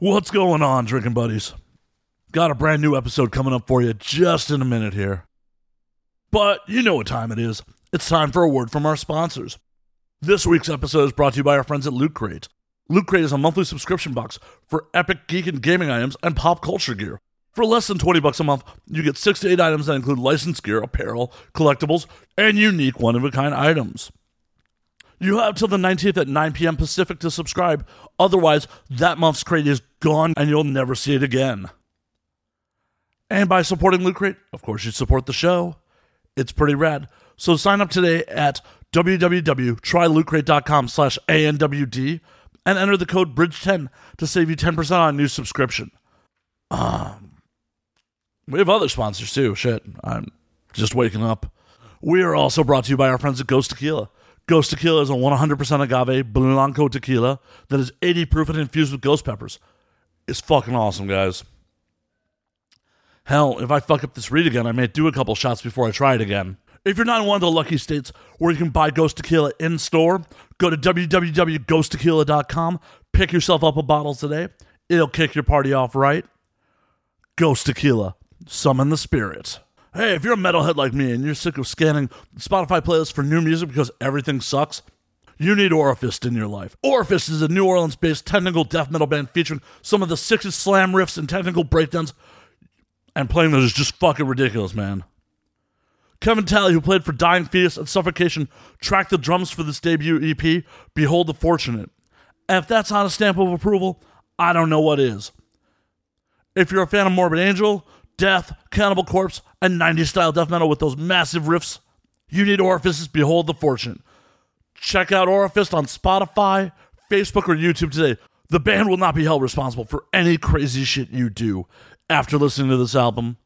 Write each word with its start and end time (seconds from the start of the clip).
What's 0.00 0.30
going 0.30 0.62
on, 0.62 0.84
drinking 0.84 1.14
buddies? 1.14 1.54
Got 2.30 2.52
a 2.52 2.54
brand 2.54 2.80
new 2.80 2.96
episode 2.96 3.32
coming 3.32 3.52
up 3.52 3.66
for 3.66 3.82
you 3.82 3.94
just 3.94 4.48
in 4.48 4.62
a 4.62 4.64
minute 4.64 4.94
here. 4.94 5.26
But 6.30 6.60
you 6.68 6.84
know 6.84 6.94
what 6.94 7.08
time 7.08 7.32
it 7.32 7.38
is. 7.40 7.64
It's 7.92 8.08
time 8.08 8.30
for 8.30 8.44
a 8.44 8.48
word 8.48 8.70
from 8.70 8.86
our 8.86 8.94
sponsors. 8.94 9.58
This 10.20 10.46
week's 10.46 10.68
episode 10.68 11.06
is 11.06 11.12
brought 11.12 11.32
to 11.32 11.38
you 11.38 11.42
by 11.42 11.56
our 11.56 11.64
friends 11.64 11.84
at 11.84 11.92
Loot 11.92 12.14
Crate. 12.14 12.46
Loot 12.88 13.08
Crate 13.08 13.24
is 13.24 13.32
a 13.32 13.38
monthly 13.38 13.64
subscription 13.64 14.12
box 14.12 14.38
for 14.68 14.86
epic 14.94 15.26
geek 15.26 15.48
and 15.48 15.60
gaming 15.60 15.90
items 15.90 16.16
and 16.22 16.36
pop 16.36 16.62
culture 16.62 16.94
gear. 16.94 17.20
For 17.50 17.64
less 17.64 17.88
than 17.88 17.98
20 17.98 18.20
bucks 18.20 18.38
a 18.38 18.44
month, 18.44 18.62
you 18.86 19.02
get 19.02 19.16
6 19.16 19.40
to 19.40 19.50
8 19.50 19.60
items 19.60 19.86
that 19.86 19.94
include 19.94 20.20
licensed 20.20 20.62
gear, 20.62 20.78
apparel, 20.78 21.34
collectibles, 21.54 22.06
and 22.36 22.56
unique 22.56 23.00
one-of-a-kind 23.00 23.52
items. 23.52 24.12
You 25.20 25.38
have 25.38 25.54
till 25.56 25.68
the 25.68 25.76
19th 25.76 26.16
at 26.16 26.28
9 26.28 26.52
p.m. 26.52 26.76
Pacific 26.76 27.18
to 27.20 27.30
subscribe. 27.30 27.86
Otherwise, 28.18 28.68
that 28.90 29.18
month's 29.18 29.42
crate 29.42 29.66
is 29.66 29.82
gone 30.00 30.32
and 30.36 30.48
you'll 30.48 30.64
never 30.64 30.94
see 30.94 31.14
it 31.14 31.22
again. 31.22 31.70
And 33.30 33.48
by 33.48 33.62
supporting 33.62 34.04
Loot 34.04 34.16
Crate, 34.16 34.36
of 34.52 34.62
course, 34.62 34.84
you 34.84 34.90
support 34.90 35.26
the 35.26 35.32
show. 35.32 35.76
It's 36.36 36.52
pretty 36.52 36.74
rad. 36.74 37.08
So 37.36 37.56
sign 37.56 37.80
up 37.80 37.90
today 37.90 38.24
at 38.26 38.60
www.trylootcrate.com 38.92 40.88
slash 40.88 41.18
ANWD 41.28 42.20
and 42.64 42.78
enter 42.78 42.96
the 42.96 43.06
code 43.06 43.34
BRIDGE10 43.34 43.88
to 44.16 44.26
save 44.26 44.48
you 44.50 44.56
10% 44.56 44.90
on 44.92 45.14
a 45.14 45.16
new 45.16 45.28
subscription. 45.28 45.90
Um, 46.70 47.32
we 48.46 48.58
have 48.58 48.68
other 48.68 48.88
sponsors 48.88 49.32
too. 49.32 49.54
Shit, 49.54 49.82
I'm 50.02 50.32
just 50.72 50.94
waking 50.94 51.22
up. 51.22 51.52
We 52.00 52.22
are 52.22 52.34
also 52.34 52.62
brought 52.64 52.84
to 52.84 52.90
you 52.90 52.96
by 52.96 53.08
our 53.08 53.18
friends 53.18 53.40
at 53.40 53.46
Ghost 53.46 53.70
Tequila. 53.70 54.08
Ghost 54.48 54.70
Tequila 54.70 55.02
is 55.02 55.10
a 55.10 55.12
100% 55.12 55.82
agave 55.82 56.32
Blanco 56.32 56.88
tequila 56.88 57.38
that 57.68 57.78
is 57.78 57.92
80 58.00 58.24
proof 58.24 58.48
and 58.48 58.58
infused 58.58 58.92
with 58.92 59.02
ghost 59.02 59.26
peppers. 59.26 59.58
It's 60.26 60.40
fucking 60.40 60.74
awesome, 60.74 61.06
guys. 61.06 61.44
Hell, 63.24 63.58
if 63.58 63.70
I 63.70 63.78
fuck 63.78 64.02
up 64.02 64.14
this 64.14 64.30
read 64.30 64.46
again, 64.46 64.66
I 64.66 64.72
may 64.72 64.86
do 64.86 65.06
a 65.06 65.12
couple 65.12 65.34
shots 65.34 65.60
before 65.60 65.86
I 65.86 65.90
try 65.90 66.14
it 66.14 66.22
again. 66.22 66.56
If 66.82 66.96
you're 66.96 67.04
not 67.04 67.20
in 67.20 67.26
one 67.26 67.34
of 67.34 67.42
the 67.42 67.50
lucky 67.50 67.76
states 67.76 68.10
where 68.38 68.50
you 68.50 68.56
can 68.56 68.70
buy 68.70 68.90
Ghost 68.90 69.18
Tequila 69.18 69.52
in 69.60 69.78
store, 69.78 70.22
go 70.56 70.70
to 70.70 70.78
www.ghosttequila.com, 70.78 72.80
pick 73.12 73.32
yourself 73.32 73.62
up 73.62 73.76
a 73.76 73.82
bottle 73.82 74.14
today. 74.14 74.48
It'll 74.88 75.08
kick 75.08 75.34
your 75.34 75.44
party 75.44 75.74
off 75.74 75.94
right. 75.94 76.24
Ghost 77.36 77.66
Tequila, 77.66 78.16
summon 78.46 78.88
the 78.88 78.96
spirit. 78.96 79.60
Hey, 79.98 80.14
if 80.14 80.22
you're 80.22 80.34
a 80.34 80.36
metalhead 80.36 80.76
like 80.76 80.94
me 80.94 81.10
and 81.10 81.24
you're 81.24 81.34
sick 81.34 81.58
of 81.58 81.66
scanning 81.66 82.08
Spotify 82.36 82.80
playlists 82.80 83.12
for 83.12 83.24
new 83.24 83.40
music 83.40 83.68
because 83.68 83.90
everything 84.00 84.40
sucks, 84.40 84.80
you 85.38 85.56
need 85.56 85.72
Orifist 85.72 86.24
in 86.24 86.36
your 86.36 86.46
life. 86.46 86.76
Orifist 86.84 87.28
is 87.28 87.42
a 87.42 87.48
New 87.48 87.66
Orleans 87.66 87.96
based 87.96 88.24
technical 88.24 88.62
death 88.62 88.92
metal 88.92 89.08
band 89.08 89.30
featuring 89.30 89.60
some 89.82 90.00
of 90.00 90.08
the 90.08 90.16
sickest 90.16 90.60
slam 90.60 90.92
riffs 90.92 91.18
and 91.18 91.28
technical 91.28 91.64
breakdowns, 91.64 92.14
and 93.16 93.28
playing 93.28 93.50
those 93.50 93.64
is 93.64 93.72
just 93.72 93.96
fucking 93.96 94.24
ridiculous, 94.24 94.72
man. 94.72 95.02
Kevin 96.20 96.44
Talley, 96.44 96.74
who 96.74 96.80
played 96.80 97.04
for 97.04 97.10
Dying 97.10 97.46
Fetus 97.46 97.76
and 97.76 97.88
Suffocation, 97.88 98.48
tracked 98.80 99.10
the 99.10 99.18
drums 99.18 99.50
for 99.50 99.64
this 99.64 99.80
debut 99.80 100.20
EP, 100.22 100.62
Behold 100.94 101.26
the 101.26 101.34
Fortunate. 101.34 101.90
And 102.48 102.58
if 102.58 102.68
that's 102.68 102.92
not 102.92 103.06
a 103.06 103.10
stamp 103.10 103.36
of 103.36 103.52
approval, 103.52 104.00
I 104.38 104.52
don't 104.52 104.70
know 104.70 104.80
what 104.80 105.00
is. 105.00 105.32
If 106.54 106.70
you're 106.70 106.84
a 106.84 106.86
fan 106.86 107.08
of 107.08 107.12
Morbid 107.12 107.40
Angel, 107.40 107.84
Death, 108.18 108.54
Cannibal 108.70 109.04
Corpse, 109.04 109.40
and 109.62 109.80
90s 109.80 110.08
style 110.08 110.32
death 110.32 110.50
metal 110.50 110.68
with 110.68 110.80
those 110.80 110.96
massive 110.96 111.44
riffs, 111.44 111.78
you 112.28 112.44
need 112.44 112.58
Orifist's 112.58 113.08
Behold 113.08 113.46
the 113.46 113.54
Fortune. 113.54 114.02
Check 114.74 115.10
out 115.10 115.28
Orifist 115.28 115.72
on 115.72 115.86
Spotify, 115.86 116.72
Facebook, 117.10 117.48
or 117.48 117.56
YouTube 117.56 117.92
today. 117.92 118.20
The 118.50 118.60
band 118.60 118.88
will 118.88 118.96
not 118.96 119.14
be 119.14 119.24
held 119.24 119.42
responsible 119.42 119.84
for 119.84 120.04
any 120.12 120.36
crazy 120.36 120.84
shit 120.84 121.10
you 121.10 121.30
do 121.30 121.66
after 122.10 122.36
listening 122.36 122.70
to 122.70 122.76
this 122.76 122.94
album. 122.94 123.36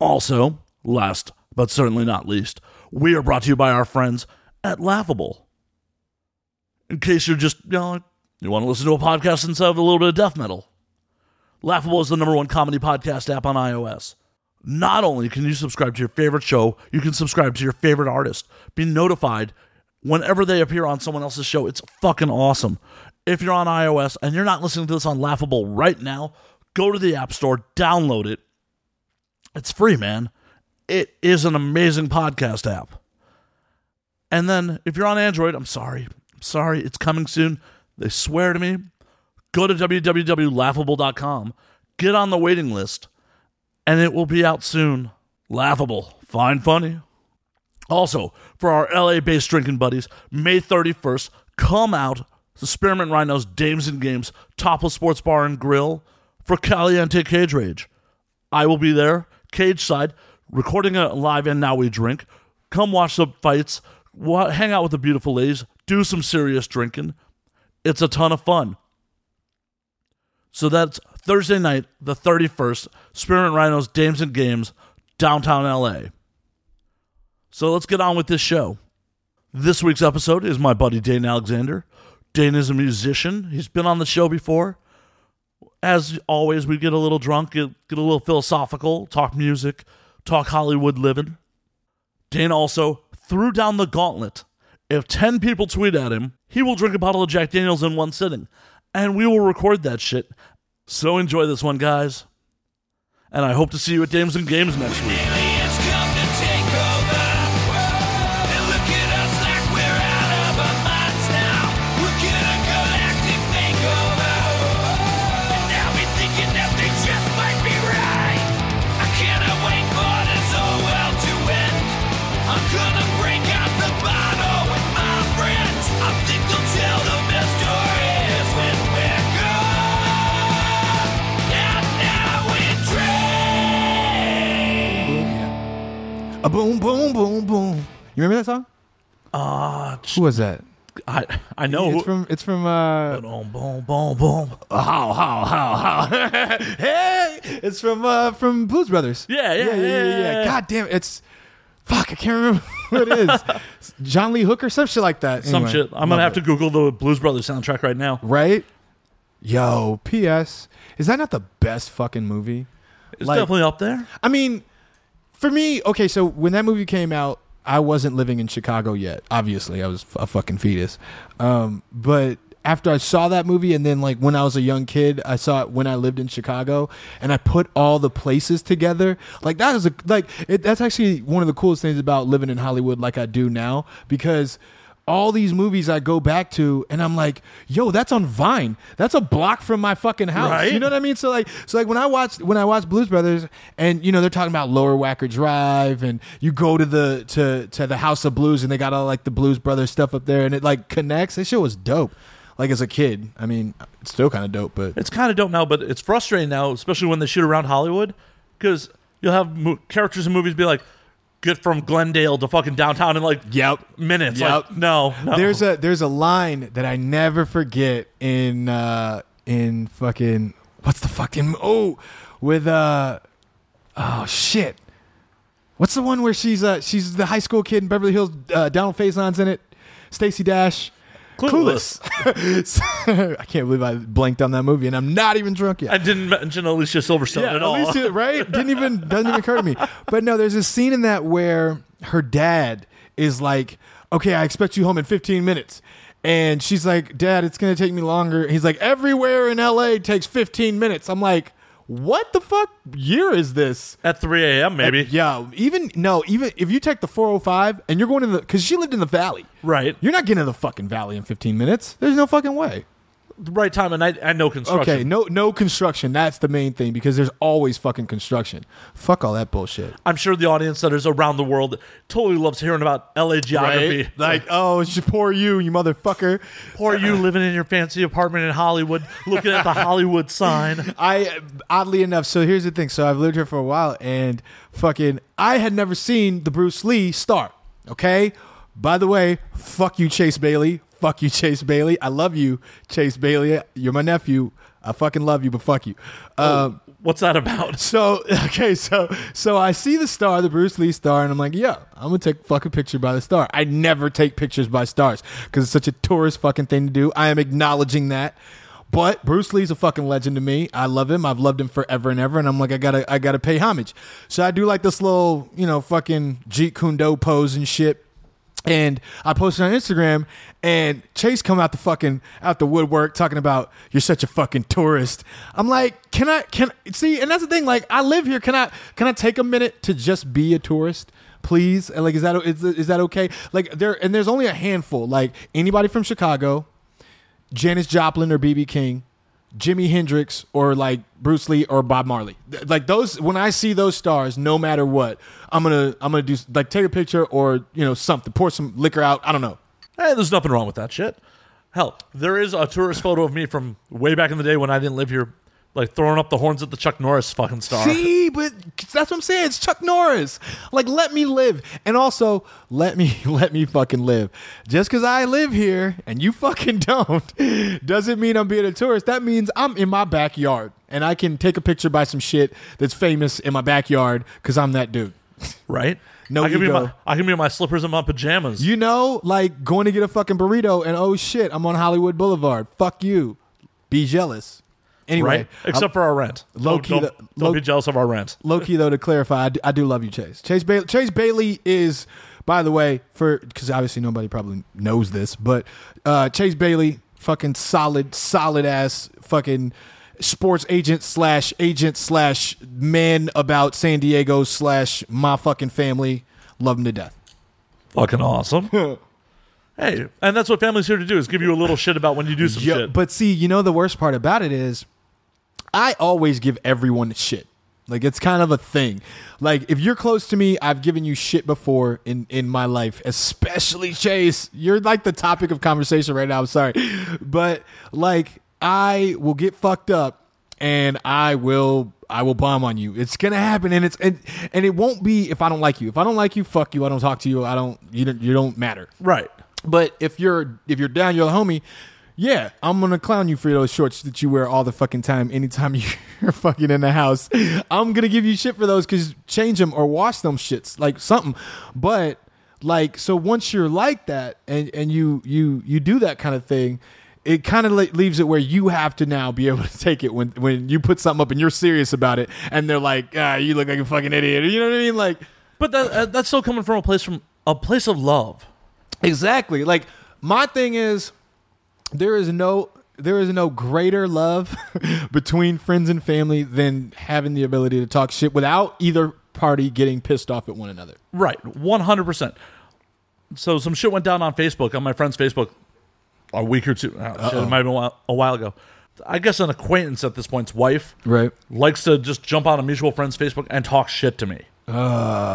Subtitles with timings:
[0.00, 4.26] Also, last but certainly not least, we are brought to you by our friends
[4.62, 5.48] at Laughable.
[6.88, 8.00] In case you're just, you know,
[8.40, 10.68] you want to listen to a podcast instead of a little bit of death metal.
[11.62, 14.14] Laughable is the number one comedy podcast app on iOS.
[14.64, 18.08] Not only can you subscribe to your favorite show, you can subscribe to your favorite
[18.08, 18.46] artist.
[18.74, 19.52] Be notified
[20.02, 21.66] whenever they appear on someone else's show.
[21.66, 22.78] It's fucking awesome.
[23.26, 26.32] If you're on iOS and you're not listening to this on Laughable right now,
[26.74, 28.40] go to the App Store, download it.
[29.54, 30.30] It's free, man.
[30.86, 33.00] It is an amazing podcast app.
[34.30, 36.08] And then if you're on Android, I'm sorry.
[36.34, 36.80] I'm sorry.
[36.80, 37.60] It's coming soon.
[37.96, 38.78] They swear to me.
[39.52, 41.54] Go to www.laughable.com,
[41.96, 43.08] get on the waiting list,
[43.86, 45.10] and it will be out soon.
[45.48, 46.18] Laughable.
[46.26, 47.00] Find funny.
[47.88, 53.88] Also, for our LA based drinking buddies, May 31st, come out to Spearmint Rhino's Dames
[53.88, 56.02] and Games Topless Sports Bar and Grill
[56.44, 57.88] for Caliente Cage Rage.
[58.52, 60.12] I will be there, cage side,
[60.50, 62.24] recording a live and now we drink.
[62.70, 63.80] Come watch the fights,
[64.14, 67.14] hang out with the beautiful ladies, do some serious drinking.
[67.84, 68.76] It's a ton of fun.
[70.58, 74.72] So that's Thursday night, the 31st, Spearmint Rhinos Dames and Games,
[75.16, 76.08] downtown LA.
[77.52, 78.76] So let's get on with this show.
[79.54, 81.84] This week's episode is my buddy Dane Alexander.
[82.32, 83.50] Dane is a musician.
[83.52, 84.78] He's been on the show before.
[85.80, 89.84] As always, we get a little drunk, get, get a little philosophical, talk music,
[90.24, 91.38] talk Hollywood living.
[92.30, 94.42] Dane also threw down the gauntlet.
[94.90, 97.94] If 10 people tweet at him, he will drink a bottle of Jack Daniels in
[97.94, 98.48] one sitting.
[98.94, 100.30] And we will record that shit.
[100.86, 102.24] So enjoy this one, guys.
[103.30, 105.37] And I hope to see you at Dames and Games next week.
[136.48, 137.76] A boom, boom, boom, boom.
[138.14, 138.64] You remember that song?
[139.34, 140.64] Ah, Who was that?
[141.06, 141.26] I
[141.58, 141.90] I know.
[141.96, 142.26] It's from.
[142.30, 142.64] It's from.
[142.64, 144.50] Uh, boom, boom, boom, boom.
[144.70, 146.58] how, how, how, how?
[146.78, 148.02] hey, it's from.
[148.02, 149.26] Uh, from Blues Brothers.
[149.28, 150.44] Yeah, yeah, yeah, yeah, yeah, yeah.
[150.46, 151.20] God damn, it, it's.
[151.84, 153.92] Fuck, I can't remember what it is.
[154.10, 155.44] John Lee Hooker, some shit like that.
[155.44, 155.90] Some Anyway, shit.
[155.92, 156.40] I'm gonna have to.
[156.40, 158.20] Google the Blues Brothers soundtrack right now.
[158.22, 158.64] Right.
[159.42, 160.66] Yo, P.S.
[160.96, 162.64] Is that not the best fucking movie?
[163.20, 164.08] It's Like- definitely up there.
[164.22, 164.62] I mean,
[165.38, 169.22] for me, okay, so when that movie came out, I wasn't living in Chicago yet.
[169.30, 170.98] Obviously, I was a fucking fetus.
[171.38, 174.84] Um, but after I saw that movie, and then like when I was a young
[174.84, 176.88] kid, I saw it when I lived in Chicago,
[177.20, 179.16] and I put all the places together.
[179.40, 182.50] Like that is a like it, that's actually one of the coolest things about living
[182.50, 184.58] in Hollywood, like I do now, because
[185.08, 188.76] all these movies I go back to and I'm like, yo, that's on Vine.
[188.96, 190.50] That's a block from my fucking house.
[190.50, 190.72] Right.
[190.72, 191.16] You know what I mean?
[191.16, 194.20] So like so like when I watch when I watch Blues Brothers and you know
[194.20, 198.24] they're talking about Lower Wacker Drive and you go to the to to the House
[198.24, 200.62] of Blues and they got all like the Blues Brothers stuff up there and it
[200.62, 201.34] like connects.
[201.34, 202.12] That shit was dope.
[202.58, 203.30] Like as a kid.
[203.38, 206.00] I mean, it's still kind of dope, but It's kind of dope now, but it's
[206.00, 208.14] frustrating now, especially when they shoot around Hollywood,
[208.58, 208.90] because
[209.20, 210.82] you'll have mo- characters in movies be like,
[211.40, 213.98] "Get from Glendale to fucking downtown in like Yep.
[213.98, 214.50] minutes." Yep.
[214.50, 215.36] Like, no, no.
[215.36, 221.08] There's a there's a line that I never forget in uh in fucking what's the
[221.08, 221.98] fucking oh
[222.40, 223.18] with uh
[223.96, 224.76] oh shit
[225.76, 228.68] what's the one where she's uh she's the high school kid in Beverly Hills uh,
[228.68, 229.60] Donald Faison's in it
[230.10, 230.92] Stacey Dash
[231.38, 232.00] Clueless.
[232.00, 233.36] Clueless.
[233.40, 235.98] I can't believe I blanked on that movie and I'm not even drunk yet I
[235.98, 237.74] didn't mention Alicia Silverstone at all.
[237.74, 238.50] least it- right?
[238.50, 239.76] Didn't even doesn't even occur to me.
[240.06, 242.86] But no, there's a scene in that where her dad
[243.16, 243.78] is like,
[244.12, 245.82] "Okay, I expect you home in 15 minutes."
[246.24, 249.98] And she's like, "Dad, it's going to take me longer." He's like, "Everywhere in LA
[249.98, 251.52] takes 15 minutes." I'm like,
[251.88, 254.76] "What the fuck year is this?" at 3 a.m.
[254.76, 255.08] maybe.
[255.10, 258.62] Yeah, even no, even if you take the 405 and you're going to the cuz
[258.62, 259.46] she lived in the valley.
[259.62, 259.96] Right.
[260.00, 261.96] You're not getting to the fucking valley in 15 minutes.
[261.98, 262.84] There's no fucking way.
[263.40, 264.94] The right time and I, I know construction.
[264.94, 266.12] Okay, no no construction.
[266.12, 268.64] That's the main thing because there's always fucking construction.
[268.94, 269.94] Fuck all that bullshit.
[270.04, 274.08] I'm sure the audience that is around the world totally loves hearing about LA geography.
[274.16, 276.40] Like, oh, it's just poor you, you motherfucker.
[276.74, 280.94] Poor you living in your fancy apartment in Hollywood, looking at the Hollywood sign.
[280.98, 281.40] I
[281.70, 282.88] oddly enough, so here's the thing.
[282.88, 284.42] So I've lived here for a while and
[284.72, 287.52] fucking I had never seen the Bruce Lee start.
[287.88, 288.32] Okay?
[288.74, 290.80] By the way, fuck you, Chase Bailey.
[291.00, 292.00] Fuck you, Chase Bailey.
[292.00, 293.60] I love you, Chase Bailey.
[293.74, 294.50] You're my nephew.
[294.82, 295.94] I fucking love you, but fuck you.
[296.36, 297.78] Um, What's that about?
[297.88, 301.54] So okay, so so I see the star, the Bruce Lee star, and I'm like,
[301.54, 303.48] yeah, I'm gonna take a fucking picture by the star.
[303.54, 307.12] I never take pictures by stars because it's such a tourist fucking thing to do.
[307.14, 308.36] I am acknowledging that.
[308.90, 310.68] But Bruce Lee's a fucking legend to me.
[310.72, 311.26] I love him.
[311.26, 312.38] I've loved him forever and ever.
[312.38, 313.94] And I'm like, I gotta, I gotta pay homage.
[314.28, 318.04] So I do like this little, you know, fucking Jeet Kune Do pose and shit.
[318.64, 320.26] And I posted on Instagram,
[320.62, 324.64] and Chase come out the fucking out the woodwork talking about you're such a fucking
[324.64, 325.24] tourist.
[325.54, 327.20] I'm like, can I can see?
[327.20, 327.64] And that's the thing.
[327.64, 328.40] Like, I live here.
[328.40, 331.12] Can I can I take a minute to just be a tourist,
[331.42, 331.88] please?
[331.88, 333.30] And like, is that is, is that okay?
[333.52, 335.06] Like, there and there's only a handful.
[335.06, 336.66] Like anybody from Chicago,
[337.54, 339.04] Janis Joplin or BB King,
[339.56, 342.36] Jimi Hendrix or like Bruce Lee or Bob Marley.
[342.66, 345.18] Like those when I see those stars, no matter what,
[345.50, 348.74] I'm gonna I'm gonna do like take a picture or you know something, pour some
[348.76, 349.20] liquor out.
[349.24, 349.58] I don't know.
[349.96, 351.16] Hey, there's nothing wrong with that shit.
[351.70, 354.70] Hell, there is a tourist photo of me from way back in the day when
[354.70, 355.32] I didn't live here,
[355.74, 357.84] like throwing up the horns at the Chuck Norris fucking star.
[357.88, 359.46] See, but that's what I'm saying.
[359.46, 360.40] It's Chuck Norris.
[360.72, 364.30] Like, let me live, and also let me let me fucking live.
[364.66, 369.06] Just because I live here and you fucking don't, doesn't mean I'm being a tourist.
[369.06, 372.52] That means I'm in my backyard and I can take a picture by some shit
[372.78, 375.12] that's famous in my backyard because I'm that dude.
[375.68, 375.98] right?
[376.30, 376.84] No I can be ego.
[376.84, 378.66] my I can be in my slippers and my pajamas.
[378.66, 382.18] You know, like going to get a fucking burrito and oh shit, I'm on Hollywood
[382.18, 382.66] Boulevard.
[382.76, 383.36] Fuck you.
[383.90, 384.62] Be jealous.
[385.08, 385.46] Anyway, right?
[385.64, 386.44] Except for our rent.
[386.54, 388.36] low Don't- key don't, the- don't be jealous of our rent.
[388.44, 390.42] low key though to clarify, I do, I do love you, Chase.
[390.42, 390.84] Chase Bailey.
[390.86, 392.06] Chase Bailey is,
[392.46, 395.66] by the way, for because obviously nobody probably knows this, but
[396.04, 399.72] uh, Chase Bailey, fucking solid, solid ass, fucking
[400.20, 406.24] sports agent slash agent slash man about San Diego slash my fucking family.
[406.58, 407.16] Love him to death.
[407.90, 408.68] Fucking awesome.
[409.78, 412.16] hey, and that's what family's here to do is give you a little shit about
[412.16, 412.92] when you do some Yeah, shit.
[412.92, 414.84] But see, you know the worst part about it is
[415.72, 417.46] I always give everyone shit.
[417.88, 419.00] Like it's kind of a thing.
[419.40, 423.00] Like if you're close to me, I've given you shit before in in my life,
[423.04, 424.50] especially Chase.
[424.52, 426.40] You're like the topic of conversation right now.
[426.40, 426.74] I'm sorry.
[427.20, 427.62] But
[427.92, 430.26] like I will get fucked up
[430.58, 432.94] and I will I will bomb on you.
[432.94, 434.18] It's gonna happen, and it's and,
[434.52, 435.88] and it won't be if I don't like you.
[435.88, 436.84] If I don't like you, fuck you.
[436.84, 437.44] I don't talk to you.
[437.44, 438.88] I don't you don't you don't matter.
[439.00, 439.30] right.
[439.64, 441.62] But if you're if you're down, you're a homie.
[442.20, 445.30] Yeah, I'm gonna clown you for those shorts that you wear all the fucking time.
[445.32, 445.76] Anytime
[446.20, 447.30] you're fucking in the house,
[447.70, 450.98] I'm gonna give you shit for those because change them or wash them shits like
[450.98, 451.36] something.
[451.76, 452.18] But
[452.60, 456.44] like, so once you're like that and and you you you do that kind of
[456.44, 456.80] thing,
[457.24, 460.12] it kind of leaves it where you have to now be able to take it
[460.12, 463.36] when when you put something up and you're serious about it, and they're like, ah,
[463.36, 464.42] you look like a fucking idiot.
[464.42, 464.96] You know what I mean?
[464.96, 465.18] Like,
[465.60, 468.44] But that, uh, that's still coming from a place from a place of love.
[469.02, 469.62] Exactly.
[469.62, 469.84] Like
[470.20, 471.12] my thing is
[471.92, 474.56] there is no there is no greater love
[475.12, 480.00] between friends and family than having the ability to talk shit without either party getting
[480.00, 480.94] pissed off at one another.
[481.12, 482.34] Right, one hundred percent.
[483.36, 485.50] So some shit went down on Facebook on my friend's Facebook
[486.32, 486.94] a week or two.
[486.98, 488.54] oh, shit, it might have been a while, a while ago.
[489.06, 491.30] I guess an acquaintance at this point's wife Right.
[491.50, 494.42] likes to just jump on a mutual friend's Facebook and talk shit to me.
[494.66, 494.72] Oh,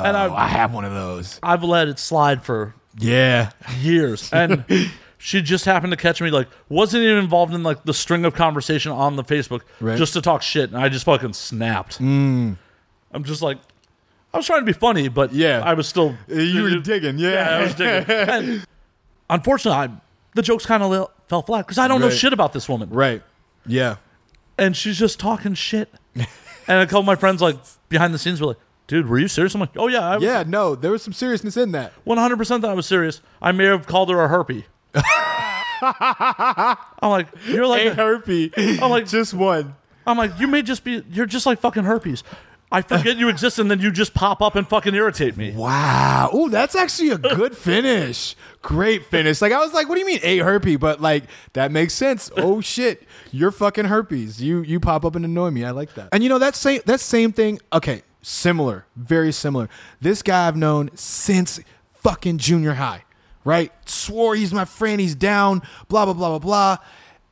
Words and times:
and 0.06 0.18
I 0.18 0.26
I've, 0.36 0.50
have 0.50 0.74
one 0.74 0.84
of 0.86 0.94
those. 0.94 1.40
I've 1.42 1.64
let 1.64 1.88
it 1.88 1.98
slide 1.98 2.44
for 2.44 2.76
Yeah. 2.98 3.52
years, 3.80 4.30
and 4.34 4.66
she 5.26 5.42
just 5.42 5.64
happened 5.64 5.92
to 5.92 5.96
catch 5.98 6.20
me 6.22 6.30
like 6.30 6.50
wasn't 6.68 7.02
even 7.02 7.18
involved 7.18 7.54
in 7.54 7.64
like 7.64 7.86
the 7.86 7.94
string 7.94 8.26
of 8.26 8.34
conversation 8.36 8.92
on 8.92 9.16
the 9.16 9.24
Facebook 9.24 9.62
Right. 9.80 9.98
just 9.98 10.12
to 10.14 10.22
talk 10.22 10.42
shit, 10.42 10.70
and 10.70 10.78
I 10.78 10.90
just 10.90 11.06
fucking 11.06 11.32
snapped. 11.32 12.00
Mm. 12.00 12.58
I'm 13.14 13.24
just 13.24 13.42
like, 13.42 13.58
I 14.34 14.38
was 14.38 14.46
trying 14.46 14.60
to 14.60 14.66
be 14.66 14.74
funny, 14.74 15.08
but 15.08 15.32
Yeah. 15.32 15.62
I 15.64 15.76
was 15.76 15.88
still 15.88 16.18
uh, 16.30 16.34
You 16.36 16.64
were 16.64 16.70
digging, 16.82 17.18
yeah. 17.20 17.30
Yeah, 17.30 17.58
I 17.58 17.64
was 17.64 17.74
digging. 17.76 18.62
Unfortunately, 19.30 19.80
I, 19.80 19.90
the 20.36 20.42
jokes 20.42 20.66
kind 20.66 20.84
of 20.84 21.10
fell 21.28 21.42
flat 21.42 21.66
because 21.66 21.78
I 21.78 21.88
don't 21.88 22.02
know 22.02 22.10
shit 22.10 22.34
about 22.34 22.52
this 22.52 22.68
woman, 22.68 22.90
Right. 22.90 23.24
Yeah. 23.66 23.96
and 24.58 24.76
she's 24.76 25.00
just 25.00 25.22
talking 25.22 25.54
shit. 25.54 25.90
and 26.16 26.28
a 26.82 26.86
couple 26.86 27.00
of 27.00 27.06
my 27.06 27.16
friends, 27.16 27.42
like 27.42 27.56
behind 27.88 28.14
the 28.14 28.18
scenes, 28.20 28.42
were 28.42 28.48
like, 28.48 28.58
"Dude, 28.88 29.08
were 29.08 29.18
you 29.20 29.30
serious?" 29.30 29.56
I'm 29.56 29.62
like, 29.62 29.78
"Oh 29.78 29.88
yeah, 29.88 30.02
I 30.02 30.16
was 30.18 30.24
Yeah, 30.26 30.44
no, 30.46 30.76
there 30.76 30.92
was 30.92 31.02
some 31.02 31.14
seriousness 31.14 31.56
in 31.56 31.72
that. 31.72 31.94
100 32.04 32.36
percent 32.38 32.62
that 32.64 32.72
I 32.72 32.74
was 32.74 32.86
serious. 32.86 33.22
I 33.42 33.54
may 33.54 33.66
have 33.66 33.88
called 33.88 34.10
her 34.10 34.22
a 34.24 34.28
herpy." 34.28 34.66
I'm 34.96 36.78
like, 37.10 37.28
"You're 37.48 37.68
like, 37.68 37.86
a- 37.88 37.96
herpy. 37.96 38.82
I'm 38.82 38.90
like, 38.90 39.08
just 39.08 39.34
one. 39.34 39.76
I'm 40.06 40.18
like, 40.18 40.40
you 40.40 40.48
may 40.48 40.62
just 40.62 40.84
be, 40.84 41.04
you're 41.12 41.26
just 41.26 41.46
like 41.46 41.60
fucking 41.60 41.84
herpes. 41.84 42.24
I 42.72 42.82
forget 42.82 43.18
you 43.18 43.30
exist, 43.30 43.60
and 43.60 43.70
then 43.70 43.80
you 43.82 43.92
just 43.92 44.16
pop 44.16 44.42
up 44.42 44.56
and 44.56 44.68
fucking 44.68 44.96
irritate 44.96 45.38
me." 45.38 45.52
Wow. 45.52 46.30
Oh, 46.34 46.50
that's 46.50 46.76
actually 46.76 47.10
a 47.10 47.18
good 47.18 47.56
finish. 47.58 48.36
Great 48.62 49.06
finish. 49.06 49.42
Like 49.42 49.52
I 49.52 49.60
was 49.60 49.74
like, 49.74 49.88
what 49.90 49.96
do 49.96 50.02
you 50.02 50.08
mean 50.08 50.20
a 50.24 50.40
herpy? 50.40 50.80
But 50.80 51.00
like 51.02 51.26
that 51.54 51.72
makes 51.72 51.94
sense. 51.94 52.32
Oh 52.38 52.62
shit. 52.74 53.04
You're 53.32 53.52
fucking 53.52 53.86
herpes. 53.86 54.42
You 54.42 54.62
you 54.64 54.80
pop 54.80 55.06
up 55.06 55.16
and 55.16 55.24
annoy 55.26 55.52
me. 55.52 55.64
I 55.66 55.72
like 55.72 55.94
that. 55.96 56.10
And 56.12 56.24
you 56.24 56.30
know 56.30 56.40
that 56.40 56.56
same 56.56 56.82
that 56.86 57.00
same 57.00 57.32
thing, 57.32 57.60
okay, 57.72 58.02
similar, 58.22 58.86
very 58.96 59.32
similar. 59.32 59.70
This 60.02 60.22
guy 60.24 60.48
I've 60.48 60.58
known 60.58 60.90
since 60.96 61.60
fucking 61.94 62.38
junior 62.40 62.74
high. 62.74 63.03
Right? 63.44 63.72
Swore 63.88 64.36
he's 64.36 64.54
my 64.54 64.66
friend, 64.66 65.02
he's 65.02 65.16
down, 65.16 65.62
blah 65.88 66.06
blah 66.06 66.14
blah 66.14 66.30
blah 66.30 66.40
blah. 66.40 66.78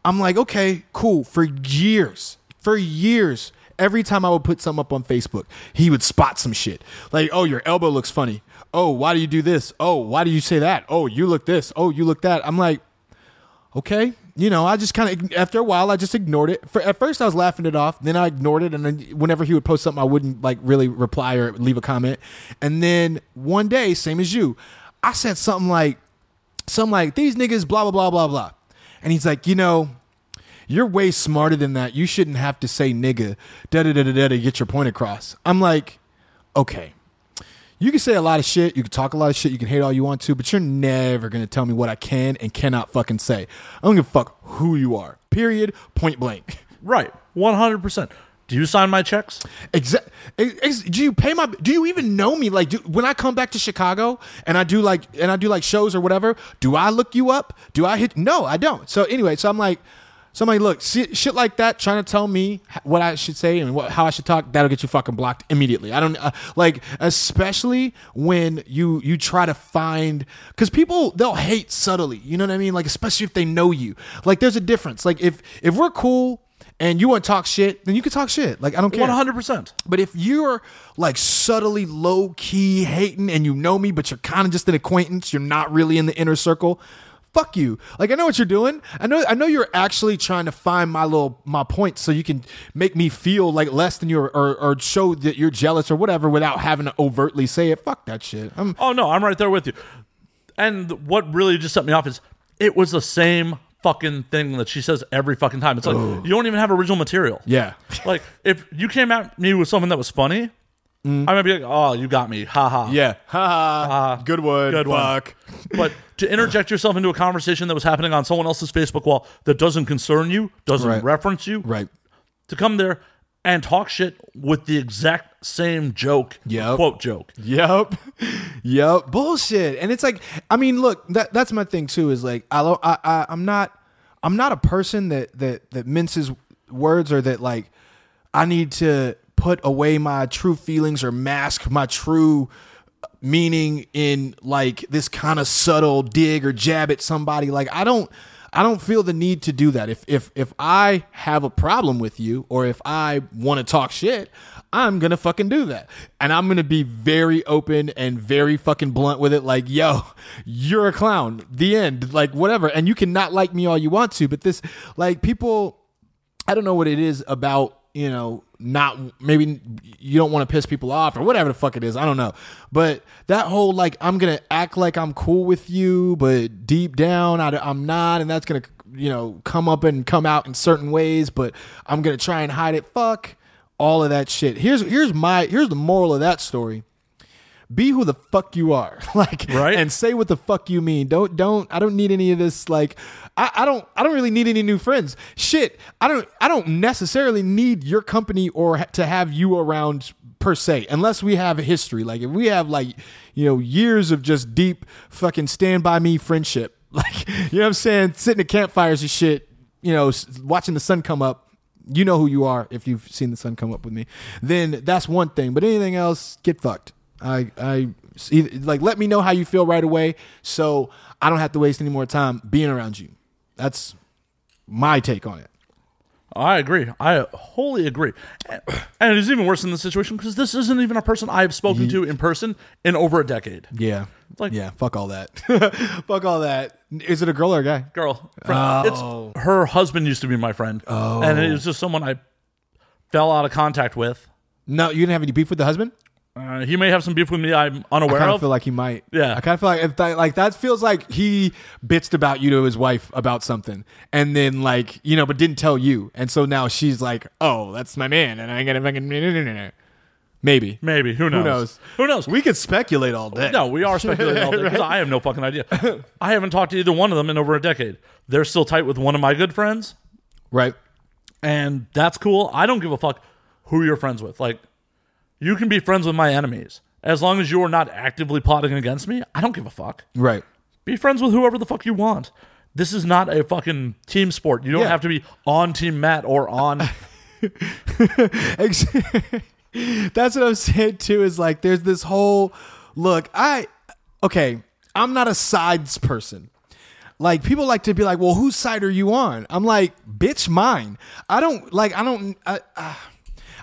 I'm 0.03 0.19
like, 0.19 0.37
okay, 0.37 0.83
cool. 0.93 1.23
For 1.23 1.43
years, 1.43 2.37
for 2.59 2.75
years, 2.75 3.51
every 3.77 4.03
time 4.03 4.25
I 4.25 4.29
would 4.29 4.43
put 4.43 4.61
something 4.61 4.79
up 4.79 4.93
on 4.93 5.03
Facebook, 5.03 5.45
he 5.73 5.89
would 5.89 6.03
spot 6.03 6.39
some 6.39 6.53
shit. 6.53 6.83
Like, 7.11 7.29
oh, 7.31 7.43
your 7.43 7.61
elbow 7.65 7.89
looks 7.89 8.11
funny. 8.11 8.41
Oh, 8.73 8.89
why 8.91 9.13
do 9.13 9.19
you 9.19 9.27
do 9.27 9.41
this? 9.41 9.73
Oh, 9.79 9.97
why 9.97 10.23
do 10.23 10.31
you 10.31 10.41
say 10.41 10.59
that? 10.59 10.85
Oh, 10.87 11.05
you 11.05 11.27
look 11.27 11.45
this. 11.45 11.73
Oh, 11.75 11.89
you 11.89 12.05
look 12.05 12.21
that. 12.21 12.45
I'm 12.47 12.57
like, 12.57 12.81
okay. 13.75 14.13
You 14.37 14.49
know, 14.49 14.65
I 14.65 14.77
just 14.77 14.93
kind 14.93 15.21
of, 15.21 15.33
after 15.33 15.59
a 15.59 15.63
while, 15.63 15.91
I 15.91 15.97
just 15.97 16.15
ignored 16.15 16.49
it. 16.49 16.67
For, 16.69 16.81
at 16.81 16.97
first, 16.97 17.21
I 17.21 17.25
was 17.25 17.35
laughing 17.35 17.65
it 17.65 17.75
off. 17.75 17.99
Then 17.99 18.15
I 18.15 18.27
ignored 18.27 18.63
it. 18.63 18.73
And 18.73 18.85
then 18.85 18.99
whenever 19.17 19.43
he 19.43 19.53
would 19.53 19.65
post 19.65 19.83
something, 19.83 20.01
I 20.01 20.05
wouldn't 20.05 20.41
like 20.41 20.57
really 20.61 20.87
reply 20.87 21.35
or 21.35 21.51
leave 21.51 21.75
a 21.75 21.81
comment. 21.81 22.17
And 22.61 22.81
then 22.81 23.19
one 23.33 23.67
day, 23.67 23.93
same 23.93 24.21
as 24.21 24.33
you, 24.33 24.55
I 25.03 25.13
said 25.13 25.37
something 25.37 25.69
like, 25.69 25.97
something 26.67 26.91
like, 26.91 27.15
these 27.15 27.35
niggas, 27.35 27.67
blah, 27.67 27.83
blah, 27.83 27.91
blah, 27.91 28.09
blah, 28.09 28.27
blah. 28.27 28.51
And 29.01 29.11
he's 29.11 29.25
like, 29.25 29.47
you 29.47 29.55
know, 29.55 29.89
you're 30.67 30.85
way 30.85 31.11
smarter 31.11 31.55
than 31.55 31.73
that. 31.73 31.95
You 31.95 32.05
shouldn't 32.05 32.37
have 32.37 32.59
to 32.61 32.67
say 32.67 32.93
nigga, 32.93 33.35
da 33.69 33.83
da 33.83 33.93
da 33.93 34.03
da 34.03 34.11
da 34.11 34.27
to 34.29 34.39
get 34.39 34.59
your 34.59 34.67
point 34.67 34.87
across. 34.87 35.35
I'm 35.45 35.59
like, 35.59 35.99
okay. 36.55 36.93
You 37.79 37.89
can 37.89 37.99
say 37.99 38.13
a 38.13 38.21
lot 38.21 38.39
of 38.39 38.45
shit, 38.45 38.77
you 38.77 38.83
can 38.83 38.91
talk 38.91 39.15
a 39.15 39.17
lot 39.17 39.31
of 39.31 39.35
shit, 39.35 39.51
you 39.51 39.57
can 39.57 39.67
hate 39.67 39.81
all 39.81 39.91
you 39.91 40.03
want 40.03 40.21
to, 40.21 40.35
but 40.35 40.51
you're 40.51 40.61
never 40.61 41.29
gonna 41.29 41.47
tell 41.47 41.65
me 41.65 41.73
what 41.73 41.89
I 41.89 41.95
can 41.95 42.37
and 42.37 42.53
cannot 42.53 42.91
fucking 42.91 43.17
say. 43.17 43.47
I 43.81 43.87
don't 43.87 43.95
give 43.95 44.05
a 44.05 44.09
fuck 44.09 44.37
who 44.43 44.75
you 44.75 44.95
are. 44.95 45.17
Period. 45.31 45.73
Point 45.95 46.19
blank. 46.19 46.59
Right, 46.83 47.11
100. 47.33 48.09
Do 48.51 48.57
you 48.57 48.65
sign 48.65 48.89
my 48.89 49.01
checks? 49.01 49.39
Exact. 49.73 50.09
Do 50.35 51.01
you 51.01 51.13
pay 51.13 51.33
my? 51.33 51.45
Do 51.45 51.71
you 51.71 51.85
even 51.85 52.17
know 52.17 52.35
me? 52.35 52.49
Like, 52.49 52.67
do, 52.67 52.79
when 52.79 53.05
I 53.05 53.13
come 53.13 53.33
back 53.33 53.51
to 53.51 53.59
Chicago 53.59 54.19
and 54.45 54.57
I 54.57 54.65
do 54.65 54.81
like 54.81 55.03
and 55.17 55.31
I 55.31 55.37
do 55.37 55.47
like 55.47 55.63
shows 55.63 55.95
or 55.95 56.01
whatever, 56.01 56.35
do 56.59 56.75
I 56.75 56.89
look 56.89 57.15
you 57.15 57.29
up? 57.29 57.57
Do 57.71 57.85
I 57.85 57.97
hit? 57.97 58.17
No, 58.17 58.43
I 58.43 58.57
don't. 58.57 58.89
So 58.89 59.05
anyway, 59.05 59.37
so 59.37 59.49
I'm 59.49 59.57
like, 59.57 59.79
somebody 60.33 60.59
look 60.59 60.81
shit, 60.81 61.15
shit 61.15 61.33
like 61.33 61.55
that, 61.57 61.79
trying 61.79 62.03
to 62.03 62.11
tell 62.11 62.27
me 62.27 62.59
what 62.83 63.01
I 63.01 63.15
should 63.15 63.37
say 63.37 63.59
and 63.59 63.73
what, 63.73 63.91
how 63.91 64.05
I 64.05 64.09
should 64.09 64.25
talk. 64.25 64.51
That'll 64.51 64.67
get 64.67 64.83
you 64.83 64.89
fucking 64.89 65.15
blocked 65.15 65.45
immediately. 65.49 65.93
I 65.93 66.01
don't 66.01 66.17
uh, 66.17 66.31
like, 66.57 66.83
especially 66.99 67.93
when 68.13 68.63
you 68.67 68.99
you 69.01 69.17
try 69.17 69.45
to 69.45 69.53
find 69.53 70.25
because 70.49 70.69
people 70.69 71.11
they'll 71.11 71.35
hate 71.35 71.71
subtly. 71.71 72.17
You 72.17 72.37
know 72.37 72.43
what 72.47 72.53
I 72.53 72.57
mean? 72.57 72.73
Like, 72.73 72.85
especially 72.85 73.23
if 73.23 73.33
they 73.33 73.45
know 73.45 73.71
you. 73.71 73.95
Like, 74.25 74.41
there's 74.41 74.57
a 74.57 74.61
difference. 74.61 75.05
Like, 75.05 75.21
if 75.21 75.41
if 75.61 75.77
we're 75.77 75.89
cool. 75.89 76.41
And 76.81 76.99
you 76.99 77.09
want 77.09 77.23
to 77.23 77.27
talk 77.27 77.45
shit, 77.45 77.85
then 77.85 77.93
you 77.95 78.01
can 78.01 78.11
talk 78.11 78.27
shit. 78.27 78.59
Like 78.59 78.75
I 78.75 78.81
don't 78.81 78.89
care. 78.89 79.01
100. 79.01 79.35
percent 79.35 79.73
But 79.85 79.99
if 79.99 80.15
you're 80.15 80.63
like 80.97 81.15
subtly 81.15 81.85
low 81.85 82.29
key 82.35 82.85
hating 82.85 83.29
and 83.29 83.45
you 83.45 83.53
know 83.53 83.77
me, 83.77 83.91
but 83.91 84.09
you're 84.09 84.17
kind 84.17 84.47
of 84.47 84.51
just 84.51 84.67
an 84.67 84.73
acquaintance, 84.73 85.31
you're 85.31 85.43
not 85.43 85.71
really 85.71 85.99
in 85.99 86.07
the 86.07 86.15
inner 86.17 86.35
circle. 86.35 86.81
Fuck 87.35 87.55
you. 87.55 87.77
Like 87.99 88.09
I 88.09 88.15
know 88.15 88.25
what 88.25 88.39
you're 88.39 88.47
doing. 88.47 88.81
I 88.99 89.05
know. 89.05 89.23
I 89.27 89.35
know 89.35 89.45
you're 89.45 89.69
actually 89.75 90.17
trying 90.17 90.45
to 90.45 90.51
find 90.51 90.89
my 90.89 91.03
little 91.05 91.39
my 91.45 91.63
points 91.63 92.01
so 92.01 92.11
you 92.11 92.23
can 92.23 92.43
make 92.73 92.95
me 92.95 93.09
feel 93.09 93.53
like 93.53 93.71
less 93.71 93.99
than 93.99 94.09
you 94.09 94.17
or, 94.19 94.35
or, 94.35 94.55
or 94.55 94.79
show 94.79 95.13
that 95.13 95.37
you're 95.37 95.51
jealous 95.51 95.91
or 95.91 95.95
whatever 95.95 96.31
without 96.31 96.61
having 96.61 96.87
to 96.87 96.95
overtly 96.97 97.45
say 97.45 97.69
it. 97.69 97.79
Fuck 97.79 98.07
that 98.07 98.23
shit. 98.23 98.51
I'm 98.57 98.75
Oh 98.79 98.91
no, 98.91 99.11
I'm 99.11 99.23
right 99.23 99.37
there 99.37 99.51
with 99.51 99.67
you. 99.67 99.73
And 100.57 101.07
what 101.07 101.31
really 101.31 101.59
just 101.59 101.75
set 101.75 101.85
me 101.85 101.93
off 101.93 102.07
is 102.07 102.21
it 102.59 102.75
was 102.75 102.89
the 102.89 103.01
same 103.01 103.59
fucking 103.83 104.23
thing 104.23 104.57
that 104.57 104.67
she 104.69 104.81
says 104.81 105.03
every 105.11 105.35
fucking 105.35 105.59
time. 105.61 105.77
It's 105.77 105.87
like 105.87 105.95
you 105.95 106.29
don't 106.29 106.47
even 106.47 106.59
have 106.59 106.71
original 106.71 106.97
material. 106.97 107.41
yeah. 107.45 107.73
Like 108.05 108.21
if 108.43 108.65
you 108.71 108.87
came 108.87 109.11
at 109.11 109.37
me 109.39 109.53
with 109.53 109.67
something 109.67 109.89
that 109.89 109.97
was 109.97 110.09
funny, 110.09 110.49
mm. 111.05 111.27
I 111.29 111.33
might 111.33 111.41
be 111.43 111.53
like, 111.53 111.63
"Oh, 111.65 111.93
you 111.93 112.07
got 112.07 112.29
me, 112.29 112.45
ha 112.45 112.69
ha." 112.69 112.89
Yeah. 112.91 113.15
Ha 113.27 113.47
ha. 114.17 114.21
Good 114.23 114.39
one. 114.39 114.71
Good 114.71 114.87
one. 114.87 114.99
Fuck. 114.99 115.35
But 115.75 115.91
to 116.17 116.31
interject 116.31 116.69
yourself 116.71 116.95
into 116.97 117.09
a 117.09 117.13
conversation 117.13 117.67
that 117.67 117.73
was 117.73 117.83
happening 117.83 118.13
on 118.13 118.25
someone 118.25 118.45
else's 118.47 118.71
Facebook 118.71 119.05
wall 119.05 119.27
that 119.45 119.57
doesn't 119.57 119.85
concern 119.85 120.29
you, 120.31 120.51
doesn't 120.65 120.87
Right. 120.89 121.03
reference 121.03 121.47
you, 121.47 121.59
Right. 121.59 121.87
to 122.47 122.55
come 122.55 122.77
there 122.77 123.01
and 123.43 123.63
talk 123.63 123.89
shit 123.89 124.17
with 124.35 124.65
the 124.65 124.77
exact 124.77 125.43
same 125.45 125.93
joke, 125.93 126.39
Yep. 126.45 126.75
quote 126.75 126.99
joke. 126.99 127.31
Yep. 127.37 127.95
Yep. 128.63 129.07
Bullshit. 129.07 129.79
And 129.79 129.91
it's 129.91 130.03
like, 130.03 130.21
I 130.51 130.55
mean, 130.57 130.79
look, 130.81 131.07
that 131.09 131.33
that's 131.33 131.51
my 131.51 131.63
thing 131.63 131.87
too. 131.87 132.11
Is 132.11 132.23
like, 132.23 132.45
I, 132.51 132.59
lo- 132.61 132.79
I, 132.83 132.97
I 133.03 133.25
I'm 133.27 133.43
not, 133.45 133.75
I'm 134.21 134.35
not 134.35 134.51
a 134.51 134.57
person 134.57 135.09
that 135.09 135.35
that 135.39 135.71
that 135.71 135.87
minces 135.87 136.31
words 136.69 137.11
or 137.11 137.21
that 137.21 137.39
like, 137.41 137.71
I 138.33 138.45
need 138.45 138.71
to 138.73 139.15
put 139.35 139.59
away 139.63 139.97
my 139.97 140.27
true 140.27 140.55
feelings 140.55 141.03
or 141.03 141.11
mask 141.11 141.71
my 141.71 141.87
true 141.87 142.49
meaning 143.21 143.87
in 143.93 144.35
like 144.43 144.85
this 144.89 145.07
kind 145.07 145.39
of 145.39 145.47
subtle 145.47 146.03
dig 146.03 146.45
or 146.45 146.53
jab 146.53 146.91
at 146.91 147.01
somebody. 147.01 147.49
Like, 147.51 147.67
I 147.71 147.83
don't. 147.83 148.09
I 148.53 148.63
don't 148.63 148.81
feel 148.81 149.01
the 149.01 149.13
need 149.13 149.43
to 149.43 149.53
do 149.53 149.71
that. 149.71 149.89
If 149.89 150.03
if 150.07 150.29
if 150.35 150.53
I 150.59 151.05
have 151.11 151.43
a 151.43 151.49
problem 151.49 151.99
with 151.99 152.19
you 152.19 152.45
or 152.49 152.65
if 152.65 152.81
I 152.83 153.21
want 153.33 153.59
to 153.59 153.63
talk 153.63 153.91
shit, 153.91 154.29
I'm 154.73 154.99
gonna 154.99 155.17
fucking 155.17 155.47
do 155.47 155.65
that. 155.65 155.89
And 156.19 156.33
I'm 156.33 156.47
gonna 156.49 156.63
be 156.63 156.83
very 156.83 157.45
open 157.45 157.89
and 157.91 158.19
very 158.19 158.57
fucking 158.57 158.91
blunt 158.91 159.19
with 159.19 159.33
it. 159.33 159.43
Like, 159.43 159.69
yo, 159.69 160.01
you're 160.45 160.87
a 160.87 160.93
clown. 160.93 161.45
The 161.49 161.77
end. 161.77 162.13
Like, 162.13 162.33
whatever. 162.33 162.67
And 162.67 162.87
you 162.87 162.95
can 162.95 163.13
not 163.13 163.31
like 163.31 163.53
me 163.53 163.65
all 163.65 163.77
you 163.77 163.89
want 163.89 164.11
to, 164.13 164.27
but 164.27 164.41
this, 164.41 164.61
like, 164.97 165.21
people, 165.21 165.79
I 166.45 166.53
don't 166.53 166.65
know 166.65 166.75
what 166.75 166.87
it 166.87 166.99
is 166.99 167.23
about, 167.27 167.79
you 167.93 168.09
know, 168.09 168.43
not 168.61 169.21
maybe 169.21 169.59
you 169.99 170.17
don't 170.17 170.31
want 170.31 170.47
to 170.47 170.51
piss 170.51 170.65
people 170.65 170.91
off 170.91 171.17
or 171.17 171.23
whatever 171.23 171.49
the 171.49 171.53
fuck 171.53 171.75
it 171.75 171.83
is. 171.83 171.95
I 171.95 172.05
don't 172.05 172.17
know. 172.17 172.33
But 172.71 173.03
that 173.27 173.47
whole 173.47 173.73
like, 173.73 173.97
I'm 174.01 174.17
to 174.35 174.43
act 174.51 174.77
like 174.77 174.97
I'm 174.97 175.13
cool 175.13 175.45
with 175.45 175.69
you, 175.69 176.15
but 176.17 176.65
deep 176.65 176.95
down, 176.95 177.41
I, 177.41 177.69
am 177.69 177.85
not. 177.85 178.21
And 178.21 178.29
that's 178.29 178.45
to, 178.61 178.69
you 178.93 179.09
know, 179.09 179.41
come 179.43 179.67
up 179.67 179.83
and 179.83 180.05
come 180.05 180.25
out 180.25 180.47
in 180.47 180.53
certain 180.53 180.91
ways, 180.91 181.29
but 181.29 181.53
I'm 181.85 182.01
to 182.17 182.23
try 182.23 182.41
and 182.41 182.51
hide 182.51 182.75
it. 182.75 182.85
Fuck 182.85 183.35
all 183.77 184.03
of 184.03 184.09
that 184.11 184.29
shit. 184.29 184.57
Here's, 184.57 184.81
here's 184.81 185.13
my, 185.13 185.45
here's 185.45 185.69
the 185.69 185.75
moral 185.75 186.13
of 186.13 186.19
that 186.19 186.39
story 186.41 186.83
be 187.75 187.89
who 187.89 188.03
the 188.05 188.13
fuck 188.13 188.55
you 188.55 188.73
are 188.73 188.99
like 189.15 189.45
Right. 189.49 189.75
and 189.75 189.91
say 189.91 190.13
what 190.13 190.27
the 190.27 190.37
fuck 190.37 190.69
you 190.69 190.81
mean 190.81 191.07
don't 191.07 191.35
don't 191.35 191.67
i 191.71 191.79
don't 191.79 191.95
need 191.95 192.11
any 192.11 192.31
of 192.31 192.39
this 192.39 192.69
like 192.69 192.97
I, 193.37 193.51
I 193.55 193.65
don't 193.65 193.85
i 193.95 194.03
don't 194.03 194.13
really 194.13 194.31
need 194.31 194.47
any 194.47 194.63
new 194.63 194.77
friends 194.77 195.15
shit 195.35 195.79
i 196.01 196.07
don't 196.07 196.27
i 196.39 196.47
don't 196.47 196.67
necessarily 196.67 197.43
need 197.43 197.83
your 197.83 198.01
company 198.01 198.49
or 198.49 198.77
ha- 198.77 198.85
to 198.93 199.05
have 199.05 199.31
you 199.31 199.57
around 199.57 200.13
per 200.39 200.55
se 200.55 200.87
unless 200.89 201.21
we 201.21 201.35
have 201.35 201.59
a 201.59 201.63
history 201.63 202.03
like 202.03 202.21
if 202.21 202.29
we 202.31 202.47
have 202.47 202.67
like 202.69 202.87
you 203.35 203.45
know 203.45 203.59
years 203.59 204.11
of 204.11 204.21
just 204.21 204.53
deep 204.55 204.85
fucking 205.09 205.47
stand 205.47 205.83
by 205.83 205.99
me 205.99 206.17
friendship 206.17 206.77
Like, 206.93 207.25
you 207.53 207.59
know 207.59 207.63
what 207.63 207.67
I'm 207.67 207.73
saying? 207.73 208.13
Sitting 208.15 208.41
at 208.41 208.49
campfires 208.49 209.01
and 209.01 209.09
shit, 209.09 209.47
you 209.81 209.93
know, 209.93 210.09
s- 210.09 210.27
watching 210.43 210.73
the 210.73 210.81
sun 210.81 211.01
come 211.01 211.21
up. 211.21 211.47
You 211.87 212.03
know 212.03 212.17
who 212.17 212.27
you 212.27 212.43
are 212.43 212.67
if 212.69 212.85
you've 212.85 213.07
seen 213.09 213.31
the 213.31 213.37
sun 213.37 213.55
come 213.55 213.71
up 213.71 213.85
with 213.85 213.93
me. 213.93 214.07
Then 214.41 214.81
that's 214.83 215.07
one 215.07 215.29
thing. 215.29 215.53
But 215.53 215.63
anything 215.63 215.95
else, 215.95 216.37
get 216.43 216.59
fucked. 216.59 216.91
I, 217.21 217.51
I, 217.57 217.89
like, 218.61 218.81
let 218.81 218.97
me 218.97 219.07
know 219.07 219.21
how 219.21 219.31
you 219.31 219.45
feel 219.45 219.65
right 219.65 219.83
away 219.83 220.15
so 220.41 220.89
I 221.21 221.29
don't 221.29 221.39
have 221.39 221.51
to 221.53 221.59
waste 221.59 221.81
any 221.81 221.89
more 221.89 222.05
time 222.05 222.41
being 222.49 222.69
around 222.69 222.99
you. 222.99 223.09
That's 223.55 223.95
my 224.67 224.99
take 224.99 225.27
on 225.27 225.39
it. 225.39 225.47
I 226.33 226.59
agree. 226.59 226.87
I 226.99 227.25
wholly 227.33 227.85
agree. 227.87 228.13
And 228.47 229.17
it's 229.17 229.29
even 229.29 229.45
worse 229.45 229.65
in 229.65 229.71
this 229.71 229.81
situation 229.81 230.15
because 230.15 230.35
this 230.35 230.55
isn't 230.55 230.79
even 230.79 230.95
a 230.95 231.01
person 231.01 231.29
I've 231.29 231.53
spoken 231.53 231.89
to 231.89 232.03
in 232.05 232.15
person 232.17 232.55
in 232.85 232.95
over 232.95 233.19
a 233.19 233.25
decade. 233.25 233.67
Yeah. 233.73 234.05
Like- 234.39 234.53
yeah, 234.53 234.69
fuck 234.71 234.95
all 234.95 235.07
that. 235.07 235.39
fuck 236.07 236.23
all 236.23 236.39
that. 236.39 236.79
Is 236.91 237.21
it 237.21 237.27
a 237.27 237.33
girl 237.33 237.53
or 237.53 237.59
a 237.59 237.63
guy? 237.63 237.85
Girl, 237.93 238.31
friend, 238.45 238.87
Oh. 238.87 239.31
it's 239.33 239.43
her 239.43 239.65
husband 239.65 240.07
used 240.07 240.21
to 240.21 240.27
be 240.27 240.37
my 240.37 240.53
friend, 240.53 240.81
Oh. 240.87 241.21
and 241.21 241.37
it 241.37 241.49
oh. 241.49 241.51
was 241.51 241.65
just 241.65 241.79
someone 241.79 242.03
I 242.03 242.15
fell 243.11 243.31
out 243.31 243.43
of 243.43 243.51
contact 243.51 243.95
with. 243.97 244.27
No, 244.67 244.89
you 244.89 244.99
didn't 245.01 245.11
have 245.11 245.23
any 245.23 245.31
beef 245.33 245.49
with 245.49 245.57
the 245.57 245.65
husband? 245.65 245.91
Uh, 246.33 246.65
he 246.65 246.77
may 246.77 246.89
have 246.89 247.03
some 247.03 247.13
beef 247.13 247.29
with 247.29 247.41
me 247.41 247.51
I'm 247.53 247.83
I 247.91 247.97
unaware 247.97 248.19
kind 248.19 248.31
of 248.31 248.39
feel 248.39 248.47
like 248.47 248.63
he 248.63 248.71
might. 248.71 249.03
Yeah. 249.11 249.35
I 249.35 249.41
kind 249.41 249.53
of 249.53 249.59
feel 249.59 249.67
like 249.67 249.83
if 249.83 249.95
that, 249.97 250.17
like 250.17 250.35
that 250.35 250.55
feels 250.55 250.81
like 250.81 251.11
he 251.11 251.51
bitched 251.85 252.13
about 252.13 252.39
you 252.39 252.49
to 252.51 252.63
his 252.63 252.77
wife 252.77 253.11
about 253.13 253.43
something, 253.43 253.83
and 254.13 254.33
then 254.35 254.61
like 254.61 255.01
you 255.03 255.17
know, 255.17 255.25
but 255.25 255.37
didn't 255.37 255.57
tell 255.57 255.77
you, 255.77 256.09
and 256.13 256.31
so 256.31 256.45
now 256.45 256.69
she's 256.69 257.01
like, 257.01 257.27
"Oh, 257.41 257.73
that's 257.73 257.97
my 257.97 258.07
man," 258.07 258.39
and 258.39 258.49
I 258.49 258.63
gotta 258.63 258.79
fucking 258.79 259.09
maybe. 260.41 260.79
Maybe 260.81 261.13
who 261.13 261.29
knows? 261.29 261.43
Who 261.43 261.49
knows? 261.49 261.79
Who 261.97 262.07
knows? 262.07 262.27
We 262.29 262.41
could 262.41 262.55
speculate 262.55 263.13
all 263.13 263.29
day. 263.29 263.51
no, 263.51 263.67
we 263.67 263.83
are 263.83 263.99
speculating 263.99 264.41
all 264.41 264.51
day 264.51 264.63
because 264.63 264.79
I 264.81 264.97
have 264.97 265.09
no 265.09 265.19
fucking 265.19 265.43
idea. 265.43 265.65
I 266.21 266.31
haven't 266.31 266.51
talked 266.51 266.71
to 266.71 266.77
either 266.77 266.93
one 266.93 267.11
of 267.11 267.17
them 267.17 267.29
in 267.29 267.37
over 267.37 267.55
a 267.55 267.61
decade. 267.61 267.97
They're 268.29 268.45
still 268.45 268.63
tight 268.63 268.85
with 268.85 268.97
one 268.97 269.15
of 269.15 269.21
my 269.21 269.33
good 269.33 269.53
friends, 269.53 269.95
right? 270.49 270.75
and 271.43 271.87
that's 271.93 272.17
cool. 272.17 272.49
I 272.53 272.65
don't 272.67 272.79
give 272.79 272.91
a 272.91 272.97
fuck 272.97 273.21
who 273.65 273.83
you're 273.83 273.97
friends 273.97 274.21
with. 274.23 274.39
Like, 274.39 274.59
you 275.41 275.57
can 275.57 275.67
be 275.67 275.79
friends 275.79 276.05
with 276.07 276.15
my 276.15 276.33
enemies 276.33 276.79
as 277.03 277.21
long 277.21 277.41
as 277.41 277.51
you 277.51 277.61
are 277.63 277.67
not 277.69 277.89
actively 277.89 278.39
plotting 278.39 278.71
against 278.73 279.07
me. 279.09 279.21
I 279.35 279.41
don't 279.41 279.53
give 279.55 279.65
a 279.65 279.69
fuck. 279.71 280.05
Right. 280.15 280.43
Be 280.85 280.95
friends 280.95 281.21
with 281.21 281.31
whoever 281.33 281.57
the 281.57 281.65
fuck 281.65 281.85
you 281.85 281.93
want. 281.93 282.31
This 282.73 282.93
is 282.93 283.03
not 283.03 283.27
a 283.27 283.43
fucking 283.43 283.95
team 284.05 284.31
sport. 284.31 284.63
You 284.63 284.71
don't 284.71 284.81
Yeah. 284.83 284.87
have 284.87 285.01
to 285.01 285.09
be 285.09 285.23
on 285.45 285.73
Team 285.73 285.99
Matt 285.99 286.23
or 286.23 286.47
on. 286.47 286.81
Ex- 288.57 288.85
That's 290.13 290.35
what 290.35 290.43
I'm 290.45 290.55
saying 290.55 290.97
too. 290.97 291.23
Is 291.23 291.39
like 291.39 291.61
there's 291.61 291.81
this 291.81 292.03
whole 292.03 292.53
look. 292.95 293.29
I 293.33 293.67
okay. 294.23 294.61
I'm 294.95 295.13
not 295.13 295.27
a 295.27 295.35
sides 295.35 295.97
person. 295.97 296.49
Like 297.19 297.43
people 297.43 297.65
like 297.65 297.83
to 297.83 297.93
be 297.93 298.03
like, 298.03 298.19
well, 298.19 298.33
whose 298.33 298.55
side 298.55 298.83
are 298.83 298.89
you 298.89 299.13
on? 299.13 299.45
I'm 299.49 299.63
like, 299.63 299.93
bitch, 300.07 300.49
mine. 300.49 300.97
I 301.29 301.39
don't 301.39 301.73
like. 301.73 301.95
I 301.97 302.03
don't. 302.03 302.37
I, 302.45 302.59
uh, 302.75 302.95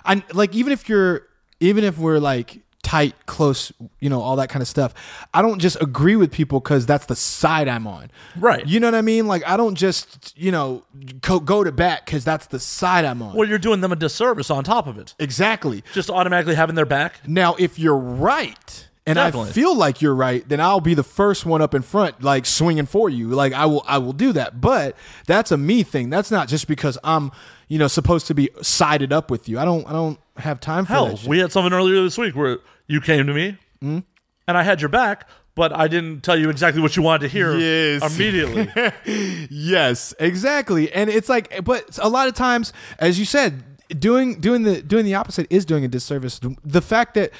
I 0.05 0.23
like 0.33 0.55
even 0.55 0.71
if 0.73 0.87
you're 0.89 1.27
even 1.59 1.83
if 1.83 1.97
we're 1.97 2.19
like 2.19 2.59
tight, 2.81 3.13
close, 3.25 3.71
you 3.99 4.09
know, 4.09 4.19
all 4.21 4.35
that 4.37 4.49
kind 4.49 4.61
of 4.61 4.67
stuff. 4.67 4.93
I 5.33 5.41
don't 5.41 5.59
just 5.59 5.79
agree 5.81 6.15
with 6.15 6.31
people 6.31 6.59
because 6.59 6.85
that's 6.85 7.05
the 7.05 7.15
side 7.15 7.67
I'm 7.67 7.85
on. 7.85 8.09
Right. 8.37 8.65
You 8.65 8.79
know 8.79 8.87
what 8.87 8.95
I 8.95 9.01
mean? 9.01 9.27
Like 9.27 9.47
I 9.47 9.57
don't 9.57 9.75
just 9.75 10.33
you 10.37 10.51
know 10.51 10.83
go, 11.21 11.39
go 11.39 11.63
to 11.63 11.71
bat 11.71 12.05
because 12.05 12.23
that's 12.25 12.47
the 12.47 12.59
side 12.59 13.05
I'm 13.05 13.21
on. 13.21 13.35
well, 13.35 13.47
you're 13.47 13.59
doing 13.59 13.81
them 13.81 13.91
a 13.91 13.95
disservice 13.95 14.49
on 14.49 14.63
top 14.63 14.87
of 14.87 14.97
it. 14.97 15.13
exactly. 15.19 15.83
Just 15.93 16.09
automatically 16.09 16.55
having 16.55 16.75
their 16.75 16.85
back. 16.85 17.27
Now, 17.27 17.55
if 17.59 17.77
you're 17.77 17.97
right, 17.97 18.87
and 19.09 19.15
Definitely. 19.15 19.49
I 19.49 19.53
feel 19.53 19.75
like 19.75 20.01
you're 20.01 20.13
right, 20.15 20.47
then 20.47 20.59
I'll 20.61 20.79
be 20.81 20.93
the 20.93 21.03
first 21.03 21.45
one 21.45 21.61
up 21.61 21.73
in 21.73 21.81
front, 21.81 22.21
like 22.21 22.45
swinging 22.45 22.85
for 22.85 23.09
you. 23.09 23.29
Like 23.29 23.53
I 23.53 23.65
will, 23.65 23.83
I 23.87 23.97
will 23.97 24.13
do 24.13 24.31
that. 24.33 24.61
But 24.61 24.95
that's 25.25 25.51
a 25.51 25.57
me 25.57 25.83
thing. 25.83 26.09
That's 26.09 26.29
not 26.31 26.47
just 26.47 26.67
because 26.67 26.97
I'm, 27.03 27.31
you 27.67 27.79
know, 27.79 27.87
supposed 27.87 28.27
to 28.27 28.33
be 28.35 28.49
sided 28.61 29.11
up 29.11 29.31
with 29.31 29.49
you. 29.49 29.57
I 29.59 29.65
don't, 29.65 29.87
I 29.87 29.91
don't 29.93 30.19
have 30.37 30.59
time 30.59 30.85
for 30.85 30.93
Hell, 30.93 31.19
we 31.27 31.39
had 31.39 31.51
something 31.51 31.73
earlier 31.73 32.01
this 32.03 32.17
week 32.17 32.35
where 32.35 32.59
you 32.87 33.01
came 33.01 33.25
to 33.27 33.33
me 33.33 33.57
Hmm? 33.81 33.99
and 34.47 34.57
I 34.57 34.63
had 34.63 34.79
your 34.81 34.89
back, 34.89 35.27
but 35.55 35.73
I 35.73 35.87
didn't 35.87 36.21
tell 36.21 36.37
you 36.39 36.49
exactly 36.49 36.81
what 36.81 36.95
you 36.95 37.01
wanted 37.03 37.21
to 37.23 37.27
hear 37.29 37.55
Yes. 37.57 38.15
immediately. 38.15 38.69
yes, 39.49 40.13
exactly. 40.19 40.91
And 40.91 41.09
it's 41.09 41.29
like, 41.29 41.63
but 41.63 41.97
a 42.01 42.09
lot 42.09 42.27
of 42.27 42.33
times, 42.33 42.73
as 42.99 43.17
you 43.19 43.25
said, 43.25 43.63
doing 43.99 44.39
doing 44.39 44.63
the 44.63 44.81
doing 44.81 45.03
the 45.05 45.15
opposite 45.15 45.47
is 45.49 45.65
doing 45.65 45.83
a 45.83 45.87
disservice. 45.87 46.39
The 46.63 46.81
fact 46.81 47.15
that 47.15 47.31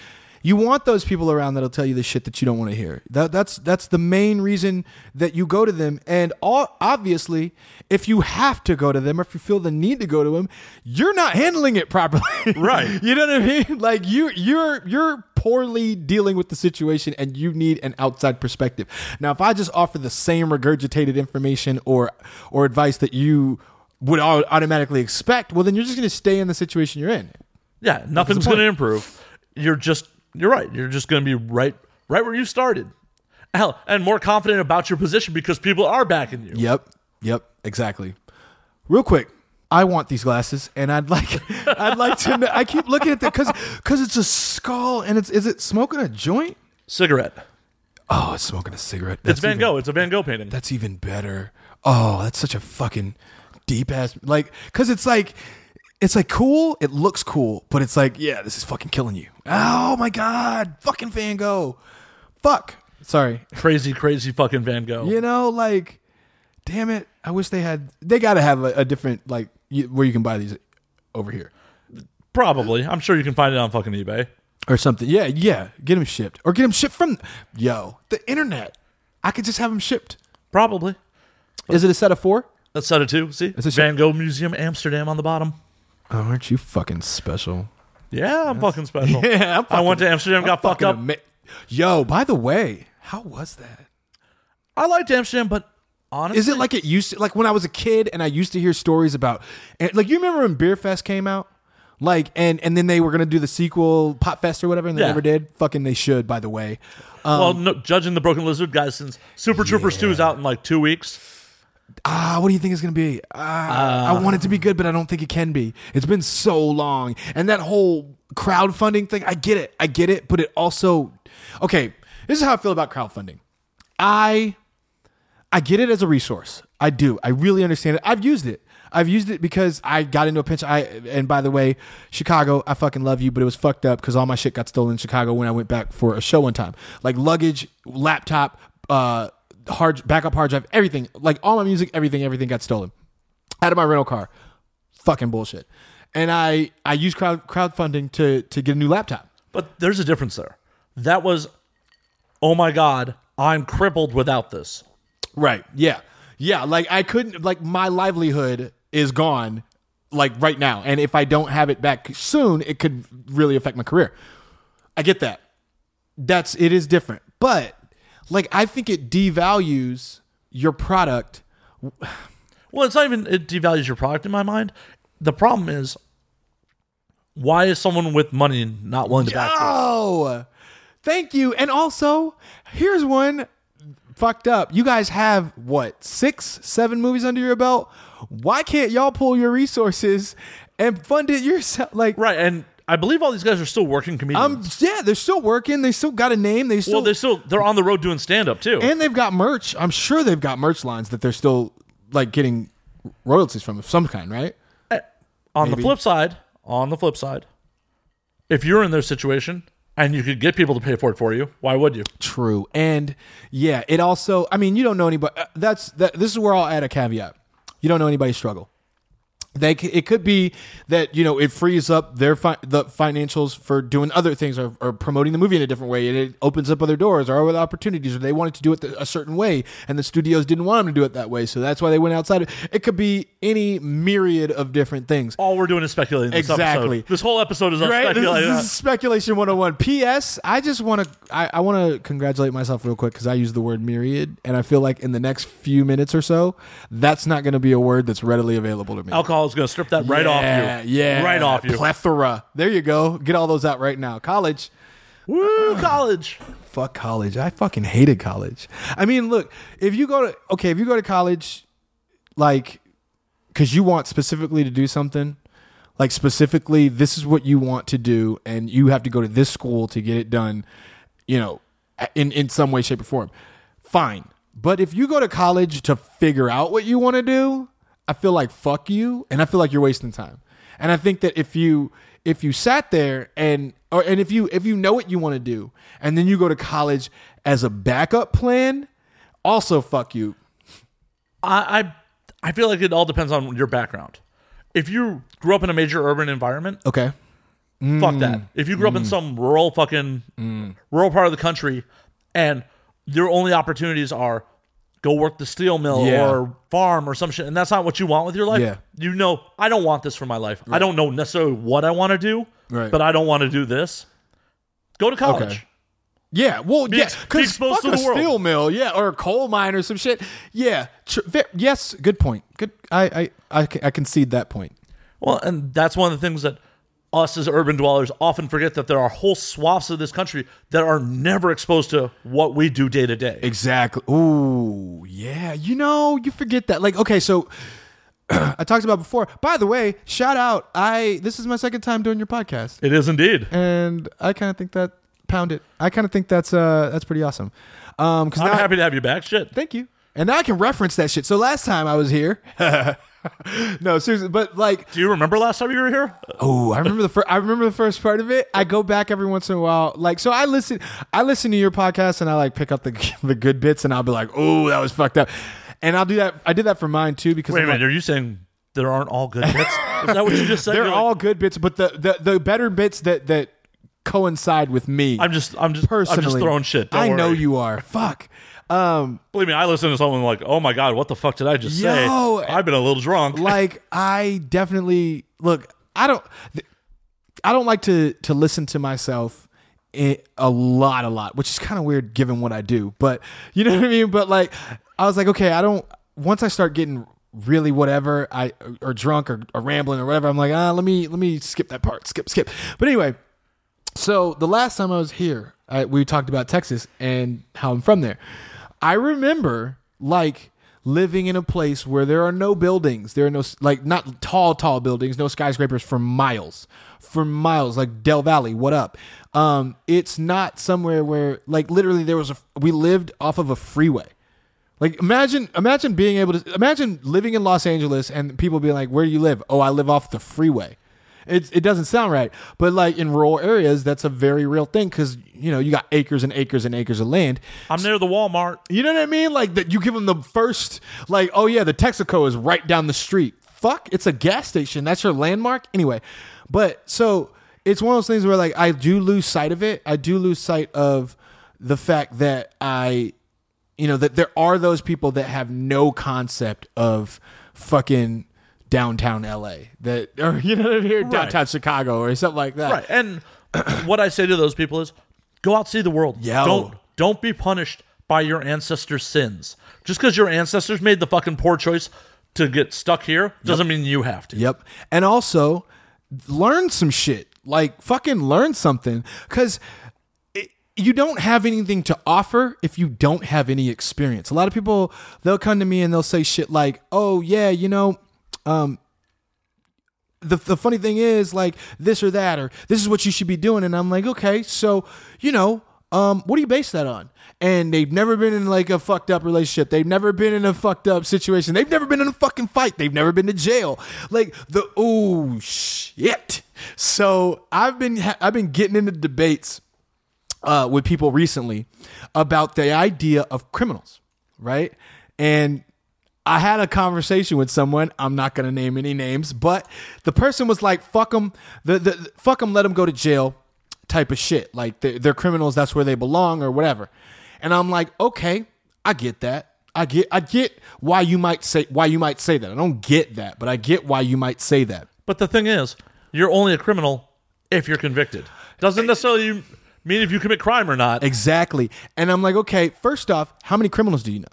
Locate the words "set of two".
82.81-83.31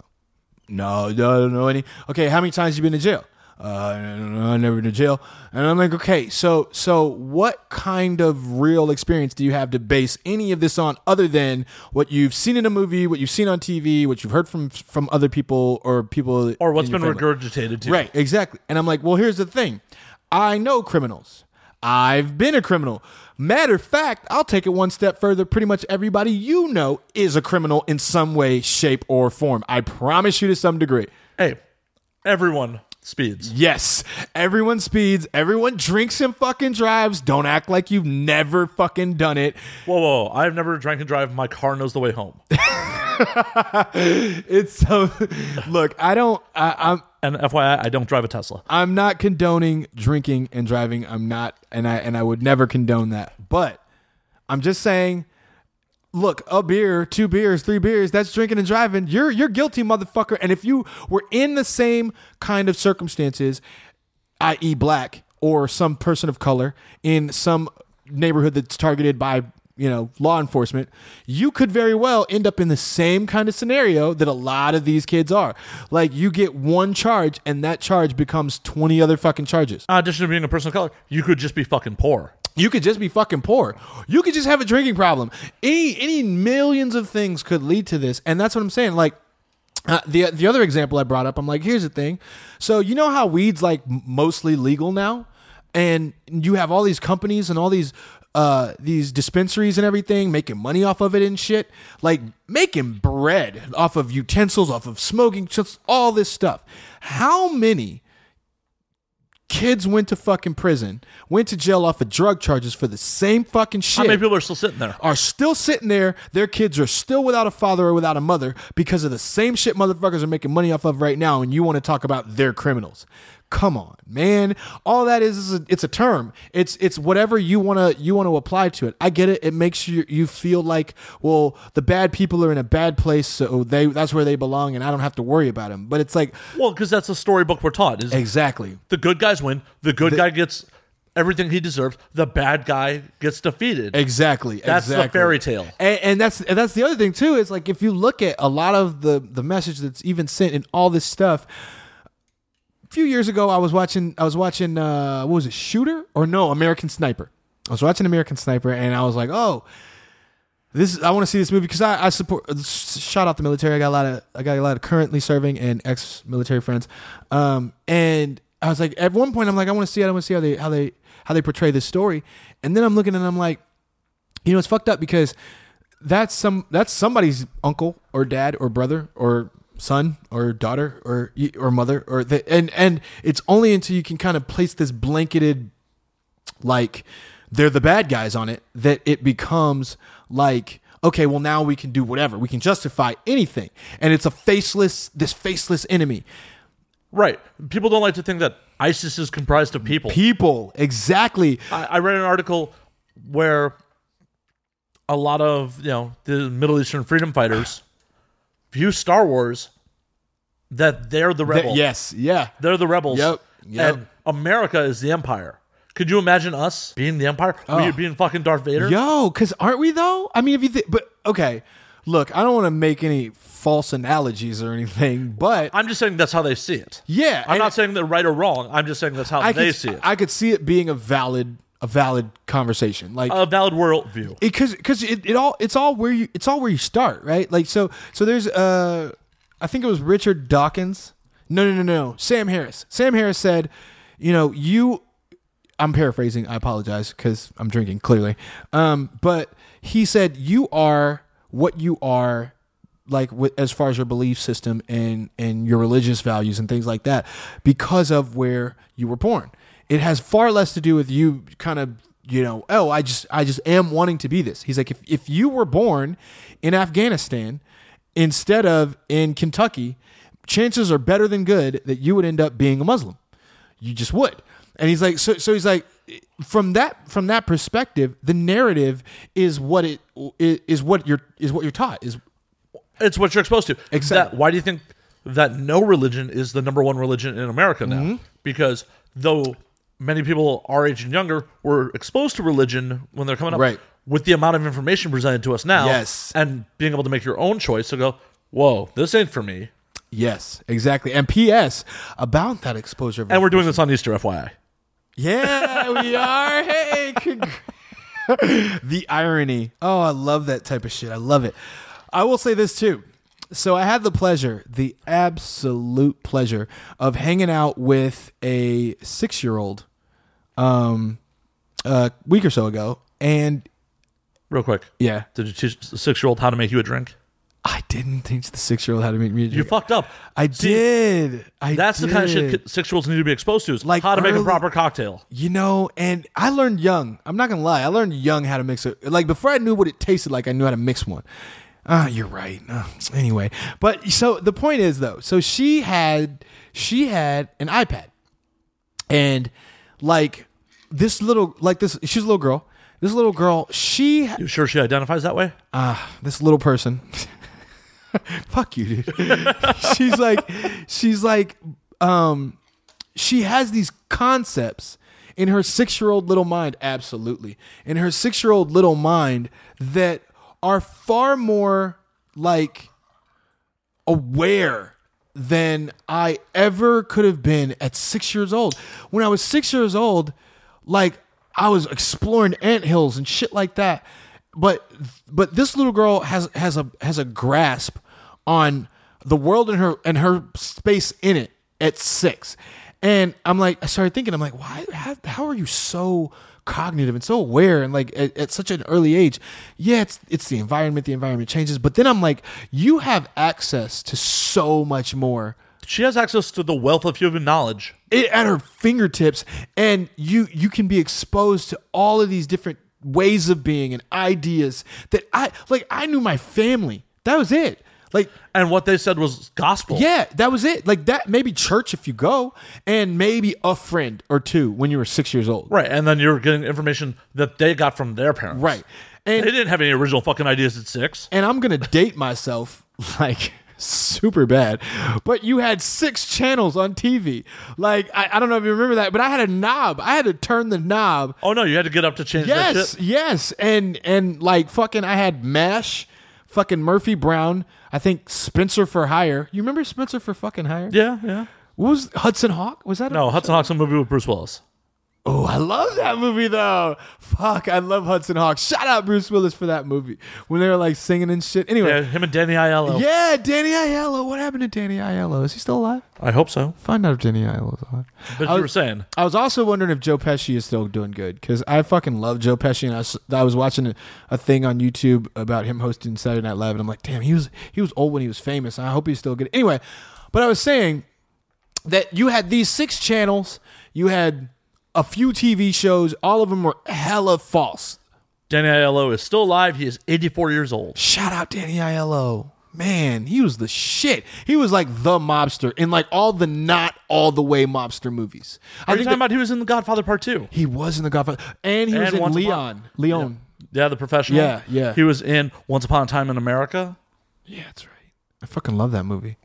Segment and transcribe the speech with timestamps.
[0.67, 1.83] No, I don't know any.
[2.09, 3.23] Okay, how many times you been to jail?
[3.59, 5.19] Uh, no, I never been to jail.
[5.51, 9.79] And I'm like, okay, so so what kind of real experience do you have to
[9.79, 13.31] base any of this on, other than what you've seen in a movie, what you've
[13.31, 17.01] seen on TV, what you've heard from from other people or people, Or what's been
[17.01, 17.15] family?
[17.15, 17.93] regurgitated to you.
[17.93, 18.59] Right, exactly.
[18.69, 19.81] And I'm like, well, here's the thing.
[20.31, 21.43] I know criminals.
[21.81, 23.01] I've been a criminal.
[23.37, 25.45] Matter of fact, I'll take it one step further.
[25.45, 29.63] Pretty much everybody you know is a criminal in some way, shape, or form.
[29.69, 31.05] I promise you to some degree.
[31.37, 31.57] Hey,
[32.25, 33.53] everyone speeds.
[33.53, 37.21] Yes, everyone speeds, everyone drinks and fucking drives.
[37.21, 39.55] Don't act like you've never fucking done it.
[39.85, 40.29] Whoa, whoa!
[40.29, 41.33] I've never drank and drive.
[41.35, 42.39] My car knows the way home.
[43.93, 45.11] It's so.
[45.67, 46.41] Look, I don't.
[46.55, 47.01] I, I'm.
[47.23, 48.63] And FYI, I don't drive a Tesla.
[48.69, 51.05] I'm not condoning drinking and driving.
[51.05, 53.33] I'm not, and I and I would never condone that.
[53.49, 53.83] But
[54.47, 55.25] I'm just saying,
[56.13, 59.07] look, a beer, two beers, three beers, that's drinking and driving.
[59.07, 60.37] You're you're guilty, motherfucker.
[60.41, 63.61] And if you were in the same kind of circumstances,
[64.39, 67.69] i.e., black or some person of color in some
[68.09, 69.43] neighborhood that's targeted by
[69.77, 70.89] you know law enforcement
[71.25, 74.75] you could very well end up in the same kind of scenario that a lot
[74.75, 75.55] of these kids are.
[75.91, 79.85] Like you get one charge and that charge becomes 20 other fucking charges.
[79.89, 82.33] In addition to being a person of color, you could just be fucking poor.
[82.55, 83.75] you could just be fucking poor.
[84.07, 85.31] You could just have a drinking problem.
[85.61, 88.93] Any any millions of things could lead to this and that's what i'm saying.
[88.93, 89.13] Like
[89.87, 92.19] uh, the the other example I brought up, I'm like, here's the thing.
[92.59, 95.27] So you know how weed's like mostly legal now,
[95.73, 97.93] and you have all these companies and all these
[98.37, 101.71] uh these dispensaries and everything making money off of it and shit,
[102.03, 106.63] like making bread off of utensils, off of smoking, just all this stuff.
[106.99, 108.03] How many
[109.49, 113.43] kids went to fucking prison, went to jail off of drug charges for the same
[113.43, 114.03] fucking shit?
[114.03, 114.95] How many people are still sitting there?
[115.01, 116.15] are still sitting there.
[116.33, 119.55] Their kids are still without a father or without a mother because of the same
[119.55, 121.41] shit motherfuckers are making money off of right now.
[121.41, 123.07] And you want to talk about their criminals?
[123.49, 124.57] Come on, man.
[124.85, 126.33] All that is is a, it's a term.
[126.51, 128.95] It's it's whatever you want to you want to apply to it.
[128.99, 129.39] I get it.
[129.41, 133.25] It makes you you feel like well the bad people are in a bad place,
[133.25, 135.87] so they that's where they belong, and I don't have to worry about them.
[135.87, 138.03] But it's like Well, because that's the storybook we're taught.
[138.03, 139.61] Is exactly the good guys win.
[139.81, 140.65] The good guy gets
[141.15, 141.97] everything he deserves.
[142.13, 143.95] The bad guy gets defeated.
[143.95, 144.57] Exactly.
[144.57, 145.67] That's the fairy tale.
[145.79, 147.35] And, and that's and that's the other thing too.
[147.35, 150.53] Is like if you look at a lot of the the message that's even sent
[150.53, 151.47] in all this stuff.
[152.97, 154.15] Few years ago, I was watching.
[154.17, 154.75] I was watching.
[154.75, 155.53] Uh, what was it?
[155.53, 156.49] Shooter or no?
[156.49, 157.29] American Sniper.
[157.69, 159.65] I was watching American Sniper, and I was like, oh.
[160.73, 162.45] This I want to see this movie because I, I support.
[162.65, 163.75] Shout out the military.
[163.75, 166.59] I got a lot of I got a lot of currently serving and ex military
[166.59, 166.87] friends,
[167.29, 170.07] um, and I was like at one point I'm like I want to see it.
[170.07, 170.93] I want to see how they how they
[171.25, 172.23] how they portray this story,
[172.63, 173.59] and then I'm looking and I'm like,
[174.43, 175.35] you know, it's fucked up because
[176.01, 181.71] that's some that's somebody's uncle or dad or brother or son or daughter or or
[181.71, 185.69] mother or the, and and it's only until you can kind of place this blanketed
[186.63, 187.03] like
[187.51, 189.97] they're the bad guys on it that it becomes
[190.29, 192.37] like okay well now we can do whatever.
[192.37, 193.69] We can justify anything.
[194.01, 196.23] And it's a faceless this faceless enemy.
[197.11, 197.39] Right.
[197.69, 200.11] People don't like to think that ISIS is comprised of people.
[200.11, 200.71] people.
[200.75, 201.59] Exactly.
[201.71, 202.73] I, I read an article
[203.29, 203.75] where
[205.09, 207.83] a lot of you know the Middle Eastern freedom fighters
[208.71, 209.69] view Star Wars
[210.71, 211.75] that they're the Th- rebel.
[211.75, 212.49] yes, yeah.
[212.59, 213.19] They're the rebels.
[213.19, 213.95] Yep, yep.
[213.95, 215.59] And America is the empire.
[215.97, 217.55] Could you imagine us being the empire?
[217.67, 217.91] We oh.
[217.91, 218.87] being fucking Darth Vader?
[218.87, 220.29] Yo, because aren't we though?
[220.35, 221.63] I mean, if you think, but okay,
[222.05, 226.17] look, I don't want to make any false analogies or anything, but I'm just saying
[226.17, 227.01] that's how they see it.
[227.07, 228.69] yeah, I'm not saying they're right or wrong.
[228.71, 229.99] I'm just saying that's how I they could, see it.
[230.03, 234.39] I could see it being a valid, a valid conversation, like a valid worldview.
[234.39, 237.51] because because it, it all it's all where you it's all where you start right?
[237.51, 239.11] Like so so there's uh
[239.61, 241.13] i think it was richard dawkins.
[241.49, 242.85] No no no no sam harris.
[242.89, 243.69] Sam harris said
[244.17, 245.03] you know you
[245.79, 248.35] i'm paraphrasing i apologize because i'm drinking clearly.
[248.73, 252.53] Um but he said you are what you are
[253.09, 256.85] like with, as far as your belief system and and your religious values and things
[256.87, 257.25] like that
[257.63, 259.51] because of where you were born
[259.89, 261.95] it has far less to do with you kind of
[262.29, 264.99] you know oh i just i just am wanting to be this he's like if,
[265.07, 266.17] if you were born
[266.61, 267.59] in afghanistan
[268.15, 269.95] instead of in kentucky
[270.45, 273.17] chances are better than good that you would end up being a muslim
[273.79, 274.41] you just would
[274.77, 275.85] and he's like so so he's like
[276.43, 279.03] from that from that perspective the narrative
[279.35, 279.99] is what it
[280.37, 282.17] is what you're is what you're taught is
[282.99, 283.77] It's what you're exposed to.
[283.91, 284.31] Exactly.
[284.31, 284.81] That- why do you think
[285.25, 288.01] that no religion is the number one religion in America now?
[288.01, 288.15] Mm-hmm.
[288.43, 289.55] Because though
[289.99, 293.79] many people our age and younger were exposed to religion when they're coming up, Right.
[294.05, 296.31] with the amount of information presented to us now, Yes.
[296.35, 298.15] and being able to make your own choice to go,
[298.51, 299.69] whoa, this ain't for me.
[300.09, 301.11] Yes, exactly.
[301.13, 301.83] And P.S.
[302.17, 303.23] about that exposure.
[303.23, 304.51] Of And we're doing this on Easter, FYI.
[305.15, 306.63] yeah, we are.
[306.67, 307.49] Hey, congr-
[308.83, 309.71] the irony.
[309.81, 311.11] Oh, I love that type of shit.
[311.11, 311.55] I love it.
[312.11, 313.03] I will say this too.
[313.51, 316.67] So I had the pleasure, the absolute pleasure
[316.99, 319.85] of hanging out with a six-year-old,
[320.57, 321.19] um,
[321.85, 323.67] a week or so ago, and
[324.49, 324.83] Real quick.
[324.99, 327.15] yeah, Did you teach the six year old how to make you a drink?
[327.65, 329.43] I didn't teach the six-year-old how to make me.
[329.43, 329.57] A drink.
[329.57, 330.07] You fucked up.
[330.37, 331.45] I See, did.
[331.61, 333.83] I That's the kind of shit six year olds need to be exposed to is
[333.83, 335.25] Like how to make a proper cocktail.
[335.29, 337.19] You know, and I learned young.
[337.25, 337.81] I'm not gonna lie.
[337.81, 339.03] I learned young how to mix it.
[339.11, 341.23] Like before I knew what it tasted like, I knew how to mix one.
[341.85, 342.61] Ah, you're right.
[342.69, 343.49] Ah, anyway,
[343.81, 345.19] but so the point is though.
[345.19, 348.05] So she had she had an iPad,
[349.09, 349.51] and
[350.01, 350.46] like
[350.91, 351.97] this little like this.
[352.03, 352.65] She's a little girl.
[352.99, 353.67] This little girl.
[353.71, 355.53] She You sure she identifies that way?
[355.73, 357.01] ah, this little person.
[358.47, 359.55] Fuck you, dude.
[359.95, 360.49] she's like,
[360.87, 361.57] she's like,
[362.01, 362.57] um,
[363.15, 364.97] she has these concepts
[365.35, 369.49] in her six year old little mind, absolutely, in her six year old little mind
[369.79, 370.23] that
[370.63, 371.99] are far more
[372.35, 372.89] like
[374.07, 374.95] aware
[375.35, 378.75] than I ever could have been at six years old.
[379.11, 380.33] When I was six years old,
[380.87, 381.19] like
[381.55, 384.03] I was exploring ant hills and shit like that.
[384.55, 384.89] But
[385.29, 387.97] but this little girl has has a has a grasp
[388.47, 388.87] on
[389.25, 392.57] the world and her and her space in it at six.
[393.03, 394.85] And I'm like, I started thinking, I'm like, why?
[394.91, 396.31] How, how are you so
[396.65, 399.39] cognitive and so aware and like at, at such an early age?
[399.77, 401.05] Yeah, it's it's the environment.
[401.05, 406.03] The environment changes, but then I'm like, you have access to so much more She
[406.03, 407.95] has access to the wealth of human knowledge.
[408.11, 409.43] It, at her fingertips
[409.75, 414.03] and you you can be exposed to all of these different ways of being and
[414.11, 417.03] ideas that I like I knew my family.
[417.25, 417.81] That was it.
[418.13, 419.97] Like And what they said was gospel.
[419.99, 420.87] yeah, that was it.
[420.87, 422.53] Like that maybe church if you go
[422.85, 425.67] and maybe a friend or two when you were 6 years old.
[425.69, 425.87] Right.
[425.91, 428.61] And then you're getting information that they got from their parents.
[428.63, 428.83] Right.
[429.25, 431.27] And they didn't have any original fucking ideas at six.
[431.33, 432.85] and I'm going to date myself
[433.19, 434.81] like super bad.
[435.23, 437.43] But you had six channels on TV.
[437.77, 439.99] Like I, I don't know if you remember that, but I had a knob.
[440.01, 442.47] I had to turn the knob Oh no, you had to get up to change
[442.47, 443.01] Yes, shit.
[443.01, 446.07] yes, and and like fucking, I had Mash,
[446.47, 447.65] fucking Murphy Brown.
[447.91, 449.47] I think Spencer for Hire.
[449.51, 450.89] You remember Spencer for fucking Hire?
[450.91, 451.45] Yeah, yeah.
[451.75, 452.85] What was Hudson Hawk?
[452.85, 454.61] Was that a- No, Hudson Hawk's a movie with Bruce Willis.
[455.29, 456.95] Oh, I love that movie though.
[457.19, 458.57] Fuck, I love Hudson Hawk.
[458.57, 461.69] Shout out Bruce Willis for that movie when they were like singing and shit.
[461.69, 462.99] Anyway, Yeah, him and Danny Aiello.
[462.99, 464.25] yeah, Danny Aiello.
[464.25, 465.43] What happened to Danny Aiello?
[465.43, 466.01] Is he still alive?
[466.21, 466.73] I hope so.
[466.77, 468.05] Find out if Danny Aiello's alive.
[468.39, 470.87] But I you was- were saying, I was also wondering if Joe Pesci is still
[470.87, 473.95] doing good because I fucking love Joe Pesci, and I was, I was watching a,
[474.29, 477.33] a thing on YouTube about him hosting Saturday Night Live, and I'm like, damn, he
[477.33, 478.79] was he was old when he was famous.
[478.79, 479.49] I hope he's still good.
[479.53, 479.79] Anyway,
[480.31, 481.03] but I was saying
[481.85, 483.59] that you had these six channels,
[483.93, 484.49] you had
[484.97, 487.99] a few TV shows, all of them were hella false.
[488.49, 489.75] Danny Aiello is still alive.
[489.77, 490.97] He is 84 years old.
[490.97, 492.51] Shout out Danny Aiello.
[492.73, 494.23] Man, he was the shit.
[494.45, 498.59] He was like the mobster in like all the not all the way mobster movies.
[498.87, 500.47] I Are you think talking that- about he was in The Godfather Part 2?
[500.51, 502.83] he was in the Godfather, and he was And in Once Upon- Leon.
[502.97, 503.39] Leon.
[503.71, 504.37] Yeah, the professional.
[504.39, 504.93] Yeah, yeah.
[504.93, 506.97] He was in Once Upon a Time in America.
[507.45, 507.93] Yeah, that's right.
[508.41, 509.37] I fucking love that movie.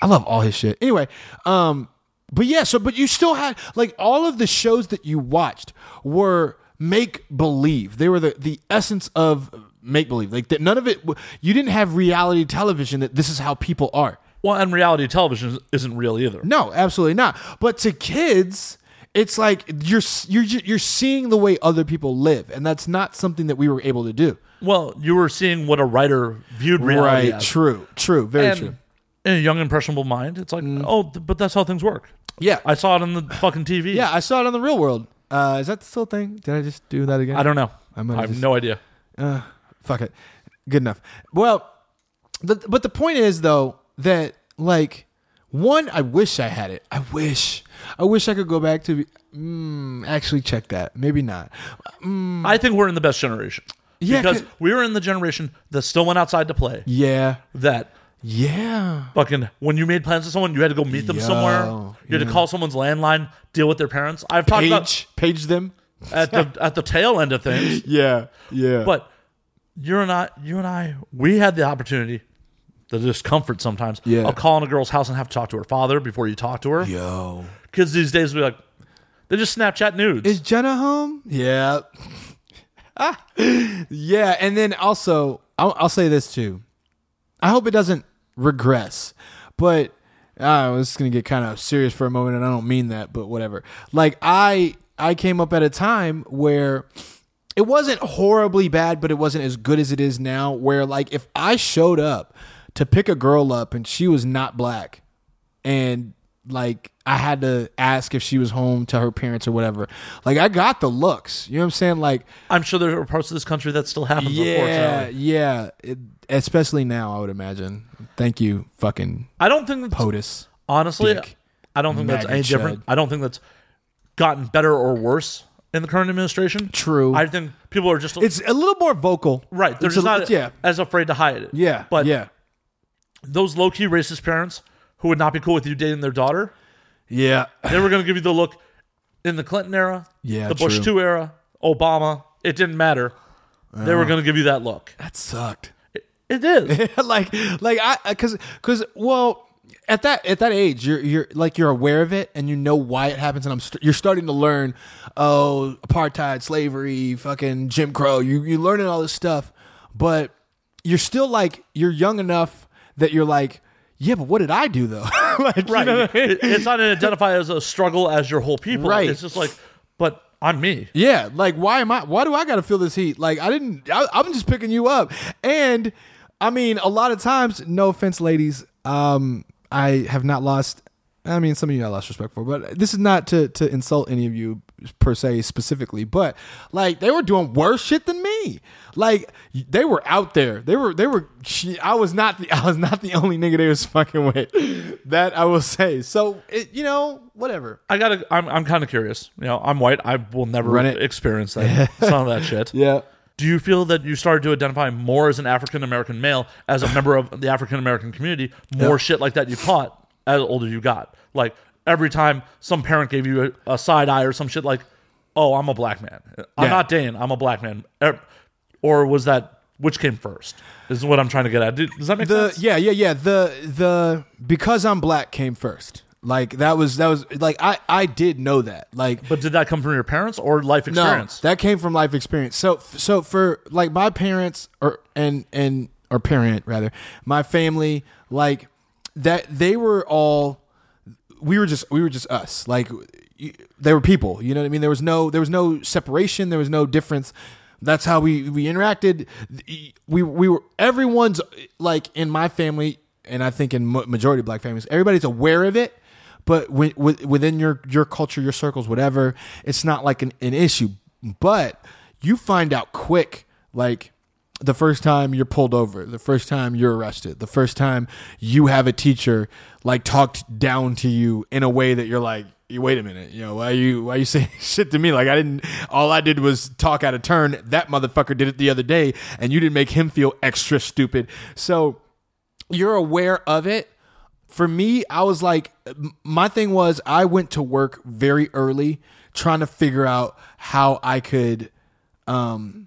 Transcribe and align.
I 0.00 0.06
love 0.06 0.24
all 0.24 0.40
his 0.40 0.54
shit. 0.56 0.76
Anyway, 0.82 1.06
um, 1.46 1.88
but 2.34 2.46
yeah, 2.46 2.64
so 2.64 2.78
but 2.78 2.96
you 2.96 3.06
still 3.06 3.34
had 3.34 3.56
like 3.74 3.94
all 3.98 4.26
of 4.26 4.38
the 4.38 4.46
shows 4.46 4.88
that 4.88 5.04
you 5.04 5.18
watched 5.18 5.72
were 6.02 6.56
make 6.78 7.24
believe. 7.34 7.98
They 7.98 8.08
were 8.08 8.20
the 8.20 8.34
the 8.38 8.60
essence 8.68 9.08
of 9.14 9.50
make 9.82 10.08
believe. 10.08 10.32
Like 10.32 10.48
that, 10.48 10.60
none 10.60 10.78
of 10.78 10.88
it. 10.88 10.98
You 11.40 11.54
didn't 11.54 11.70
have 11.70 11.94
reality 11.94 12.44
television 12.44 13.00
that 13.00 13.14
this 13.14 13.28
is 13.28 13.38
how 13.38 13.54
people 13.54 13.90
are. 13.92 14.18
Well, 14.42 14.56
and 14.56 14.72
reality 14.72 15.06
television 15.06 15.58
isn't 15.72 15.96
real 15.96 16.18
either. 16.18 16.42
No, 16.44 16.70
absolutely 16.74 17.14
not. 17.14 17.36
But 17.60 17.78
to 17.78 17.92
kids, 17.92 18.76
it's 19.14 19.38
like 19.38 19.64
you're 19.84 20.02
you're 20.28 20.42
you're 20.44 20.78
seeing 20.78 21.30
the 21.30 21.36
way 21.38 21.56
other 21.62 21.84
people 21.84 22.16
live, 22.16 22.50
and 22.50 22.64
that's 22.66 22.86
not 22.86 23.16
something 23.16 23.46
that 23.46 23.56
we 23.56 23.68
were 23.68 23.80
able 23.82 24.04
to 24.04 24.12
do. 24.12 24.36
Well, 24.60 24.94
you 25.00 25.14
were 25.14 25.28
seeing 25.28 25.66
what 25.66 25.80
a 25.80 25.84
writer 25.84 26.38
viewed 26.56 26.80
reality 26.82 27.28
Right? 27.30 27.34
as. 27.34 27.44
True. 27.44 27.86
True. 27.96 28.26
Very 28.26 28.46
And 28.48 28.58
true. 28.58 28.74
Mm. 29.24 29.30
in 29.30 29.36
a 29.36 29.40
young 29.40 29.58
impressionable 29.58 30.04
mind, 30.04 30.38
it's 30.38 30.52
like, 30.52 30.64
oh, 30.66 31.04
th- 31.04 31.24
but 31.26 31.38
that's 31.38 31.54
how 31.54 31.64
things 31.64 31.82
work. 31.82 32.10
Yeah. 32.40 32.60
I 32.64 32.74
saw 32.74 32.96
it 32.96 33.02
on 33.02 33.14
the 33.14 33.22
fucking 33.36 33.64
TV. 33.64 33.94
Yeah, 33.94 34.12
I 34.12 34.20
saw 34.20 34.40
it 34.40 34.46
on 34.46 34.52
the 34.52 34.60
real 34.60 34.78
world. 34.78 35.06
Uh, 35.30 35.58
is 35.60 35.66
that 35.68 35.80
the 35.80 35.86
still 35.86 36.06
thing? 36.06 36.36
Did 36.36 36.54
I 36.54 36.62
just 36.62 36.86
do 36.88 37.06
that 37.06 37.20
again? 37.20 37.36
I 37.36 37.42
don't 37.42 37.56
know. 37.56 37.70
I 37.96 38.00
I, 38.00 38.02
might 38.02 38.14
have 38.14 38.22
have 38.24 38.30
just- 38.30 38.42
no 38.42 38.54
idea. 38.54 38.78
Uh, 39.16 39.40
fuck 39.82 40.00
it. 40.00 40.12
Good 40.68 40.82
enough. 40.82 41.00
Well, 41.32 41.68
the, 42.42 42.56
but 42.68 42.82
the 42.82 42.88
point 42.88 43.18
is 43.18 43.40
though 43.40 43.78
that 43.98 44.34
like 44.58 45.06
one, 45.50 45.88
I 45.90 46.00
wish 46.00 46.40
I 46.40 46.48
had 46.48 46.70
it. 46.70 46.84
I 46.90 47.02
wish. 47.12 47.62
I 47.98 48.04
wish 48.04 48.28
I 48.28 48.34
could 48.34 48.48
go 48.48 48.58
back 48.60 48.82
to 48.84 49.04
mm, 49.34 50.06
actually 50.06 50.40
check 50.40 50.68
that. 50.68 50.96
Maybe 50.96 51.22
not. 51.22 51.50
I 52.04 52.58
think 52.58 52.74
we're 52.74 52.88
in 52.88 52.94
the 52.94 53.00
best 53.00 53.20
generation. 53.20 53.64
Yeah, 54.00 54.20
because 54.20 54.40
'cause- 54.42 54.50
we 54.58 54.72
were 54.74 54.82
in 54.82 54.92
the 54.92 55.00
generation 55.00 55.52
that 55.70 55.82
still 55.82 56.04
went 56.04 56.18
outside 56.18 56.48
to 56.48 56.54
play. 56.54 56.82
Yeah. 56.86 57.36
That 57.54 57.92
Yeah. 58.26 59.04
fucking 59.12 59.50
when 59.58 59.76
you 59.76 59.84
made 59.84 60.02
plans 60.02 60.24
with 60.24 60.32
someone, 60.32 60.54
you 60.54 60.62
had 60.62 60.68
to 60.68 60.74
go 60.74 60.84
meet 60.84 61.06
them 61.06 61.16
Yo, 61.18 61.22
somewhere. 61.22 61.66
You 62.08 62.18
had 62.18 62.26
to 62.26 62.32
call 62.32 62.46
someone's 62.46 62.74
landline, 62.74 63.30
deal 63.52 63.68
with 63.68 63.76
their 63.76 63.86
parents. 63.88 64.24
I've 64.30 64.46
talked 64.46 64.66
about 64.66 64.84
Page 64.86 65.08
page 65.16 65.42
them. 65.44 65.72
at 66.10 66.30
the 66.30 66.50
at 66.58 66.74
the 66.74 66.80
tail 66.82 67.20
end 67.20 67.32
of 67.32 67.42
things. 67.42 67.82
Yeah. 67.86 68.26
Yeah. 68.50 68.82
But 68.84 69.10
you 69.78 69.98
and 69.98 70.10
I, 70.10 70.30
you 70.42 70.56
and 70.56 70.66
I, 70.66 70.96
we 71.12 71.36
had 71.38 71.54
the 71.54 71.64
opportunity, 71.64 72.22
the 72.88 72.98
discomfort 72.98 73.60
sometimes 73.60 74.00
Yeah. 74.04 74.22
of 74.22 74.36
calling 74.36 74.64
a 74.64 74.68
girl's 74.68 74.88
house 74.90 75.08
and 75.08 75.18
have 75.18 75.28
to 75.28 75.34
talk 75.34 75.50
to 75.50 75.58
her 75.58 75.64
father 75.64 76.00
before 76.00 76.26
you 76.26 76.34
talk 76.34 76.62
to 76.62 76.70
her. 76.70 76.84
yo. 76.84 77.44
Kids 77.72 77.92
these 77.92 78.10
days 78.10 78.32
be 78.32 78.40
like, 78.40 78.56
they 79.28 79.36
just 79.36 79.58
Snapchat 79.58 79.96
nudes. 79.96 80.26
Is 80.26 80.40
Jenna 80.40 80.76
home? 80.76 81.22
Yeah. 81.26 81.80
Ah. 82.96 83.20
yeah, 83.90 84.36
and 84.38 84.56
then 84.56 84.72
also, 84.74 85.40
I'll, 85.58 85.74
I'll 85.76 85.88
say 85.88 86.06
this 86.06 86.32
too. 86.32 86.62
I 87.40 87.48
hope 87.50 87.66
it 87.66 87.72
doesn't 87.72 88.04
regress, 88.36 89.14
but 89.56 89.92
uh, 90.38 90.44
I 90.44 90.70
was 90.70 90.96
going 90.96 91.10
to 91.10 91.16
get 91.16 91.24
kind 91.24 91.44
of 91.44 91.60
serious 91.60 91.94
for 91.94 92.06
a 92.06 92.10
moment, 92.10 92.36
and 92.36 92.44
I 92.44 92.48
don't 92.48 92.66
mean 92.66 92.88
that, 92.88 93.12
but 93.12 93.26
whatever. 93.26 93.62
Like 93.92 94.18
I, 94.20 94.74
I 94.98 95.14
came 95.14 95.40
up 95.40 95.52
at 95.52 95.62
a 95.62 95.70
time 95.70 96.24
where 96.28 96.86
it 97.56 97.62
wasn't 97.62 98.00
horribly 98.00 98.68
bad, 98.68 99.00
but 99.00 99.10
it 99.10 99.14
wasn't 99.14 99.44
as 99.44 99.56
good 99.56 99.78
as 99.78 99.92
it 99.92 100.00
is 100.00 100.18
now. 100.18 100.52
Where 100.52 100.84
like 100.84 101.12
if 101.12 101.28
I 101.36 101.56
showed 101.56 102.00
up 102.00 102.36
to 102.74 102.84
pick 102.84 103.08
a 103.08 103.14
girl 103.14 103.52
up 103.52 103.74
and 103.74 103.86
she 103.86 104.08
was 104.08 104.24
not 104.24 104.56
black, 104.56 105.02
and 105.64 106.14
like 106.48 106.90
I 107.06 107.16
had 107.16 107.40
to 107.42 107.70
ask 107.78 108.14
if 108.14 108.22
she 108.22 108.38
was 108.38 108.50
home 108.50 108.86
to 108.86 109.00
her 109.00 109.10
parents 109.10 109.46
or 109.48 109.52
whatever. 109.52 109.88
Like 110.24 110.38
I 110.38 110.48
got 110.48 110.80
the 110.80 110.88
looks. 110.90 111.48
You 111.48 111.54
know 111.54 111.60
what 111.60 111.64
I'm 111.64 111.70
saying? 111.72 111.96
Like 111.98 112.26
I'm 112.50 112.62
sure 112.62 112.78
there 112.78 112.98
are 113.00 113.04
parts 113.04 113.30
of 113.30 113.34
this 113.34 113.44
country 113.44 113.72
that 113.72 113.88
still 113.88 114.04
happens. 114.04 114.30
yeah, 114.32 115.08
yeah. 115.08 115.70
It, 115.82 115.98
especially 116.28 116.84
now, 116.84 117.16
I 117.16 117.20
would 117.20 117.30
imagine. 117.30 117.84
Thank 118.16 118.40
you, 118.40 118.66
fucking 118.78 119.28
I 119.40 119.48
don't 119.48 119.66
think 119.66 119.82
that's, 119.82 119.94
POTUS. 119.94 120.46
honestly. 120.68 121.14
Dick. 121.14 121.36
I 121.76 121.82
don't 121.82 121.96
think 121.96 122.08
that's 122.08 122.26
any 122.26 122.42
different. 122.42 122.82
I 122.86 122.94
don't 122.94 123.08
think 123.08 123.20
that's 123.22 123.40
gotten 124.16 124.46
better 124.46 124.72
or 124.72 124.94
worse 124.94 125.42
in 125.72 125.82
the 125.82 125.88
current 125.88 126.08
administration. 126.08 126.68
True. 126.68 127.14
I 127.14 127.26
think 127.26 127.50
people 127.70 127.90
are 127.90 127.98
just 127.98 128.16
It's 128.16 128.40
a 128.46 128.54
little 128.54 128.76
more 128.78 128.94
vocal, 128.94 129.42
right. 129.50 129.78
They're 129.80 129.88
It's 129.88 129.96
just 129.96 130.06
a- 130.06 130.18
not 130.18 130.30
Yeah, 130.30 130.50
as 130.62 130.78
afraid 130.78 131.08
to 131.08 131.14
hide 131.14 131.42
it. 131.42 131.50
yeah, 131.52 131.86
But 131.90 132.06
yeah, 132.06 132.28
those 133.24 133.56
low 133.56 133.70
key 133.72 133.86
racist 133.86 134.22
parents 134.22 134.62
who 135.04 135.08
would 135.08 135.18
not 135.18 135.34
be 135.34 135.38
cool 135.38 135.52
with 135.52 135.66
you 135.66 135.74
dating 135.74 136.00
their 136.00 136.10
daughter, 136.10 136.50
yeah. 137.10 137.44
they 137.70 137.78
were 137.78 137.90
going 137.90 138.00
to 138.00 138.06
give 138.06 138.16
you 138.16 138.22
the 138.22 138.32
look 138.32 138.56
in 139.22 139.36
the 139.36 139.44
Clinton 139.44 139.74
era, 139.74 140.06
Yeah, 140.22 140.48
the 140.48 140.54
Bush 140.54 140.76
true. 140.76 140.84
two 140.84 141.00
era, 141.00 141.34
Obama. 141.62 142.24
It 142.42 142.56
didn't 142.56 142.78
matter. 142.78 143.12
They 143.74 143.94
were 143.94 144.04
uh, 144.04 144.08
going 144.08 144.20
to 144.20 144.22
give 144.22 144.38
you 144.38 144.44
that 144.44 144.62
look. 144.62 144.94
That 144.96 145.14
sucked. 145.14 145.72
It, 145.92 146.06
it 146.30 146.42
is. 146.42 146.88
like 147.04 147.30
like 147.60 147.78
I 147.82 147.98
because 148.08 148.38
because 148.56 148.82
well 148.94 149.46
at 149.88 150.00
that 150.02 150.24
at 150.24 150.38
that 150.38 150.52
age 150.52 150.86
you're 150.86 151.00
you're 151.00 151.28
like 151.34 151.58
you're 151.58 151.68
aware 151.68 152.00
of 152.00 152.14
it 152.14 152.30
and 152.34 152.48
you 152.48 152.56
know 152.56 152.74
why 152.74 153.08
it 153.08 153.18
happens 153.18 153.44
and 153.44 153.52
I'm 153.52 153.60
st- 153.60 153.82
you're 153.84 153.92
starting 153.92 154.24
to 154.24 154.32
learn 154.32 154.72
oh 155.18 155.76
apartheid 155.86 156.40
slavery 156.40 157.14
fucking 157.16 157.68
Jim 157.68 157.92
Crow 157.92 158.20
you 158.20 158.42
you're 158.42 158.58
learning 158.58 158.86
all 158.86 159.02
this 159.02 159.12
stuff 159.12 159.52
but 159.94 160.34
you're 160.82 160.96
still 160.96 161.28
like 161.28 161.62
you're 161.74 161.90
young 161.90 162.18
enough 162.18 162.66
that 162.96 163.12
you're 163.12 163.26
like 163.26 163.60
yeah 164.04 164.14
but 164.14 164.24
what 164.24 164.40
did 164.40 164.50
I 164.50 164.68
do 164.68 164.86
though 164.86 165.06
like 165.38 165.56
you 165.68 165.74
right. 165.74 165.86
know 165.86 166.00
what 166.00 166.14
I 166.14 166.26
mean? 166.26 166.38
It's 166.42 166.64
not 166.64 166.80
identified 166.80 167.36
as 167.36 167.48
a 167.48 167.60
struggle 167.60 168.10
as 168.10 168.30
your 168.30 168.40
whole 168.40 168.58
people. 168.58 168.88
Right. 168.88 169.08
It's 169.08 169.20
just 169.20 169.36
like, 169.36 169.50
but 169.98 170.22
I'm 170.40 170.60
me. 170.60 170.88
Yeah, 170.92 171.30
like 171.34 171.54
why 171.56 171.80
am 171.80 171.90
I? 171.90 172.04
Why 172.04 172.24
do 172.24 172.34
I 172.34 172.44
got 172.44 172.56
to 172.56 172.62
feel 172.62 172.78
this 172.78 172.94
heat? 172.94 173.18
Like 173.18 173.40
I 173.40 173.50
didn't. 173.50 173.88
I, 173.90 174.06
I'm 174.12 174.32
just 174.32 174.46
picking 174.46 174.70
you 174.70 174.86
up, 174.86 175.12
and 175.42 175.90
I 176.40 176.50
mean, 176.50 176.78
a 176.78 176.88
lot 176.88 177.12
of 177.12 177.20
times, 177.20 177.66
no 177.66 177.88
offense, 177.88 178.20
ladies, 178.20 178.64
um, 178.84 179.44
I 179.72 180.06
have 180.08 180.24
not 180.24 180.42
lost. 180.42 180.82
I 181.24 181.38
mean, 181.38 181.54
some 181.54 181.70
of 181.70 181.76
you 181.76 181.84
I 181.84 181.88
lost 181.88 182.10
respect 182.10 182.34
for, 182.34 182.44
but 182.44 182.78
this 182.78 182.92
is 182.92 183.00
not 183.00 183.26
to 183.28 183.48
to 183.48 183.68
insult 183.68 184.10
any 184.10 184.26
of 184.26 184.34
you 184.34 184.60
per 184.98 185.14
se 185.14 185.42
specifically. 185.42 186.04
But 186.04 186.36
like 186.72 187.00
they 187.00 187.10
were 187.10 187.22
doing 187.22 187.52
worse 187.52 187.82
shit 187.82 188.06
than 188.06 188.22
me. 188.22 188.60
Like 188.96 189.32
they 189.52 189.84
were 189.84 190.02
out 190.06 190.34
there. 190.34 190.60
They 190.60 190.76
were 190.76 190.94
they 190.94 191.06
were. 191.06 191.28
I 191.82 191.94
was 191.94 192.14
not 192.14 192.38
the 192.38 192.50
I 192.52 192.64
was 192.64 192.76
not 192.76 193.00
the 193.00 193.14
only 193.14 193.38
nigga 193.38 193.56
they 193.56 193.68
was 193.68 193.84
fucking 193.84 194.26
with. 194.26 194.50
That 195.08 195.36
I 195.36 195.44
will 195.44 195.60
say. 195.60 196.02
So 196.02 196.42
it, 196.48 196.72
you 196.72 196.84
know, 196.84 197.22
whatever. 197.34 197.80
I 197.88 197.98
gotta. 197.98 198.26
I'm. 198.30 198.48
I'm 198.48 198.64
kind 198.64 198.82
of 198.82 198.90
curious. 198.90 199.30
You 199.38 199.46
know, 199.46 199.60
I'm 199.62 199.80
white. 199.80 200.00
I 200.04 200.16
will 200.16 200.46
never 200.46 200.78
experience 200.78 201.54
that. 201.54 201.90
some 202.00 202.26
of 202.26 202.28
that 202.28 202.44
shit. 202.44 202.72
Yeah. 202.84 203.00
Do 203.36 203.46
you 203.46 203.58
feel 203.58 203.84
that 203.86 204.04
you 204.04 204.14
started 204.14 204.44
to 204.44 204.52
identify 204.52 204.90
more 204.90 205.28
as 205.28 205.40
an 205.40 205.46
African 205.46 205.82
American 205.82 206.20
male, 206.20 206.46
as 206.68 206.84
a 206.84 206.92
member 206.94 207.16
of 207.16 207.40
the 207.40 207.48
African 207.48 207.78
American 207.78 208.12
community? 208.12 208.52
More 208.76 208.96
shit 208.96 209.20
like 209.20 209.34
that 209.34 209.48
you 209.48 209.56
caught 209.56 210.06
as 210.26 210.40
older 210.40 210.68
you 210.68 210.80
got. 210.80 211.16
Like 211.34 211.56
every 211.86 212.10
time 212.10 212.42
some 212.60 212.82
parent 212.82 213.10
gave 213.10 213.26
you 213.26 213.52
a, 213.66 213.74
a 213.74 213.78
side 213.78 214.08
eye 214.08 214.22
or 214.24 214.32
some 214.32 214.48
shit 214.48 214.64
like, 214.64 214.80
"Oh, 215.36 215.54
I'm 215.54 215.68
a 215.68 215.74
black 215.74 216.00
man. 216.02 216.20
I'm 216.56 216.64
Yeah. 216.64 216.70
not 216.70 216.88
Dane. 216.88 217.16
I'm 217.16 217.30
a 217.30 217.36
black 217.36 217.62
man." 217.62 217.84
Or 218.82 219.06
was 219.06 219.24
that 219.24 219.60
which 219.78 219.98
came 219.98 220.16
first? 220.16 220.56
Is 220.88 221.04
what 221.04 221.18
I'm 221.18 221.28
trying 221.28 221.44
to 221.44 221.50
get 221.50 221.62
at. 221.62 221.74
Do- 221.74 221.86
Does 221.88 222.06
that 222.08 222.18
make 222.18 222.28
the 222.28 222.50
sense? 222.50 222.62
yeah 222.62 222.76
yeah 222.76 222.90
yeah 222.92 223.12
the 223.14 223.52
the 223.64 224.24
because 224.46 224.84
I'm 224.84 225.00
black 225.00 225.30
came 225.32 225.54
first. 225.54 226.02
Like 226.22 226.56
that 226.58 226.78
was 226.78 226.96
that 226.98 227.08
was 227.08 227.26
like 227.40 227.56
I 227.60 227.78
I 227.88 228.06
did 228.06 228.38
know 228.38 228.62
that 228.62 228.88
like 228.94 229.28
But 229.28 229.40
did 229.40 229.52
that 229.52 229.66
come 229.68 229.82
from 229.82 229.92
your 229.92 230.04
parents 230.04 230.38
or 230.38 230.62
life 230.62 230.88
experience? 230.88 231.42
no 231.42 231.50
that 231.50 231.58
came 231.58 231.78
from 231.78 231.92
life 231.92 232.14
experience. 232.14 232.56
So 232.56 232.78
so 232.78 233.20
for 233.20 233.60
like 233.70 233.92
my 233.92 234.08
parents 234.10 234.68
or 234.80 235.00
and 235.14 235.44
and 235.52 235.88
or 236.10 236.18
parent 236.18 236.62
rather 236.66 236.92
my 237.26 237.42
family 237.42 238.04
like 238.30 238.68
that 239.16 239.46
they 239.50 239.76
were 239.76 240.06
all 240.06 240.60
we 241.44 241.58
were 241.58 241.66
just 241.66 241.90
we 241.90 242.00
were 242.00 242.08
just 242.08 242.30
us. 242.30 242.66
Like 242.66 242.88
they 243.78 243.92
were 243.92 244.00
people 244.00 244.40
you 244.42 244.54
know 244.54 244.60
what 244.60 244.66
i 244.66 244.68
mean? 244.68 244.80
There 244.80 244.90
was 244.90 245.02
no 245.02 245.28
there 245.30 245.40
was 245.40 245.50
no 245.50 245.82
separation 245.82 246.48
there 246.48 246.58
was 246.58 246.70
no 246.70 246.86
difference. 246.86 247.32
That's 247.82 248.04
how 248.04 248.20
we 248.20 248.48
we 248.48 248.64
interacted. 248.64 249.26
We 250.06 250.22
we 250.22 250.48
were 250.48 250.62
everyone's 250.78 251.40
like 251.78 252.08
in 252.14 252.30
my 252.30 252.48
family 252.48 252.98
and 253.26 253.42
i 253.42 253.50
think 253.50 253.72
in 253.72 253.90
majority 253.90 254.40
of 254.40 254.46
black 254.46 254.60
families 254.60 254.86
everybody's 254.90 255.24
aware 255.24 255.64
of 255.64 255.76
it 255.76 255.96
but 256.44 256.68
within 256.70 257.58
your 257.58 257.80
your 257.88 258.04
culture 258.04 258.40
your 258.42 258.52
circles 258.52 258.86
whatever 258.86 259.34
it's 259.64 259.84
not 259.84 260.04
like 260.04 260.22
an, 260.22 260.32
an 260.40 260.54
issue. 260.54 260.90
But 261.40 261.82
you 262.20 262.36
find 262.36 262.72
out 262.72 262.92
quick 262.92 263.46
like 263.72 264.12
the 264.64 264.74
first 264.74 265.02
time 265.02 265.34
you're 265.34 265.44
pulled 265.44 265.74
over, 265.74 266.06
the 266.06 266.18
first 266.18 266.48
time 266.48 266.74
you're 266.74 266.96
arrested, 266.96 267.38
the 267.38 267.46
first 267.46 267.76
time 267.76 268.08
you 268.38 268.66
have 268.66 268.86
a 268.86 268.92
teacher 268.92 269.48
like 269.84 270.04
talked 270.04 270.58
down 270.58 270.94
to 270.96 271.08
you 271.08 271.44
in 271.50 271.62
a 271.62 271.68
way 271.68 271.92
that 271.94 272.06
you're 272.06 272.20
like, 272.20 272.46
"You- 272.68 272.80
wait 272.80 272.96
a 272.96 273.02
minute, 273.02 273.30
you 273.30 273.42
know, 273.42 273.56
why 273.56 273.70
you 273.70 274.04
why 274.04 274.16
you 274.16 274.24
saying 274.34 274.48
shit 274.58 274.90
to 274.92 274.98
me? 274.98 275.12
Like 275.12 275.28
I 275.28 275.34
didn't 275.36 275.64
all 275.90 276.10
I 276.10 276.20
did 276.22 276.40
was 276.40 276.70
talk 276.70 277.04
out 277.04 277.12
of 277.14 277.22
turn. 277.22 277.60
That 277.66 277.88
motherfucker 277.88 278.36
did 278.36 278.48
it 278.48 278.56
the 278.58 278.70
other 278.70 278.82
day 278.82 279.12
and 279.38 279.52
you 279.52 279.60
didn't 279.60 279.74
make 279.74 279.90
him 279.90 280.08
feel 280.08 280.32
extra 280.42 280.80
stupid. 280.80 281.28
So 281.54 282.00
you're 282.70 282.94
aware 282.94 283.46
of 283.48 283.66
it. 283.66 283.90
For 284.48 284.68
me, 284.68 285.04
I 285.10 285.24
was 285.24 285.42
like, 285.42 285.72
my 286.22 286.48
thing 286.48 286.70
was 286.70 287.00
I 287.04 287.24
went 287.24 287.50
to 287.52 287.62
work 287.62 288.02
very 288.04 288.48
early 288.54 289.00
trying 289.32 289.60
to 289.60 289.66
figure 289.66 290.06
out 290.06 290.38
how 290.56 291.00
I 291.02 291.18
could 291.18 291.70
um, 292.28 292.86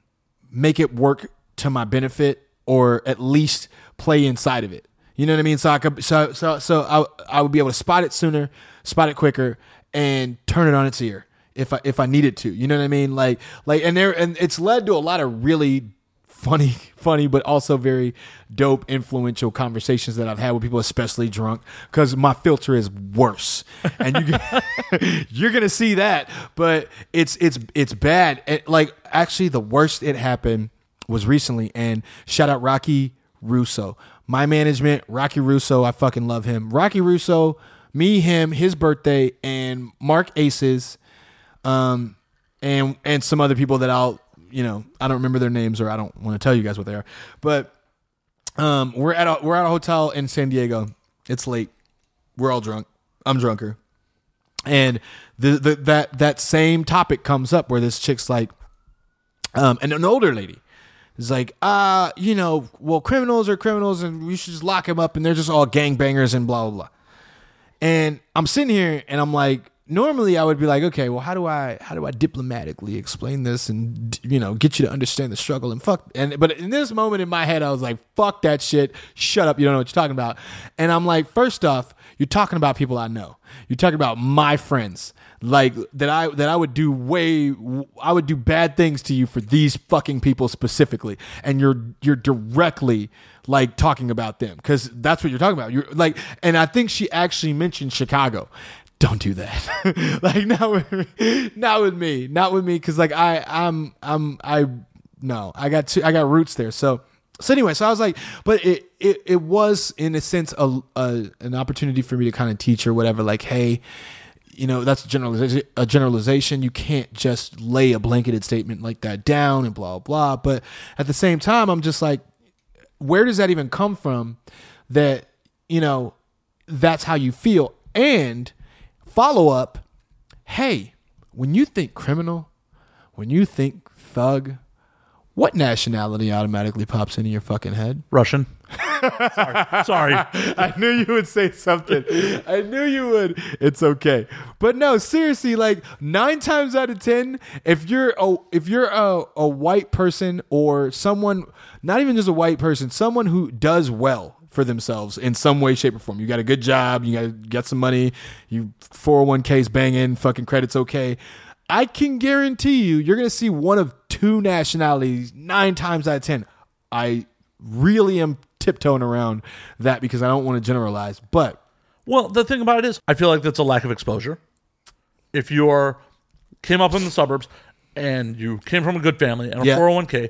make 0.50 0.80
it 0.80 0.96
work 0.96 1.30
to 1.58 1.70
my 1.70 1.84
benefit 1.84 2.48
or 2.66 3.02
at 3.06 3.20
least 3.20 3.68
play 3.98 4.26
inside 4.26 4.64
of 4.64 4.72
it. 4.72 4.88
You 5.16 5.26
know 5.26 5.34
what 5.34 5.40
I 5.40 5.44
mean? 5.44 5.58
So 5.58 5.72
I 5.72 5.80
could 5.80 6.04
so 6.04 6.32
so 6.32 6.60
so 6.60 6.82
I 6.84 7.38
I 7.40 7.42
would 7.42 7.52
be 7.52 7.60
able 7.60 7.70
to 7.70 7.76
spot 7.76 8.04
it 8.04 8.14
sooner, 8.14 8.52
spot 8.84 9.10
it 9.10 9.16
quicker, 9.16 9.58
and 9.94 10.38
turn 10.46 10.68
it 10.68 10.76
on 10.76 10.86
its 10.86 11.02
ear 11.02 11.26
if 11.56 11.74
I 11.74 11.80
if 11.84 12.00
I 12.00 12.06
needed 12.06 12.38
to. 12.38 12.54
You 12.54 12.68
know 12.68 12.78
what 12.78 12.84
I 12.84 12.88
mean? 12.88 13.16
Like 13.16 13.40
like 13.66 13.84
and 13.84 13.98
there 13.98 14.12
and 14.12 14.38
it's 14.40 14.60
led 14.60 14.86
to 14.86 14.94
a 14.94 15.00
lot 15.00 15.20
of 15.20 15.44
really 15.44 15.90
funny 16.28 16.76
funny 16.96 17.26
but 17.26 17.42
also 17.44 17.78
very 17.78 18.14
dope 18.54 18.86
influential 18.88 19.50
conversations 19.50 20.18
that 20.18 20.28
I've 20.28 20.38
had 20.38 20.52
with 20.52 20.62
people 20.62 20.78
especially 20.78 21.30
drunk 21.30 21.64
cuz 21.92 22.16
my 22.16 22.36
filter 22.36 22.76
is 22.76 22.92
worse. 22.92 23.64
And 23.98 24.28
you 24.28 24.38
you're 25.32 25.52
going 25.52 25.64
to 25.64 25.70
see 25.70 25.96
that, 25.96 26.30
but 26.54 26.90
it's 27.12 27.38
it's 27.42 27.58
it's 27.74 27.96
bad. 27.96 28.44
It, 28.46 28.70
like 28.70 28.94
actually 29.06 29.50
the 29.50 29.60
worst 29.60 30.04
it 30.04 30.16
happened 30.16 30.70
was 31.08 31.26
recently 31.26 31.72
and 31.74 32.04
shout 32.26 32.50
out 32.50 32.62
Rocky 32.62 33.14
Russo. 33.42 33.98
My 34.28 34.46
management, 34.46 35.04
Rocky 35.08 35.40
Russo, 35.40 35.84
I 35.84 35.92
fucking 35.92 36.28
love 36.28 36.46
him. 36.46 36.70
Rocky 36.70 37.02
Russo, 37.02 37.58
me, 37.94 38.20
him, 38.20 38.52
his 38.52 38.76
birthday, 38.76 39.32
and 39.44 39.92
Mark 40.00 40.32
Aces, 40.36 40.98
um, 41.64 42.16
and 42.62 42.98
and 43.06 43.24
some 43.24 43.40
other 43.40 43.56
people 43.56 43.78
that 43.80 43.90
I'll, 43.90 44.20
you 44.52 44.64
know, 44.64 44.84
I 45.00 45.08
don't 45.08 45.18
remember 45.18 45.40
their 45.40 45.50
names 45.50 45.80
or 45.80 45.90
I 45.90 45.98
don't 45.98 46.16
want 46.22 46.40
to 46.40 46.44
tell 46.44 46.54
you 46.54 46.64
guys 46.64 46.78
what 46.78 46.86
they 46.86 46.96
are. 46.96 47.06
But 47.42 47.74
um, 48.58 48.94
we're 48.96 49.14
at 49.14 49.28
a 49.28 49.38
we're 49.42 49.56
at 49.56 49.66
a 49.66 49.70
hotel 49.70 50.10
in 50.10 50.28
San 50.28 50.50
Diego. 50.50 50.88
It's 51.30 51.48
late. 51.48 51.70
We're 52.36 52.52
all 52.52 52.62
drunk. 52.62 52.88
I'm 53.26 53.40
drunker. 53.40 53.78
And 54.66 55.00
the, 55.40 55.52
the 55.52 55.76
that 55.76 56.18
that 56.18 56.40
same 56.40 56.84
topic 56.84 57.24
comes 57.24 57.54
up 57.54 57.70
where 57.70 57.80
this 57.80 58.00
chick's 58.00 58.30
like, 58.30 58.50
um, 59.54 59.78
and 59.82 59.94
an 59.94 60.04
older 60.04 60.34
lady 60.34 60.60
is 61.18 61.32
like, 61.32 61.56
uh, 61.62 62.12
you 62.16 62.36
know, 62.36 62.70
well, 62.80 63.02
criminals 63.02 63.50
are 63.50 63.58
criminals, 63.58 64.04
and 64.04 64.26
we 64.26 64.36
should 64.36 64.52
just 64.52 64.64
lock 64.64 64.86
them 64.86 65.00
up, 65.00 65.16
and 65.16 65.26
they're 65.26 65.34
just 65.34 65.50
all 65.50 65.68
gangbangers 65.68 66.34
and 66.34 66.48
blah 66.48 66.70
blah 66.70 66.72
blah. 66.72 66.90
And 67.82 68.20
I'm 68.36 68.48
sitting 68.48 68.70
here, 68.70 69.04
and 69.08 69.22
I'm 69.22 69.34
like, 69.34 69.72
normally 69.88 70.38
I 70.38 70.44
would 70.44 70.60
be 70.60 70.66
like, 70.66 70.84
okay, 70.84 71.10
well, 71.10 71.22
how 71.22 71.34
do 71.34 71.46
I 71.46 71.78
how 71.82 71.96
do 71.96 72.06
I 72.06 72.12
diplomatically 72.12 72.98
explain 72.98 73.44
this 73.44 73.70
and 73.70 74.20
you 74.24 74.40
know 74.40 74.54
get 74.54 74.80
you 74.80 74.86
to 74.86 74.92
understand 74.92 75.32
the 75.32 75.38
struggle 75.38 75.72
and 75.72 75.82
fuck 75.82 76.10
and 76.16 76.40
but 76.40 76.52
in 76.52 76.70
this 76.70 76.92
moment 76.92 77.22
in 77.22 77.30
my 77.30 77.46
head 77.46 77.64
I 77.64 77.72
was 77.72 77.82
like, 77.82 77.98
fuck 78.16 78.42
that 78.42 78.62
shit, 78.62 78.94
shut 79.14 79.48
up, 79.48 79.60
you 79.60 79.66
don't 79.66 79.74
know 79.74 79.80
what 79.80 79.88
you're 79.88 80.02
talking 80.02 80.12
about. 80.12 80.38
And 80.78 80.92
I'm 80.92 81.06
like, 81.06 81.30
first 81.30 81.64
off, 81.64 81.94
you're 82.18 82.28
talking 82.28 82.58
about 82.58 82.76
people 82.76 82.98
I 82.98 83.08
know. 83.08 83.38
You're 83.68 83.78
talking 83.78 83.96
about 83.96 84.18
my 84.18 84.58
friends. 84.58 85.14
Like 85.42 85.76
that 85.94 86.10
I 86.10 86.30
that 86.30 86.50
I 86.50 86.56
would 86.56 86.74
do 86.74 86.92
way 86.92 87.54
I 88.02 88.12
would 88.12 88.26
do 88.26 88.36
bad 88.36 88.76
things 88.76 89.04
to 89.04 89.14
you 89.14 89.28
for 89.28 89.40
these 89.40 89.78
fucking 89.78 90.22
people 90.22 90.48
specifically. 90.48 91.18
And 91.44 91.60
you're 91.62 91.80
you're 92.02 92.16
directly 92.16 93.12
like 93.46 93.78
talking 93.78 94.10
about 94.10 94.40
them 94.40 94.58
cuz 94.64 94.90
that's 94.94 95.24
what 95.24 95.30
you're 95.30 95.40
talking 95.40 95.58
about. 95.58 95.72
You're 95.72 95.86
like 95.92 96.18
and 96.42 96.58
I 96.58 96.66
think 96.66 96.90
she 96.90 97.12
actually 97.12 97.54
mentioned 97.54 97.94
Chicago. 97.94 98.50
Don't 99.00 99.22
do 99.22 99.36
that. 99.36 100.20
like 100.24 100.48
not 100.48 100.72
with. 100.72 101.56
Not 101.56 101.82
with 101.82 101.96
me. 101.96 102.28
Not 102.28 102.52
with 102.52 102.66
me 102.66 102.80
cuz 102.80 102.98
like 102.98 103.12
I 103.12 103.46
I'm 103.48 103.94
I'm 104.02 104.40
I 104.44 104.66
no. 105.22 105.52
I 105.54 105.70
got 105.70 105.88
two, 105.88 106.04
I 106.04 106.12
got 106.12 106.28
roots 106.28 106.56
there. 106.56 106.72
So 106.72 107.02
so 107.40 107.54
anyway, 107.54 107.74
so 107.74 107.86
I 107.86 107.90
was 107.90 108.00
like, 108.00 108.18
but 108.44 108.66
it 108.66 108.92
it, 109.00 109.22
it 109.26 109.42
was 109.42 109.94
in 109.98 110.16
a 110.16 110.22
sense 110.22 110.54
a, 110.58 110.80
a 110.96 111.30
an 111.40 111.54
opportunity 111.54 112.02
for 112.02 112.18
me 112.18 112.26
to 112.26 112.32
kind 112.32 112.50
of 112.50 112.58
teach 112.58 112.84
her 112.86 112.94
whatever. 112.94 113.22
Like, 113.22 113.44
hey, 113.44 113.82
you 114.58 114.66
know, 114.66 114.84
that's 114.84 115.06
a 115.06 115.08
generalization. 115.08 115.62
A 115.78 115.86
generalization. 115.86 116.64
You 116.64 116.72
can't 116.72 117.14
just 117.14 117.62
lay 117.62 117.94
a 117.94 118.00
blanketed 118.00 118.44
statement 118.44 118.82
like 118.82 119.02
that 119.02 119.24
down 119.24 119.66
and 119.66 119.74
blah 119.74 120.00
blah. 120.00 120.36
But 120.36 120.64
at 120.98 121.08
the 121.08 121.14
same 121.14 121.40
time, 121.40 121.70
I'm 121.70 121.82
just 121.82 122.02
like, 122.02 122.22
where 122.98 123.24
does 123.24 123.38
that 123.38 123.50
even 123.50 123.70
come 123.70 123.96
from? 123.96 124.38
That 124.90 125.28
you 125.70 125.80
know, 125.80 126.16
that's 126.68 127.04
how 127.04 127.16
you 127.16 127.32
feel. 127.32 127.76
And 127.94 128.52
follow 129.06 129.50
up, 129.50 129.80
hey, 130.46 130.96
when 131.32 131.54
you 131.54 131.66
think 131.66 131.94
criminal, 131.94 132.50
when 133.14 133.30
you 133.30 133.46
think 133.46 133.92
thug, 133.92 134.56
what 135.38 135.54
nationality 135.54 136.32
automatically 136.32 136.84
pops 136.84 137.20
into 137.20 137.30
your 137.30 137.42
fucking 137.42 137.74
head? 137.74 138.02
Russian. 138.10 138.48
Sorry. 139.36 139.84
Sorry. 139.84 140.14
I 140.16 140.74
knew 140.78 140.90
you 140.90 141.14
would 141.14 141.28
say 141.28 141.52
something. 141.52 142.04
I 142.48 142.62
knew 142.62 142.82
you 142.82 143.08
would. 143.10 143.40
It's 143.62 143.84
okay. 143.84 144.26
But 144.58 144.76
no, 144.76 144.98
seriously, 144.98 145.56
like 145.56 145.84
nine 146.02 146.40
times 146.40 146.76
out 146.76 146.90
of 146.90 146.98
ten, 146.98 147.40
if 147.66 147.88
you're 147.88 148.16
a 148.18 148.38
if 148.52 148.68
you're 148.68 148.88
a, 148.88 149.26
a 149.36 149.48
white 149.48 149.92
person 149.92 150.42
or 150.50 150.90
someone, 150.90 151.44
not 151.84 152.02
even 152.02 152.16
just 152.16 152.28
a 152.28 152.34
white 152.34 152.58
person, 152.58 152.90
someone 152.90 153.28
who 153.28 153.52
does 153.52 153.92
well 153.92 154.38
for 154.50 154.64
themselves 154.64 155.20
in 155.20 155.36
some 155.36 155.62
way, 155.62 155.76
shape, 155.76 155.94
or 155.94 156.00
form. 156.00 156.20
You 156.20 156.26
got 156.26 156.40
a 156.40 156.44
good 156.44 156.64
job, 156.64 157.04
you 157.04 157.14
got 157.14 157.50
got 157.50 157.66
some 157.68 157.78
money, 157.78 158.12
you 158.50 158.74
401ks 158.82 159.72
banging, 159.72 160.16
fucking 160.16 160.46
credits 160.46 160.76
okay. 160.76 161.18
I 161.70 161.86
can 161.86 162.18
guarantee 162.18 162.84
you, 162.84 162.98
you're 162.98 163.18
gonna 163.18 163.30
see 163.30 163.50
one 163.50 163.78
of 163.78 163.94
two 164.10 164.42
nationalities 164.42 165.34
nine 165.36 165.76
times 165.76 166.08
out 166.08 166.18
of 166.18 166.22
ten. 166.24 166.46
I 166.92 167.26
really 167.60 168.20
am 168.22 168.38
tiptoeing 168.60 169.02
around 169.02 169.42
that 169.80 170.02
because 170.02 170.22
I 170.24 170.28
don't 170.28 170.46
want 170.46 170.62
to 170.64 170.66
generalize, 170.66 171.20
but 171.32 171.62
Well, 172.06 172.30
the 172.30 172.46
thing 172.46 172.62
about 172.62 172.80
it 172.80 172.86
is, 172.86 173.02
I 173.08 173.14
feel 173.14 173.28
like 173.30 173.42
that's 173.42 173.60
a 173.60 173.64
lack 173.64 173.84
of 173.84 173.92
exposure. 173.92 174.40
If 175.34 175.52
you 175.52 175.70
are 175.70 175.98
came 176.62 176.80
up 176.82 176.94
in 176.94 177.04
the 177.04 177.12
suburbs 177.12 177.48
and 177.96 178.36
you 178.38 178.60
came 178.60 178.84
from 178.84 178.96
a 178.96 179.00
good 179.00 179.20
family 179.20 179.52
and 179.52 179.62
a 179.62 179.66
Yeah. 179.66 179.78
401k, 179.78 180.30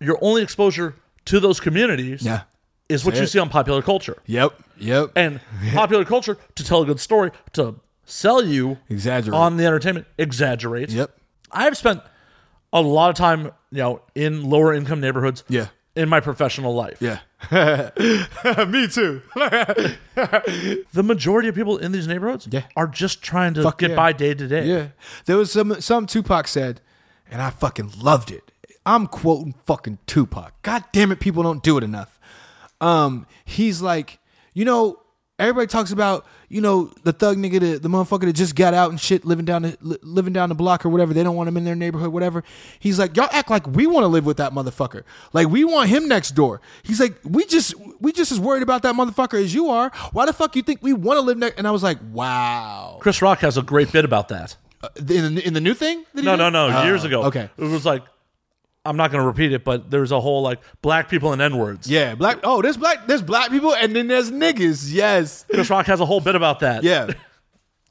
your 0.00 0.18
only 0.22 0.42
exposure 0.42 0.94
to 1.26 1.40
those 1.40 1.60
communities 1.60 2.22
yeah, 2.22 2.42
is 2.88 3.04
what 3.04 3.16
you 3.16 3.26
see 3.26 3.38
on 3.38 3.48
popular 3.48 3.82
culture. 3.82 4.16
yep, 4.26 4.52
yep, 4.78 5.10
And 5.16 5.40
popular 5.74 6.04
culture, 6.04 6.38
to 6.54 6.64
tell 6.64 6.82
a 6.82 6.86
good 6.86 7.00
story, 7.00 7.30
to 7.54 7.74
sell 8.06 8.42
you 8.44 8.78
exaggerate. 8.88 9.34
on 9.38 9.56
the 9.58 9.66
entertainment, 9.66 10.06
exaggerates. 10.16 10.92
yep, 10.94 11.14
I've 11.52 11.76
spent 11.76 12.00
a 12.72 12.80
lot 12.80 13.10
of 13.10 13.16
time, 13.16 13.46
you 13.70 13.78
know, 13.78 14.00
in 14.14 14.48
lower 14.48 14.72
income 14.72 15.00
neighborhoods 15.00 15.44
yeah, 15.48 15.68
in 15.94 16.08
my 16.08 16.20
professional 16.20 16.74
life. 16.74 17.00
yeah. 17.00 17.18
Me 18.68 18.88
too. 18.88 19.20
The 20.16 21.02
majority 21.04 21.48
of 21.48 21.54
people 21.54 21.76
in 21.76 21.92
these 21.92 22.06
neighborhoods 22.08 22.48
Yeah. 22.50 22.62
are 22.76 22.86
just 22.86 23.22
trying 23.22 23.52
to 23.54 23.62
Fuck 23.62 23.78
get 23.78 23.90
yeah. 23.90 23.96
by 23.96 24.12
day 24.12 24.32
to 24.34 24.48
day. 24.48 24.64
Yeah. 24.66 24.88
There 25.26 25.36
was 25.36 25.52
some 25.52 25.80
some 25.80 26.06
Tupac 26.06 26.48
said, 26.48 26.80
and 27.30 27.42
I 27.42 27.50
fucking 27.50 27.92
loved 28.00 28.30
it. 28.30 28.50
I'm 28.86 29.06
quoting 29.06 29.54
fucking 29.66 29.98
Tupac. 30.06 30.54
God 30.62 30.84
damn 30.92 31.12
it, 31.12 31.20
people 31.20 31.42
don't 31.42 31.62
do 31.62 31.76
it 31.76 31.84
enough. 31.84 32.18
Um, 32.80 33.26
he's 33.44 33.82
like, 33.82 34.18
you 34.54 34.64
know, 34.64 35.00
everybody 35.38 35.66
talks 35.66 35.92
about, 35.92 36.26
you 36.48 36.60
know, 36.60 36.90
the 37.02 37.12
thug 37.12 37.36
nigga, 37.36 37.60
the, 37.60 37.78
the 37.78 37.88
motherfucker 37.88 38.22
that 38.22 38.34
just 38.34 38.54
got 38.54 38.74
out 38.74 38.90
and 38.90 39.00
shit, 39.00 39.24
living 39.24 39.44
down 39.44 39.62
the 39.62 39.76
li- 39.80 39.98
living 40.02 40.32
down 40.32 40.48
the 40.48 40.54
block 40.54 40.86
or 40.86 40.88
whatever. 40.88 41.12
They 41.12 41.22
don't 41.22 41.36
want 41.36 41.48
him 41.48 41.56
in 41.56 41.64
their 41.64 41.74
neighborhood, 41.74 42.12
whatever. 42.12 42.42
He's 42.78 42.98
like, 42.98 43.16
y'all 43.16 43.28
act 43.32 43.50
like 43.50 43.66
we 43.66 43.86
want 43.86 44.04
to 44.04 44.08
live 44.08 44.24
with 44.24 44.38
that 44.38 44.52
motherfucker. 44.52 45.02
Like 45.32 45.48
we 45.48 45.64
want 45.64 45.88
him 45.88 46.08
next 46.08 46.32
door. 46.32 46.60
He's 46.82 47.00
like, 47.00 47.14
we 47.24 47.44
just 47.44 47.74
we 48.00 48.12
just 48.12 48.32
as 48.32 48.40
worried 48.40 48.62
about 48.62 48.82
that 48.82 48.94
motherfucker 48.94 49.42
as 49.42 49.54
you 49.54 49.68
are. 49.68 49.90
Why 50.12 50.26
the 50.26 50.32
fuck 50.32 50.56
you 50.56 50.62
think 50.62 50.82
we 50.82 50.92
want 50.92 51.18
to 51.18 51.22
live 51.22 51.38
next? 51.38 51.58
And 51.58 51.66
I 51.66 51.70
was 51.70 51.82
like, 51.82 51.98
wow. 52.12 52.98
Chris 53.00 53.20
Rock 53.20 53.40
has 53.40 53.56
a 53.56 53.62
great 53.62 53.92
bit 53.92 54.04
about 54.04 54.28
that. 54.28 54.56
Uh, 54.82 54.88
in 54.98 55.34
the, 55.36 55.46
in 55.46 55.54
the 55.54 55.60
new 55.60 55.74
thing? 55.74 56.04
No, 56.14 56.22
did? 56.22 56.36
no, 56.36 56.50
no. 56.50 56.68
Oh, 56.68 56.84
years 56.84 57.04
ago. 57.04 57.24
Okay. 57.24 57.48
It 57.56 57.64
was 57.64 57.86
like, 57.86 58.02
I'm 58.86 58.96
not 58.96 59.10
going 59.10 59.22
to 59.22 59.26
repeat 59.26 59.52
it, 59.52 59.64
but 59.64 59.90
there's 59.90 60.12
a 60.12 60.20
whole 60.20 60.42
like 60.42 60.60
black 60.82 61.08
people 61.08 61.32
and 61.32 61.42
N 61.42 61.56
words. 61.58 61.88
Yeah, 61.88 62.14
black. 62.14 62.38
Oh, 62.44 62.62
there's 62.62 62.76
black. 62.76 63.06
There's 63.06 63.22
black 63.22 63.50
people, 63.50 63.74
and 63.74 63.94
then 63.94 64.06
there's 64.08 64.30
niggas. 64.30 64.92
Yes. 64.92 65.44
Chris 65.50 65.68
Rock 65.70 65.86
has 65.86 66.00
a 66.00 66.06
whole 66.06 66.20
bit 66.20 66.34
about 66.34 66.60
that. 66.60 66.82
Yeah. 66.82 67.10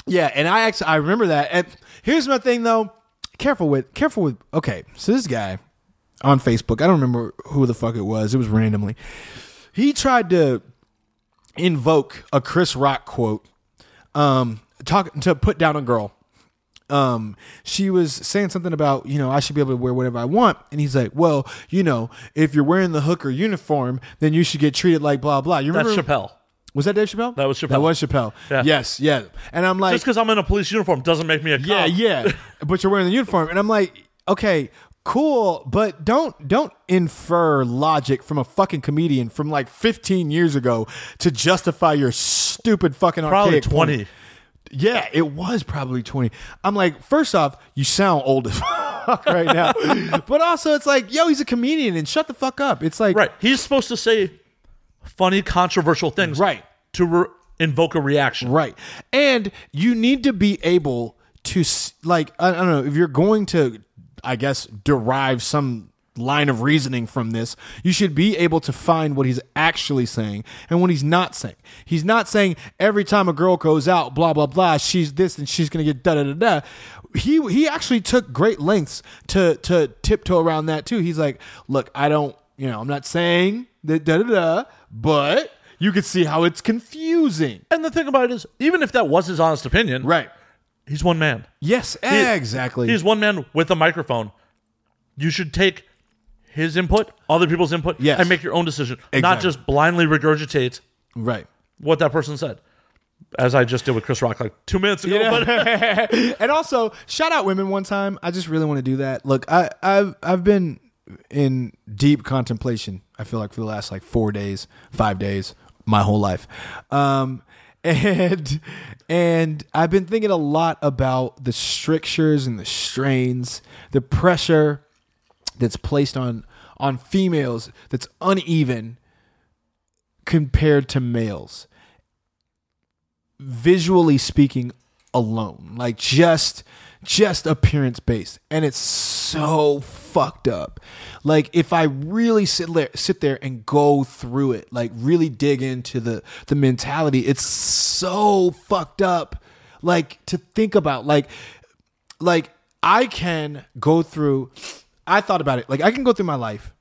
Yeah, 0.07 0.29
and 0.33 0.47
I 0.47 0.61
actually 0.61 0.87
I 0.87 0.95
remember 0.97 1.27
that. 1.27 1.49
And 1.51 1.67
here's 2.03 2.27
my 2.27 2.37
thing 2.37 2.63
though. 2.63 2.91
Careful 3.37 3.69
with 3.69 3.93
careful 3.93 4.23
with. 4.23 4.37
Okay, 4.53 4.83
so 4.95 5.11
this 5.11 5.27
guy 5.27 5.57
on 6.21 6.39
Facebook. 6.39 6.81
I 6.81 6.87
don't 6.87 7.01
remember 7.01 7.33
who 7.45 7.65
the 7.65 7.73
fuck 7.73 7.95
it 7.95 8.03
was. 8.03 8.33
It 8.33 8.37
was 8.37 8.47
randomly. 8.47 8.95
He 9.73 9.93
tried 9.93 10.29
to 10.29 10.61
invoke 11.57 12.23
a 12.31 12.39
Chris 12.39 12.75
Rock 12.75 13.05
quote. 13.05 13.47
Um, 14.13 14.61
talk 14.85 15.19
to 15.21 15.35
put 15.35 15.57
down 15.57 15.75
a 15.75 15.81
girl. 15.81 16.13
Um, 16.89 17.35
she 17.63 17.89
was 17.89 18.13
saying 18.13 18.49
something 18.49 18.73
about, 18.73 19.05
you 19.05 19.17
know, 19.17 19.31
I 19.31 19.39
should 19.39 19.55
be 19.55 19.61
able 19.61 19.73
to 19.73 19.77
wear 19.77 19.93
whatever 19.93 20.17
I 20.19 20.25
want. 20.25 20.57
And 20.71 20.79
he's 20.79 20.95
like, 20.95 21.11
well, 21.13 21.47
you 21.69 21.83
know, 21.83 22.09
if 22.35 22.53
you're 22.53 22.63
wearing 22.63 22.91
the 22.91 23.01
hooker 23.01 23.29
uniform, 23.29 23.99
then 24.19 24.33
you 24.33 24.43
should 24.43 24.59
get 24.59 24.73
treated 24.73 25.01
like 25.01 25.21
blah, 25.21 25.41
blah. 25.41 25.59
You 25.59 25.71
remember? 25.71 25.95
That's? 25.95 26.07
Chappelle. 26.07 26.31
Was 26.73 26.85
that 26.85 26.93
Dave 26.93 27.07
Chappelle? 27.07 27.35
That 27.35 27.45
was 27.45 27.57
Chappelle. 27.57 27.69
That 27.69 27.79
was 27.81 28.01
Chappelle. 28.01 28.33
Yeah. 28.51 28.63
Yes, 28.65 28.99
yeah. 28.99 29.23
And 29.53 29.65
I'm 29.65 29.79
like, 29.79 29.93
Just 29.93 30.03
because 30.03 30.17
I'm 30.17 30.29
in 30.29 30.37
a 30.37 30.43
police 30.43 30.69
uniform 30.71 31.01
doesn't 31.01 31.25
make 31.25 31.41
me 31.41 31.53
a 31.53 31.57
cop. 31.57 31.67
yeah, 31.67 31.85
yeah. 31.85 32.31
but 32.67 32.83
you're 32.83 32.91
wearing 32.91 33.07
the 33.07 33.13
uniform, 33.13 33.47
and 33.47 33.57
I'm 33.57 33.69
like, 33.69 33.93
okay, 34.27 34.69
cool, 35.05 35.63
but 35.67 36.03
don't 36.03 36.47
don't 36.47 36.73
infer 36.89 37.63
logic 37.63 38.23
from 38.23 38.37
a 38.37 38.43
fucking 38.43 38.81
comedian 38.81 39.29
from 39.29 39.49
like 39.49 39.69
15 39.69 40.31
years 40.31 40.55
ago 40.55 40.85
to 41.19 41.31
justify 41.31 41.93
your 41.93 42.11
stupid 42.11 42.95
fucking 42.95 43.23
Probably 43.23 43.55
archaic 43.55 43.71
point. 43.71 44.07
20. 44.69 44.83
Yeah, 44.83 45.07
it 45.13 45.27
was 45.31 45.63
probably 45.63 46.03
20. 46.03 46.31
I'm 46.63 46.75
like, 46.75 47.01
first 47.03 47.35
off, 47.35 47.57
you 47.75 47.83
sound 47.83 48.23
old 48.25 48.47
as 48.47 48.59
fuck 49.05 49.25
right 49.25 49.45
now. 49.45 49.73
but 50.27 50.41
also, 50.41 50.73
it's 50.73 50.85
like, 50.85 51.13
yo, 51.13 51.27
he's 51.27 51.39
a 51.41 51.45
comedian 51.45 51.95
and 51.95 52.07
shut 52.07 52.27
the 52.27 52.33
fuck 52.33 52.59
up. 52.59 52.83
It's 52.83 52.99
like, 52.99 53.15
Right. 53.15 53.31
He's 53.39 53.61
supposed 53.61 53.87
to 53.89 53.97
say 53.97 54.31
funny, 55.03 55.41
controversial 55.41 56.09
things, 56.11 56.39
Right. 56.39 56.63
To 56.93 57.05
re- 57.05 57.25
invoke 57.59 57.95
a 57.95 58.01
reaction, 58.01 58.49
Right. 58.49 58.77
And 59.13 59.51
you 59.71 59.95
need 59.95 60.23
to 60.23 60.33
be 60.33 60.59
able 60.63 61.17
to, 61.43 61.61
s- 61.61 61.93
like, 62.03 62.33
I, 62.39 62.49
I 62.49 62.51
don't 62.53 62.67
know, 62.69 62.83
if 62.85 62.95
you're 62.95 63.07
going 63.07 63.45
to, 63.47 63.81
I 64.23 64.35
guess, 64.35 64.65
derive 64.65 65.43
some 65.43 65.91
line 66.17 66.47
of 66.49 66.61
reasoning 66.61 67.05
from 67.07 67.31
this, 67.31 67.55
you 67.83 67.91
should 67.91 68.15
be 68.15 68.37
able 68.37 68.59
to 68.61 68.71
find 68.71 69.15
what 69.15 69.25
he's 69.25 69.39
actually 69.55 70.05
saying 70.05 70.43
and 70.69 70.79
what 70.81 70.89
he's 70.89 71.03
not 71.03 71.35
saying. 71.35 71.55
He's 71.83 72.05
not 72.05 72.27
saying 72.27 72.55
every 72.79 73.03
time 73.03 73.27
a 73.27 73.33
girl 73.33 73.57
goes 73.57 73.87
out, 73.87 74.15
blah, 74.15 74.33
blah, 74.33 74.45
blah, 74.47 74.77
she's 74.77 75.13
this 75.13 75.37
and 75.37 75.47
she's 75.47 75.69
going 75.69 75.85
to 75.85 75.93
get 75.93 76.03
da 76.03 76.15
da 76.15 76.23
da 76.23 76.33
da. 76.33 76.61
He, 77.15 77.41
he 77.51 77.67
actually 77.67 78.01
took 78.01 78.31
great 78.33 78.59
lengths 78.59 79.01
to, 79.27 79.55
to 79.63 79.89
tiptoe 80.01 80.39
around 80.39 80.65
that 80.67 80.85
too. 80.85 80.99
He's 80.99 81.17
like, 81.17 81.41
look, 81.67 81.89
I 81.95 82.09
don't, 82.09 82.35
you 82.57 82.67
know, 82.67 82.79
I'm 82.79 82.87
not 82.87 83.05
saying 83.05 83.67
that 83.83 84.03
da 84.05 84.17
da 84.19 84.23
da, 84.23 84.63
but 84.91 85.51
you 85.79 85.91
could 85.91 86.05
see 86.05 86.23
how 86.23 86.43
it's 86.45 86.61
confusing. 86.61 87.65
And 87.69 87.83
the 87.83 87.91
thing 87.91 88.07
about 88.07 88.25
it 88.25 88.31
is, 88.31 88.45
even 88.59 88.81
if 88.83 88.91
that 88.93 89.07
was 89.09 89.27
his 89.27 89.39
honest 89.41 89.65
opinion, 89.65 90.03
Right. 90.05 90.29
he's 90.87 91.03
one 91.03 91.19
man. 91.19 91.45
Yes, 91.59 91.97
He- 92.01 92.07
exactly. 92.31 92.87
He's 92.87 93.03
one 93.03 93.19
man 93.19 93.45
with 93.53 93.69
a 93.71 93.75
microphone. 93.75 94.31
You 95.17 95.29
should 95.29 95.53
take 95.53 95.83
his 96.55 96.77
input, 96.77 97.11
other 97.29 97.47
people's 97.47 97.73
input, 97.73 97.99
Yes. 97.99 98.17
and 98.17 98.29
make 98.29 98.41
your 98.41 98.53
own 98.53 98.63
decision, 98.63 98.97
not 99.13 99.41
just 99.41 99.65
blindly 99.65 100.05
regurgitate 100.05 100.79
right. 101.13 101.45
what 101.79 101.99
that 101.99 102.13
person 102.13 102.37
said. 102.37 102.61
As 103.37 103.53
I 103.53 103.65
just 103.65 103.83
did 103.83 103.91
with 103.93 104.05
Chris 104.05 104.21
Rock 104.21 104.39
like 104.39 104.53
two 104.65 104.79
minutes 104.79 105.03
ago. 105.03 105.19
But 105.29 105.49
and 106.39 106.49
also, 106.51 106.93
shout 107.07 107.33
out 107.33 107.43
women 107.43 107.67
one 107.69 107.83
time. 107.83 108.17
I 108.23 108.31
just 108.31 108.47
really 108.47 108.65
want 108.65 108.77
to 108.77 108.81
do 108.81 108.97
that. 108.97 109.25
Look, 109.25 109.51
I, 109.51 109.69
I've 109.83 110.15
I've 110.23 110.43
been 110.45 110.79
in 111.29 111.73
deep 111.93 112.23
contemplation. 112.23 113.01
I 113.19 113.25
feel 113.25 113.39
like 113.41 113.51
for 113.51 113.59
the 113.59 113.67
last 113.67 113.91
like 113.91 114.03
four 114.03 114.31
days, 114.31 114.67
five 114.91 115.19
days, 115.19 115.55
my 115.85 116.03
whole 116.03 116.19
life, 116.19 116.47
um, 116.91 117.43
and 117.83 118.61
and 119.09 119.65
I've 119.73 119.89
been 119.91 120.05
thinking 120.05 120.31
a 120.31 120.37
lot 120.37 120.77
about 120.81 121.43
the 121.43 121.51
strictures 121.51 122.47
and 122.47 122.57
the 122.57 122.65
strains, 122.65 123.61
the 123.91 124.01
pressure 124.01 124.84
that's 125.59 125.77
placed 125.77 126.17
on 126.17 126.45
on 126.77 126.97
females 126.97 127.71
that's 127.89 128.07
uneven 128.21 128.97
compared 130.25 130.89
to 130.89 130.99
males. 130.99 131.67
Visually 133.39 134.17
speaking 134.17 134.71
alone 135.15 135.75
like 135.77 135.95
just 135.97 136.61
just 137.01 137.47
appearance 137.47 137.99
based 138.01 138.37
and 138.51 138.65
it's 138.65 138.77
so 138.77 139.79
fucked 139.79 140.47
up. 140.47 140.79
Like 141.23 141.49
if 141.53 141.71
i 141.71 141.83
really 141.83 142.45
sit 142.45 142.73
there 142.73 142.89
sit 142.95 143.21
there 143.21 143.39
and 143.41 143.65
go 143.65 144.03
through 144.03 144.53
it 144.53 144.73
like 144.73 144.91
really 144.93 145.29
dig 145.29 145.61
into 145.61 145.99
the 145.99 146.21
the 146.47 146.55
mentality 146.55 147.19
it's 147.19 147.45
so 147.45 148.51
fucked 148.51 149.01
up. 149.01 149.41
Like 149.81 150.23
to 150.25 150.37
think 150.37 150.75
about 150.75 151.05
like 151.05 151.29
like 152.19 152.49
i 152.83 153.05
can 153.05 153.65
go 153.79 154.01
through 154.01 154.51
i 155.07 155.21
thought 155.21 155.41
about 155.41 155.59
it 155.59 155.69
like 155.69 155.81
i 155.81 155.91
can 155.91 156.03
go 156.03 156.13
through 156.13 156.25
my 156.25 156.35
life 156.35 156.73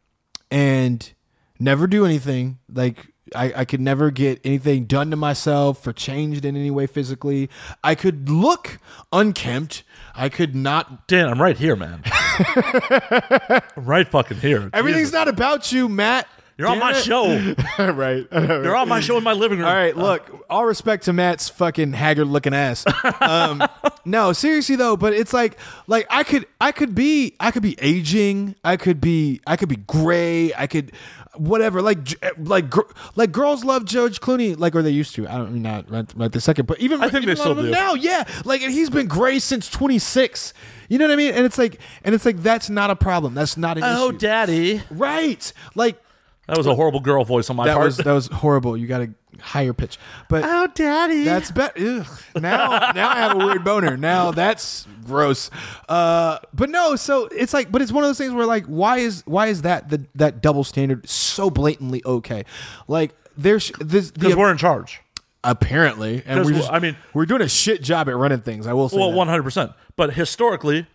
and 0.50 1.12
never 1.58 1.86
do 1.86 2.04
anything. 2.04 2.58
Like 2.72 3.12
I, 3.34 3.52
I 3.56 3.64
could 3.64 3.80
never 3.80 4.10
get 4.10 4.40
anything 4.44 4.84
done 4.84 5.10
to 5.10 5.16
myself 5.16 5.86
or 5.86 5.92
changed 5.92 6.44
in 6.44 6.56
any 6.56 6.70
way 6.70 6.86
physically. 6.86 7.50
I 7.82 7.94
could 7.94 8.28
look 8.28 8.78
unkempt. 9.12 9.82
I 10.14 10.28
could 10.28 10.54
not. 10.54 11.08
Dan, 11.08 11.28
I'm 11.28 11.40
right 11.40 11.56
here, 11.56 11.76
man. 11.76 12.02
I'm 12.06 13.84
right 13.84 14.08
fucking 14.08 14.38
here. 14.38 14.70
Everything's 14.72 15.08
Jesus. 15.08 15.14
not 15.14 15.28
about 15.28 15.72
you, 15.72 15.88
Matt. 15.88 16.28
You're 16.56 16.68
on 16.68 16.78
my 16.78 16.92
it. 16.92 17.02
show. 17.02 17.54
right. 17.92 18.26
You're 18.32 18.76
on 18.76 18.88
my 18.88 19.00
show 19.00 19.16
in 19.18 19.24
my 19.24 19.32
living 19.32 19.58
room. 19.58 19.66
All 19.66 19.74
right, 19.74 19.96
look, 19.96 20.44
all 20.48 20.64
respect 20.64 21.04
to 21.04 21.12
Matt's 21.12 21.48
fucking 21.48 21.92
haggard 21.94 22.26
looking 22.26 22.54
ass. 22.54 22.84
Um, 23.20 23.62
no, 24.04 24.32
seriously 24.32 24.76
though, 24.76 24.96
but 24.96 25.12
it's 25.14 25.32
like 25.32 25.58
like 25.86 26.06
I 26.10 26.22
could 26.22 26.46
I 26.60 26.70
could 26.72 26.94
be 26.94 27.34
I 27.40 27.50
could 27.50 27.62
be 27.62 27.76
aging, 27.80 28.54
I 28.64 28.76
could 28.76 29.00
be 29.00 29.40
I 29.46 29.56
could 29.56 29.68
be 29.68 29.76
gray, 29.76 30.52
I 30.54 30.66
could 30.68 30.92
whatever 31.36 31.82
like 31.82 31.98
like 32.38 32.72
like 33.16 33.32
girls 33.32 33.64
love 33.64 33.84
George 33.84 34.20
Clooney 34.20 34.56
like 34.56 34.76
or 34.76 34.82
they 34.82 34.90
used 34.90 35.16
to. 35.16 35.26
I 35.26 35.36
don't 35.38 35.52
mean 35.52 35.62
not 35.62 35.90
right, 35.90 36.06
right 36.14 36.30
this 36.30 36.44
second, 36.44 36.66
but 36.66 36.78
even 36.78 37.00
I 37.00 37.08
think 37.08 37.24
even 37.24 37.30
they 37.30 37.34
still 37.34 37.46
a 37.52 37.54
lot 37.54 37.58
of 37.58 37.64
them 37.64 37.66
do. 37.66 37.70
now, 37.72 37.94
yeah. 37.94 38.22
Like 38.44 38.62
and 38.62 38.72
he's 38.72 38.90
been 38.90 39.08
gray 39.08 39.40
since 39.40 39.68
26. 39.68 40.54
You 40.88 40.98
know 40.98 41.06
what 41.06 41.12
I 41.12 41.16
mean? 41.16 41.34
And 41.34 41.44
it's 41.44 41.58
like 41.58 41.80
and 42.04 42.14
it's 42.14 42.24
like 42.24 42.36
that's 42.44 42.70
not 42.70 42.90
a 42.90 42.96
problem. 42.96 43.34
That's 43.34 43.56
not 43.56 43.76
an 43.76 43.82
Oh, 43.84 44.10
issue. 44.10 44.18
daddy. 44.18 44.82
right. 44.92 45.52
Like 45.74 46.00
That 46.46 46.58
was 46.58 46.66
a 46.66 46.74
horrible 46.74 47.00
girl 47.00 47.24
voice 47.24 47.48
on 47.48 47.56
my 47.56 47.64
that 47.66 47.74
part. 47.74 47.86
was 47.86 47.96
that 47.98 48.12
was 48.12 48.26
horrible. 48.28 48.76
You 48.76 48.86
got 48.86 49.00
a 49.02 49.10
higher 49.40 49.72
pitch. 49.72 49.98
But 50.28 50.44
oh, 50.44 50.66
daddy. 50.74 51.24
that's 51.24 51.50
better. 51.50 52.04
Now, 52.36 52.92
now 52.94 53.08
I 53.08 53.16
have 53.16 53.34
a 53.40 53.46
weird 53.46 53.64
boner. 53.64 53.96
Now 53.96 54.30
that's 54.30 54.86
gross. 55.06 55.50
Uh, 55.88 56.38
but 56.52 56.68
no, 56.68 56.96
so 56.96 57.26
it's 57.26 57.54
like, 57.54 57.72
but 57.72 57.80
it's 57.80 57.92
one 57.92 58.04
of 58.04 58.08
those 58.08 58.18
things 58.18 58.32
where 58.34 58.44
like, 58.46 58.66
why 58.66 58.98
is 58.98 59.22
why 59.26 59.46
is 59.46 59.62
that 59.62 59.88
the 59.88 60.06
that 60.16 60.42
double 60.42 60.64
standard 60.64 61.08
so 61.08 61.48
blatantly 61.48 62.02
okay? 62.04 62.44
Like, 62.88 63.14
there's 63.38 63.70
this 63.80 64.10
because 64.10 64.32
the, 64.32 64.38
we're 64.38 64.50
in 64.50 64.58
charge. 64.58 65.00
apparently, 65.42 66.22
and 66.26 66.40
we're 66.40 66.46
we're- 66.46 66.56
just, 66.58 66.70
I 66.72 66.78
mean- 66.78 66.96
we're 67.14 67.26
doing 67.26 67.42
a 67.42 67.48
shit 67.48 67.82
job 67.82 68.08
at 68.08 68.16
running 68.16 68.40
things. 68.40 68.66
I 68.66 68.72
will 68.74 68.88
say, 68.88 68.98
Well, 68.98 69.12
one 69.12 69.28
hundred 69.28 69.44
percent. 69.44 69.72
But 69.96 70.12
historically, 70.14 70.86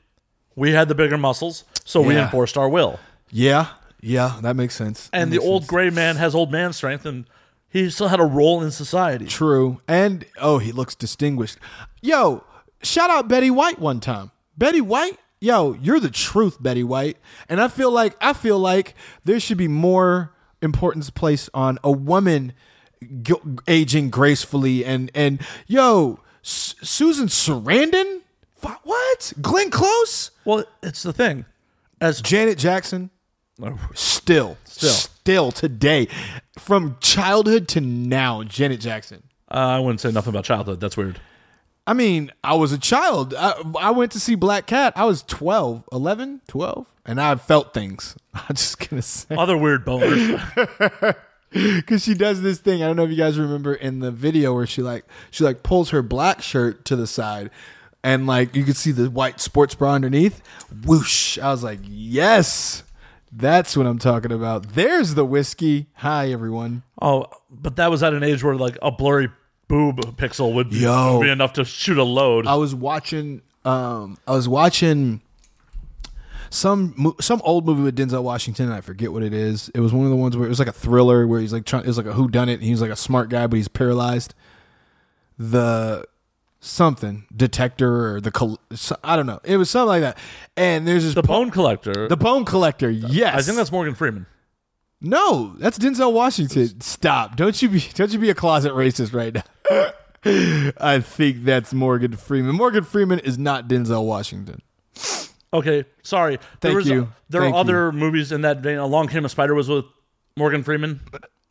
we 0.55 0.71
had 0.71 0.87
the 0.89 0.95
bigger 0.95 1.17
muscles, 1.17 1.63
so 1.85 2.01
we 2.01 2.15
enforced 2.17 2.57
our 2.57 2.69
will. 2.69 2.99
yeah, 3.31 3.67
yeah, 4.01 4.39
that 4.41 4.55
makes 4.55 4.75
sense. 4.75 5.09
And 5.13 5.31
That 5.31 5.39
the 5.39 5.45
old 5.45 5.63
sense. 5.63 5.69
gray 5.69 5.89
man 5.89 6.15
has 6.17 6.33
old 6.35 6.51
man 6.51 6.73
strength, 6.73 7.05
and 7.05 7.25
he 7.69 7.89
still 7.89 8.07
had 8.07 8.19
a 8.19 8.25
role 8.25 8.61
in 8.61 8.71
society. 8.71 9.25
True. 9.25 9.81
And 9.87 10.25
oh, 10.41 10.57
he 10.59 10.71
looks 10.71 10.95
distinguished. 10.95 11.57
Yo, 12.01 12.43
shout 12.81 13.09
out 13.09 13.27
Betty 13.27 13.51
White 13.51 13.79
one 13.79 13.99
time. 13.99 14.31
Betty 14.57 14.81
White, 14.81 15.17
yo, 15.39 15.73
you're 15.73 15.99
the 15.99 16.09
truth, 16.09 16.61
Betty 16.61 16.83
White. 16.83 17.17
And 17.47 17.61
I 17.61 17.67
feel 17.67 17.91
like 17.91 18.15
I 18.21 18.33
feel 18.33 18.57
like 18.59 18.95
there 19.23 19.39
should 19.39 19.57
be 19.57 19.67
more 19.67 20.33
importance 20.61 21.09
placed 21.09 21.49
on 21.53 21.77
a 21.83 21.91
woman 21.91 22.53
g- 23.21 23.33
aging 23.67 24.09
gracefully 24.09 24.83
and 24.83 25.09
and 25.13 25.39
yo, 25.67 26.19
S- 26.43 26.75
Susan 26.81 27.27
Sarandon? 27.27 28.21
What? 28.83 29.33
Glenn 29.41 29.69
Close? 29.69 30.31
Well, 30.43 30.65
it's 30.83 31.03
the 31.03 31.13
thing. 31.13 31.45
As 32.01 32.21
Janet 32.21 32.57
Jackson? 32.57 33.09
Still, 33.93 34.57
Still. 34.63 34.89
still 34.91 35.51
today, 35.51 36.07
from 36.57 36.97
childhood 37.01 37.67
to 37.69 37.81
now, 37.81 38.43
Janet 38.43 38.79
Jackson. 38.79 39.23
uh, 39.51 39.55
I 39.55 39.79
wouldn't 39.79 39.99
say 40.01 40.11
nothing 40.11 40.29
about 40.31 40.45
childhood. 40.45 40.79
That's 40.79 40.95
weird. 40.97 41.19
I 41.87 41.93
mean, 41.93 42.31
I 42.43 42.53
was 42.53 42.71
a 42.71 42.77
child. 42.77 43.33
I, 43.33 43.53
I 43.79 43.91
went 43.91 44.11
to 44.11 44.19
see 44.19 44.35
Black 44.35 44.67
Cat. 44.67 44.93
I 44.95 45.05
was 45.05 45.23
12, 45.23 45.89
11, 45.91 46.41
12, 46.47 46.85
and 47.05 47.19
I 47.19 47.33
felt 47.35 47.73
things. 47.73 48.15
I'm 48.33 48.55
just 48.55 48.77
going 48.79 49.01
to 49.01 49.07
say. 49.07 49.35
Other 49.35 49.57
weird 49.57 49.85
boners. 49.85 51.15
Because 51.51 52.03
she 52.03 52.13
does 52.13 52.43
this 52.43 52.59
thing. 52.59 52.83
I 52.83 52.85
don't 52.85 52.95
know 52.95 53.05
if 53.05 53.09
you 53.09 53.15
guys 53.15 53.39
remember 53.39 53.73
in 53.73 54.01
the 54.01 54.11
video 54.11 54.53
where 54.53 54.67
she 54.67 54.83
like, 54.83 55.03
she 55.31 55.43
like 55.43 55.63
pulls 55.63 55.89
her 55.89 56.03
black 56.03 56.43
shirt 56.43 56.85
to 56.85 56.95
the 56.95 57.07
side 57.07 57.49
and 58.03 58.27
like 58.27 58.55
you 58.55 58.63
could 58.63 58.77
see 58.77 58.91
the 58.91 59.09
white 59.09 59.39
sports 59.39 59.73
bra 59.73 59.93
underneath. 59.95 60.43
Whoosh. 60.85 61.39
I 61.39 61.49
was 61.49 61.63
like, 61.63 61.79
yes, 61.83 62.83
that's 63.31 63.75
what 63.77 63.85
I'm 63.85 63.99
talking 63.99 64.31
about. 64.31 64.69
There's 64.73 65.15
the 65.15 65.25
whiskey. 65.25 65.87
Hi, 65.95 66.31
everyone. 66.31 66.83
oh, 67.01 67.25
but 67.49 67.75
that 67.77 67.89
was 67.91 68.03
at 68.03 68.13
an 68.13 68.23
age 68.23 68.43
where 68.43 68.55
like 68.55 68.77
a 68.81 68.91
blurry 68.91 69.29
boob 69.67 69.97
pixel 70.17 70.53
would 70.55 70.69
be, 70.71 70.77
Yo. 70.77 71.21
be 71.21 71.29
enough 71.29 71.53
to 71.53 71.63
shoot 71.65 71.97
a 71.97 72.03
load. 72.03 72.47
I 72.47 72.55
was 72.55 72.73
watching 72.73 73.41
um 73.65 74.17
I 74.27 74.31
was 74.31 74.47
watching 74.47 75.21
some 76.49 77.15
some 77.21 77.41
old 77.43 77.65
movie 77.65 77.83
with 77.83 77.95
Denzel 77.97 78.23
Washington 78.23 78.65
and 78.65 78.73
I 78.73 78.81
forget 78.81 79.11
what 79.11 79.21
it 79.21 79.33
is. 79.33 79.69
It 79.75 79.79
was 79.81 79.93
one 79.93 80.05
of 80.05 80.09
the 80.09 80.15
ones 80.17 80.35
where 80.35 80.45
it 80.45 80.49
was 80.49 80.59
like 80.59 80.67
a 80.67 80.71
thriller 80.73 81.27
where 81.27 81.39
he's 81.39 81.53
like 81.53 81.65
trying 81.65 81.83
it 81.83 81.87
was 81.87 81.97
like 81.97 82.07
a 82.07 82.13
who 82.13 82.27
done 82.27 82.49
it 82.49 82.53
and 82.53 82.63
he's 82.63 82.81
like 82.81 82.89
a 82.91 82.95
smart 82.95 83.29
guy 83.29 83.45
but 83.47 83.57
he's 83.57 83.67
paralyzed. 83.67 84.33
The 85.37 86.05
something 86.59 87.25
detector 87.35 88.15
or 88.15 88.21
the 88.21 88.31
col- 88.31 88.59
I 89.03 89.15
don't 89.15 89.25
know. 89.25 89.39
It 89.43 89.57
was 89.57 89.69
something 89.69 89.87
like 89.87 90.01
that. 90.01 90.17
And 90.57 90.87
there's 90.87 91.03
this 91.03 91.13
the 91.13 91.21
po- 91.21 91.27
bone 91.33 91.51
collector. 91.51 92.07
the 92.07 92.17
bone 92.17 92.45
collector. 92.45 92.89
Yes. 92.89 93.35
I 93.35 93.41
think 93.41 93.57
that's 93.57 93.71
Morgan 93.71 93.95
Freeman. 93.95 94.25
No, 95.01 95.55
that's 95.57 95.79
Denzel 95.79 96.11
Washington. 96.11 96.81
Stop. 96.81 97.37
Don't 97.37 97.61
you 97.61 97.69
be 97.69 97.79
don't 97.93 98.11
you 98.11 98.19
be 98.19 98.29
a 98.29 98.35
closet 98.35 98.73
racist 98.73 99.13
right 99.13 99.33
now. 99.33 99.91
I 100.77 100.99
think 100.99 101.45
that's 101.45 101.73
Morgan 101.73 102.17
Freeman. 102.17 102.55
Morgan 102.55 102.83
Freeman 102.83 103.19
is 103.19 103.37
not 103.37 103.69
Denzel 103.69 104.05
Washington. 104.05 104.61
Okay, 105.53 105.85
sorry. 106.03 106.37
There 106.59 106.71
Thank 106.71 106.75
was 106.75 106.87
you. 106.89 107.13
there 107.29 107.41
Thank 107.41 107.55
are 107.55 107.59
other 107.59 107.91
movies 107.93 108.31
in 108.33 108.41
that 108.41 108.59
vein. 108.59 108.77
Along 108.77 109.07
Came 109.07 109.23
a 109.23 109.29
Spider 109.29 109.55
was 109.55 109.69
with 109.69 109.85
Morgan 110.35 110.63
Freeman. 110.63 110.99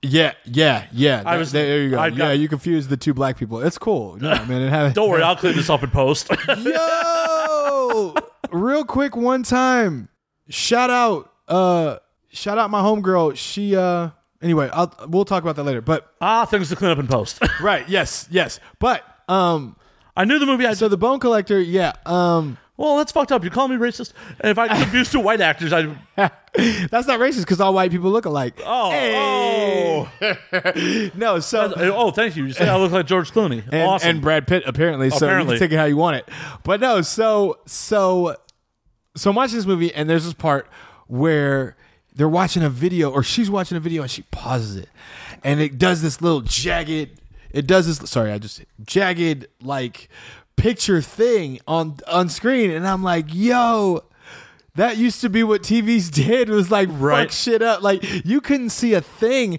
Yeah, 0.03 0.33
yeah, 0.45 0.87
yeah. 0.93 1.23
I 1.27 1.37
was- 1.39 1.51
there 1.53 1.83
you 1.83 1.91
go. 1.91 1.99
I 1.99 2.07
yeah, 2.09 2.33
you 2.33 2.49
confused 2.49 2.89
the 2.89 2.97
two 2.97 3.13
black 3.15 3.37
people. 3.37 3.61
It's 3.61 3.79
cool. 3.79 4.17
Yeah, 4.23 4.45
man. 4.45 4.63
It 4.63 4.71
had, 4.71 4.95
Don't 4.95 5.11
worry, 5.11 5.23
I'll 5.23 5.35
clean 5.37 5.57
this 5.57 5.69
up 5.71 5.83
in 5.83 5.91
post. 5.91 6.31
Yo, 6.59 8.15
real 8.51 8.85
quick, 8.85 9.17
one 9.17 9.43
time, 9.43 10.09
shout 10.49 10.91
out, 10.91 11.33
uh, 11.49 11.97
shout 12.31 12.59
out 12.59 12.71
my 12.71 12.81
homegirl. 12.81 13.37
She, 13.37 13.75
uh, 13.77 14.11
Anyway, 14.41 14.71
I'll 14.73 14.95
we'll 15.09 15.25
talk 15.25 15.43
about 15.43 15.57
that 15.57 15.65
later. 15.65 15.81
But 15.81 16.13
Ah, 16.21 16.45
things 16.45 16.69
to 16.69 16.77
clean 16.77 16.93
up 16.93 16.99
in 17.01 17.09
post. 17.09 17.41
right, 17.61 17.89
yes, 17.89 18.29
yes. 18.31 18.61
But 18.79 19.03
um, 19.29 19.75
I 20.17 20.25
knew 20.27 20.39
the 20.39 20.47
movie. 20.47 20.65
I 20.65 20.75
so 20.75 20.87
the 20.87 20.97
Bone 20.97 21.19
Collector, 21.19 21.61
yeah. 21.61 21.95
Um, 22.07 22.57
well, 22.79 22.97
that's 22.97 23.13
fucked 23.13 23.33
up. 23.33 23.45
You 23.45 23.51
call 23.51 23.69
me 23.69 23.77
racist. 23.77 24.15
And 24.41 24.51
if 24.51 24.57
I 24.57 24.69
confused 24.69 25.13
two 25.13 25.21
white 25.21 25.41
actors, 25.43 25.73
I 25.73 25.83
that's 26.17 27.07
not 27.07 27.21
racist 27.21 27.41
because 27.41 27.61
all 27.61 27.75
white 27.75 27.91
people 27.91 28.11
look 28.11 28.25
alike. 28.25 28.55
oh, 28.65 28.91
oh. 28.91 30.09
Hey. 30.21 30.39
oh 30.55 31.11
No, 31.15 31.41
so 31.41 31.75
oh 31.77 32.13
thank 32.13 32.37
you. 32.37 32.47
You 32.47 32.55
I 32.61 32.77
look 32.77 32.93
like 32.93 33.07
George 33.07 33.33
Clooney. 33.33 33.65
and, 33.71 33.83
awesome. 33.89 34.09
and 34.11 34.21
Brad 34.23 34.47
Pitt 34.47 34.63
apparently. 34.65 35.11
So 35.11 35.27
Apparently. 35.27 35.55
you 35.55 35.59
can 35.59 35.69
take 35.69 35.75
it 35.75 35.79
how 35.79 35.85
you 35.87 35.97
want 35.97 36.17
it. 36.17 36.29
But 36.63 36.81
no, 36.81 37.03
so 37.03 37.59
so 37.67 38.37
so 39.17 39.31
I'm 39.31 39.37
watching 39.37 39.57
this 39.57 39.67
movie 39.67 39.93
and 39.93 40.09
there's 40.09 40.25
this 40.25 40.35
part 40.35 40.69
where 41.09 41.77
they're 42.15 42.29
watching 42.29 42.63
a 42.63 42.71
video 42.71 43.11
or 43.11 43.23
she's 43.23 43.51
watching 43.51 43.77
a 43.77 43.81
video 43.81 44.03
and 44.03 44.11
she 44.11 44.23
pauses 44.31 44.77
it 44.77 44.89
and 45.43 45.61
it 45.61 45.79
does 45.79 46.03
this 46.03 46.21
little 46.21 46.41
jagged 46.43 47.21
it 47.51 47.67
does 47.67 47.87
this 47.87 48.11
sorry 48.11 48.31
I 48.31 48.39
just 48.39 48.63
jagged 48.85 49.47
like 49.63 50.09
picture 50.59 51.01
thing 51.01 51.59
on 51.67 51.97
on 52.07 52.29
screen 52.29 52.71
and 52.71 52.87
I'm 52.87 53.03
like 53.03 53.27
yo 53.33 54.05
that 54.75 54.97
used 54.97 55.21
to 55.23 55.29
be 55.29 55.43
what 55.43 55.63
TVs 55.63 56.11
did 56.25 56.49
was 56.51 56.71
like 56.71 56.89
Right. 56.93 57.23
fuck 57.29 57.33
shit 57.33 57.63
up. 57.63 57.83
Like 57.83 58.05
you 58.25 58.41
couldn't 58.41 58.71
see 58.71 58.95
a 58.95 59.01
thing. 59.01 59.59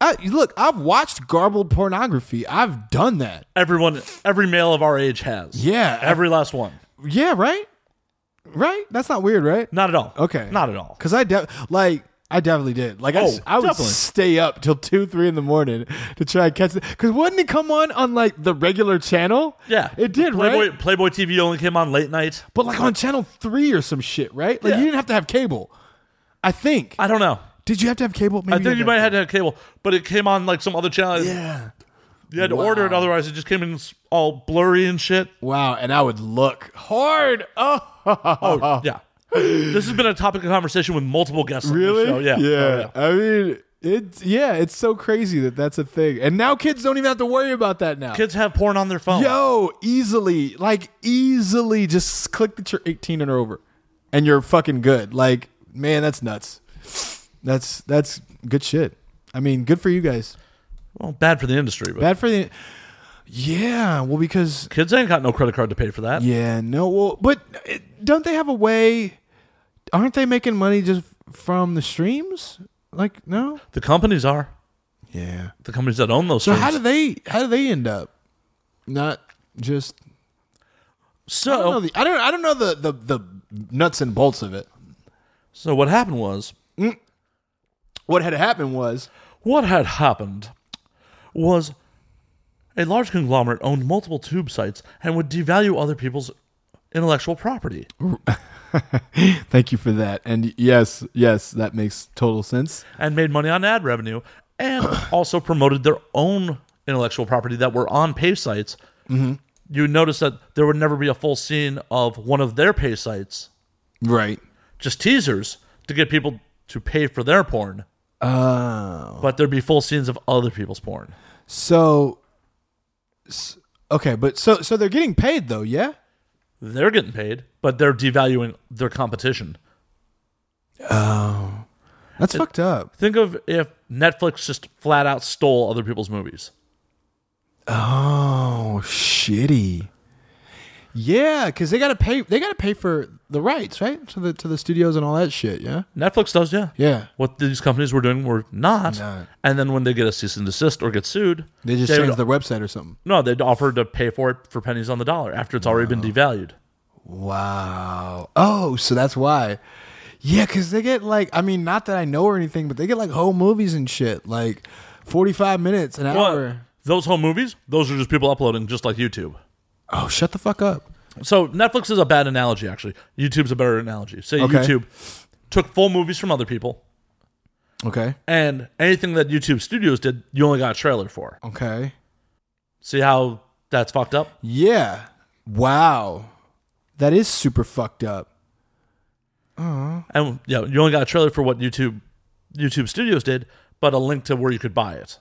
I, 0.00 0.16
look, 0.24 0.52
I've 0.56 0.80
watched 0.80 1.28
garbled 1.28 1.70
pornography. 1.70 2.44
I've 2.48 2.90
done 2.90 3.18
that. 3.18 3.46
Everyone, 3.54 4.02
every 4.24 4.48
male 4.48 4.74
of 4.74 4.82
our 4.82 4.98
age 4.98 5.20
has. 5.20 5.64
Yeah. 5.64 6.00
every 6.02 6.28
last 6.28 6.52
one. 6.52 6.72
Yeah, 7.04 7.34
right? 7.36 7.64
Right? 8.44 8.84
That's 8.90 9.08
not 9.08 9.22
weird, 9.22 9.44
right? 9.44 9.72
Not 9.72 9.88
at 9.90 9.94
all. 9.94 10.14
Okay. 10.18 10.48
not 10.50 10.68
at 10.68 10.74
all. 10.76 10.96
Because 10.98 11.14
I 11.14 11.22
de- 11.22 11.46
like 11.68 12.02
I 12.30 12.40
definitely 12.40 12.74
did. 12.74 13.00
Like 13.02 13.16
I, 13.16 13.22
Oh, 13.22 13.24
s- 13.24 13.40
I 13.46 13.58
would 13.58 13.66
definitely. 13.66 13.92
stay 13.92 14.38
up 14.38 14.62
till 14.62 14.76
two, 14.76 15.04
three 15.06 15.26
in 15.26 15.34
the 15.34 15.42
morning 15.42 15.84
to 16.16 16.24
try 16.24 16.46
and 16.46 16.54
catch 16.54 16.76
it. 16.76 16.82
Because 16.88 17.10
wouldn't 17.10 17.40
it 17.40 17.48
come 17.48 17.70
on 17.72 17.90
on 17.92 18.14
like 18.14 18.40
the 18.40 18.54
regular 18.54 18.98
channel? 19.00 19.58
Yeah, 19.68 19.90
it 19.96 20.12
did, 20.12 20.34
Playboy, 20.34 20.68
right? 20.70 20.78
Playboy 20.78 21.08
TV 21.08 21.38
only 21.40 21.58
came 21.58 21.76
on 21.76 21.90
late 21.90 22.10
night. 22.10 22.44
But 22.54 22.66
like 22.66 22.80
on 22.80 22.94
channel 22.94 23.24
three 23.40 23.72
or 23.72 23.82
some 23.82 24.00
shit, 24.00 24.32
right? 24.34 24.62
Like 24.62 24.72
Yeah. 24.72 24.78
you 24.78 24.84
didn't 24.84 24.96
have 24.96 25.06
to 25.06 25.14
have 25.14 25.26
cable. 25.26 25.72
I 26.44 26.52
think. 26.52 26.94
I 26.98 27.06
don't 27.08 27.20
know. 27.20 27.38
did 27.64 27.82
you 27.82 27.88
have 27.88 27.96
to 27.98 28.04
have 28.04 28.12
cable? 28.14 28.42
Maybe 28.42 28.60
I 28.60 28.62
think 28.62 28.78
you 28.78 28.84
might 28.84 28.94
have 28.94 29.04
had 29.04 29.12
to 29.12 29.18
have 29.18 29.28
cable, 29.28 29.56
but 29.82 29.92
it 29.94 30.04
came 30.04 30.26
on 30.28 30.46
like 30.46 30.62
some 30.62 30.74
other 30.76 30.88
channel. 30.90 31.22
Yeah. 31.24 31.70
You 32.32 32.40
had 32.42 32.50
to 32.50 32.56
order 32.56 32.86
it, 32.86 32.92
otherwise 32.92 33.26
it 33.26 33.32
just 33.32 33.48
came 33.48 33.60
in 33.64 33.76
all 34.10 34.44
blurry 34.46 34.86
and 34.86 35.00
shit. 35.00 35.28
Wow, 35.40 35.74
and 35.74 35.92
I 35.92 36.00
would 36.00 36.20
look 36.20 36.70
hard. 36.76 37.44
Oh, 37.56 37.80
Oh 38.06 38.80
yeah. 38.84 39.00
This 39.32 39.86
has 39.86 39.92
been 39.92 40.06
a 40.06 40.14
topic 40.14 40.42
of 40.42 40.48
conversation 40.50 40.94
with 40.94 41.04
multiple 41.04 41.44
guests. 41.44 41.70
On 41.70 41.76
really? 41.76 42.04
The 42.04 42.10
show. 42.10 42.18
Yeah. 42.18 42.36
yeah. 42.38 42.90
Oh, 42.94 43.10
I 43.10 43.14
mean, 43.14 43.58
it's 43.82 44.22
yeah, 44.22 44.54
it's 44.54 44.76
so 44.76 44.94
crazy 44.94 45.40
that 45.40 45.56
that's 45.56 45.78
a 45.78 45.84
thing, 45.84 46.20
and 46.20 46.36
now 46.36 46.54
kids 46.54 46.82
don't 46.82 46.98
even 46.98 47.08
have 47.08 47.18
to 47.18 47.26
worry 47.26 47.52
about 47.52 47.78
that 47.78 47.98
now. 47.98 48.14
Kids 48.14 48.34
have 48.34 48.52
porn 48.52 48.76
on 48.76 48.88
their 48.88 48.98
phone. 48.98 49.22
Yo, 49.22 49.70
easily, 49.82 50.54
like 50.56 50.90
easily, 51.00 51.86
just 51.86 52.30
click 52.30 52.56
that 52.56 52.72
you're 52.72 52.82
18 52.84 53.22
and 53.22 53.30
over, 53.30 53.60
and 54.12 54.26
you're 54.26 54.42
fucking 54.42 54.82
good. 54.82 55.14
Like, 55.14 55.48
man, 55.72 56.02
that's 56.02 56.22
nuts. 56.22 56.60
That's 57.42 57.80
that's 57.82 58.20
good 58.46 58.62
shit. 58.62 58.98
I 59.32 59.40
mean, 59.40 59.64
good 59.64 59.80
for 59.80 59.88
you 59.88 60.02
guys. 60.02 60.36
Well, 60.98 61.12
bad 61.12 61.40
for 61.40 61.46
the 61.46 61.56
industry, 61.56 61.92
but 61.92 62.00
Bad 62.00 62.18
for 62.18 62.28
the. 62.28 62.50
Yeah, 63.32 64.00
well, 64.02 64.18
because 64.18 64.66
kids 64.70 64.92
ain't 64.92 65.08
got 65.08 65.22
no 65.22 65.32
credit 65.32 65.54
card 65.54 65.70
to 65.70 65.76
pay 65.76 65.90
for 65.90 66.00
that. 66.00 66.22
Yeah, 66.22 66.60
no, 66.60 66.88
well, 66.88 67.18
but 67.20 67.40
eh, 67.64 67.78
don't 68.02 68.24
they 68.24 68.34
have 68.34 68.48
a 68.48 68.52
way? 68.52 69.19
Aren't 69.92 70.14
they 70.14 70.26
making 70.26 70.56
money 70.56 70.82
just 70.82 71.02
from 71.32 71.74
the 71.74 71.82
streams? 71.82 72.58
Like, 72.92 73.26
no. 73.26 73.60
The 73.72 73.80
companies 73.80 74.24
are 74.24 74.50
Yeah. 75.12 75.50
the 75.62 75.72
companies 75.72 75.96
that 75.98 76.10
own 76.10 76.28
those. 76.28 76.44
So 76.44 76.52
streams. 76.52 76.62
how 76.64 76.70
do 76.70 76.78
they? 76.78 77.16
How 77.26 77.40
do 77.40 77.46
they 77.48 77.68
end 77.68 77.86
up? 77.86 78.14
Not 78.86 79.20
just. 79.60 79.94
I 80.02 80.08
so 81.26 81.50
don't 81.62 81.70
know 81.72 81.80
the. 81.80 81.90
I 81.94 82.04
don't. 82.04 82.20
I 82.20 82.30
don't 82.30 82.42
know 82.42 82.54
the 82.54 82.74
the 82.74 82.92
the 82.92 83.20
nuts 83.70 84.00
and 84.00 84.14
bolts 84.14 84.42
of 84.42 84.54
it. 84.54 84.66
so 85.52 85.74
what 85.74 85.88
happened 85.88 86.18
was 86.18 86.52
mm. 86.78 86.96
What 88.06 88.22
had 88.22 88.32
happened 88.32 88.74
was. 88.74 89.08
what 89.42 89.64
had 89.64 89.86
happened 89.86 90.50
was 91.32 91.72
a 92.76 92.84
large 92.84 93.10
conglomerate 93.12 93.60
owned 93.62 93.84
multiple 93.86 94.18
tube 94.18 94.50
sites 94.50 94.82
and 95.02 95.14
would 95.14 95.28
devalue 95.30 95.80
other 95.80 95.94
people's 95.94 96.30
intellectual 96.94 97.36
property. 97.36 97.86
Thank 99.50 99.72
you 99.72 99.78
for 99.78 99.92
that. 99.92 100.22
And 100.24 100.54
yes, 100.56 101.04
yes, 101.12 101.50
that 101.52 101.74
makes 101.74 102.08
total 102.14 102.42
sense. 102.42 102.84
and 102.98 103.16
made 103.16 103.30
money 103.30 103.48
on 103.48 103.64
ad 103.64 103.84
revenue 103.84 104.20
and 104.58 104.86
also 105.12 105.40
promoted 105.40 105.82
their 105.82 105.98
own 106.14 106.58
intellectual 106.86 107.26
property 107.26 107.56
that 107.56 107.72
were 107.72 107.88
on 107.92 108.14
pay 108.14 108.34
sites. 108.34 108.76
Mm-hmm. 109.08 109.34
You 109.72 109.86
notice 109.86 110.18
that 110.20 110.34
there 110.54 110.66
would 110.66 110.76
never 110.76 110.96
be 110.96 111.08
a 111.08 111.14
full 111.14 111.36
scene 111.36 111.78
of 111.90 112.16
one 112.18 112.40
of 112.40 112.56
their 112.56 112.72
pay 112.72 112.96
sites, 112.96 113.50
Right. 114.02 114.40
just 114.78 115.00
teasers 115.00 115.58
to 115.86 115.94
get 115.94 116.10
people 116.10 116.40
to 116.68 116.80
pay 116.80 117.06
for 117.06 117.22
their 117.22 117.44
porn. 117.44 117.84
Oh. 118.20 119.18
But 119.22 119.36
there'd 119.36 119.48
be 119.50 119.60
full 119.60 119.80
scenes 119.80 120.08
of 120.08 120.18
other 120.28 120.50
people's 120.50 120.80
porn. 120.80 121.14
So. 121.46 122.18
Okay, 123.92 124.14
but 124.14 124.38
so 124.38 124.60
so 124.60 124.76
they're 124.76 124.88
getting 124.88 125.14
paid 125.14 125.48
though, 125.48 125.62
yeah. 125.62 125.92
They're 126.60 126.90
getting 126.90 127.12
paid, 127.12 127.44
but 127.62 127.78
they're 127.78 127.94
devaluing 127.94 128.54
their 128.70 128.90
competition. 128.90 129.56
Oh, 130.90 131.64
that's 132.18 132.34
fucked 132.34 132.58
up. 132.58 132.96
Think 132.96 133.16
of 133.16 133.38
if 133.46 133.68
Netflix 133.90 134.46
just 134.46 134.68
flat 134.76 135.06
out 135.06 135.22
stole 135.22 135.70
other 135.70 135.82
people's 135.82 136.10
movies. 136.10 136.50
Oh, 137.66 138.80
shitty. 138.82 139.88
Yeah, 140.92 141.46
because 141.46 141.70
they 141.70 141.78
gotta 141.78 141.94
pay. 141.96 142.22
They 142.22 142.40
gotta 142.40 142.54
pay 142.56 142.74
for 142.74 143.08
the 143.28 143.40
rights, 143.40 143.80
right? 143.80 144.06
To 144.08 144.20
the 144.20 144.32
to 144.32 144.48
the 144.48 144.58
studios 144.58 144.96
and 144.96 145.04
all 145.04 145.14
that 145.14 145.32
shit. 145.32 145.60
Yeah. 145.60 145.82
Netflix 145.96 146.32
does, 146.32 146.52
yeah. 146.52 146.70
Yeah. 146.76 147.06
What 147.16 147.38
these 147.38 147.60
companies 147.60 147.92
were 147.92 148.00
doing 148.00 148.24
were 148.24 148.44
not. 148.50 148.98
Not. 148.98 149.26
And 149.44 149.58
then 149.58 149.72
when 149.72 149.84
they 149.84 149.94
get 149.94 150.06
a 150.06 150.12
cease 150.12 150.36
and 150.36 150.44
desist 150.44 150.82
or 150.82 150.90
get 150.90 151.06
sued, 151.06 151.44
They 151.64 151.76
just 151.76 151.90
would- 151.92 151.98
changed 152.04 152.16
their 152.16 152.26
website 152.26 152.60
or 152.60 152.68
something. 152.68 152.96
No, 153.04 153.22
they'd 153.22 153.40
offer 153.40 153.70
to 153.72 153.84
pay 153.84 154.10
for 154.10 154.30
it 154.30 154.36
for 154.48 154.60
pennies 154.60 154.90
on 154.90 154.98
the 154.98 155.04
dollar 155.04 155.32
after 155.32 155.56
it's 155.56 155.66
already 155.66 155.88
been 155.94 156.00
devalued. 156.02 156.50
Wow. 157.04 158.30
Oh, 158.36 158.76
so 158.76 158.94
that's 158.94 159.16
why. 159.16 159.58
Yeah, 160.20 160.44
because 160.46 160.70
they 160.70 160.82
get 160.82 161.02
like, 161.02 161.28
I 161.32 161.40
mean, 161.40 161.64
not 161.64 161.86
that 161.86 161.96
I 161.96 162.04
know 162.04 162.24
or 162.24 162.36
anything, 162.36 162.68
but 162.68 162.76
they 162.76 162.86
get 162.86 162.98
like 162.98 163.10
whole 163.10 163.32
movies 163.32 163.74
and 163.74 163.88
shit, 163.88 164.26
like 164.26 164.66
forty-five 165.04 165.60
minutes, 165.60 165.98
an 165.98 166.04
Well, 166.06 166.24
hour. 166.26 166.60
those 166.84 167.04
home 167.06 167.20
movies, 167.22 167.56
those 167.68 167.90
are 167.90 167.96
just 167.96 168.10
people 168.10 168.30
uploading, 168.30 168.66
just 168.66 168.84
like 168.84 168.96
YouTube. 168.96 169.34
Oh, 169.92 170.08
shut 170.08 170.32
the 170.32 170.38
fuck 170.38 170.62
up. 170.62 170.90
So 171.22 171.48
Netflix 171.48 171.90
is 171.90 171.98
a 171.98 172.04
bad 172.04 172.26
analogy, 172.26 172.68
actually. 172.68 172.94
YouTube's 173.18 173.50
a 173.50 173.56
better 173.56 173.78
analogy. 173.78 174.22
Say 174.22 174.40
Okay. 174.40 174.58
YouTube 174.58 174.84
took 175.50 175.66
full 175.74 175.88
movies 175.88 176.16
from 176.18 176.30
other 176.30 176.46
people, 176.46 176.82
Okay. 177.84 178.14
and 178.28 178.68
anything 178.78 179.14
that 179.14 179.28
YouTube 179.28 179.60
Studios 179.60 179.98
did, 179.98 180.22
you 180.32 180.46
only 180.46 180.60
got 180.60 180.70
a 180.76 180.78
trailer 180.78 181.08
for. 181.08 181.38
Okay. 181.42 181.92
See 182.80 183.00
how 183.00 183.40
that's 183.70 183.90
fucked 183.92 184.14
up? 184.14 184.38
Yeah. 184.40 185.06
Wow. 185.46 186.26
That 186.98 187.12
is 187.12 187.26
super 187.26 187.64
fucked 187.64 188.04
up. 188.04 188.28
And 189.56 190.38
yeah, 190.46 190.64
you 190.64 190.80
only 190.80 190.92
got 190.92 191.02
a 191.02 191.06
trailer 191.06 191.30
for 191.30 191.42
what 191.42 191.58
YouTube 191.58 192.00
YouTube 192.56 192.88
Studios 192.88 193.22
did, 193.22 193.46
but 193.80 193.92
a 193.92 193.98
link 193.98 194.24
to 194.24 194.36
where 194.36 194.50
you 194.52 194.58
could 194.58 194.72
buy 194.74 194.94
it. 194.94 195.18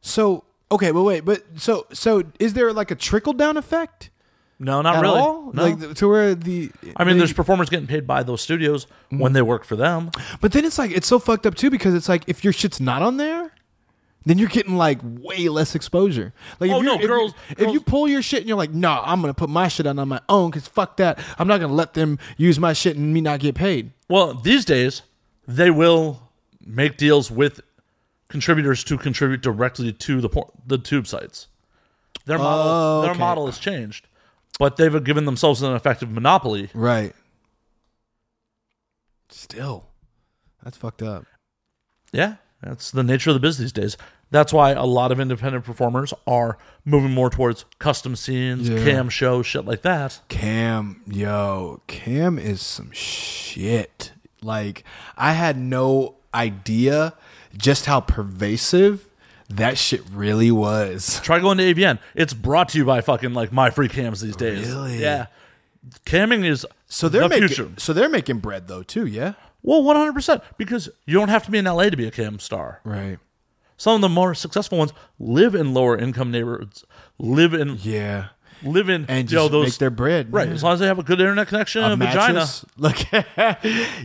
So 0.00 0.44
okay, 0.70 0.90
but 0.90 1.02
wait, 1.02 1.24
but 1.24 1.42
so 1.56 1.86
so 1.92 2.22
is 2.38 2.52
there 2.54 2.72
like 2.72 2.90
a 2.90 2.94
trickle 2.94 3.32
down 3.32 3.56
effect 3.56 4.10
No, 4.58 4.82
not 4.82 4.96
at 4.96 5.02
really. 5.02 5.18
all? 5.20 5.52
No. 5.52 5.62
Like 5.66 5.94
to 5.94 6.08
where 6.08 6.34
the 6.34 6.70
I 6.96 7.04
mean, 7.04 7.14
they- 7.14 7.18
there's 7.20 7.32
performers 7.32 7.68
getting 7.70 7.86
paid 7.86 8.06
by 8.06 8.22
those 8.22 8.40
studios 8.42 8.86
Mm-hmm. 8.86 9.18
when 9.20 9.32
they 9.32 9.42
work 9.42 9.64
for 9.64 9.76
them. 9.76 10.10
But 10.40 10.52
then 10.52 10.64
it's 10.64 10.78
like 10.78 10.90
it's 10.90 11.06
so 11.06 11.18
fucked 11.18 11.46
up 11.46 11.54
too 11.54 11.70
because 11.70 11.94
it's 11.94 12.08
like 12.08 12.24
if 12.26 12.44
your 12.44 12.52
shit's 12.52 12.80
not 12.80 13.00
on 13.02 13.16
there, 13.16 13.52
then 14.26 14.36
you're 14.36 14.48
getting 14.50 14.76
like 14.76 14.98
way 15.02 15.48
less 15.48 15.74
exposure. 15.74 16.34
Like 16.60 16.70
Oh, 16.70 16.80
if 16.80 16.84
no, 16.84 16.92
you're- 16.94 17.04
if, 17.04 17.08
girls- 17.08 17.34
if 17.56 17.72
you 17.72 17.80
pull 17.80 18.06
your 18.08 18.20
shit 18.20 18.40
and 18.40 18.48
you're 18.48 18.58
like, 18.58 18.72
nah, 18.74 19.02
I'm 19.06 19.20
gonna 19.22 19.32
put 19.32 19.48
my 19.48 19.68
shit 19.68 19.86
on 19.86 19.98
on 19.98 20.08
my 20.08 20.20
own 20.28 20.50
because 20.50 20.66
fuck 20.68 20.96
that. 20.98 21.18
I'm 21.38 21.48
not 21.48 21.60
gonna 21.60 21.72
let 21.72 21.94
them 21.94 22.18
use 22.36 22.58
my 22.58 22.72
shit 22.74 22.96
and 22.96 23.14
me 23.14 23.20
not 23.22 23.40
get 23.40 23.54
paid. 23.54 23.92
Well, 24.08 24.34
these 24.34 24.64
days 24.66 25.02
they 25.46 25.70
will 25.70 26.20
make 26.66 26.98
deals 26.98 27.30
with 27.30 27.62
contributors 28.28 28.84
to 28.84 28.98
contribute 28.98 29.40
directly 29.42 29.92
to 29.92 30.20
the 30.20 30.28
por- 30.28 30.52
the 30.66 30.78
tube 30.78 31.06
sites. 31.06 31.48
Their 32.26 32.38
model 32.38 32.64
Oh, 32.72 33.02
their 33.02 33.10
okay. 33.12 33.18
model 33.20 33.46
has 33.46 33.58
changed, 33.58 34.06
but 34.58 34.76
they've 34.76 35.02
given 35.04 35.24
themselves 35.24 35.62
an 35.62 35.74
effective 35.74 36.10
monopoly. 36.10 36.68
Right. 36.74 37.14
Still, 39.30 39.86
that's 40.62 40.76
fucked 40.76 41.02
up. 41.02 41.24
Yeah, 42.12 42.36
that's 42.62 42.90
the 42.90 43.02
nature 43.02 43.30
of 43.30 43.34
the 43.34 43.40
biz 43.40 43.58
these 43.58 43.72
days. 43.72 43.96
That's 44.30 44.52
why 44.52 44.70
a 44.72 44.84
lot 44.84 45.10
of 45.12 45.20
independent 45.20 45.64
performers 45.64 46.12
are 46.26 46.58
moving 46.84 47.12
more 47.12 47.30
towards 47.30 47.64
custom 47.78 48.14
scenes, 48.16 48.68
Yeah. 48.68 48.84
cam 48.84 49.08
shows, 49.08 49.46
shit 49.46 49.64
like 49.64 49.82
that. 49.82 50.20
Cam, 50.28 51.02
yo, 51.06 51.82
Cam 51.86 52.38
is 52.38 52.60
some 52.60 52.90
shit. 52.92 54.12
Like 54.42 54.84
I 55.16 55.32
had 55.32 55.56
no 55.58 56.16
idea, 56.34 57.14
just 57.56 57.86
how 57.86 58.00
pervasive 58.00 59.06
that 59.48 59.78
shit 59.78 60.02
really 60.12 60.50
was. 60.50 61.20
Try 61.20 61.40
going 61.40 61.58
to 61.58 61.64
AVN. 61.74 61.98
It's 62.14 62.34
brought 62.34 62.68
to 62.70 62.78
you 62.78 62.84
by 62.84 63.00
fucking 63.00 63.32
like 63.34 63.50
MyFreeCams 63.50 64.20
these 64.22 64.36
days. 64.36 64.68
Really? 64.68 64.98
Yeah. 65.00 65.26
Camming 66.04 66.44
is 66.44 66.66
So 66.86 67.08
they're 67.08 67.22
the 67.22 67.28
making 67.28 67.48
future. 67.48 67.70
so 67.78 67.92
they're 67.92 68.08
making 68.10 68.38
bread 68.40 68.68
though 68.68 68.82
too, 68.82 69.06
yeah. 69.06 69.34
Well, 69.62 69.82
one 69.82 69.96
hundred 69.96 70.12
percent 70.12 70.42
because 70.58 70.88
you 71.06 71.14
don't 71.14 71.28
have 71.28 71.44
to 71.44 71.50
be 71.50 71.58
in 71.58 71.64
LA 71.64 71.84
to 71.90 71.96
be 71.96 72.06
a 72.06 72.10
cam 72.10 72.38
star. 72.38 72.80
Right. 72.84 73.18
Some 73.76 73.94
of 73.94 74.00
the 74.00 74.08
more 74.08 74.34
successful 74.34 74.76
ones 74.78 74.92
live 75.18 75.54
in 75.54 75.72
lower 75.72 75.96
income 75.96 76.30
neighborhoods, 76.30 76.84
live 77.18 77.54
in 77.54 77.78
Yeah. 77.80 78.28
Live 78.62 78.88
in 78.88 79.06
And 79.08 79.30
you 79.30 79.36
know, 79.36 79.48
those 79.48 79.66
make 79.66 79.78
their 79.78 79.90
bread. 79.90 80.32
right 80.32 80.48
yeah. 80.48 80.54
as 80.54 80.62
long 80.62 80.74
as 80.74 80.80
they 80.80 80.86
have 80.86 80.98
a 80.98 81.02
good 81.02 81.20
internet 81.20 81.48
connection 81.48 81.82
and 81.82 82.00
a 82.00 82.06
vagina. 82.06 82.46
Look, 82.76 82.96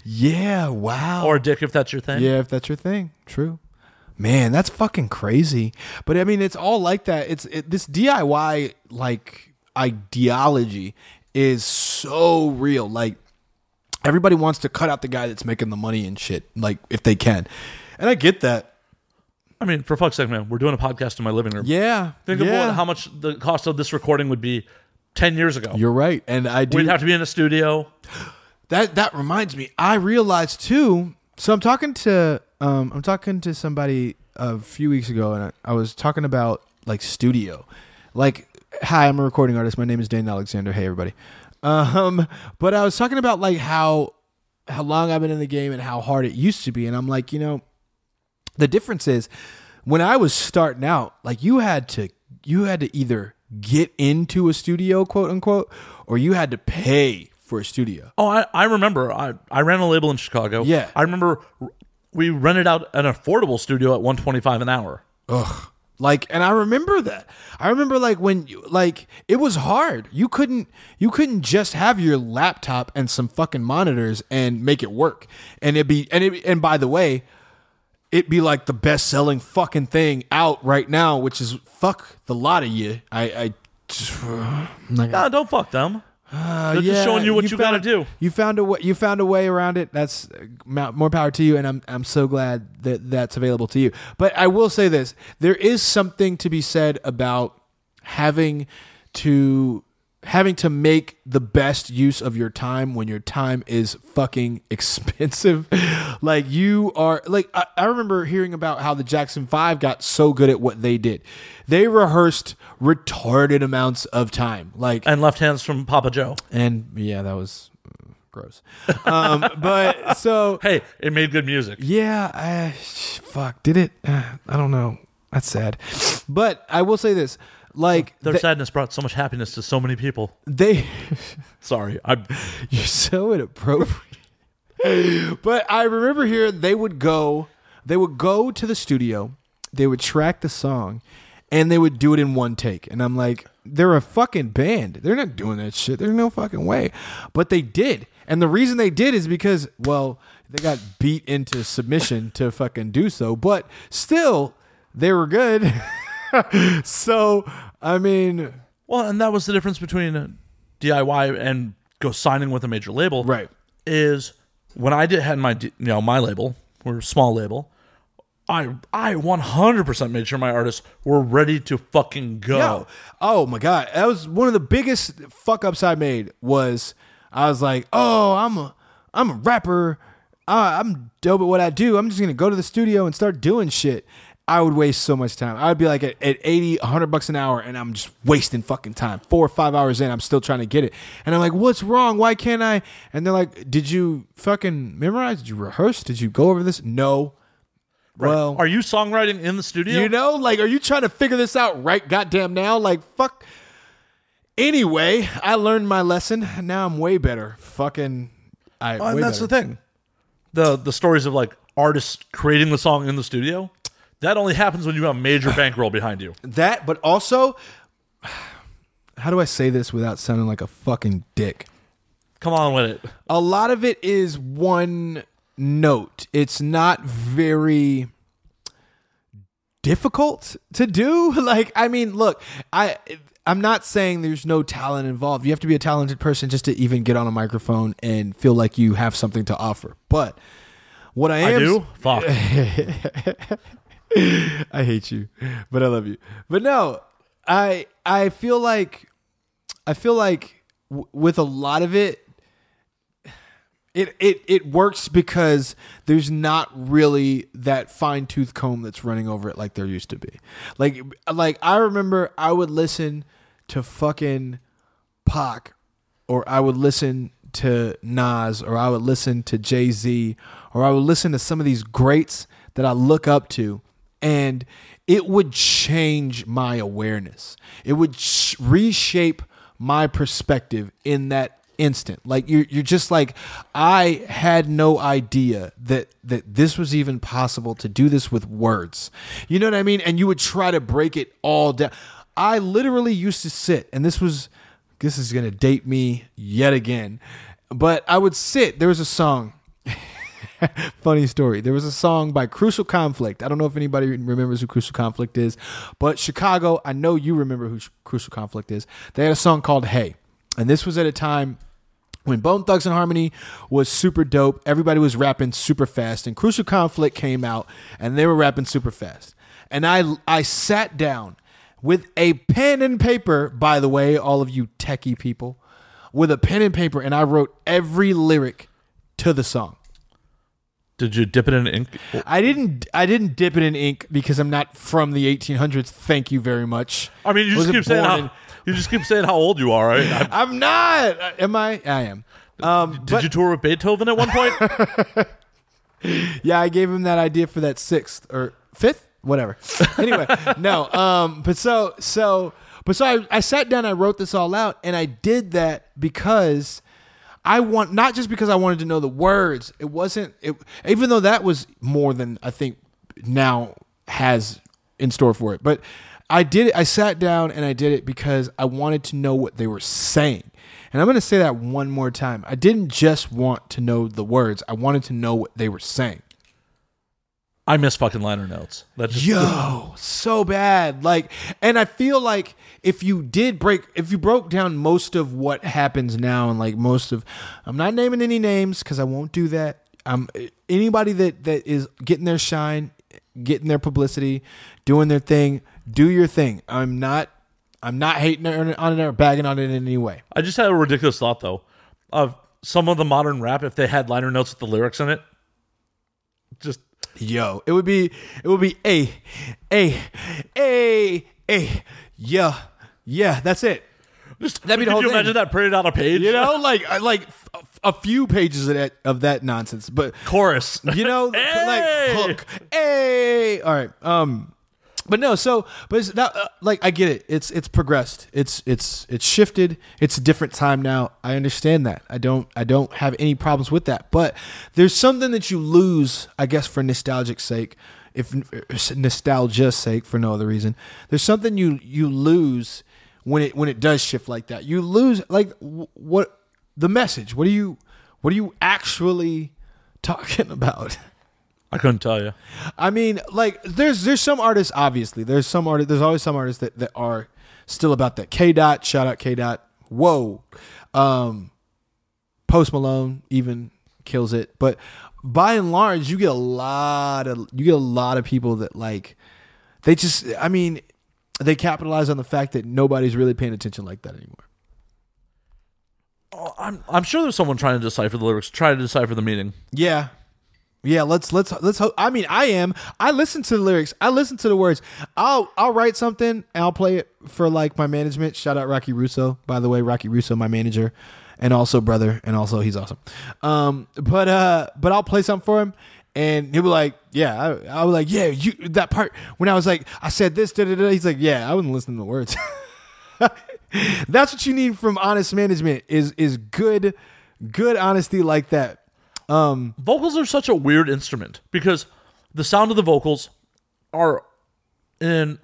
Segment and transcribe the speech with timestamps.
[0.06, 1.26] yeah, wow.
[1.26, 2.22] or a dick if that's your thing.
[2.22, 3.60] yeah, if that's your thing, true.
[4.18, 5.74] Man, that's fucking crazy.
[6.06, 7.30] But I mean, it's all like that.
[7.30, 10.94] It's it, this DIY like ideology
[11.34, 12.90] is so real.
[12.90, 13.18] Like
[14.06, 16.44] everybody wants to cut out the guy that's making the money and shit.
[16.56, 17.48] Like if they can,
[17.98, 18.73] and I get that.
[19.64, 21.64] I mean, for fuck's sake, man, we're doing a podcast in my living room.
[21.66, 22.48] Yeah, Think yeah.
[22.48, 24.68] about how much the cost of this recording would be
[25.16, 25.74] ten years ago.
[25.76, 26.78] You're right, and I do.
[26.78, 27.88] We'd have to be in a studio.
[28.70, 33.54] that that reminds me i realized too so i'm talking to um i'm talking to
[33.54, 37.66] somebody a few weeks ago and i, I was talking about like studio
[38.14, 38.48] like
[38.82, 41.14] hi i'm a recording artist my name is dane alexander hey everybody
[41.62, 44.14] um but i was talking about like how
[44.68, 46.96] how long i've been in the game and how hard it used to be and
[46.96, 47.62] i'm like you know
[48.58, 49.30] the difference is
[49.84, 52.10] when I was starting out, like you had to
[52.44, 55.72] you had to either get into a studio, quote unquote,
[56.08, 58.12] or you had to pay for a studio.
[58.18, 59.12] Oh, I, I remember.
[59.12, 60.64] I, I ran a label in Chicago.
[60.64, 60.90] Yeah.
[60.96, 61.42] I remember
[62.14, 65.04] we rented out an affordable studio at one twenty five an hour.
[65.30, 65.70] Ugh.
[66.00, 67.30] Like and I remember that.
[67.60, 70.10] I remember like when you like it was hard.
[70.12, 74.92] You couldn't you couldn't just have your laptop and some fucking monitors and make it
[74.92, 75.28] work.
[75.62, 77.24] And it'd be and it and by the way,
[78.14, 82.36] it'd be like the best selling fucking thing out right now, which is fuck the
[82.36, 83.02] lot of you.
[83.12, 83.54] I I
[83.88, 86.02] just, I'm not gonna- Nah, don't fuck them.
[86.36, 88.06] Uh, They're just showing you what you gotta found- do.
[88.20, 88.80] You found a way.
[88.82, 89.94] You found a way around it.
[89.94, 93.80] That's uh, more power to you, and I'm I'm so glad that that's available to
[93.80, 93.92] you.
[94.18, 97.62] But I will say this: there is something to be said about
[98.02, 98.66] having
[99.14, 99.84] to
[100.24, 105.68] having to make the best use of your time when your time is fucking expensive.
[106.22, 110.34] like you are like I, I remember hearing about how the Jackson 5 got so
[110.34, 111.22] good at what they did.
[111.68, 114.74] They rehearsed retarded amounts of time.
[114.76, 116.36] Like And left hands from Papa Joe.
[116.52, 118.62] and yeah, that was uh, gross.
[119.06, 121.80] Um, but so Hey, it made good music.
[121.82, 123.92] yeah, I, fuck, did it?
[124.06, 124.98] Uh, I don't know.
[125.32, 125.78] That's sad.
[126.30, 127.40] But I will say this:
[127.76, 130.38] like Their they, sadness brought so much happiness to so many people.
[130.46, 130.86] they
[131.60, 132.26] Sorry, I'm
[132.70, 134.18] you're so inappropriate.
[135.42, 137.48] but I remember here they would go,
[137.86, 139.32] they would go to the studio,
[139.72, 141.02] they would track the song,
[141.52, 142.88] and they would do it in one take.
[142.92, 144.96] And I'm like, they're a fucking band.
[145.04, 146.00] They're not doing that shit.
[146.00, 146.92] There's no fucking way.
[147.32, 148.08] But they did.
[148.28, 150.20] And the reason they did is because, well,
[150.50, 153.36] they got beat into submission to fucking do so.
[153.36, 154.54] But still,
[154.94, 155.74] they were good.
[156.84, 157.46] so,
[157.82, 158.54] I mean,
[158.88, 160.38] well, and that was the difference between
[160.80, 163.24] DIY and go signing with a major label.
[163.24, 163.50] right.
[163.86, 164.32] Is
[164.76, 166.56] when I did had my you know my label,
[166.86, 167.70] we're a small label.
[168.48, 172.58] I I 100% made sure my artists were ready to fucking go.
[172.58, 172.88] Yo,
[173.20, 176.32] oh my god, that was one of the biggest fuck ups I made.
[176.42, 176.94] Was
[177.32, 178.76] I was like, oh, I'm a
[179.14, 180.00] I'm a rapper.
[180.46, 181.98] Uh, I'm dope at what I do.
[181.98, 184.06] I'm just gonna go to the studio and start doing shit.
[184.46, 185.56] I would waste so much time.
[185.56, 188.62] I would be like at, at 80, 100 bucks an hour, and I'm just wasting
[188.62, 189.20] fucking time.
[189.30, 190.94] Four or five hours in, I'm still trying to get it.
[191.26, 192.18] And I'm like, what's wrong?
[192.18, 192.82] Why can't I?
[193.14, 195.38] And they're like, did you fucking memorize?
[195.40, 196.04] Did you rehearse?
[196.04, 196.84] Did you go over this?
[196.84, 197.34] No.
[198.18, 200.00] Well, Are you songwriting in the studio?
[200.02, 202.78] you know, like, are you trying to figure this out right goddamn now?
[202.78, 203.46] Like, fuck.
[204.58, 206.48] Anyway, I learned my lesson.
[206.62, 207.56] Now I'm way better.
[207.60, 208.30] Fucking.
[208.80, 209.78] I, and that's the thing.
[210.52, 213.72] The the stories of like artists creating the song in the studio.
[214.24, 216.34] That only happens when you have a major bankroll behind you.
[216.44, 217.58] That, but also,
[219.18, 221.68] how do I say this without sounding like a fucking dick?
[222.40, 223.02] Come on with it.
[223.30, 225.24] A lot of it is one
[225.58, 226.28] note.
[226.32, 228.08] It's not very
[229.82, 231.34] difficult to do.
[231.44, 232.98] Like, I mean, look, I
[233.46, 235.44] I'm not saying there's no talent involved.
[235.46, 238.36] You have to be a talented person just to even get on a microphone and
[238.38, 239.98] feel like you have something to offer.
[240.08, 240.38] But
[241.14, 241.86] what I I am do.
[242.00, 242.24] Fuck.
[244.72, 245.30] I hate you,
[245.72, 246.18] but I love you.
[246.50, 247.02] But no,
[247.48, 249.10] I I feel like
[249.88, 252.20] I feel like w- with a lot of it
[253.94, 259.50] it it it works because there's not really that fine tooth comb that's running over
[259.50, 260.40] it like there used to be.
[260.78, 261.02] Like
[261.32, 263.24] like I remember I would listen
[263.70, 264.60] to fucking
[265.26, 265.74] Pac
[266.28, 270.36] or I would listen to Nas or I would listen to Jay Z
[270.74, 273.82] or I would listen to some of these greats that I look up to,
[274.24, 274.66] and
[275.06, 277.58] it would change my awareness.
[277.84, 279.44] It would sh- reshape
[279.78, 282.20] my perspective in that instant.
[282.26, 283.36] Like you're you're just like
[283.76, 289.12] I had no idea that that this was even possible to do this with words.
[289.48, 290.02] You know what I mean?
[290.02, 291.92] And you would try to break it all down.
[292.38, 294.50] I literally used to sit and this was
[295.00, 297.20] this is to date me yet again.
[297.68, 299.54] But I would sit, there was a song
[301.02, 301.62] funny story.
[301.62, 303.44] There was a song by Crucial Conflict.
[303.44, 305.58] I don't know if anybody remembers who Crucial Conflict is,
[306.00, 308.88] but Chicago, I know you remember who Crucial Conflict is.
[309.14, 310.16] They had a song called Hey.
[310.58, 311.58] And this was at a time
[312.26, 313.32] when Bone Thugs-n-Harmony
[313.70, 314.62] was super dope.
[314.66, 317.68] Everybody was rapping super fast, and Crucial Conflict came out,
[318.00, 319.36] and they were rapping super fast.
[319.72, 321.38] And I I sat down
[321.82, 323.50] with a pen and paper.
[323.50, 325.58] By the way, all of you techie people,
[326.12, 328.70] with a pen and paper, and I wrote every lyric
[329.18, 329.78] to the song.
[331.04, 331.88] Did you dip it in ink?
[332.26, 335.90] I didn't I didn't dip it in ink because I'm not from the 1800s.
[335.90, 337.10] Thank you very much.
[337.26, 338.30] I mean, you just keep saying how in-
[338.66, 340.08] you just keep saying how old you are, right?
[340.08, 341.40] I- I'm not.
[341.42, 341.82] Am I?
[341.86, 342.24] I am.
[342.62, 345.28] Um, Did but- you tour with Beethoven at one point?
[346.44, 349.58] Yeah, I gave him that idea for that sixth or fifth, whatever.
[349.98, 350.26] Anyway,
[350.58, 350.90] no.
[350.92, 352.52] Um, but so so
[352.86, 355.88] but so I, I sat down, I wrote this all out, and I did that
[356.00, 356.82] because
[357.46, 359.74] I want not just because I wanted to know the words.
[359.80, 360.56] It wasn't it
[360.88, 362.78] even though that was more than I think
[363.26, 363.76] now
[364.08, 364.62] has
[365.00, 365.62] in store for it.
[365.62, 365.82] But
[366.30, 369.36] I did it I sat down and I did it because I wanted to know
[369.36, 370.44] what they were saying.
[370.92, 372.46] And I'm going to say that one more time.
[372.48, 374.62] I didn't just want to know the words.
[374.70, 376.22] I wanted to know what they were saying.
[377.66, 378.84] I miss fucking liner notes.
[378.98, 381.04] That just Yo, so bad.
[381.04, 385.34] Like, and I feel like if you did break, if you broke down most of
[385.34, 387.24] what happens now, and like most of,
[387.66, 389.80] I'm not naming any names because I won't do that.
[390.06, 390.28] Um,
[390.68, 392.92] anybody that that is getting their shine,
[393.42, 394.44] getting their publicity,
[394.84, 396.62] doing their thing, do your thing.
[396.68, 397.30] I'm not,
[397.82, 400.22] I'm not hating on it on it or bagging on it in any way.
[400.34, 401.62] I just had a ridiculous thought though
[402.12, 405.08] of some of the modern rap if they had liner notes with the lyrics in
[405.08, 405.22] it.
[406.60, 406.82] Just
[407.18, 408.12] Yo, it would be
[408.44, 409.10] it would be a
[409.72, 409.98] a
[410.58, 411.84] a a
[412.18, 412.58] yeah
[413.06, 413.40] yeah.
[413.42, 413.84] That's it.
[414.42, 415.16] just That'd be the whole you thing.
[415.18, 416.22] imagine that printed out a page?
[416.22, 417.28] You know, like I- like
[417.84, 420.80] a few pages of that of that nonsense, but chorus.
[420.96, 422.14] you know, Hey!
[422.16, 422.46] like hook.
[422.72, 423.92] Hey, all right.
[424.02, 424.53] Um,
[425.08, 427.26] but no, so but it's not uh, like I get it.
[427.28, 428.28] It's it's progressed.
[428.32, 429.78] It's it's it's shifted.
[430.00, 431.12] It's a different time now.
[431.24, 432.04] I understand that.
[432.10, 434.12] I don't I don't have any problems with that.
[434.12, 434.36] But
[434.76, 437.76] there's something that you lose, I guess, for nostalgic sake.
[438.14, 438.34] If
[438.96, 440.76] nostalgia's sake, for no other reason,
[441.10, 442.84] there's something you you lose
[443.24, 444.64] when it when it does shift like that.
[444.64, 446.40] You lose like what
[446.78, 447.36] the message.
[447.36, 447.78] What are you
[448.22, 449.52] what are you actually
[450.02, 450.98] talking about?
[451.74, 452.34] I couldn't tell you.
[452.78, 455.24] I mean, like there's there's some artists obviously.
[455.24, 457.28] There's some artists there's always some artists that, that are
[457.66, 458.30] still about that.
[458.30, 459.68] K dot, shout out K dot.
[459.90, 460.44] Whoa.
[460.94, 461.52] Um
[462.48, 463.72] Post Malone even
[464.06, 464.54] kills it.
[464.60, 464.78] But
[465.24, 468.76] by and large, you get a lot of you get a lot of people that
[468.76, 469.18] like
[469.84, 470.82] they just I mean,
[471.42, 474.46] they capitalize on the fact that nobody's really paying attention like that anymore.
[476.32, 479.22] Oh, I'm I'm sure there's someone trying to decipher the lyrics, trying to decipher the
[479.22, 479.54] meaning.
[479.72, 480.10] Yeah.
[480.84, 481.94] Yeah, let's let's let's hope.
[481.98, 482.74] I mean, I am.
[483.00, 483.94] I listen to the lyrics.
[484.02, 484.82] I listen to the words.
[485.16, 488.36] I'll I'll write something and I'll play it for like my management.
[488.36, 490.92] Shout out Rocky Russo, by the way, Rocky Russo, my manager,
[491.40, 492.98] and also brother, and also he's awesome.
[493.42, 495.74] Um, but uh, but I'll play something for him,
[496.16, 499.54] and he'll be like, yeah, I, I was like, yeah, you that part when I
[499.54, 500.90] was like, I said this, da, da, da.
[500.90, 502.36] he's like, yeah, I wasn't listening to the words.
[504.10, 506.94] That's what you need from honest management is is good,
[507.52, 508.83] good honesty like that.
[509.30, 511.86] Um, vocals are such a weird instrument because
[512.34, 513.30] the sound of the vocals
[513.94, 514.24] are
[515.00, 515.40] in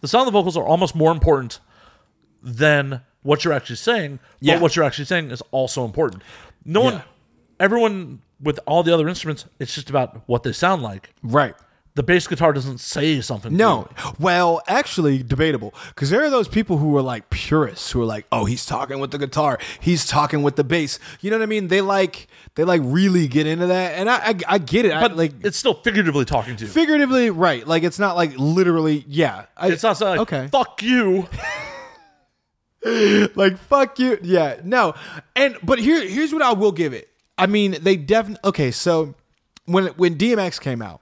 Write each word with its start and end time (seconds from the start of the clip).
the 0.00 0.08
sound 0.08 0.22
of 0.26 0.32
the 0.32 0.38
vocals 0.38 0.56
are 0.56 0.64
almost 0.66 0.94
more 0.94 1.12
important 1.12 1.60
than 2.42 3.02
what 3.22 3.44
you're 3.44 3.52
actually 3.52 3.76
saying 3.76 4.18
Yeah. 4.40 4.54
but 4.54 4.62
what 4.62 4.76
you're 4.76 4.84
actually 4.84 5.04
saying 5.04 5.30
is 5.30 5.42
also 5.50 5.84
important 5.84 6.22
no 6.64 6.80
one 6.80 7.02
everyone 7.58 8.22
with 8.40 8.58
all 8.66 8.82
the 8.82 8.92
other 8.94 9.08
instruments 9.08 9.44
it's 9.58 9.74
just 9.74 9.90
about 9.90 10.22
what 10.26 10.42
they 10.42 10.52
sound 10.52 10.82
like 10.82 11.12
right. 11.22 11.54
The 11.94 12.02
bass 12.02 12.26
guitar 12.26 12.52
doesn't 12.52 12.78
say 12.78 13.20
something 13.20 13.56
No. 13.56 13.88
Well, 14.18 14.62
actually, 14.68 15.22
debatable. 15.22 15.74
Because 15.88 16.10
there 16.10 16.24
are 16.24 16.30
those 16.30 16.48
people 16.48 16.78
who 16.78 16.96
are 16.96 17.02
like 17.02 17.30
purists 17.30 17.90
who 17.90 18.00
are 18.00 18.06
like, 18.06 18.26
oh, 18.30 18.44
he's 18.44 18.64
talking 18.64 19.00
with 19.00 19.10
the 19.10 19.18
guitar, 19.18 19.58
he's 19.80 20.06
talking 20.06 20.42
with 20.42 20.56
the 20.56 20.64
bass. 20.64 20.98
You 21.20 21.30
know 21.30 21.38
what 21.38 21.42
I 21.42 21.46
mean? 21.46 21.68
They 21.68 21.80
like 21.80 22.28
they 22.54 22.64
like 22.64 22.80
really 22.84 23.28
get 23.28 23.46
into 23.46 23.66
that, 23.66 23.94
and 23.98 24.08
I 24.08 24.16
I, 24.16 24.34
I 24.48 24.58
get 24.58 24.84
it. 24.84 24.92
I, 24.92 25.00
but 25.00 25.16
like 25.16 25.32
it's 25.44 25.56
still 25.56 25.74
figuratively 25.74 26.24
talking 26.24 26.56
to 26.56 26.64
you 26.64 26.70
figuratively, 26.70 27.30
right? 27.30 27.66
Like 27.66 27.82
it's 27.82 27.98
not 27.98 28.16
like 28.16 28.36
literally. 28.38 29.04
Yeah, 29.08 29.46
I, 29.56 29.70
it's 29.70 29.82
not 29.82 29.96
saying 29.96 30.18
like 30.18 30.20
okay. 30.20 30.48
fuck 30.48 30.82
you 30.82 31.28
like 33.34 33.58
fuck 33.58 33.98
you. 33.98 34.18
Yeah, 34.22 34.60
no. 34.64 34.94
And 35.36 35.56
but 35.62 35.78
here 35.78 36.06
here's 36.06 36.32
what 36.32 36.42
I 36.42 36.52
will 36.52 36.72
give 36.72 36.92
it. 36.92 37.08
I 37.36 37.46
mean, 37.46 37.76
they 37.80 37.96
definitely 37.96 38.48
okay. 38.48 38.70
So 38.70 39.14
when 39.66 39.86
when 39.88 40.16
DMX 40.16 40.60
came 40.60 40.82
out, 40.82 41.00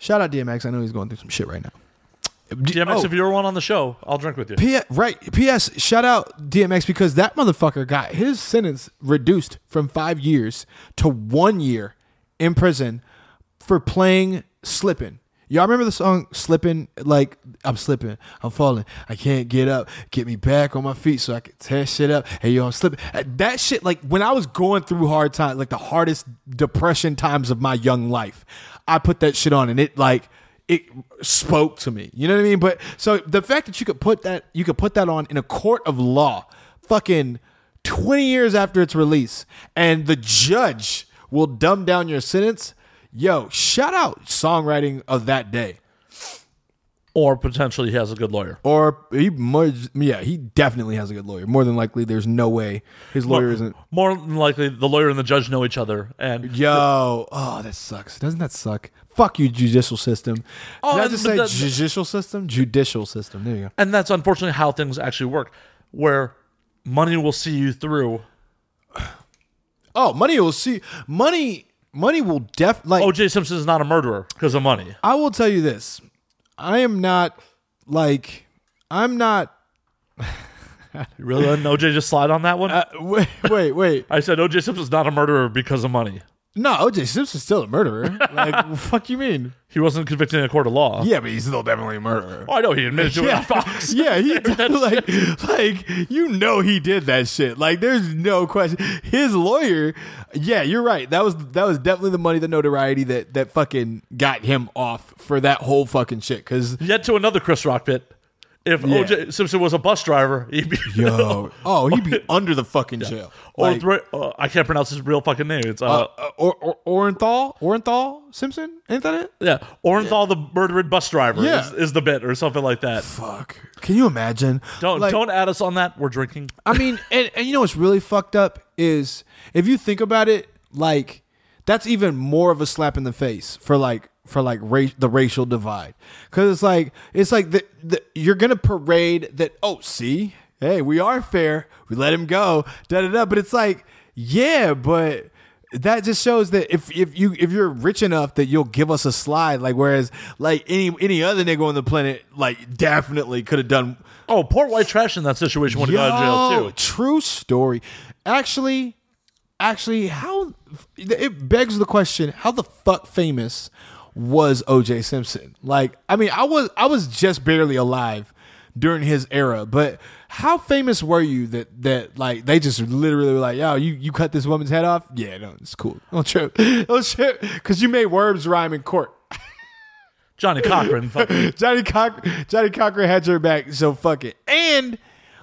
shout 0.00 0.20
out 0.20 0.32
DMX. 0.32 0.66
I 0.66 0.70
know 0.70 0.80
he's 0.80 0.90
going 0.90 1.08
through 1.08 1.18
some 1.18 1.28
shit 1.28 1.46
right 1.46 1.62
now. 1.62 1.70
DMX, 2.50 2.96
oh. 2.96 3.04
if 3.04 3.12
you 3.12 3.20
ever 3.20 3.30
one 3.30 3.46
on 3.46 3.54
the 3.54 3.60
show, 3.60 3.96
I'll 4.02 4.18
drink 4.18 4.36
with 4.36 4.50
you. 4.50 4.56
P- 4.56 4.80
right. 4.90 5.16
P.S. 5.32 5.70
Shout 5.80 6.04
out 6.04 6.50
DMX 6.50 6.84
because 6.84 7.14
that 7.14 7.36
motherfucker 7.36 7.86
got 7.86 8.12
his 8.12 8.40
sentence 8.40 8.90
reduced 9.00 9.58
from 9.68 9.86
five 9.86 10.18
years 10.18 10.66
to 10.96 11.08
one 11.08 11.60
year 11.60 11.94
in 12.40 12.54
prison 12.54 13.02
for 13.60 13.78
playing 13.78 14.42
"Slippin'." 14.64 15.20
Y'all 15.48 15.62
remember 15.62 15.84
the 15.84 15.92
song 15.92 16.26
"Slippin'"? 16.32 16.88
Like 16.98 17.38
I'm 17.64 17.76
slipping, 17.76 18.18
I'm 18.42 18.50
falling, 18.50 18.84
I 19.08 19.14
can't 19.14 19.48
get 19.48 19.68
up. 19.68 19.88
Get 20.10 20.26
me 20.26 20.34
back 20.34 20.74
on 20.74 20.82
my 20.82 20.94
feet 20.94 21.20
so 21.20 21.34
I 21.34 21.40
can 21.40 21.54
tear 21.60 21.86
shit 21.86 22.10
up. 22.10 22.26
Hey 22.40 22.50
yo, 22.50 22.66
I'm 22.66 22.72
slipping. 22.72 22.98
Uh, 23.14 23.22
That 23.36 23.60
shit, 23.60 23.84
like 23.84 24.00
when 24.02 24.22
I 24.22 24.32
was 24.32 24.46
going 24.46 24.82
through 24.82 25.06
hard 25.06 25.32
times, 25.32 25.56
like 25.56 25.68
the 25.68 25.78
hardest 25.78 26.26
depression 26.48 27.14
times 27.14 27.50
of 27.50 27.60
my 27.60 27.74
young 27.74 28.10
life, 28.10 28.44
I 28.90 28.98
put 28.98 29.20
that 29.20 29.36
shit 29.36 29.52
on 29.52 29.68
and 29.68 29.78
it 29.78 29.96
like 29.96 30.28
it 30.68 30.82
spoke 31.22 31.78
to 31.80 31.90
me. 31.90 32.10
You 32.12 32.28
know 32.28 32.34
what 32.34 32.40
I 32.40 32.44
mean? 32.44 32.58
But 32.58 32.80
so 32.96 33.18
the 33.18 33.42
fact 33.42 33.66
that 33.66 33.80
you 33.80 33.86
could 33.86 34.00
put 34.00 34.22
that 34.22 34.46
you 34.52 34.64
could 34.64 34.78
put 34.78 34.94
that 34.94 35.08
on 35.08 35.26
in 35.30 35.36
a 35.36 35.42
court 35.42 35.82
of 35.86 35.98
law, 35.98 36.46
fucking 36.82 37.38
20 37.84 38.24
years 38.24 38.54
after 38.54 38.82
its 38.82 38.94
release, 38.94 39.46
and 39.74 40.06
the 40.06 40.16
judge 40.16 41.08
will 41.30 41.46
dumb 41.46 41.84
down 41.84 42.08
your 42.08 42.20
sentence. 42.20 42.74
Yo, 43.12 43.48
shout 43.48 43.94
out 43.94 44.26
songwriting 44.26 45.02
of 45.08 45.26
that 45.26 45.50
day. 45.50 45.78
Or 47.12 47.36
potentially 47.36 47.90
he 47.90 47.96
has 47.96 48.12
a 48.12 48.14
good 48.14 48.30
lawyer. 48.30 48.60
Or 48.62 48.98
he 49.10 49.30
more, 49.30 49.72
yeah, 49.94 50.20
he 50.20 50.36
definitely 50.36 50.94
has 50.94 51.10
a 51.10 51.14
good 51.14 51.26
lawyer. 51.26 51.44
More 51.44 51.64
than 51.64 51.74
likely, 51.74 52.04
there's 52.04 52.26
no 52.26 52.48
way 52.48 52.82
his 53.12 53.26
lawyer 53.26 53.46
More, 53.46 53.52
isn't. 53.52 53.76
more 53.90 54.14
than 54.14 54.36
likely, 54.36 54.68
the 54.68 54.88
lawyer 54.88 55.08
and 55.08 55.18
the 55.18 55.24
judge 55.24 55.50
know 55.50 55.64
each 55.64 55.76
other, 55.76 56.10
and 56.20 56.56
Yo, 56.56 57.26
oh, 57.32 57.62
that 57.62 57.74
sucks. 57.74 58.18
Doesn't 58.20 58.38
that 58.38 58.52
suck? 58.52 58.90
Fuck 59.12 59.40
you, 59.40 59.48
judicial 59.48 59.96
system. 59.96 60.36
Oh, 60.84 60.94
Did 60.94 61.00
Oh, 61.00 61.04
I 61.04 61.08
just 61.08 61.24
say 61.24 61.36
that- 61.36 61.48
judicial 61.48 62.04
system? 62.04 62.46
Judicial 62.46 63.04
system. 63.06 63.42
There 63.42 63.56
you 63.56 63.62
go. 63.62 63.70
and 63.76 63.92
that's 63.92 64.10
unfortunately 64.10 64.52
how 64.52 64.70
things 64.70 64.96
actually 64.96 65.26
work, 65.32 65.52
where 65.90 66.36
money 66.84 67.16
will 67.16 67.32
see 67.32 67.56
you 67.56 67.72
through. 67.72 68.22
Oh, 69.94 70.12
money 70.12 70.38
will 70.38 70.52
see. 70.52 70.80
Money, 71.08 71.66
money 71.92 72.20
will 72.22 72.40
def 72.56 72.82
like. 72.84 73.02
O.J. 73.02 73.28
Simpson 73.28 73.56
is 73.56 73.66
not 73.66 73.80
a 73.80 73.84
murderer 73.84 74.26
because 74.34 74.54
of 74.54 74.62
money. 74.62 74.94
I 75.02 75.16
will 75.16 75.32
tell 75.32 75.48
you 75.48 75.60
this. 75.60 76.00
I 76.60 76.78
am 76.80 77.00
not 77.00 77.40
like. 77.86 78.44
I'm 78.90 79.16
not. 79.16 79.54
You 80.18 80.26
really 81.18 81.46
letting 81.46 81.66
O.J. 81.66 81.92
just 81.92 82.08
slide 82.08 82.30
on 82.30 82.42
that 82.42 82.58
one? 82.58 82.70
Uh, 82.70 82.84
wait, 83.00 83.28
wait, 83.48 83.72
wait. 83.72 84.06
I 84.10 84.20
said 84.20 84.38
O.J. 84.38 84.60
Simpson's 84.60 84.90
not 84.90 85.06
a 85.06 85.10
murderer 85.10 85.48
because 85.48 85.84
of 85.84 85.90
money. 85.90 86.20
No, 86.56 86.70
OJ 86.78 87.06
Simpson's 87.06 87.44
still 87.44 87.62
a 87.62 87.66
murderer. 87.68 88.18
Like, 88.32 88.76
fuck 88.76 89.10
you 89.10 89.18
mean? 89.18 89.52
He 89.68 89.78
wasn't 89.80 90.06
convicted 90.08 90.38
in 90.40 90.44
a 90.44 90.48
court 90.48 90.66
of 90.66 90.72
law. 90.72 91.02
Yeah, 91.04 91.20
but 91.20 91.30
he's 91.30 91.44
still 91.44 91.62
definitely 91.62 91.96
a 91.96 92.00
murderer. 92.00 92.44
Oh, 92.48 92.54
I 92.54 92.60
know 92.60 92.72
he 92.72 92.86
admitted 92.86 93.12
to 93.14 93.24
it 93.24 93.26
Yeah, 93.26 93.38
on 93.38 93.44
Fox. 93.44 93.92
yeah, 93.94 94.16
he 94.18 94.38
That 94.38 94.56
did, 94.56 94.70
like, 94.72 95.48
like 95.48 96.10
you 96.10 96.28
know 96.28 96.60
he 96.60 96.80
did 96.80 97.04
that 97.04 97.28
shit. 97.28 97.58
Like, 97.58 97.80
there's 97.80 98.14
no 98.14 98.46
question. 98.46 98.78
His 99.04 99.34
lawyer, 99.34 99.94
yeah, 100.34 100.62
you're 100.62 100.82
right. 100.82 101.08
That 101.10 101.22
was 101.24 101.36
that 101.36 101.64
was 101.64 101.78
definitely 101.78 102.10
the 102.10 102.18
money, 102.18 102.38
the 102.38 102.48
notoriety 102.48 103.04
that 103.04 103.34
that 103.34 103.50
fucking 103.50 104.02
got 104.16 104.44
him 104.44 104.70
off 104.74 105.12
for 105.18 105.40
that 105.40 105.58
whole 105.60 105.86
fucking 105.86 106.20
shit. 106.20 106.38
Because 106.38 106.80
Yet 106.80 107.04
to 107.04 107.14
another 107.16 107.40
Chris 107.40 107.64
Rock 107.64 107.84
bit. 107.84 108.10
If 108.66 108.84
Yeah. 108.84 108.96
O.J. 108.98 109.30
Simpson 109.30 109.58
was 109.58 109.72
a 109.72 109.78
bus 109.78 110.02
driver, 110.04 110.46
he'd 110.50 110.68
be 110.68 110.76
yo, 110.94 111.50
oh, 111.64 111.86
he'd 111.88 112.04
be 112.04 112.20
under 112.28 112.54
the 112.54 112.62
fucking 112.64 113.00
jail. 113.00 113.32
or 113.54 113.72
Like, 113.72 114.04
uh, 114.12 114.32
I 114.38 114.48
can't 114.48 114.66
pronounce 114.66 114.90
his 114.90 115.00
real 115.00 115.22
fucking 115.22 115.48
name. 115.48 115.62
It's 115.64 115.80
uh, 115.80 115.86
uh, 116.02 116.30
or, 116.36 116.54
or 116.60 116.76
Orenthal, 117.10 117.58
Orenthal 117.60 118.34
Simpson, 118.34 118.80
ain't 118.90 119.02
that 119.02 119.14
it? 119.14 119.32
yeah, 119.40 119.58
Orenthal 119.82 120.28
the 120.28 120.36
murdered 120.54 120.90
bus 120.90 121.08
driver 121.08 121.42
Yeah. 121.42 121.64
is, 121.68 121.72
is 121.72 121.92
the 121.94 122.02
bit 122.02 122.22
or 122.22 122.34
something 122.34 122.62
like 122.62 122.82
that. 122.82 123.02
Fuck. 123.02 123.56
Can 123.80 123.96
you 123.96 124.06
imagine? 124.06 124.60
Don't 124.80 125.00
Like- 125.00 125.12
don't 125.12 125.30
add 125.30 125.48
us 125.48 125.62
on 125.62 125.74
that. 125.74 125.98
We're 125.98 126.10
drinking. 126.10 126.50
I 126.66 126.76
mean, 126.76 127.00
and, 127.10 127.30
and 127.34 127.46
you 127.46 127.54
know 127.54 127.60
what's 127.60 127.76
really 127.76 128.00
fucked 128.00 128.36
up 128.36 128.58
is 128.76 129.24
if 129.54 129.66
you 129.66 129.78
think 129.78 130.02
about 130.02 130.28
it, 130.28 130.48
like 130.70 131.22
that's 131.64 131.86
even 131.86 132.14
more 132.14 132.50
of 132.50 132.60
a 132.60 132.66
slap 132.66 132.98
in 132.98 133.04
the 133.04 133.12
face 133.14 133.56
for 133.56 133.78
like 133.78 134.09
for 134.30 134.42
like 134.42 134.60
race 134.62 134.94
the 134.98 135.08
racial 135.08 135.46
divide. 135.46 135.94
Because 136.30 136.52
it's 136.52 136.62
like 136.62 136.92
it's 137.12 137.32
like 137.32 137.50
the, 137.50 137.64
the 137.82 138.02
you're 138.14 138.34
gonna 138.34 138.56
parade 138.56 139.30
that 139.34 139.52
oh 139.62 139.80
see? 139.80 140.34
Hey 140.60 140.82
we 140.82 140.98
are 140.98 141.20
fair. 141.22 141.66
We 141.88 141.96
let 141.96 142.12
him 142.12 142.26
go. 142.26 142.64
Da 142.88 143.02
da 143.02 143.08
da. 143.08 143.24
But 143.24 143.38
it's 143.38 143.52
like 143.52 143.84
yeah 144.14 144.74
but 144.74 145.30
that 145.72 146.02
just 146.02 146.22
shows 146.22 146.50
that 146.50 146.72
if 146.72 146.90
if 146.96 147.18
you 147.18 147.34
if 147.38 147.52
you're 147.52 147.68
rich 147.68 148.02
enough 148.02 148.34
that 148.34 148.46
you'll 148.46 148.64
give 148.64 148.90
us 148.90 149.04
a 149.04 149.12
slide. 149.12 149.60
Like 149.60 149.76
whereas 149.76 150.10
like 150.38 150.64
any 150.68 150.94
any 151.00 151.22
other 151.22 151.44
nigga 151.44 151.66
on 151.66 151.74
the 151.74 151.82
planet 151.82 152.24
like 152.36 152.76
definitely 152.76 153.42
could 153.42 153.58
have 153.58 153.68
done 153.68 153.96
Oh, 154.30 154.44
poor 154.44 154.68
white 154.68 154.86
trash 154.86 155.16
in 155.16 155.24
that 155.24 155.36
situation 155.36 155.80
would 155.80 155.88
have 155.88 155.96
gone 155.96 156.20
to 156.20 156.56
jail 156.56 156.70
too. 156.70 156.76
True 156.76 157.20
story. 157.20 157.82
Actually, 158.24 158.96
actually, 159.58 160.06
how 160.06 160.54
it 160.96 161.48
begs 161.48 161.78
the 161.78 161.84
question: 161.84 162.30
How 162.30 162.52
the 162.52 162.62
fuck 162.62 163.08
famous 163.08 163.70
was 164.14 164.62
O.J. 164.66 165.02
Simpson? 165.02 165.56
Like, 165.62 165.96
I 166.08 166.16
mean, 166.16 166.30
I 166.32 166.44
was 166.44 166.70
I 166.76 166.86
was 166.86 167.06
just 167.08 167.44
barely 167.44 167.76
alive 167.76 168.32
during 168.78 169.02
his 169.02 169.26
era, 169.30 169.66
but 169.66 170.00
how 170.28 170.58
famous 170.58 171.02
were 171.02 171.20
you 171.20 171.46
that 171.48 171.82
that 171.82 172.18
like 172.18 172.46
they 172.46 172.58
just 172.60 172.80
literally 172.80 173.32
were 173.34 173.40
like, 173.40 173.56
yo, 173.58 173.74
you 173.74 173.94
you 173.94 174.12
cut 174.12 174.32
this 174.32 174.46
woman's 174.46 174.70
head 174.70 174.84
off? 174.84 175.06
Yeah, 175.14 175.38
no, 175.38 175.54
it's 175.60 175.74
cool. 175.74 175.98
Don't 176.12 176.26
trip, 176.26 176.54
don't 176.54 177.04
trip, 177.04 177.40
because 177.40 177.82
you 177.82 177.88
made 177.88 178.06
words 178.06 178.46
rhyme 178.46 178.72
in 178.72 178.82
court. 178.82 179.12
Johnnie 180.36 180.62
Cochran. 180.62 181.10
Johnny 181.56 181.82
Cock 181.82 182.24
Johnnie 182.48 182.70
Cochran 182.70 183.08
had 183.08 183.26
your 183.26 183.38
back, 183.38 183.72
so 183.74 183.92
fuck 183.92 184.24
it. 184.24 184.36
And 184.48 184.96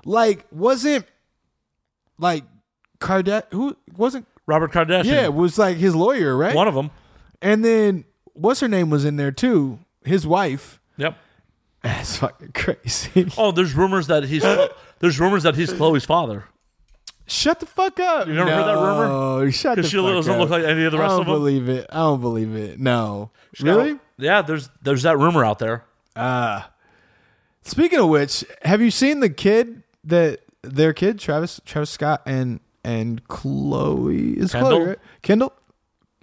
like, 0.06 0.46
wasn't 0.52 1.06
like 2.18 2.44
Kardashian 3.00 3.44
who 3.52 3.78
wasn't 3.96 4.26
Robert 4.48 4.72
Kardashian. 4.72 5.06
yeah 5.06 5.28
was 5.28 5.60
like 5.60 5.78
his 5.78 5.94
lawyer, 5.96 6.36
right? 6.36 6.56
one 6.56 6.68
of 6.68 6.74
them. 6.74 6.90
and 7.44 7.64
then 7.64 8.06
what's 8.38 8.60
her 8.60 8.68
name 8.68 8.90
was 8.90 9.06
in 9.06 9.18
there 9.18 9.32
too, 9.32 9.80
his 10.04 10.26
wife. 10.26 10.80
Yep. 10.98 11.18
That's 11.84 12.18
fucking 12.18 12.52
crazy. 12.54 13.28
Oh, 13.38 13.52
there's 13.52 13.74
rumors 13.74 14.08
that 14.08 14.24
he's 14.24 14.44
there's 15.00 15.20
rumors 15.20 15.44
that 15.44 15.56
he's 15.56 15.72
Khloé's 15.72 16.06
father. 16.06 16.46
Shut 17.30 17.60
the 17.60 17.66
fuck 17.66 18.00
up. 18.00 18.28
You 18.28 18.34
never 18.34 18.50
heard 18.50 18.68
that 18.68 18.76
rumor? 18.76 19.08
No, 19.08 19.50
shut 19.50 19.76
the 19.76 19.84
fuck 19.84 19.90
up. 19.90 19.92
Because 19.92 19.92
she 19.92 19.98
doesn't 19.98 20.34
up. 20.34 20.40
look 20.40 20.50
like 20.50 20.64
any 20.64 20.86
of 20.86 20.94
the 20.94 20.98
rest 20.98 21.14
I 21.14 21.18
don't 21.18 21.26
believe 21.26 21.68
it. 21.68 21.86
I 21.90 21.98
don't 21.98 22.22
believe 22.22 22.56
it. 22.56 22.80
No. 22.80 23.32
Really? 23.60 24.00
Yeah, 24.18 24.42
there's 24.42 24.70
there's 24.82 25.04
that 25.04 25.18
rumor 25.18 25.44
out 25.44 25.60
there. 25.60 25.84
Ah. 26.16 26.72
Speaking 27.64 28.00
of 28.00 28.08
which, 28.08 28.46
have 28.64 28.82
you 28.82 28.92
seen 28.92 29.20
the 29.20 29.30
kid 29.30 29.84
that 30.06 30.40
their 30.62 30.94
kid 30.94 31.20
Travis 31.20 31.60
Travis 31.66 31.90
Scott 31.90 32.22
and 32.26 32.62
and 32.84 33.28
Chloe 33.28 34.38
is 34.38 34.54
Kendall? 34.54 34.70
Chloe 34.72 34.88
right? 34.88 35.00
Kendall 35.22 35.54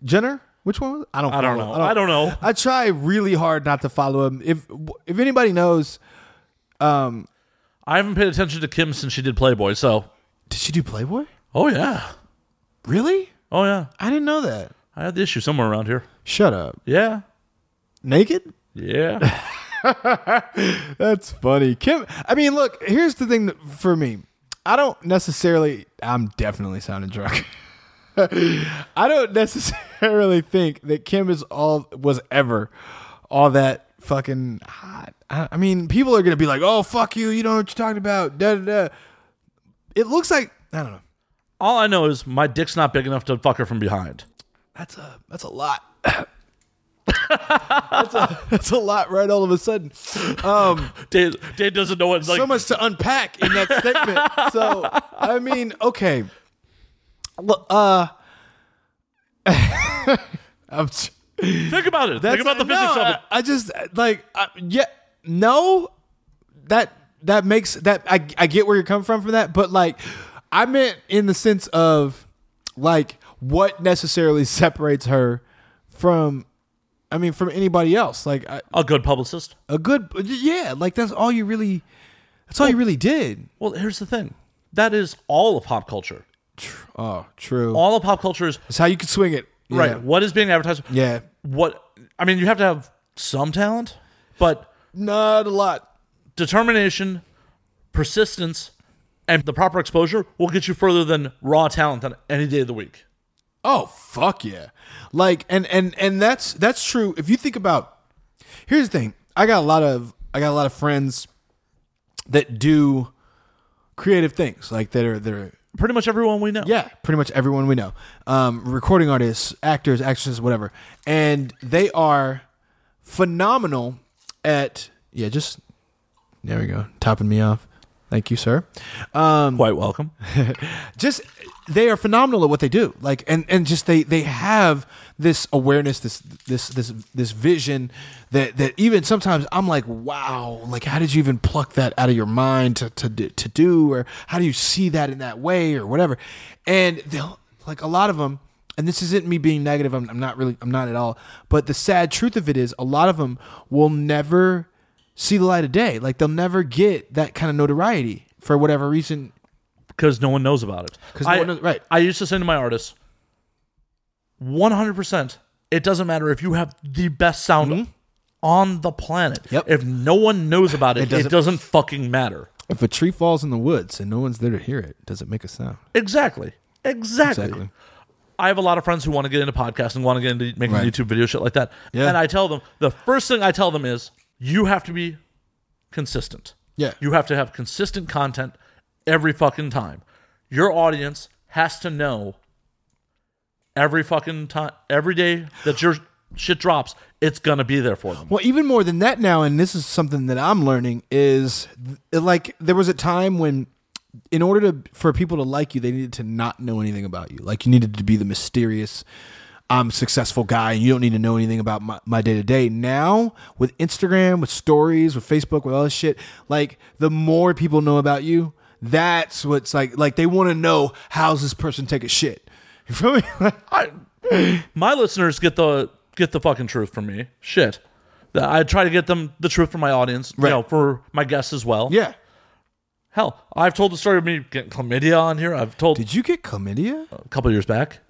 Jenner? 0.03 0.41
Which 0.65 0.81
one? 0.81 0.93
Was 0.93 1.03
it? 1.03 1.09
I 1.15 1.23
don't. 1.23 1.32
I 1.32 1.41
don't 1.41 1.57
know. 1.59 1.73
I 1.73 1.95
don't 1.95 2.09
know. 2.09 2.35
I 2.43 2.53
try 2.53 2.86
really 2.89 3.35
hard 3.35 3.65
not 3.65 3.82
to 3.82 3.89
follow 3.89 4.27
him. 4.27 4.43
If 4.45 4.66
if 5.07 5.19
anybody 5.19 5.53
knows, 5.53 5.99
um, 6.81 7.28
I 7.86 7.97
haven't 7.99 8.15
paid 8.16 8.28
attention 8.28 8.61
to 8.62 8.69
Kim 8.69 8.93
since 8.93 9.12
she 9.12 9.23
did 9.23 9.36
Playboy. 9.36 9.74
So, 9.74 10.07
did 10.49 10.59
she 10.59 10.73
do 10.73 10.82
Playboy? 10.82 11.27
oh 11.55 11.69
yeah, 11.69 12.12
Really? 12.86 13.31
oh 13.53 13.65
yeah. 13.65 13.86
I 14.01 14.09
didn't 14.11 14.24
know 14.24 14.41
that. 14.41 14.73
I 14.97 15.05
had 15.05 15.15
the 15.15 15.23
issue 15.23 15.41
somewhere 15.41 15.69
around 15.70 15.86
here. 15.86 16.05
Shut 16.24 16.53
up. 16.53 16.81
Yeah, 16.85 17.20
Naked? 18.03 18.53
yeah. 18.74 19.41
That's 20.99 21.31
funny. 21.32 21.74
Kim, 21.74 22.07
I 22.27 22.35
mean, 22.35 22.55
look, 22.55 22.82
here's 22.86 23.16
the 23.16 23.27
thing 23.27 23.47
that- 23.47 23.61
for 23.62 23.95
me. 23.97 24.20
I 24.66 24.77
don't 24.77 25.03
necessarily, 25.05 25.85
I'm 26.03 26.28
definitely 26.39 26.81
sounding 26.81 27.11
drunk. 27.11 27.45
I 28.97 29.09
don't 29.09 29.32
necessarily 29.32 30.41
think 30.41 30.82
that 30.82 31.05
Kim 31.05 31.28
is 31.28 31.43
all, 31.45 31.89
was 31.93 32.20
ever 32.31 32.70
all 33.31 33.51
that 33.51 33.89
fucking 34.01 34.61
hot. 34.66 35.15
I, 35.28 35.49
I 35.53 35.57
mean, 35.57 35.89
people 35.89 36.15
are 36.16 36.23
going 36.23 36.32
to 36.32 36.36
be 36.36 36.47
like, 36.47 36.62
oh, 36.62 36.82
fuck 36.82 37.16
you. 37.16 37.31
You 37.31 37.43
don't 37.43 37.53
know 37.53 37.57
what 37.59 37.70
you're 37.70 37.86
talking 37.86 37.99
about. 37.99 38.39
Da, 38.39 38.55
da, 38.55 38.65
da. 38.65 38.89
It 39.95 40.07
looks 40.07 40.31
like, 40.31 40.53
I 40.73 40.82
don't 40.82 40.93
know. 40.93 41.01
All 41.61 41.78
I 41.78 41.86
know 41.86 42.05
is 42.07 42.27
my 42.27 42.47
dick's 42.47 42.77
not 42.77 42.93
big 42.93 43.07
enough 43.07 43.24
to 43.27 43.39
fuck 43.39 43.57
her 43.59 43.66
from 43.66 43.78
behind. 43.78 44.24
That's 44.77 44.97
a, 44.99 45.19
that's 45.28 45.45
a 45.45 45.49
lot. 45.49 45.82
that's, 47.19 48.15
a, 48.15 48.39
that's 48.51 48.70
a 48.70 48.78
lot 48.78 49.11
right 49.11 49.31
all 49.31 49.45
of 49.45 49.51
a 49.51 49.59
sudden. 49.59 49.93
Um, 50.45 50.91
Dave, 51.11 51.36
Dave 51.57 51.74
doesn't 51.74 51.99
know 51.99 52.09
what 52.09 52.27
like. 52.28 52.39
so 52.39 52.47
much 52.47 52.66
to 52.66 52.85
unpack 52.85 53.41
in 53.41 53.53
that 53.55 53.73
statement. 53.78 54.53
So 54.53 54.89
I 55.19 55.39
mean, 55.39 55.73
okay. 55.81 56.24
Look, 57.40 57.66
uh, 57.69 58.09
I'm, 60.69 60.89
think 60.89 61.86
about 61.86 62.11
it. 62.11 62.23
Think 62.23 62.40
about 62.40 62.59
the 62.59 62.65
no, 62.65 62.74
physics 62.74 62.97
of 62.97 63.06
it. 63.09 63.20
I, 63.31 63.39
I 63.39 63.43
just 63.43 63.70
like, 63.94 64.24
uh, 64.35 64.47
yeah, 64.56 64.86
no, 65.24 65.89
that 66.69 66.93
that 67.23 67.44
makes 67.44 67.74
that 67.74 68.05
I 68.06 68.27
I 68.39 68.47
get 68.47 68.66
where 68.66 68.77
you're 68.77 68.85
coming 68.85 69.05
from 69.05 69.23
for 69.23 69.32
that, 69.32 69.52
but 69.52 69.70
like, 69.70 69.98
I 70.52 70.66
meant 70.66 70.98
in 71.09 71.27
the 71.27 71.35
sense 71.35 71.66
of 71.69 72.27
like 72.77 73.19
what 73.40 73.82
necessarily 73.82 74.44
separates 74.44 75.06
her 75.06 75.43
from 75.89 76.47
I 77.15 77.19
mean, 77.19 77.32
from 77.32 77.48
anybody 77.51 77.94
else. 77.94 78.27
Like 78.27 78.48
I, 78.51 78.61
A 78.74 78.82
good 78.82 79.05
publicist. 79.05 79.55
a 79.69 79.78
good, 79.78 80.09
yeah. 80.24 80.74
Like 80.77 80.94
that's 80.94 81.12
all 81.12 81.31
you 81.31 81.44
really. 81.44 81.82
That's 82.48 82.61
all 82.61 82.69
you 82.69 82.77
really 82.77 82.97
did. 82.97 83.48
Well, 83.59 83.73
here's 83.73 83.98
the 83.98 84.06
thing. 84.06 84.35
That 84.73 84.93
is 84.93 85.16
all 85.28 85.56
of 85.56 85.65
pop 85.65 85.89
culture. 85.89 86.24
Oh, 86.97 87.26
true. 87.36 87.74
All 87.74 87.97
of 87.97 88.02
pop 88.02 88.20
culture 88.20 88.47
is 88.47 88.59
That's 88.59 88.78
how 88.78 88.85
you 88.86 88.97
can 88.97 89.09
swing 89.09 89.32
it. 89.32 89.47
Yeah. 89.68 89.78
right. 89.78 90.01
What 90.02 90.22
is 90.22 90.32
being 90.32 90.51
advertised? 90.51 90.82
Yeah. 90.90 91.20
What 91.43 91.82
I 92.18 92.24
mean, 92.24 92.39
you 92.39 92.47
have 92.47 92.59
to 92.59 92.64
have 92.64 92.90
some 93.16 93.51
talent, 93.52 93.97
but 94.39 94.72
Not 94.93 95.47
a 95.47 95.51
lot. 95.51 95.97
determination, 96.36 97.22
persistence, 97.93 98.70
and 99.26 99.44
the 99.44 99.52
proper 99.52 99.81
exposure 99.81 100.26
will 100.39 100.48
get 100.48 100.68
you 100.68 100.74
further 100.74 101.05
than 101.05 101.32
raw 101.43 101.68
talent 101.68 102.05
on 102.05 102.14
any 102.28 102.47
day 102.47 102.60
of 102.60 102.66
the 102.66 102.74
week. 102.74 103.05
Oh 103.64 103.86
fuck 103.86 104.44
yeah! 104.44 104.66
Like 105.12 105.47
and 105.48 105.66
and 105.66 105.94
and 105.98 106.20
that's 106.20 106.52
that's 106.52 106.85
true. 106.85 107.14
If 107.16 107.31
you 107.31 107.36
think 107.39 107.56
about, 107.56 107.97
here's 108.66 108.90
the 108.90 108.98
thing. 108.98 109.14
I 109.35 109.47
got 109.47 109.59
a 109.60 109.66
lot 109.66 109.82
of 109.82 110.12
I 110.35 110.40
got 110.40 110.51
a 110.51 110.55
lot 110.55 110.66
of 110.66 110.72
friends 110.74 111.26
that 112.28 112.59
do 112.59 113.09
creative 113.97 114.32
things 114.35 114.70
like 114.70 114.90
that 114.90 115.05
are 115.05 115.18
that 115.18 115.32
are 115.32 115.52
Pretty 115.76 115.94
much 115.94 116.06
everyone 116.09 116.40
we 116.40 116.51
know. 116.52 116.62
yeah, 116.66 116.88
pretty 117.02 117.16
much 117.16 117.30
everyone 117.32 117.66
we 117.66 117.74
know. 117.74 117.92
Um, 118.26 118.64
recording 118.64 119.10
artists, 119.10 119.55
actors, 119.62 120.01
actresses, 120.01 120.40
whatever. 120.40 120.72
And 121.06 121.52
they 121.62 121.90
are 121.90 122.42
phenomenal 123.02 123.98
at, 124.44 124.90
yeah, 125.12 125.28
just, 125.28 125.59
there 126.42 126.59
we 126.60 126.66
go, 126.66 126.86
topping 127.01 127.28
me 127.28 127.40
off. 127.40 127.66
Thank 128.10 128.30
you, 128.30 128.36
sir. 128.36 128.64
Um, 129.12 129.56
Quite 129.56 129.76
welcome. 129.76 130.12
just 130.96 131.22
they 131.68 131.88
are 131.88 131.96
phenomenal 131.96 132.44
at 132.44 132.51
what 132.51 132.60
they 132.60 132.68
do 132.68 132.94
like 133.01 133.24
and 133.26 133.44
and 133.48 133.66
just 133.66 133.86
they 133.86 134.02
they 134.02 134.20
have 134.20 134.86
this 135.19 135.47
awareness 135.53 136.01
this 136.01 136.19
this 136.47 136.69
this 136.70 136.89
this 137.15 137.31
vision 137.31 137.91
that 138.32 138.57
that 138.57 138.73
even 138.77 139.05
sometimes 139.05 139.47
i'm 139.53 139.69
like 139.69 139.85
wow 139.86 140.61
like 140.66 140.82
how 140.85 140.99
did 140.99 141.15
you 141.15 141.20
even 141.20 141.39
pluck 141.39 141.74
that 141.74 141.95
out 141.97 142.09
of 142.09 142.16
your 142.16 142.27
mind 142.27 142.77
to 142.77 142.91
to 142.91 143.09
do- 143.09 143.28
to 143.31 143.49
do 143.49 143.93
or 143.93 144.05
how 144.27 144.39
do 144.41 144.45
you 144.45 144.53
see 144.53 144.89
that 144.89 145.11
in 145.11 145.19
that 145.19 145.39
way 145.39 145.74
or 145.77 145.86
whatever 145.86 146.19
and 146.66 146.99
they'll 147.07 147.39
like 147.66 147.81
a 147.81 147.86
lot 147.86 148.11
of 148.11 148.16
them 148.16 148.41
and 148.77 148.89
this 148.89 149.03
isn't 149.03 149.24
me 149.24 149.39
being 149.39 149.62
negative 149.62 149.95
I'm, 149.95 150.11
I'm 150.11 150.19
not 150.19 150.36
really 150.36 150.57
i'm 150.61 150.70
not 150.73 150.89
at 150.89 150.97
all 150.97 151.16
but 151.49 151.66
the 151.66 151.74
sad 151.74 152.11
truth 152.11 152.36
of 152.36 152.49
it 152.49 152.57
is 152.57 152.74
a 152.77 152.85
lot 152.85 153.09
of 153.09 153.16
them 153.16 153.39
will 153.70 153.91
never 153.91 154.69
see 155.15 155.36
the 155.39 155.45
light 155.45 155.62
of 155.65 155.70
day 155.70 156.01
like 156.01 156.19
they'll 156.19 156.27
never 156.27 156.65
get 156.65 157.15
that 157.15 157.35
kind 157.35 157.51
of 157.51 157.55
notoriety 157.57 158.27
for 158.41 158.59
whatever 158.59 158.89
reason 158.91 159.32
because 159.86 160.20
no 160.20 160.28
one 160.28 160.43
knows 160.43 160.65
about 160.65 160.86
it. 160.86 160.99
'Cause 161.15 161.24
no 161.28 161.32
I- 161.35 161.39
one 161.39 161.47
knows- 161.47 161.61
right. 161.62 161.81
I 161.89 161.99
used 161.99 162.19
to 162.19 162.27
send 162.27 162.41
to 162.41 162.45
my 162.45 162.57
artists, 162.57 162.95
one 164.45 164.73
hundred 164.73 164.95
percent. 164.97 165.39
It 165.71 165.83
doesn't 165.83 166.07
matter 166.07 166.31
if 166.31 166.43
you 166.43 166.53
have 166.53 166.75
the 166.83 167.09
best 167.09 167.45
sound 167.45 167.89
on 168.43 168.81
the 168.83 168.93
planet. 168.93 169.43
Mm-hmm. 169.45 169.55
Yep. 169.57 169.65
If 169.69 169.85
no 169.85 170.15
one 170.15 170.49
knows 170.49 170.75
about 170.75 170.97
it, 170.97 171.03
It 171.03 171.05
it 171.05 171.11
doesn't- 171.11 171.31
doesn't, 171.33 171.59
fucking 171.59 172.11
matter. 172.11 172.51
If 172.69 172.83
a 172.83 172.89
tree 172.89 173.11
falls 173.11 173.43
in 173.45 173.51
the 173.51 173.59
woods 173.59 174.01
and 174.01 174.09
no 174.09 174.21
one's 174.21 174.39
there 174.39 174.51
to 174.51 174.59
hear 174.59 174.79
it, 174.79 174.97
does 175.05 175.21
it 175.21 175.29
make 175.29 175.45
a 175.45 175.49
sound? 175.49 175.77
Exactly. 175.95 176.53
Exactly. 176.85 177.45
Exactly. 177.45 177.71
I 178.39 178.49
have 178.49 178.57
a 178.59 178.62
lot 178.62 178.79
of 178.79 178.85
friends 178.85 179.05
who 179.05 179.11
want 179.11 179.27
to 179.27 179.29
get 179.29 179.41
into 179.41 179.53
podcasting, 179.53 180.03
want 180.03 180.16
to 180.16 180.21
get 180.23 180.33
into 180.33 180.59
making 180.59 180.75
Right. 180.75 180.87
YouTube 180.93 181.07
video 181.07 181.27
shit 181.27 181.41
like 181.43 181.53
that. 181.55 181.71
Yeah. 181.93 182.09
And 182.09 182.16
I 182.16 182.27
tell 182.27 182.49
them 182.49 182.61
the 182.79 182.91
first 182.91 183.29
thing 183.29 183.43
I 183.43 183.53
tell 183.53 183.71
them 183.71 183.85
is 183.85 184.11
you 184.39 184.65
have 184.65 184.83
to 184.85 184.93
be 184.93 185.16
consistent. 185.91 186.55
Yeah. 186.77 186.93
You 187.01 187.12
have 187.12 187.27
to 187.29 187.37
have 187.37 187.53
consistent 187.53 188.09
content 188.09 188.55
every 189.07 189.33
fucking 189.33 189.71
time. 189.71 190.03
Your 190.51 190.73
audience 190.73 191.29
has 191.49 191.79
to 191.81 191.91
know 191.91 192.37
every 193.76 194.02
fucking 194.02 194.48
time, 194.48 194.70
every 194.88 195.14
day 195.14 195.46
that 195.64 195.82
your 195.82 195.96
shit 196.36 196.59
drops, 196.59 196.94
it's 197.20 197.38
gonna 197.38 197.64
be 197.64 197.80
there 197.80 197.96
for 197.96 198.14
them. 198.14 198.28
Well, 198.28 198.44
even 198.44 198.66
more 198.66 198.84
than 198.84 198.98
that 199.01 199.20
now, 199.20 199.42
and 199.42 199.59
this 199.59 199.74
is 199.74 199.86
something 199.86 200.26
that 200.26 200.38
I'm 200.38 200.64
learning 200.64 201.02
is 201.10 201.68
like 202.12 202.55
there 202.60 202.74
was 202.74 202.88
a 202.88 202.94
time 202.94 203.38
when, 203.38 203.66
in 204.30 204.42
order 204.42 204.72
to 204.72 204.90
for 204.92 205.12
people 205.12 205.36
to 205.38 205.42
like 205.42 205.74
you, 205.74 205.80
they 205.80 205.90
needed 205.90 206.12
to 206.14 206.22
not 206.22 206.60
know 206.60 206.80
anything 206.80 207.05
about 207.05 207.30
you. 207.30 207.38
Like 207.38 207.66
you 207.66 207.70
needed 207.70 207.94
to 207.96 208.05
be 208.05 208.16
the 208.16 208.24
mysterious, 208.24 209.05
I'm 209.70 209.90
successful 209.90 210.44
guy, 210.44 210.72
and 210.72 210.82
you 210.82 210.92
don't 210.92 211.01
need 211.01 211.12
to 211.12 211.18
know 211.18 211.36
anything 211.36 211.60
about 211.60 211.82
my 211.82 211.98
my 212.05 212.20
day 212.20 212.34
to 212.34 212.42
day. 212.42 212.68
Now 212.68 213.34
with 213.59 213.76
Instagram, 213.78 214.40
with 214.40 214.51
stories, 214.51 215.14
with 215.14 215.26
Facebook, 215.28 215.64
with 215.64 215.74
all 215.74 215.84
this 215.84 215.92
shit, 215.92 216.18
like 216.48 216.78
the 216.98 217.10
more 217.10 217.55
people 217.55 217.80
know 217.80 217.98
about 217.98 218.22
you, 218.22 218.52
that's 218.82 219.44
what's 219.44 219.72
like. 219.72 219.96
Like 219.96 220.16
they 220.16 220.26
want 220.26 220.51
to 220.51 220.55
know 220.55 220.92
how's 221.10 221.42
this 221.42 221.55
person 221.55 221.86
take 221.86 222.05
a 222.05 222.09
shit. 222.09 222.44
You 222.89 222.94
feel 222.94 223.15
me? 223.15 223.23
I, 223.73 224.62
my 224.74 224.94
listeners 224.94 225.39
get 225.39 225.56
the 225.56 225.89
get 226.16 226.32
the 226.32 226.40
fucking 226.40 226.66
truth 226.66 226.93
from 226.93 227.06
me. 227.06 227.27
Shit. 227.40 227.78
I 228.35 228.62
try 228.65 228.85
to 228.85 228.90
get 228.90 229.06
them 229.06 229.32
the 229.40 229.48
truth 229.48 229.70
from 229.70 229.81
my 229.81 229.90
audience, 229.90 230.32
Right. 230.36 230.48
you 230.48 230.55
know, 230.55 230.62
for 230.62 231.01
my 231.12 231.24
guests 231.24 231.52
as 231.52 231.65
well. 231.65 231.89
yeah. 231.93 232.15
Hell, 233.11 233.40
I've 233.55 233.74
told 233.74 233.93
the 233.93 233.97
story 233.97 234.19
of 234.19 234.24
me 234.24 234.44
getting 234.51 234.70
chlamydia 234.70 235.16
on 235.20 235.39
here. 235.39 235.55
I've 235.55 235.77
told 235.78 235.97
Did 235.98 236.12
you 236.12 236.23
get 236.24 236.43
chlamydia? 236.43 237.06
a 237.12 237.28
couple 237.28 237.48
years 237.52 237.65
back. 237.65 238.01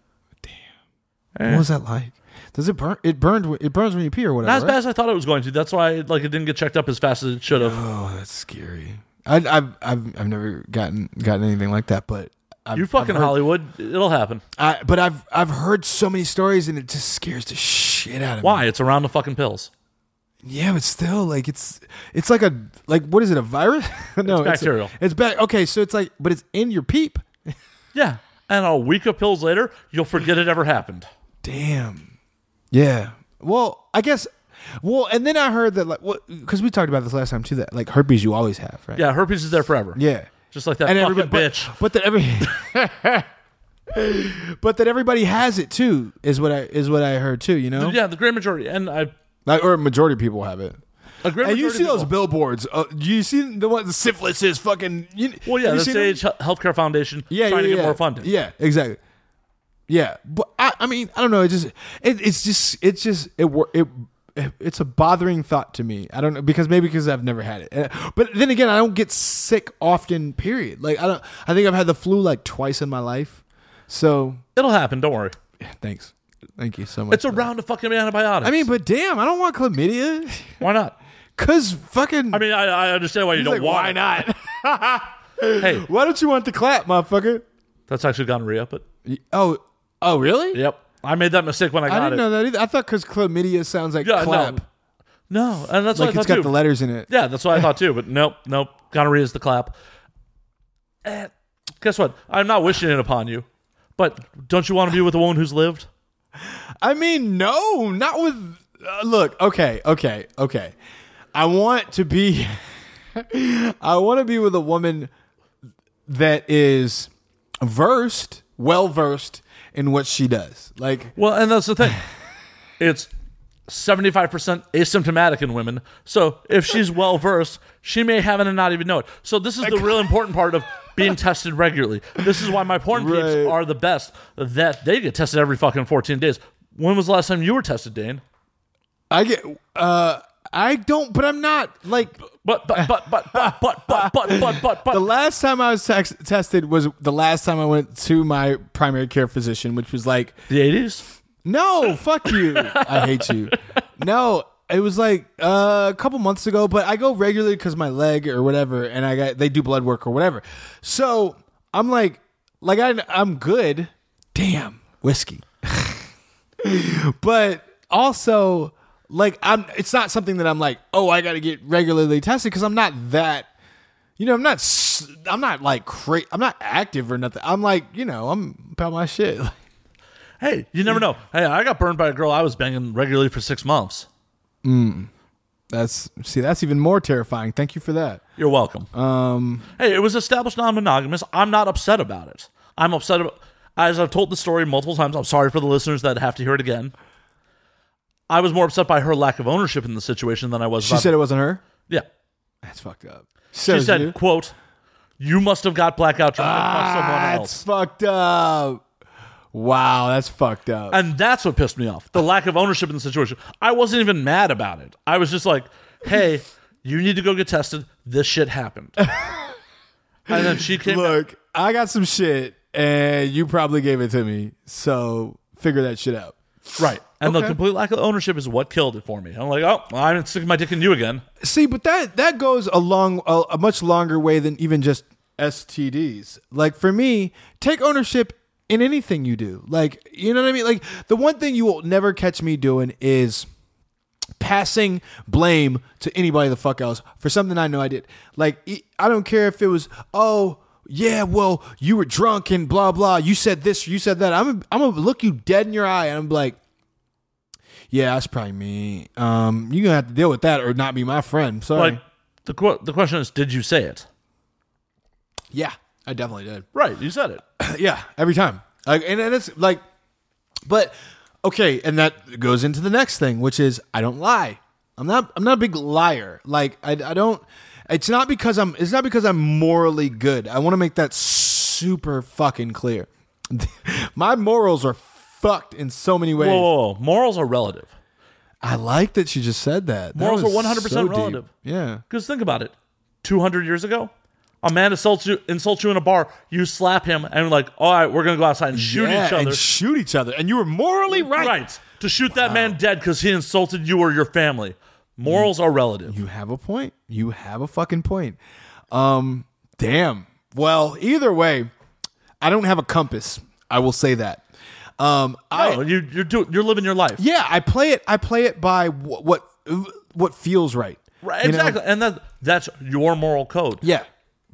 Damn. 1.39 1.53
What 1.53 1.59
was 1.59 1.69
that 1.69 1.85
like? 1.85 2.13
Does 2.55 2.69
it 2.71 2.77
burn? 2.77 2.97
It 3.03 3.21
burned. 3.21 3.59
It 3.61 3.73
burns 3.73 3.95
when 3.95 4.03
you 4.05 4.11
pee 4.11 4.25
or 4.25 4.33
whatever. 4.33 4.49
Not 4.51 4.57
as 4.57 4.63
right? 4.63 4.69
bad 4.71 4.77
as 4.79 4.87
I 4.87 4.93
thought 4.95 5.11
it 5.11 5.15
was 5.15 5.27
going 5.27 5.43
to. 5.43 5.51
That's 5.51 5.73
why 5.73 5.97
like 5.97 6.23
it 6.25 6.29
didn't 6.29 6.47
get 6.47 6.57
checked 6.57 6.77
up 6.79 6.89
as 6.89 6.99
fast 6.99 7.23
as 7.23 7.37
it 7.37 7.43
should 7.43 7.61
have. 7.61 7.75
Oh, 7.77 8.15
that's 8.17 8.33
scary. 8.33 8.95
I, 9.27 9.37
I've 9.37 9.77
I've 9.83 10.21
I've 10.21 10.29
never 10.29 10.65
gotten 10.71 11.11
gotten 11.19 11.45
anything 11.45 11.71
like 11.71 11.87
that, 11.89 12.07
but 12.07 12.31
I've, 12.67 12.79
You 12.79 12.87
fucking 12.87 13.11
I've 13.15 13.17
heard, 13.21 13.25
Hollywood, 13.27 13.79
it'll 13.79 14.09
happen. 14.11 14.41
I, 14.59 14.83
but 14.87 14.99
I've 14.99 15.25
I've 15.31 15.51
heard 15.51 15.85
so 15.85 16.09
many 16.09 16.25
stories, 16.25 16.69
and 16.69 16.79
it 16.79 16.89
just 16.89 17.11
scares 17.13 17.45
the 17.47 17.55
shit 17.55 18.23
out 18.23 18.39
of 18.39 18.45
me. 18.45 18.47
Why? 18.47 18.65
It's 18.67 18.81
around 18.81 19.03
the 19.03 19.09
fucking 19.09 19.37
pills. 19.37 19.71
Yeah, 20.43 20.73
but 20.73 20.83
still, 20.83 21.25
like 21.25 21.49
it's 21.49 21.81
it's 22.13 22.31
like 22.31 22.43
a 22.43 22.55
like 22.87 23.05
what 23.07 23.23
is 23.23 23.31
it? 23.31 23.37
A 23.39 23.43
virus? 23.43 23.87
no, 24.17 24.37
It's 24.41 24.45
bacterial. 24.45 24.91
A, 25.01 25.05
it's 25.05 25.15
back. 25.15 25.39
Okay, 25.39 25.67
so 25.67 25.81
it's 25.81 25.95
like, 25.95 26.11
but 26.21 26.33
it's 26.33 26.45
in 26.53 26.71
your 26.71 26.83
peep. 26.83 27.19
Yeah. 27.95 28.17
And 28.51 28.67
a 28.67 28.77
week 28.77 29.07
of 29.07 29.19
pills 29.19 29.43
later, 29.45 29.71
you'll 29.93 30.05
forget 30.05 30.37
it 30.37 30.49
ever 30.49 30.65
happened. 30.65 31.07
Damn. 31.45 32.19
Yeah. 32.73 33.11
Well, 33.41 33.87
I 33.95 34.01
guess. 34.01 34.27
Well, 34.83 35.07
and 35.13 35.25
then 35.25 35.37
I 35.37 35.53
heard 35.53 35.75
that 35.75 35.87
like 35.87 36.03
what 36.03 36.27
because 36.27 36.61
we 36.61 36.71
talked 36.71 36.89
about 36.89 37.05
this 37.05 37.13
last 37.13 37.31
time 37.31 37.43
too. 37.45 37.55
That 37.55 37.73
like 37.73 37.89
herpes 37.91 38.25
you 38.25 38.35
always 38.35 38.59
have, 38.59 38.83
right? 38.89 38.99
Yeah, 38.99 39.13
herpes 39.13 39.45
is 39.45 39.51
there 39.53 39.63
forever. 39.63 39.95
Yeah. 39.97 40.25
Just 40.55 40.69
like 40.69 40.79
that 40.79 40.89
and 40.89 41.01
fucking 41.01 41.19
everybody, 41.19 41.49
bitch. 41.49 41.67
But, 41.67 41.79
but 41.81 41.93
that 41.95 42.05
every, 42.05 42.23
but 44.61 44.77
that 44.77 44.87
everybody 44.87 45.25
has 45.25 45.59
it 45.59 45.69
too 45.69 46.13
is 46.23 46.41
what 46.41 46.53
I 46.53 46.61
is 46.61 46.89
what 46.89 47.03
I 47.03 47.19
heard 47.19 47.41
too. 47.41 47.57
You 47.57 47.71
know, 47.71 47.91
yeah, 47.91 48.07
the 48.07 48.15
great 48.15 48.35
majority. 48.35 48.69
And 48.69 48.89
I 48.89 49.09
like, 49.47 49.65
or 49.65 49.77
majority 49.77 50.13
of 50.13 50.21
people 50.21 50.45
have 50.45 50.61
it. 50.61 50.77
a 51.25 51.33
great 51.33 51.49
And 51.49 51.59
you 51.59 51.71
see 51.71 51.83
those 51.83 52.05
billboards? 52.05 52.69
Uh, 52.73 52.85
you 52.97 53.25
see 53.25 53.59
the 53.59 53.69
one 53.69 53.85
the 53.85 53.93
syphilis 53.93 54.45
is 54.45 54.57
fucking. 54.59 55.09
You, 55.13 55.33
Well, 55.45 55.61
yeah, 55.61 55.73
the 55.73 55.83
them? 55.83 55.97
AIDS 55.97 56.23
Healthcare 56.23 56.73
Foundation 56.73 57.25
yeah, 57.31 57.49
trying 57.49 57.59
yeah, 57.59 57.63
to 57.63 57.69
get 57.71 57.79
yeah. 57.79 57.83
more 57.83 57.95
funding. 57.95 58.25
Yeah, 58.25 58.53
exactly. 58.61 58.99
Yeah, 59.89 60.19
but 60.25 60.49
I, 60.57 60.73
I 60.79 60.87
mean, 60.87 61.11
I 61.17 61.21
don't 61.21 61.33
know. 61.33 61.43
It 61.43 61.49
just, 61.49 61.67
it, 62.01 62.21
it's 62.21 62.45
just, 62.45 62.79
it's 62.81 63.03
just, 63.03 63.29
it, 63.37 63.51
it, 63.75 63.89
it's 64.37 64.81
a 64.81 64.85
bothering 64.85 65.43
thought 65.43 65.75
to 65.75 65.85
me. 65.85 66.09
I 66.13 66.21
don't 66.21 66.35
know 66.35 66.43
because 66.43 66.69
maybe 66.69 66.89
because 66.89 67.07
I've 67.09 67.23
never 67.25 67.43
had 67.43 67.63
it. 67.63 67.75
Uh, 67.77 68.11
But 68.17 68.31
then 68.35 68.51
again, 68.51 68.69
I 68.69 68.77
don't 68.77 68.95
get 68.95 69.11
sick 69.13 69.71
often. 69.81 70.33
Period. 70.33 70.83
Like 70.83 70.99
I 71.01 71.07
don't. 71.07 71.23
I 71.47 71.55
think 71.55 71.67
I've 71.69 71.75
had 71.75 71.87
the 71.87 71.95
flu 71.95 72.21
like 72.21 72.45
twice 72.45 72.83
in 72.83 72.89
my 72.89 72.99
life. 72.99 73.45
So 73.87 74.37
It'll 74.57 74.71
happen. 74.71 75.01
Don't 75.01 75.13
worry. 75.13 75.31
yeah, 75.61 75.73
thanks, 75.81 76.15
thank 76.59 76.79
you 76.79 76.87
so 76.87 77.05
much. 77.05 77.15
It's 77.15 77.25
a 77.25 77.31
round 77.31 77.59
of 77.59 77.67
fucking 77.67 77.93
antibiotics. 77.93 78.49
I 78.49 78.51
mean, 78.51 78.67
but 78.67 78.85
damn, 78.85 79.19
I 79.19 79.25
don't 79.25 79.39
want 79.39 79.55
chlamydia. 79.57 80.29
why 80.59 80.73
not? 80.73 81.01
Cause 81.37 81.73
fucking. 81.73 82.33
I 82.35 82.39
mean, 82.39 82.53
I, 82.53 82.65
I 82.65 82.91
understand 82.93 83.27
why 83.27 83.35
you 83.35 83.43
don't 83.45 83.55
like, 83.55 83.63
want 83.63 83.77
why 83.85 83.93
not? 83.93 84.37
Hey, 85.41 85.81
why 85.89 86.05
don't 86.05 86.23
you 86.23 86.29
want 86.29 86.45
the 86.45 86.53
clap, 86.53 86.87
motherfucker? 86.87 87.43
that's 87.89 88.05
actually 88.05 88.25
gonorrhea, 88.27 88.67
but 88.67 88.83
Oh, 89.33 89.59
oh, 90.01 90.19
really? 90.19 90.59
yep. 90.59 90.79
I 91.05 91.15
made 91.15 91.33
that 91.33 91.45
mistake 91.45 91.73
when 91.73 91.85
I 91.85 91.89
got 91.89 91.97
it. 91.97 92.01
I 92.01 92.11
didn't 92.11 92.21
it. 92.21 92.23
know 92.23 92.31
that 92.31 92.47
either. 92.47 92.59
I 92.61 92.67
thought 92.67 92.87
because 92.87 93.05
chlamydia 93.05 93.65
sounds 93.65 93.95
like 93.95 94.07
Yeah, 94.07 94.25
clap. 94.25 94.55
no. 94.55 94.61
No, 95.31 95.67
and 95.71 95.87
that's 95.87 95.99
Like 95.99 96.09
what 96.09 96.17
I 96.17 96.21
it's 96.21 96.27
thought 96.27 96.29
got 96.29 96.35
too. 96.37 96.43
the 96.43 96.49
letters 96.51 96.83
in 96.83 96.91
it. 96.91 97.07
Yeah, 97.11 97.27
that's 97.29 97.45
what 97.45 97.57
I 97.59 97.61
thought 97.61 97.77
too. 97.79 97.93
But 97.95 98.07
nope, 98.09 98.37
nope. 98.47 98.69
Gonorrhea 98.91 99.23
is 99.23 99.33
the 99.33 99.41
clap. 99.41 99.75
And 101.05 101.31
guess 101.81 101.99
what? 101.99 102.15
I'm 102.29 102.47
not 102.47 102.63
wishing 102.63 102.91
it 102.91 102.99
upon 102.99 103.27
you, 103.29 103.45
but 103.97 104.19
don't 104.49 104.69
you 104.69 104.75
want 104.75 104.91
to 104.91 104.95
be 104.95 105.01
with 105.01 105.15
a 105.15 105.19
woman 105.19 105.37
who's 105.37 105.53
lived? 105.53 105.87
I 106.83 106.95
mean, 106.95 107.37
no, 107.39 107.91
not 107.91 108.21
with. 108.21 108.57
Uh, 108.87 109.01
look, 109.05 109.41
okay, 109.41 109.81
okay, 109.85 110.27
okay. 110.39 110.73
I 111.35 111.47
want 111.47 111.93
to 111.93 112.05
be. 112.05 112.47
I 113.81 113.97
want 113.97 114.19
to 114.19 114.25
be 114.25 114.39
with 114.39 114.55
a 114.55 114.61
woman 114.61 115.09
that 116.07 116.49
is 116.51 117.09
versed, 117.63 118.43
well 118.59 118.89
versed 118.89 119.41
in 119.75 119.91
what 119.93 120.07
she 120.07 120.29
does. 120.29 120.73
Like, 120.79 121.09
Well, 121.17 121.35
and 121.35 121.51
that's 121.51 121.67
the 121.67 121.75
thing. 121.75 121.93
It's 122.81 123.09
75% 123.69 124.65
asymptomatic 124.73 125.41
in 125.43 125.55
women. 125.55 125.81
So 126.05 126.39
if 126.51 126.67
she's 126.67 126.91
well 126.91 127.19
versed, 127.19 127.61
she 127.81 128.03
may 128.03 128.21
have 128.21 128.41
it 128.41 128.47
and 128.47 128.57
not 128.57 128.73
even 128.73 128.87
know 128.87 128.99
it. 128.99 129.07
So 129.23 129.39
this 129.39 129.57
is 129.57 129.65
the 129.67 129.79
real 129.79 130.01
important 130.01 130.35
part 130.35 130.55
of 130.55 130.65
being 130.97 131.17
tested 131.17 131.55
regularly. 131.55 132.03
This 132.17 132.43
is 132.43 132.51
why 132.51 132.63
my 132.65 132.79
porn 132.79 133.07
Right. 133.07 133.23
peeps 133.23 133.49
are 133.49 133.65
the 133.65 133.75
best. 133.75 134.13
That 134.37 134.85
they 134.85 135.01
get 135.01 135.15
tested 135.15 135.39
every 135.39 135.57
fucking 135.57 135.85
14 135.87 136.19
days. 136.19 136.41
When 136.77 136.97
was 136.97 137.07
the 137.07 137.13
last 137.13 137.29
time 137.29 137.43
you 137.43 137.55
were 137.55 137.63
tested, 137.63 137.95
Dane? 137.95 138.21
I 139.11 139.25
get. 139.25 139.45
Uh, 139.77 140.19
I 140.53 140.77
don't, 140.77 141.13
but 141.13 141.25
I'm 141.25 141.41
not 141.41 141.85
like 141.87 142.19
But 142.45 142.67
but 142.67 142.87
but 142.87 143.11
but 143.11 143.33
but 143.33 143.61
but 143.63 143.87
but 143.87 144.13
but 144.13 144.63
but 144.63 144.85
but 144.85 144.93
the 144.93 145.01
last 145.01 145.41
time 145.41 145.63
I 145.63 145.71
was 145.71 145.85
tex- 145.85 146.15
tested 146.25 146.67
was 146.67 146.89
the 147.01 147.13
last 147.13 147.47
time 147.47 147.59
I 147.59 147.65
went 147.65 147.97
to 147.99 148.23
my 148.23 148.57
primary 148.75 149.07
care 149.07 149.27
physician, 149.29 149.75
which 149.75 149.93
was 149.93 150.07
like, 150.07 150.35
the 150.49 150.61
eighties. 150.61 151.23
no, 151.45 151.97
fuck 151.97 152.31
you, 152.31 152.55
I 152.57 153.07
hate 153.07 153.29
you. 153.31 153.49
No, 154.05 154.45
it 154.69 154.81
was 154.81 154.99
like 154.99 155.25
uh, 155.41 155.91
a 155.93 155.97
couple 155.97 156.19
months 156.19 156.47
ago, 156.47 156.69
but 156.69 156.85
I 156.87 156.97
go 156.97 157.15
regularly 157.15 157.57
because 157.57 157.77
my 157.77 157.89
leg 157.89 158.29
or 158.29 158.43
whatever, 158.43 158.85
and 158.85 159.07
I 159.07 159.17
got 159.17 159.39
they 159.39 159.49
do 159.49 159.63
blood 159.63 159.85
work 159.85 160.07
or 160.07 160.11
whatever. 160.11 160.43
So 160.83 161.37
I'm 161.73 161.89
like, 161.91 162.21
like 162.61 162.79
I 162.79 162.95
I'm 163.09 163.37
good. 163.37 163.89
Damn 164.35 164.81
whiskey, 165.01 165.41
but 167.21 167.65
also 167.91 168.74
like 169.09 169.39
I'm. 169.43 169.65
It's 169.77 169.93
not 169.93 170.11
something 170.11 170.39
that 170.39 170.47
I'm 170.47 170.59
like, 170.59 170.79
oh, 170.93 171.09
I 171.11 171.21
got 171.21 171.33
to 171.33 171.41
get 171.41 171.61
regularly 171.65 172.21
tested 172.21 172.51
because 172.51 172.63
I'm 172.63 172.75
not 172.75 172.93
that. 173.11 173.47
You 174.17 174.27
know, 174.27 174.35
I'm 174.35 174.43
not. 174.43 174.63
I'm 175.31 175.41
not 175.41 175.63
like 175.63 175.85
cra- 175.85 176.23
I'm 176.33 176.41
not 176.41 176.57
active 176.61 177.11
or 177.11 177.19
nothing. 177.19 177.43
I'm 177.45 177.63
like, 177.63 177.85
you 177.95 178.05
know, 178.05 178.31
I'm 178.31 178.71
about 178.73 178.93
my 178.93 179.07
shit. 179.07 179.41
Hey, 180.41 180.67
you 180.73 180.85
never 180.85 181.01
know. 181.01 181.17
Hey, 181.33 181.45
I 181.45 181.65
got 181.65 181.79
burned 181.79 181.97
by 181.97 182.09
a 182.09 182.13
girl 182.13 182.31
I 182.31 182.43
was 182.43 182.55
banging 182.55 182.93
regularly 182.93 183.31
for 183.31 183.41
six 183.41 183.65
months. 183.65 184.09
That's 185.71 186.11
see, 186.23 186.41
that's 186.41 186.63
even 186.63 186.81
more 186.81 187.01
terrifying. 187.01 187.53
Thank 187.53 187.75
you 187.75 187.81
for 187.81 187.93
that. 187.95 188.21
You're 188.37 188.51
welcome. 188.51 188.87
Um, 188.93 189.63
hey, 189.79 189.95
it 189.95 190.01
was 190.01 190.15
established 190.15 190.57
non-monogamous. 190.59 191.23
I'm 191.33 191.51
not 191.51 191.67
upset 191.69 191.99
about 192.01 192.29
it. 192.29 192.49
I'm 192.77 192.93
upset 192.93 193.23
about. 193.23 193.39
As 193.77 193.99
I've 193.99 194.11
told 194.11 194.31
the 194.31 194.37
story 194.37 194.65
multiple 194.67 194.95
times, 194.95 195.17
I'm 195.17 195.25
sorry 195.25 195.51
for 195.51 195.61
the 195.61 195.67
listeners 195.67 196.03
that 196.03 196.19
have 196.19 196.35
to 196.37 196.43
hear 196.45 196.55
it 196.55 196.61
again. 196.61 196.93
I 198.35 198.41
was 198.41 198.53
more 198.53 198.65
upset 198.65 198.89
by 198.89 199.01
her 199.01 199.15
lack 199.15 199.39
of 199.39 199.47
ownership 199.47 199.85
in 199.85 199.95
the 199.95 200.01
situation 200.01 200.51
than 200.51 200.61
I 200.61 200.67
was. 200.67 200.85
She 200.85 200.95
about, 200.95 201.03
said 201.03 201.15
it 201.15 201.19
wasn't 201.19 201.41
her. 201.41 201.61
"Yeah." 201.89 202.01
That's 202.63 202.81
fucked 202.81 203.05
up. 203.05 203.27
She 203.53 203.81
said, 203.81 204.15
"quote 204.15 204.55
You 205.19 205.41
must 205.41 205.63
have 205.65 205.75
got 205.75 205.97
blackout 205.97 206.35
drunk 206.35 206.51
and 206.51 206.73
fucked 206.75 206.89
someone 206.89 207.21
ah, 207.21 207.33
else." 207.35 207.51
"That's 207.53 207.63
fucked 207.65 208.03
up." 208.03 208.87
Wow, 209.53 210.09
that's 210.09 210.29
fucked 210.29 210.69
up. 210.69 210.93
And 210.95 211.17
that's 211.17 211.45
what 211.45 211.55
pissed 211.55 211.79
me 211.79 211.87
off. 211.87 212.11
The 212.11 212.23
lack 212.23 212.47
of 212.47 212.57
ownership 212.57 212.91
in 212.91 212.97
the 212.97 213.01
situation. 213.01 213.37
I 213.63 213.71
wasn't 213.71 214.01
even 214.01 214.25
mad 214.25 214.51
about 214.51 214.81
it. 214.81 214.97
I 215.07 215.17
was 215.19 215.31
just 215.31 215.47
like, 215.47 215.65
hey, 216.05 216.41
you 216.83 217.01
need 217.01 217.15
to 217.15 217.23
go 217.23 217.35
get 217.35 217.47
tested. 217.47 217.87
This 218.05 218.27
shit 218.27 218.49
happened. 218.49 218.91
and 218.97 220.45
then 220.45 220.57
she 220.59 220.77
came 220.77 220.97
Look, 220.97 221.37
I 221.55 221.73
got 221.73 221.89
some 221.89 222.05
shit, 222.05 222.57
and 222.75 223.31
you 223.31 223.47
probably 223.47 223.81
gave 223.81 224.01
it 224.01 224.11
to 224.11 224.25
me. 224.25 224.53
So 224.67 225.39
figure 225.57 225.83
that 225.83 226.01
shit 226.01 226.17
out. 226.17 226.34
Right. 226.81 227.01
And 227.21 227.35
the 227.35 227.43
complete 227.43 227.73
lack 227.73 227.91
of 227.91 227.99
ownership 227.99 228.37
is 228.37 228.49
what 228.49 228.71
killed 228.71 228.97
it 228.97 229.05
for 229.05 229.21
me. 229.21 229.33
I'm 229.33 229.49
like, 229.49 229.63
oh, 229.63 229.83
well, 229.91 230.03
I'm 230.03 230.27
sticking 230.27 230.49
my 230.49 230.57
dick 230.57 230.73
in 230.73 230.83
you 230.83 230.93
again. 230.93 231.23
See, 231.43 231.67
but 231.67 231.83
that 231.85 232.17
that 232.17 232.39
goes 232.39 232.67
a 232.69 232.79
long, 232.79 233.23
a, 233.27 233.43
a 233.53 233.59
much 233.59 233.83
longer 233.83 234.19
way 234.19 234.39
than 234.39 234.61
even 234.61 234.83
just 234.83 235.05
STDs. 235.39 236.39
Like 236.51 236.77
for 236.77 236.93
me, 236.93 237.33
take 237.61 237.81
ownership 237.81 238.39
in 238.69 238.83
anything 238.83 239.25
you 239.25 239.37
do. 239.37 239.65
Like 239.69 240.07
you 240.13 240.35
know 240.35 240.43
what 240.43 240.49
I 240.49 240.53
mean. 240.53 240.65
Like 240.65 240.83
the 241.09 241.17
one 241.17 241.39
thing 241.39 241.55
you 241.55 241.65
will 241.65 241.83
never 241.83 242.13
catch 242.13 242.43
me 242.43 242.57
doing 242.57 242.95
is 243.01 243.47
passing 244.39 245.03
blame 245.29 245.81
to 246.01 246.17
anybody 246.17 246.49
the 246.49 246.57
fuck 246.57 246.81
else 246.81 247.03
for 247.19 247.29
something 247.29 247.59
I 247.59 247.69
know 247.69 247.81
I 247.81 247.89
did. 247.89 248.07
Like 248.37 248.69
I 248.99 249.09
don't 249.09 249.25
care 249.25 249.47
if 249.49 249.63
it 249.63 249.69
was 249.69 249.89
oh. 250.13 250.59
Yeah, 250.87 251.23
well, 251.23 251.63
you 251.79 251.97
were 251.97 252.05
drunk 252.05 252.51
and 252.51 252.69
blah 252.69 252.93
blah. 252.93 253.17
You 253.17 253.35
said 253.35 253.63
this, 253.63 253.87
you 253.89 253.99
said 253.99 254.19
that. 254.19 254.33
I'm 254.33 254.63
I'm 254.71 254.81
gonna 254.81 255.01
look 255.01 255.23
you 255.23 255.33
dead 255.33 255.67
in 255.67 255.73
your 255.73 255.87
eye 255.87 256.07
and 256.07 256.19
I'm 256.19 256.29
like, 256.29 256.57
yeah, 257.91 258.15
that's 258.15 258.27
probably 258.27 258.53
me. 258.53 259.09
Um, 259.17 259.71
you're 259.73 259.85
gonna 259.85 259.95
have 259.97 260.09
to 260.09 260.15
deal 260.15 260.29
with 260.31 260.43
that 260.43 260.61
or 260.61 260.75
not 260.75 260.95
be 260.95 261.05
my 261.05 261.21
friend. 261.21 261.63
Sorry. 261.63 261.93
Like, 261.93 262.01
the, 262.45 262.55
qu- 262.55 262.79
the 262.83 262.93
question 262.93 263.19
is, 263.19 263.31
did 263.31 263.53
you 263.53 263.63
say 263.63 263.85
it? 263.85 264.07
yeah, 265.51 265.73
I 266.07 266.13
definitely 266.15 266.45
did. 266.45 266.65
Right. 266.73 267.01
You 267.01 267.11
said 267.11 267.31
it. 267.31 267.41
yeah, 267.79 268.03
every 268.19 268.35
time. 268.35 268.61
Like, 268.87 269.05
and, 269.07 269.21
and 269.21 269.35
it's 269.35 269.57
like, 269.57 269.81
but 270.67 270.93
okay, 271.45 271.81
and 271.83 271.99
that 271.99 272.41
goes 272.41 272.65
into 272.65 272.81
the 272.81 272.91
next 272.91 273.19
thing, 273.19 273.41
which 273.41 273.61
is 273.61 273.81
I 273.95 274.01
don't 274.01 274.19
lie. 274.19 274.59
I'm 274.99 275.07
not. 275.07 275.33
I'm 275.37 275.45
not 275.45 275.55
a 275.55 275.61
big 275.61 275.75
liar. 275.75 276.41
Like 276.45 276.77
I, 276.83 276.93
I 276.93 277.15
don't. 277.15 277.43
It's 277.91 278.09
not 278.09 278.29
because 278.29 278.59
I'm. 278.59 278.75
It's 278.79 278.93
not 278.93 279.05
because 279.05 279.25
I'm 279.25 279.39
morally 279.39 280.09
good. 280.09 280.49
I 280.49 280.59
want 280.59 280.73
to 280.73 280.79
make 280.79 280.95
that 280.95 281.13
super 281.13 282.23
fucking 282.23 282.73
clear. 282.73 283.09
My 284.15 284.37
morals 284.37 284.85
are 284.85 284.95
fucked 284.95 285.75
in 285.75 285.91
so 285.91 286.19
many 286.19 286.33
ways. 286.33 286.49
Whoa, 286.49 286.61
whoa, 286.61 286.93
whoa. 286.93 287.01
Morals 287.01 287.37
are 287.37 287.45
relative. 287.45 287.95
I 288.63 288.77
like 288.77 289.13
that 289.13 289.29
she 289.29 289.43
just 289.43 289.61
said 289.61 289.89
that. 289.89 290.17
That 290.17 290.25
Morals 290.25 290.43
was 290.43 290.57
are 290.57 290.63
100% 290.63 290.89
so 290.89 291.03
deep. 291.03 291.11
relative. 291.11 291.53
Yeah. 291.63 291.99
Because 292.09 292.27
think 292.27 292.41
about 292.41 292.63
it. 292.63 292.73
200 293.25 293.67
years 293.67 293.85
ago, 293.85 294.09
a 294.63 294.73
man 294.73 294.93
insults 294.93 295.27
you, 295.27 295.39
insults 295.49 295.85
you 295.85 295.91
in 295.91 295.99
a 295.99 296.01
bar, 296.01 296.33
you 296.49 296.65
slap 296.65 297.05
him, 297.05 297.27
and 297.31 297.51
like, 297.51 297.69
all 297.77 297.93
right, 297.93 298.07
we're 298.07 298.25
going 298.25 298.37
to 298.37 298.41
go 298.41 298.45
outside 298.47 298.71
and 298.71 298.81
shoot 298.81 299.07
Yeah, 299.07 299.27
each 299.27 299.33
other. 299.35 299.49
And 299.49 299.55
shoot 299.55 299.99
each 299.99 300.15
other. 300.15 300.33
And 300.33 300.49
you 300.49 300.57
were 300.57 300.65
morally 300.65 301.21
right. 301.21 301.47
Right. 301.47 301.81
To 302.01 302.09
shoot 302.09 302.35
that 302.35 302.55
man 302.55 302.79
dead 302.79 303.01
because 303.01 303.21
he 303.21 303.31
insulted 303.31 303.87
you 303.87 304.01
or 304.01 304.13
your 304.13 304.25
family. 304.25 304.75
Morals 305.17 305.61
are 305.61 305.71
relative. 305.71 306.19
You 306.19 306.27
have 306.27 306.51
a 306.51 306.57
point. 306.59 306.93
You 307.09 307.31
have 307.31 307.61
a 307.61 307.67
fucking 307.67 308.03
point. 308.03 308.37
Um, 308.91 309.45
damn. 309.79 310.27
Well, 310.55 310.97
either 311.01 311.33
way, 311.33 311.71
I 312.43 312.51
don't 312.51 312.65
have 312.65 312.79
a 312.79 312.83
compass. 312.83 313.41
I 313.71 313.79
will 313.79 313.93
say 313.93 314.15
that. 314.15 314.45
Um, 314.99 315.37
I 315.51 315.75
No, 315.75 315.81
you, 315.83 316.07
you're, 316.13 316.25
do, 316.25 316.47
you're 316.51 316.63
living 316.63 316.85
your 316.85 316.95
life. 316.95 317.17
yeah, 317.19 317.45
I 317.49 317.61
play 317.61 317.91
it. 317.93 318.03
I 318.07 318.17
play 318.17 318.45
it 318.45 318.61
by 318.61 318.89
what 318.89 319.25
what, 319.25 319.51
what 320.13 320.35
feels 320.35 320.75
right. 320.77 320.99
Right, 321.23 321.45
You 321.47 321.53
know? 321.53 321.59
exactly. 321.59 321.83
And 321.85 322.03
that, 322.03 322.23
that's 322.43 322.69
your 322.81 323.17
moral 323.17 323.47
code. 323.47 323.79
Yeah. 323.83 324.05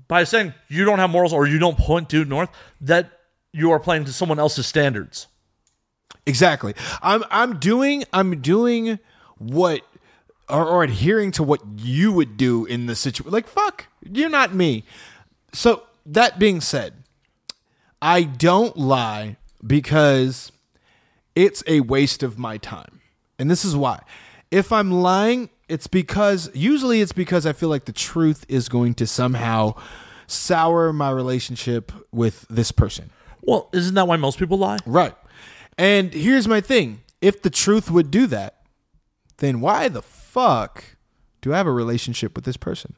By 0.09 0.25
saying 0.25 0.55
you 0.69 0.85
don't 0.85 0.99
have 0.99 1.11
morals 1.11 1.33
or 1.33 1.47
you 1.47 1.59
don't 1.59 1.77
point 1.77 2.09
due 2.09 2.25
north, 2.25 2.49
that 2.81 3.11
you 3.53 3.71
are 3.73 3.81
playing 3.81 4.05
to 4.07 4.13
someone 4.13 4.39
else's 4.39 4.67
standards. 4.67 5.27
Exactly. 6.27 6.75
I'm 7.03 7.25
I'm 7.31 7.59
doing 7.59 8.05
I'm 8.13 8.41
doing 8.41 8.99
what 9.39 9.83
or, 10.51 10.67
or 10.67 10.83
adhering 10.83 11.31
to 11.33 11.43
what 11.43 11.61
you 11.77 12.13
would 12.13 12.37
do 12.37 12.65
in 12.65 12.87
the 12.87 12.95
situation. 12.95 13.33
Like 13.33 13.49
fuck, 13.49 13.87
you're 14.03 14.29
not 14.29 14.55
me. 14.55 14.85
So 15.53 15.85
that 16.07 16.39
being 16.39 16.61
said, 16.61 16.95
I 18.03 18.23
don't 18.23 18.77
lie 18.77 19.37
because 19.67 20.53
it's 21.35 21.63
a 21.67 21.81
waste 21.81 22.23
of 22.23 22.39
my 22.39 22.57
time. 22.59 23.01
And 23.39 23.51
this 23.51 23.65
is 23.65 23.77
why. 23.77 24.03
If 24.51 24.73
I'm 24.73 24.91
lying, 24.91 25.51
it's 25.69 25.87
because 25.87 26.51
usually 26.55 27.01
it's 27.01 27.13
because 27.13 27.47
I 27.47 27.53
feel 27.53 27.69
like 27.69 27.85
the 27.85 27.93
truth 27.93 28.45
is 28.49 28.69
going 28.69 28.95
to 28.95 29.07
somehow 29.07 29.75
sour 30.27 30.93
my 30.93 31.11
relationship 31.11 31.93
with 32.13 32.47
this 32.49 32.73
person. 32.73 33.11
Well, 33.43 33.69
isn't 33.73 33.95
that 33.95 34.07
why 34.07 34.17
most 34.17 34.39
people 34.39 34.59
lie? 34.59 34.79
Right. 34.85 35.15
And 35.79 36.13
here's 36.13 36.49
my 36.49 36.61
thing 36.61 37.01
if 37.21 37.43
the 37.43 37.51
truth 37.51 37.91
would 37.91 38.11
do 38.11 38.27
that, 38.27 38.63
then 39.39 39.61
why 39.61 39.89
the 39.89 40.03
fuck 40.31 40.85
do 41.43 41.53
I 41.53 41.57
have 41.57 41.67
a 41.67 41.73
relationship 41.73 42.35
with 42.37 42.45
this 42.45 42.57
person? 42.57 42.95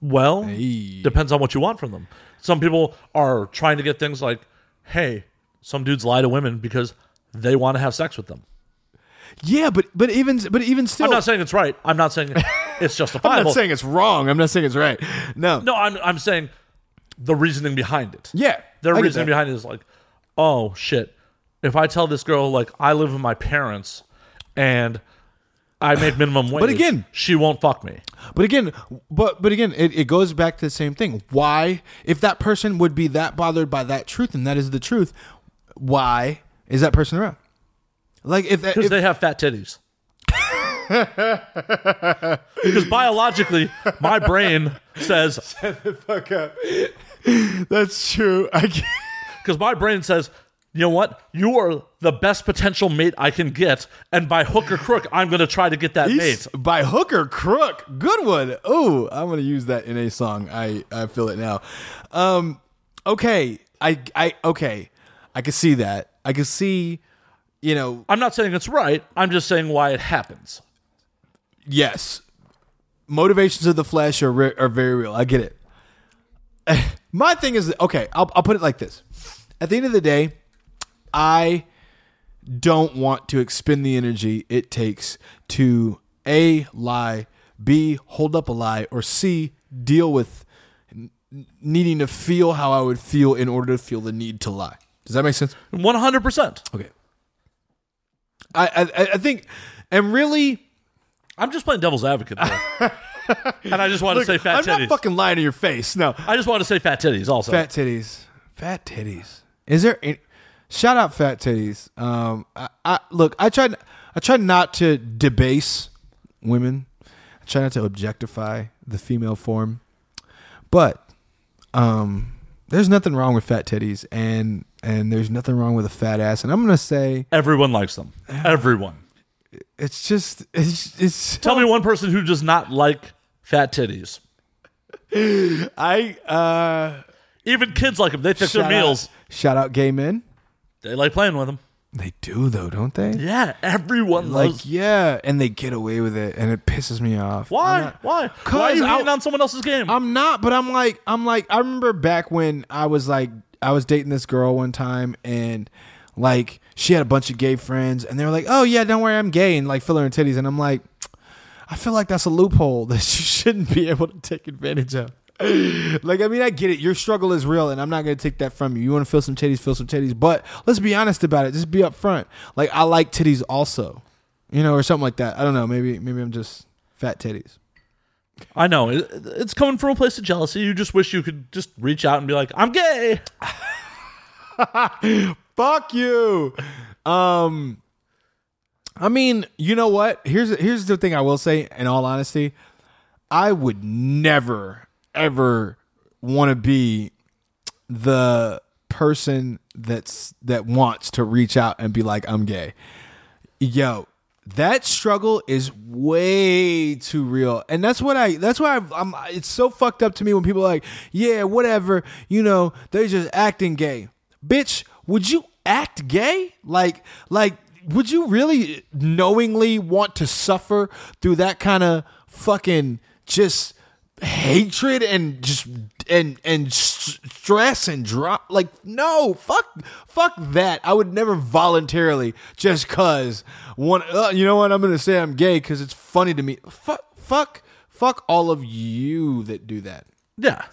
Well, 0.00 0.44
Hey. 0.44 1.02
depends 1.02 1.30
on 1.32 1.40
what 1.40 1.54
you 1.54 1.60
want 1.60 1.78
from 1.78 1.90
them. 1.92 2.08
Some 2.40 2.58
people 2.60 2.94
are 3.14 3.46
trying 3.46 3.76
to 3.76 3.82
get 3.82 3.98
things 3.98 4.22
like, 4.22 4.40
hey, 4.84 5.24
some 5.60 5.84
dudes 5.84 6.04
lie 6.04 6.22
to 6.22 6.28
women 6.28 6.58
because 6.58 6.94
they 7.32 7.54
want 7.54 7.76
to 7.76 7.80
have 7.80 7.94
sex 7.94 8.16
with 8.16 8.26
them. 8.26 8.42
Yeah, 9.42 9.70
but 9.70 9.86
but 9.94 10.10
even 10.10 10.40
but 10.50 10.62
even 10.62 10.86
still, 10.86 11.04
I'm 11.06 11.12
not 11.12 11.22
saying 11.24 11.40
it's 11.40 11.52
right. 11.52 11.76
I'm 11.84 11.96
not 11.96 12.12
saying 12.12 12.34
it's 12.80 12.96
justifiable. 12.96 13.38
I'm 13.38 13.44
not 13.44 13.54
saying 13.54 13.70
it's 13.70 13.84
wrong. 13.84 14.28
I'm 14.28 14.36
not 14.38 14.50
saying 14.50 14.66
it's 14.66 14.74
right. 14.74 14.98
No, 15.36 15.60
no, 15.60 15.74
I'm, 15.76 15.96
I'm 16.02 16.18
saying 16.18 16.48
the 17.16 17.36
reasoning 17.36 17.74
behind 17.76 18.14
it. 18.14 18.30
yeah, 18.34 18.60
Their 18.82 18.96
I 18.96 19.00
reasoning 19.00 19.26
behind 19.26 19.48
it 19.48 19.52
is 19.52 19.64
like, 19.64 19.80
oh 20.36 20.74
shit, 20.74 21.14
if 21.62 21.76
I 21.76 21.86
tell 21.86 22.06
this 22.08 22.24
girl 22.24 22.50
like 22.50 22.70
I 22.80 22.92
live 22.92 23.12
with 23.12 23.20
my 23.22 23.34
parents 23.34 24.02
and 24.56 25.00
I 25.80 25.94
made 25.94 26.18
minimum 26.18 26.50
wage, 26.50 26.60
But 26.60 26.68
again- 26.68 27.06
she 27.10 27.34
won't 27.34 27.60
fuck 27.60 27.82
me. 27.84 28.00
But 28.34 28.44
again, 28.44 28.72
but 29.10 29.40
but 29.40 29.50
again, 29.52 29.72
it, 29.76 29.94
it 29.96 30.04
goes 30.06 30.32
back 30.34 30.58
to 30.58 30.66
the 30.66 30.70
same 30.70 30.94
thing. 30.94 31.22
Why, 31.30 31.82
if 32.04 32.20
that 32.20 32.38
person 32.38 32.76
would 32.78 32.94
be 32.94 33.06
that 33.08 33.34
bothered 33.36 33.70
by 33.70 33.84
that 33.84 34.06
truth, 34.06 34.34
and 34.34 34.46
that 34.46 34.56
is 34.58 34.70
the 34.70 34.80
truth, 34.80 35.12
why 35.74 36.40
is 36.68 36.82
that 36.82 36.92
person 36.92 37.18
around? 37.18 37.36
Like 38.22 38.44
if, 38.44 38.60
Because 38.62 38.90
they 38.90 39.00
have 39.00 39.18
fat 39.18 39.38
titties. 39.40 39.78
Because 42.62 42.84
biologically, 42.86 43.70
my 44.00 44.18
brain 44.18 44.72
says, 44.96 45.56
Shut 45.60 45.82
the 45.84 45.94
fuck 45.94 46.32
up, 46.32 46.56
that's 47.68 48.12
true. 48.12 48.48
I 48.52 48.62
can't. 48.66 48.84
because 49.42 49.58
my 49.58 49.74
brain 49.74 50.02
says, 50.02 50.30
you 50.72 50.80
know 50.80 50.90
what? 50.90 51.20
You 51.32 51.58
are 51.58 51.82
the 52.00 52.12
best 52.12 52.44
potential 52.44 52.88
mate 52.88 53.14
I 53.18 53.30
can 53.30 53.50
get, 53.50 53.86
and 54.12 54.28
by 54.28 54.44
hook 54.44 54.70
or 54.70 54.76
crook, 54.76 55.06
I'm 55.10 55.28
going 55.28 55.40
to 55.40 55.46
try 55.46 55.68
to 55.68 55.76
get 55.76 55.94
that 55.94 56.10
mate. 56.10 56.46
By 56.56 56.84
hook 56.84 57.12
or 57.12 57.26
crook. 57.26 57.84
Good 57.98 58.24
one. 58.24 58.56
Oh, 58.64 59.08
I'm 59.10 59.28
gonna 59.28 59.42
use 59.42 59.66
that 59.66 59.84
in 59.84 59.96
a 59.96 60.10
song. 60.10 60.48
I 60.50 60.84
I 60.92 61.06
feel 61.06 61.28
it 61.28 61.38
now. 61.38 61.60
Um, 62.12 62.60
okay. 63.06 63.58
I 63.80 63.98
I 64.14 64.34
okay. 64.44 64.90
I 65.34 65.42
can 65.42 65.52
see 65.52 65.74
that. 65.74 66.10
I 66.24 66.32
can 66.32 66.44
see 66.44 67.00
you 67.62 67.74
know, 67.74 68.04
I'm 68.08 68.18
not 68.18 68.34
saying 68.34 68.54
it's 68.54 68.68
right. 68.68 69.04
I'm 69.16 69.30
just 69.30 69.46
saying 69.46 69.68
why 69.68 69.90
it 69.90 70.00
happens. 70.00 70.62
yes, 71.66 72.22
motivations 73.06 73.66
of 73.66 73.76
the 73.76 73.84
flesh 73.84 74.22
are 74.22 74.32
re- 74.32 74.54
are 74.56 74.68
very 74.68 74.94
real. 74.94 75.12
I 75.14 75.24
get 75.24 75.40
it. 75.40 75.56
My 77.12 77.34
thing 77.34 77.54
is 77.56 77.74
okay. 77.80 78.08
I'll 78.12 78.30
I'll 78.34 78.42
put 78.42 78.56
it 78.56 78.62
like 78.62 78.78
this. 78.78 79.02
At 79.60 79.68
the 79.68 79.76
end 79.76 79.86
of 79.86 79.92
the 79.92 80.00
day, 80.00 80.32
I 81.12 81.64
don't 82.58 82.96
want 82.96 83.28
to 83.28 83.38
expend 83.38 83.84
the 83.84 83.96
energy 83.96 84.46
it 84.48 84.70
takes 84.70 85.18
to 85.48 86.00
a 86.26 86.66
lie, 86.72 87.26
b 87.62 87.98
hold 88.06 88.34
up 88.34 88.48
a 88.48 88.52
lie, 88.52 88.86
or 88.90 89.02
c 89.02 89.52
deal 89.84 90.12
with 90.12 90.44
needing 91.60 91.98
to 92.00 92.06
feel 92.06 92.54
how 92.54 92.72
I 92.72 92.80
would 92.80 92.98
feel 92.98 93.34
in 93.34 93.48
order 93.48 93.72
to 93.74 93.78
feel 93.78 94.00
the 94.00 94.12
need 94.12 94.40
to 94.42 94.50
lie. 94.50 94.76
Does 95.04 95.14
that 95.14 95.22
make 95.22 95.34
sense? 95.34 95.54
100%. 95.72 96.74
Okay. 96.74 96.88
I 98.54 98.66
I, 98.66 99.02
I 99.14 99.18
think, 99.18 99.46
and 99.90 100.12
really, 100.12 100.66
I'm 101.38 101.52
just 101.52 101.64
playing 101.64 101.80
devil's 101.80 102.04
advocate 102.04 102.38
there. 102.38 102.92
and 103.64 103.80
I 103.80 103.88
just 103.88 104.02
want 104.02 104.18
to 104.18 104.24
say 104.24 104.38
fat 104.38 104.56
titties. 104.56 104.68
I'm 104.68 104.78
titties. 104.78 104.80
not 104.80 104.88
fucking 104.88 105.14
lying 105.14 105.36
to 105.36 105.42
your 105.42 105.52
face. 105.52 105.94
No, 105.94 106.14
I 106.26 106.36
just 106.36 106.48
want 106.48 106.60
to 106.60 106.64
say 106.64 106.78
fat 106.78 107.00
titties 107.00 107.28
also. 107.28 107.52
fat 107.52 107.70
titties, 107.70 108.24
fat 108.54 108.84
titties. 108.84 109.40
Is 109.66 109.82
there? 109.82 109.98
Any, 110.02 110.18
shout 110.70 110.96
out 110.96 111.12
fat 111.12 111.38
titties. 111.40 111.90
Um, 112.00 112.46
I, 112.56 112.68
I 112.84 113.00
look. 113.10 113.36
I 113.38 113.50
tried. 113.50 113.74
I 114.14 114.20
try 114.20 114.38
not 114.38 114.72
to 114.74 114.96
debase 114.96 115.90
women. 116.42 116.86
I 117.04 117.44
try 117.46 117.60
not 117.62 117.72
to 117.72 117.84
objectify 117.84 118.64
the 118.86 118.98
female 118.98 119.36
form, 119.36 119.80
but 120.70 121.06
um, 121.74 122.32
there's 122.68 122.88
nothing 122.88 123.14
wrong 123.14 123.34
with 123.34 123.44
fat 123.44 123.66
titties, 123.66 124.06
and 124.10 124.64
and 124.82 125.12
there's 125.12 125.28
nothing 125.30 125.56
wrong 125.56 125.74
with 125.74 125.84
a 125.84 125.90
fat 125.90 126.20
ass. 126.20 126.42
And 126.42 126.52
I'm 126.52 126.62
gonna 126.62 126.78
say 126.78 127.26
Everyone 127.30 127.72
likes 127.72 127.96
them. 127.96 128.12
Everyone. 128.28 129.04
it's 129.78 130.08
just 130.08 130.46
it's 130.54 130.98
it's. 131.00 131.36
Tell 131.38 131.58
me 131.58 131.64
one 131.64 131.82
person 131.82 132.10
who 132.10 132.22
does 132.22 132.42
not 132.42 132.70
like 132.70 133.12
fat 133.42 133.72
titties. 133.72 134.20
I 135.76 136.16
uh 136.26 137.02
Even 137.44 137.72
kids 137.72 137.98
like 137.98 138.12
them. 138.12 138.22
They 138.22 138.30
pick 138.32 138.50
their 138.50 138.62
shout 138.62 138.70
meals. 138.70 139.04
Out, 139.06 139.32
shout 139.32 139.56
out 139.56 139.72
gay 139.72 139.90
men. 139.90 140.22
They 140.82 140.94
like 140.94 141.12
playing 141.12 141.36
with 141.36 141.46
them. 141.46 141.58
They 141.92 142.12
do 142.20 142.48
though, 142.48 142.70
don't 142.70 142.94
they? 142.94 143.12
Yeah, 143.14 143.54
everyone 143.64 144.30
Like 144.32 144.50
loves. 144.50 144.64
yeah, 144.66 145.18
and 145.24 145.40
they 145.40 145.48
get 145.48 145.72
away 145.72 146.00
with 146.00 146.16
it, 146.16 146.36
and 146.36 146.50
it 146.52 146.64
pisses 146.64 147.00
me 147.00 147.18
off. 147.18 147.50
Why? 147.50 147.80
not, 147.80 147.98
Why? 148.02 148.30
Why 148.48 148.60
are 148.60 148.74
you 148.76 148.86
hating 148.86 149.08
on 149.08 149.20
someone 149.20 149.40
else's 149.40 149.62
game? 149.62 149.90
I'm 149.90 150.12
not, 150.12 150.40
but 150.40 150.52
I'm 150.52 150.70
like, 150.70 151.00
I'm 151.06 151.26
like, 151.26 151.46
I 151.50 151.58
remember 151.58 151.92
back 151.92 152.30
when 152.30 152.64
I 152.70 152.86
was 152.86 153.08
like, 153.08 153.30
I 153.60 153.72
was 153.72 153.84
dating 153.84 154.10
this 154.10 154.24
girl 154.24 154.54
one 154.54 154.70
time, 154.70 155.16
and 155.24 155.68
like 156.16 156.60
she 156.76 156.92
had 156.92 157.02
a 157.02 157.06
bunch 157.06 157.28
of 157.28 157.38
gay 157.38 157.56
friends, 157.56 158.04
and 158.04 158.18
they 158.20 158.24
were 158.24 158.30
like, 158.30 158.46
"Oh 158.48 158.62
yeah, 158.62 158.84
don't 158.84 159.02
worry, 159.02 159.16
I'm 159.16 159.30
gay," 159.30 159.56
and 159.58 159.66
like 159.66 159.82
fill 159.82 159.96
her 159.96 160.04
in 160.06 160.12
titties, 160.12 160.36
and 160.36 160.46
I'm 160.46 160.58
like, 160.58 160.82
I 161.68 161.74
feel 161.74 161.92
like 161.92 162.06
that's 162.06 162.24
a 162.24 162.30
loophole 162.30 162.86
that 162.86 162.98
you 162.98 163.24
shouldn't 163.24 163.74
be 163.74 163.88
able 163.88 164.06
to 164.06 164.18
take 164.20 164.46
advantage 164.46 164.94
of. 164.94 165.10
like, 166.02 166.20
I 166.20 166.28
mean, 166.28 166.42
I 166.42 166.50
get 166.50 166.70
it. 166.70 166.80
Your 166.80 166.94
struggle 166.94 167.32
is 167.32 167.46
real, 167.46 167.70
and 167.70 167.80
I'm 167.80 167.88
not 167.88 168.04
going 168.04 168.16
to 168.16 168.22
take 168.22 168.38
that 168.38 168.52
from 168.52 168.76
you. 168.76 168.82
You 168.82 168.92
want 168.92 169.06
to 169.06 169.10
feel 169.10 169.22
some 169.22 169.34
titties, 169.34 169.58
feel 169.58 169.74
some 169.74 169.86
titties. 169.86 170.18
But 170.18 170.44
let's 170.66 170.78
be 170.78 170.94
honest 170.94 171.24
about 171.24 171.46
it. 171.46 171.52
Just 171.52 171.70
be 171.70 171.78
upfront. 171.78 172.26
Like, 172.56 172.68
I 172.74 172.82
like 172.82 173.10
titties 173.10 173.42
also, 173.48 174.02
you 174.50 174.62
know, 174.62 174.74
or 174.74 174.82
something 174.82 175.02
like 175.02 175.16
that. 175.16 175.38
I 175.38 175.44
don't 175.44 175.54
know. 175.54 175.66
Maybe, 175.66 175.98
maybe 175.98 176.20
I'm 176.20 176.30
just 176.30 176.66
fat 176.94 177.18
titties. 177.18 177.56
I 178.54 178.66
know. 178.66 178.90
It, 178.90 179.08
it's 179.10 179.54
coming 179.54 179.78
from 179.78 179.90
a 179.90 179.94
place 179.94 180.18
of 180.18 180.24
jealousy. 180.24 180.60
You 180.60 180.74
just 180.74 180.92
wish 180.92 181.14
you 181.14 181.22
could 181.22 181.50
just 181.52 181.70
reach 181.78 182.04
out 182.04 182.18
and 182.18 182.26
be 182.26 182.34
like, 182.34 182.52
I'm 182.54 182.72
gay. 182.72 183.20
Fuck 185.56 185.94
you. 185.94 186.54
Um, 187.06 187.80
I 188.96 189.08
mean, 189.08 189.46
you 189.56 189.74
know 189.74 189.88
what? 189.88 190.20
Here's 190.26 190.50
here's 190.58 190.84
the 190.86 190.98
thing 190.98 191.14
I 191.14 191.22
will 191.22 191.38
say. 191.38 191.68
In 191.76 191.86
all 191.86 192.04
honesty, 192.04 192.52
I 193.30 193.52
would 193.52 193.82
never 193.82 194.88
ever 195.14 195.78
want 196.20 196.50
to 196.50 196.56
be 196.56 197.12
the 197.88 198.62
person 198.88 199.58
that's 199.74 200.34
that 200.42 200.66
wants 200.66 201.10
to 201.12 201.24
reach 201.24 201.56
out 201.56 201.76
and 201.78 201.92
be 201.92 202.02
like, 202.02 202.28
I'm 202.28 202.44
gay. 202.44 202.74
Yo, 203.58 204.06
that 204.54 204.84
struggle 204.84 205.42
is 205.46 205.72
way 205.74 206.94
too 206.94 207.24
real, 207.24 207.62
and 207.68 207.82
that's 207.82 208.02
what 208.02 208.16
I. 208.16 208.36
That's 208.36 208.60
why 208.60 208.76
I've, 208.76 208.92
I'm. 208.92 209.14
It's 209.30 209.48
so 209.48 209.70
fucked 209.70 210.02
up 210.02 210.14
to 210.16 210.24
me 210.24 210.34
when 210.34 210.42
people 210.42 210.62
are 210.62 210.68
like, 210.68 210.84
yeah, 211.12 211.44
whatever. 211.44 212.02
You 212.28 212.42
know, 212.42 212.72
they're 212.90 213.06
just 213.06 213.30
acting 213.32 213.74
gay. 213.74 214.08
Bitch, 214.46 214.84
would 215.06 215.30
you 215.30 215.44
act 215.66 216.08
gay? 216.08 216.54
Like, 216.64 217.04
like, 217.28 217.54
would 217.88 218.10
you 218.10 218.26
really 218.26 218.84
knowingly 218.92 219.78
want 219.78 220.16
to 220.16 220.26
suffer 220.26 220.88
through 221.20 221.36
that 221.36 221.58
kind 221.58 221.82
of 221.82 222.04
fucking 222.26 223.00
just 223.26 223.74
hatred 224.22 225.02
and 225.02 225.42
just 225.42 225.66
and 226.08 226.40
and 226.44 226.72
stress 226.72 227.88
and 227.88 228.04
drop 228.04 228.44
like 228.48 228.68
no 228.84 229.34
fuck 229.34 229.66
fuck 230.08 230.32
that. 230.38 230.80
I 230.84 230.92
would 230.92 231.12
never 231.12 231.34
voluntarily 231.34 232.34
just 232.56 232.88
cuz 232.88 233.44
one 233.76 234.02
uh, 234.12 234.30
you 234.34 234.44
know 234.44 234.56
what? 234.56 234.72
I'm 234.72 234.80
gonna 234.80 234.98
say 234.98 235.18
i'm 235.18 235.34
gay 235.34 235.56
because 235.56 235.80
it's 235.80 235.94
funny 235.94 236.34
to 236.34 236.42
me. 236.42 236.58
Fuck 236.68 237.00
fuck 237.16 237.62
fuck 237.88 238.24
all 238.28 238.50
of 238.50 238.64
you 238.64 239.42
that 239.44 239.66
do 239.66 239.80
that. 239.82 240.06
Yeah. 240.36 240.64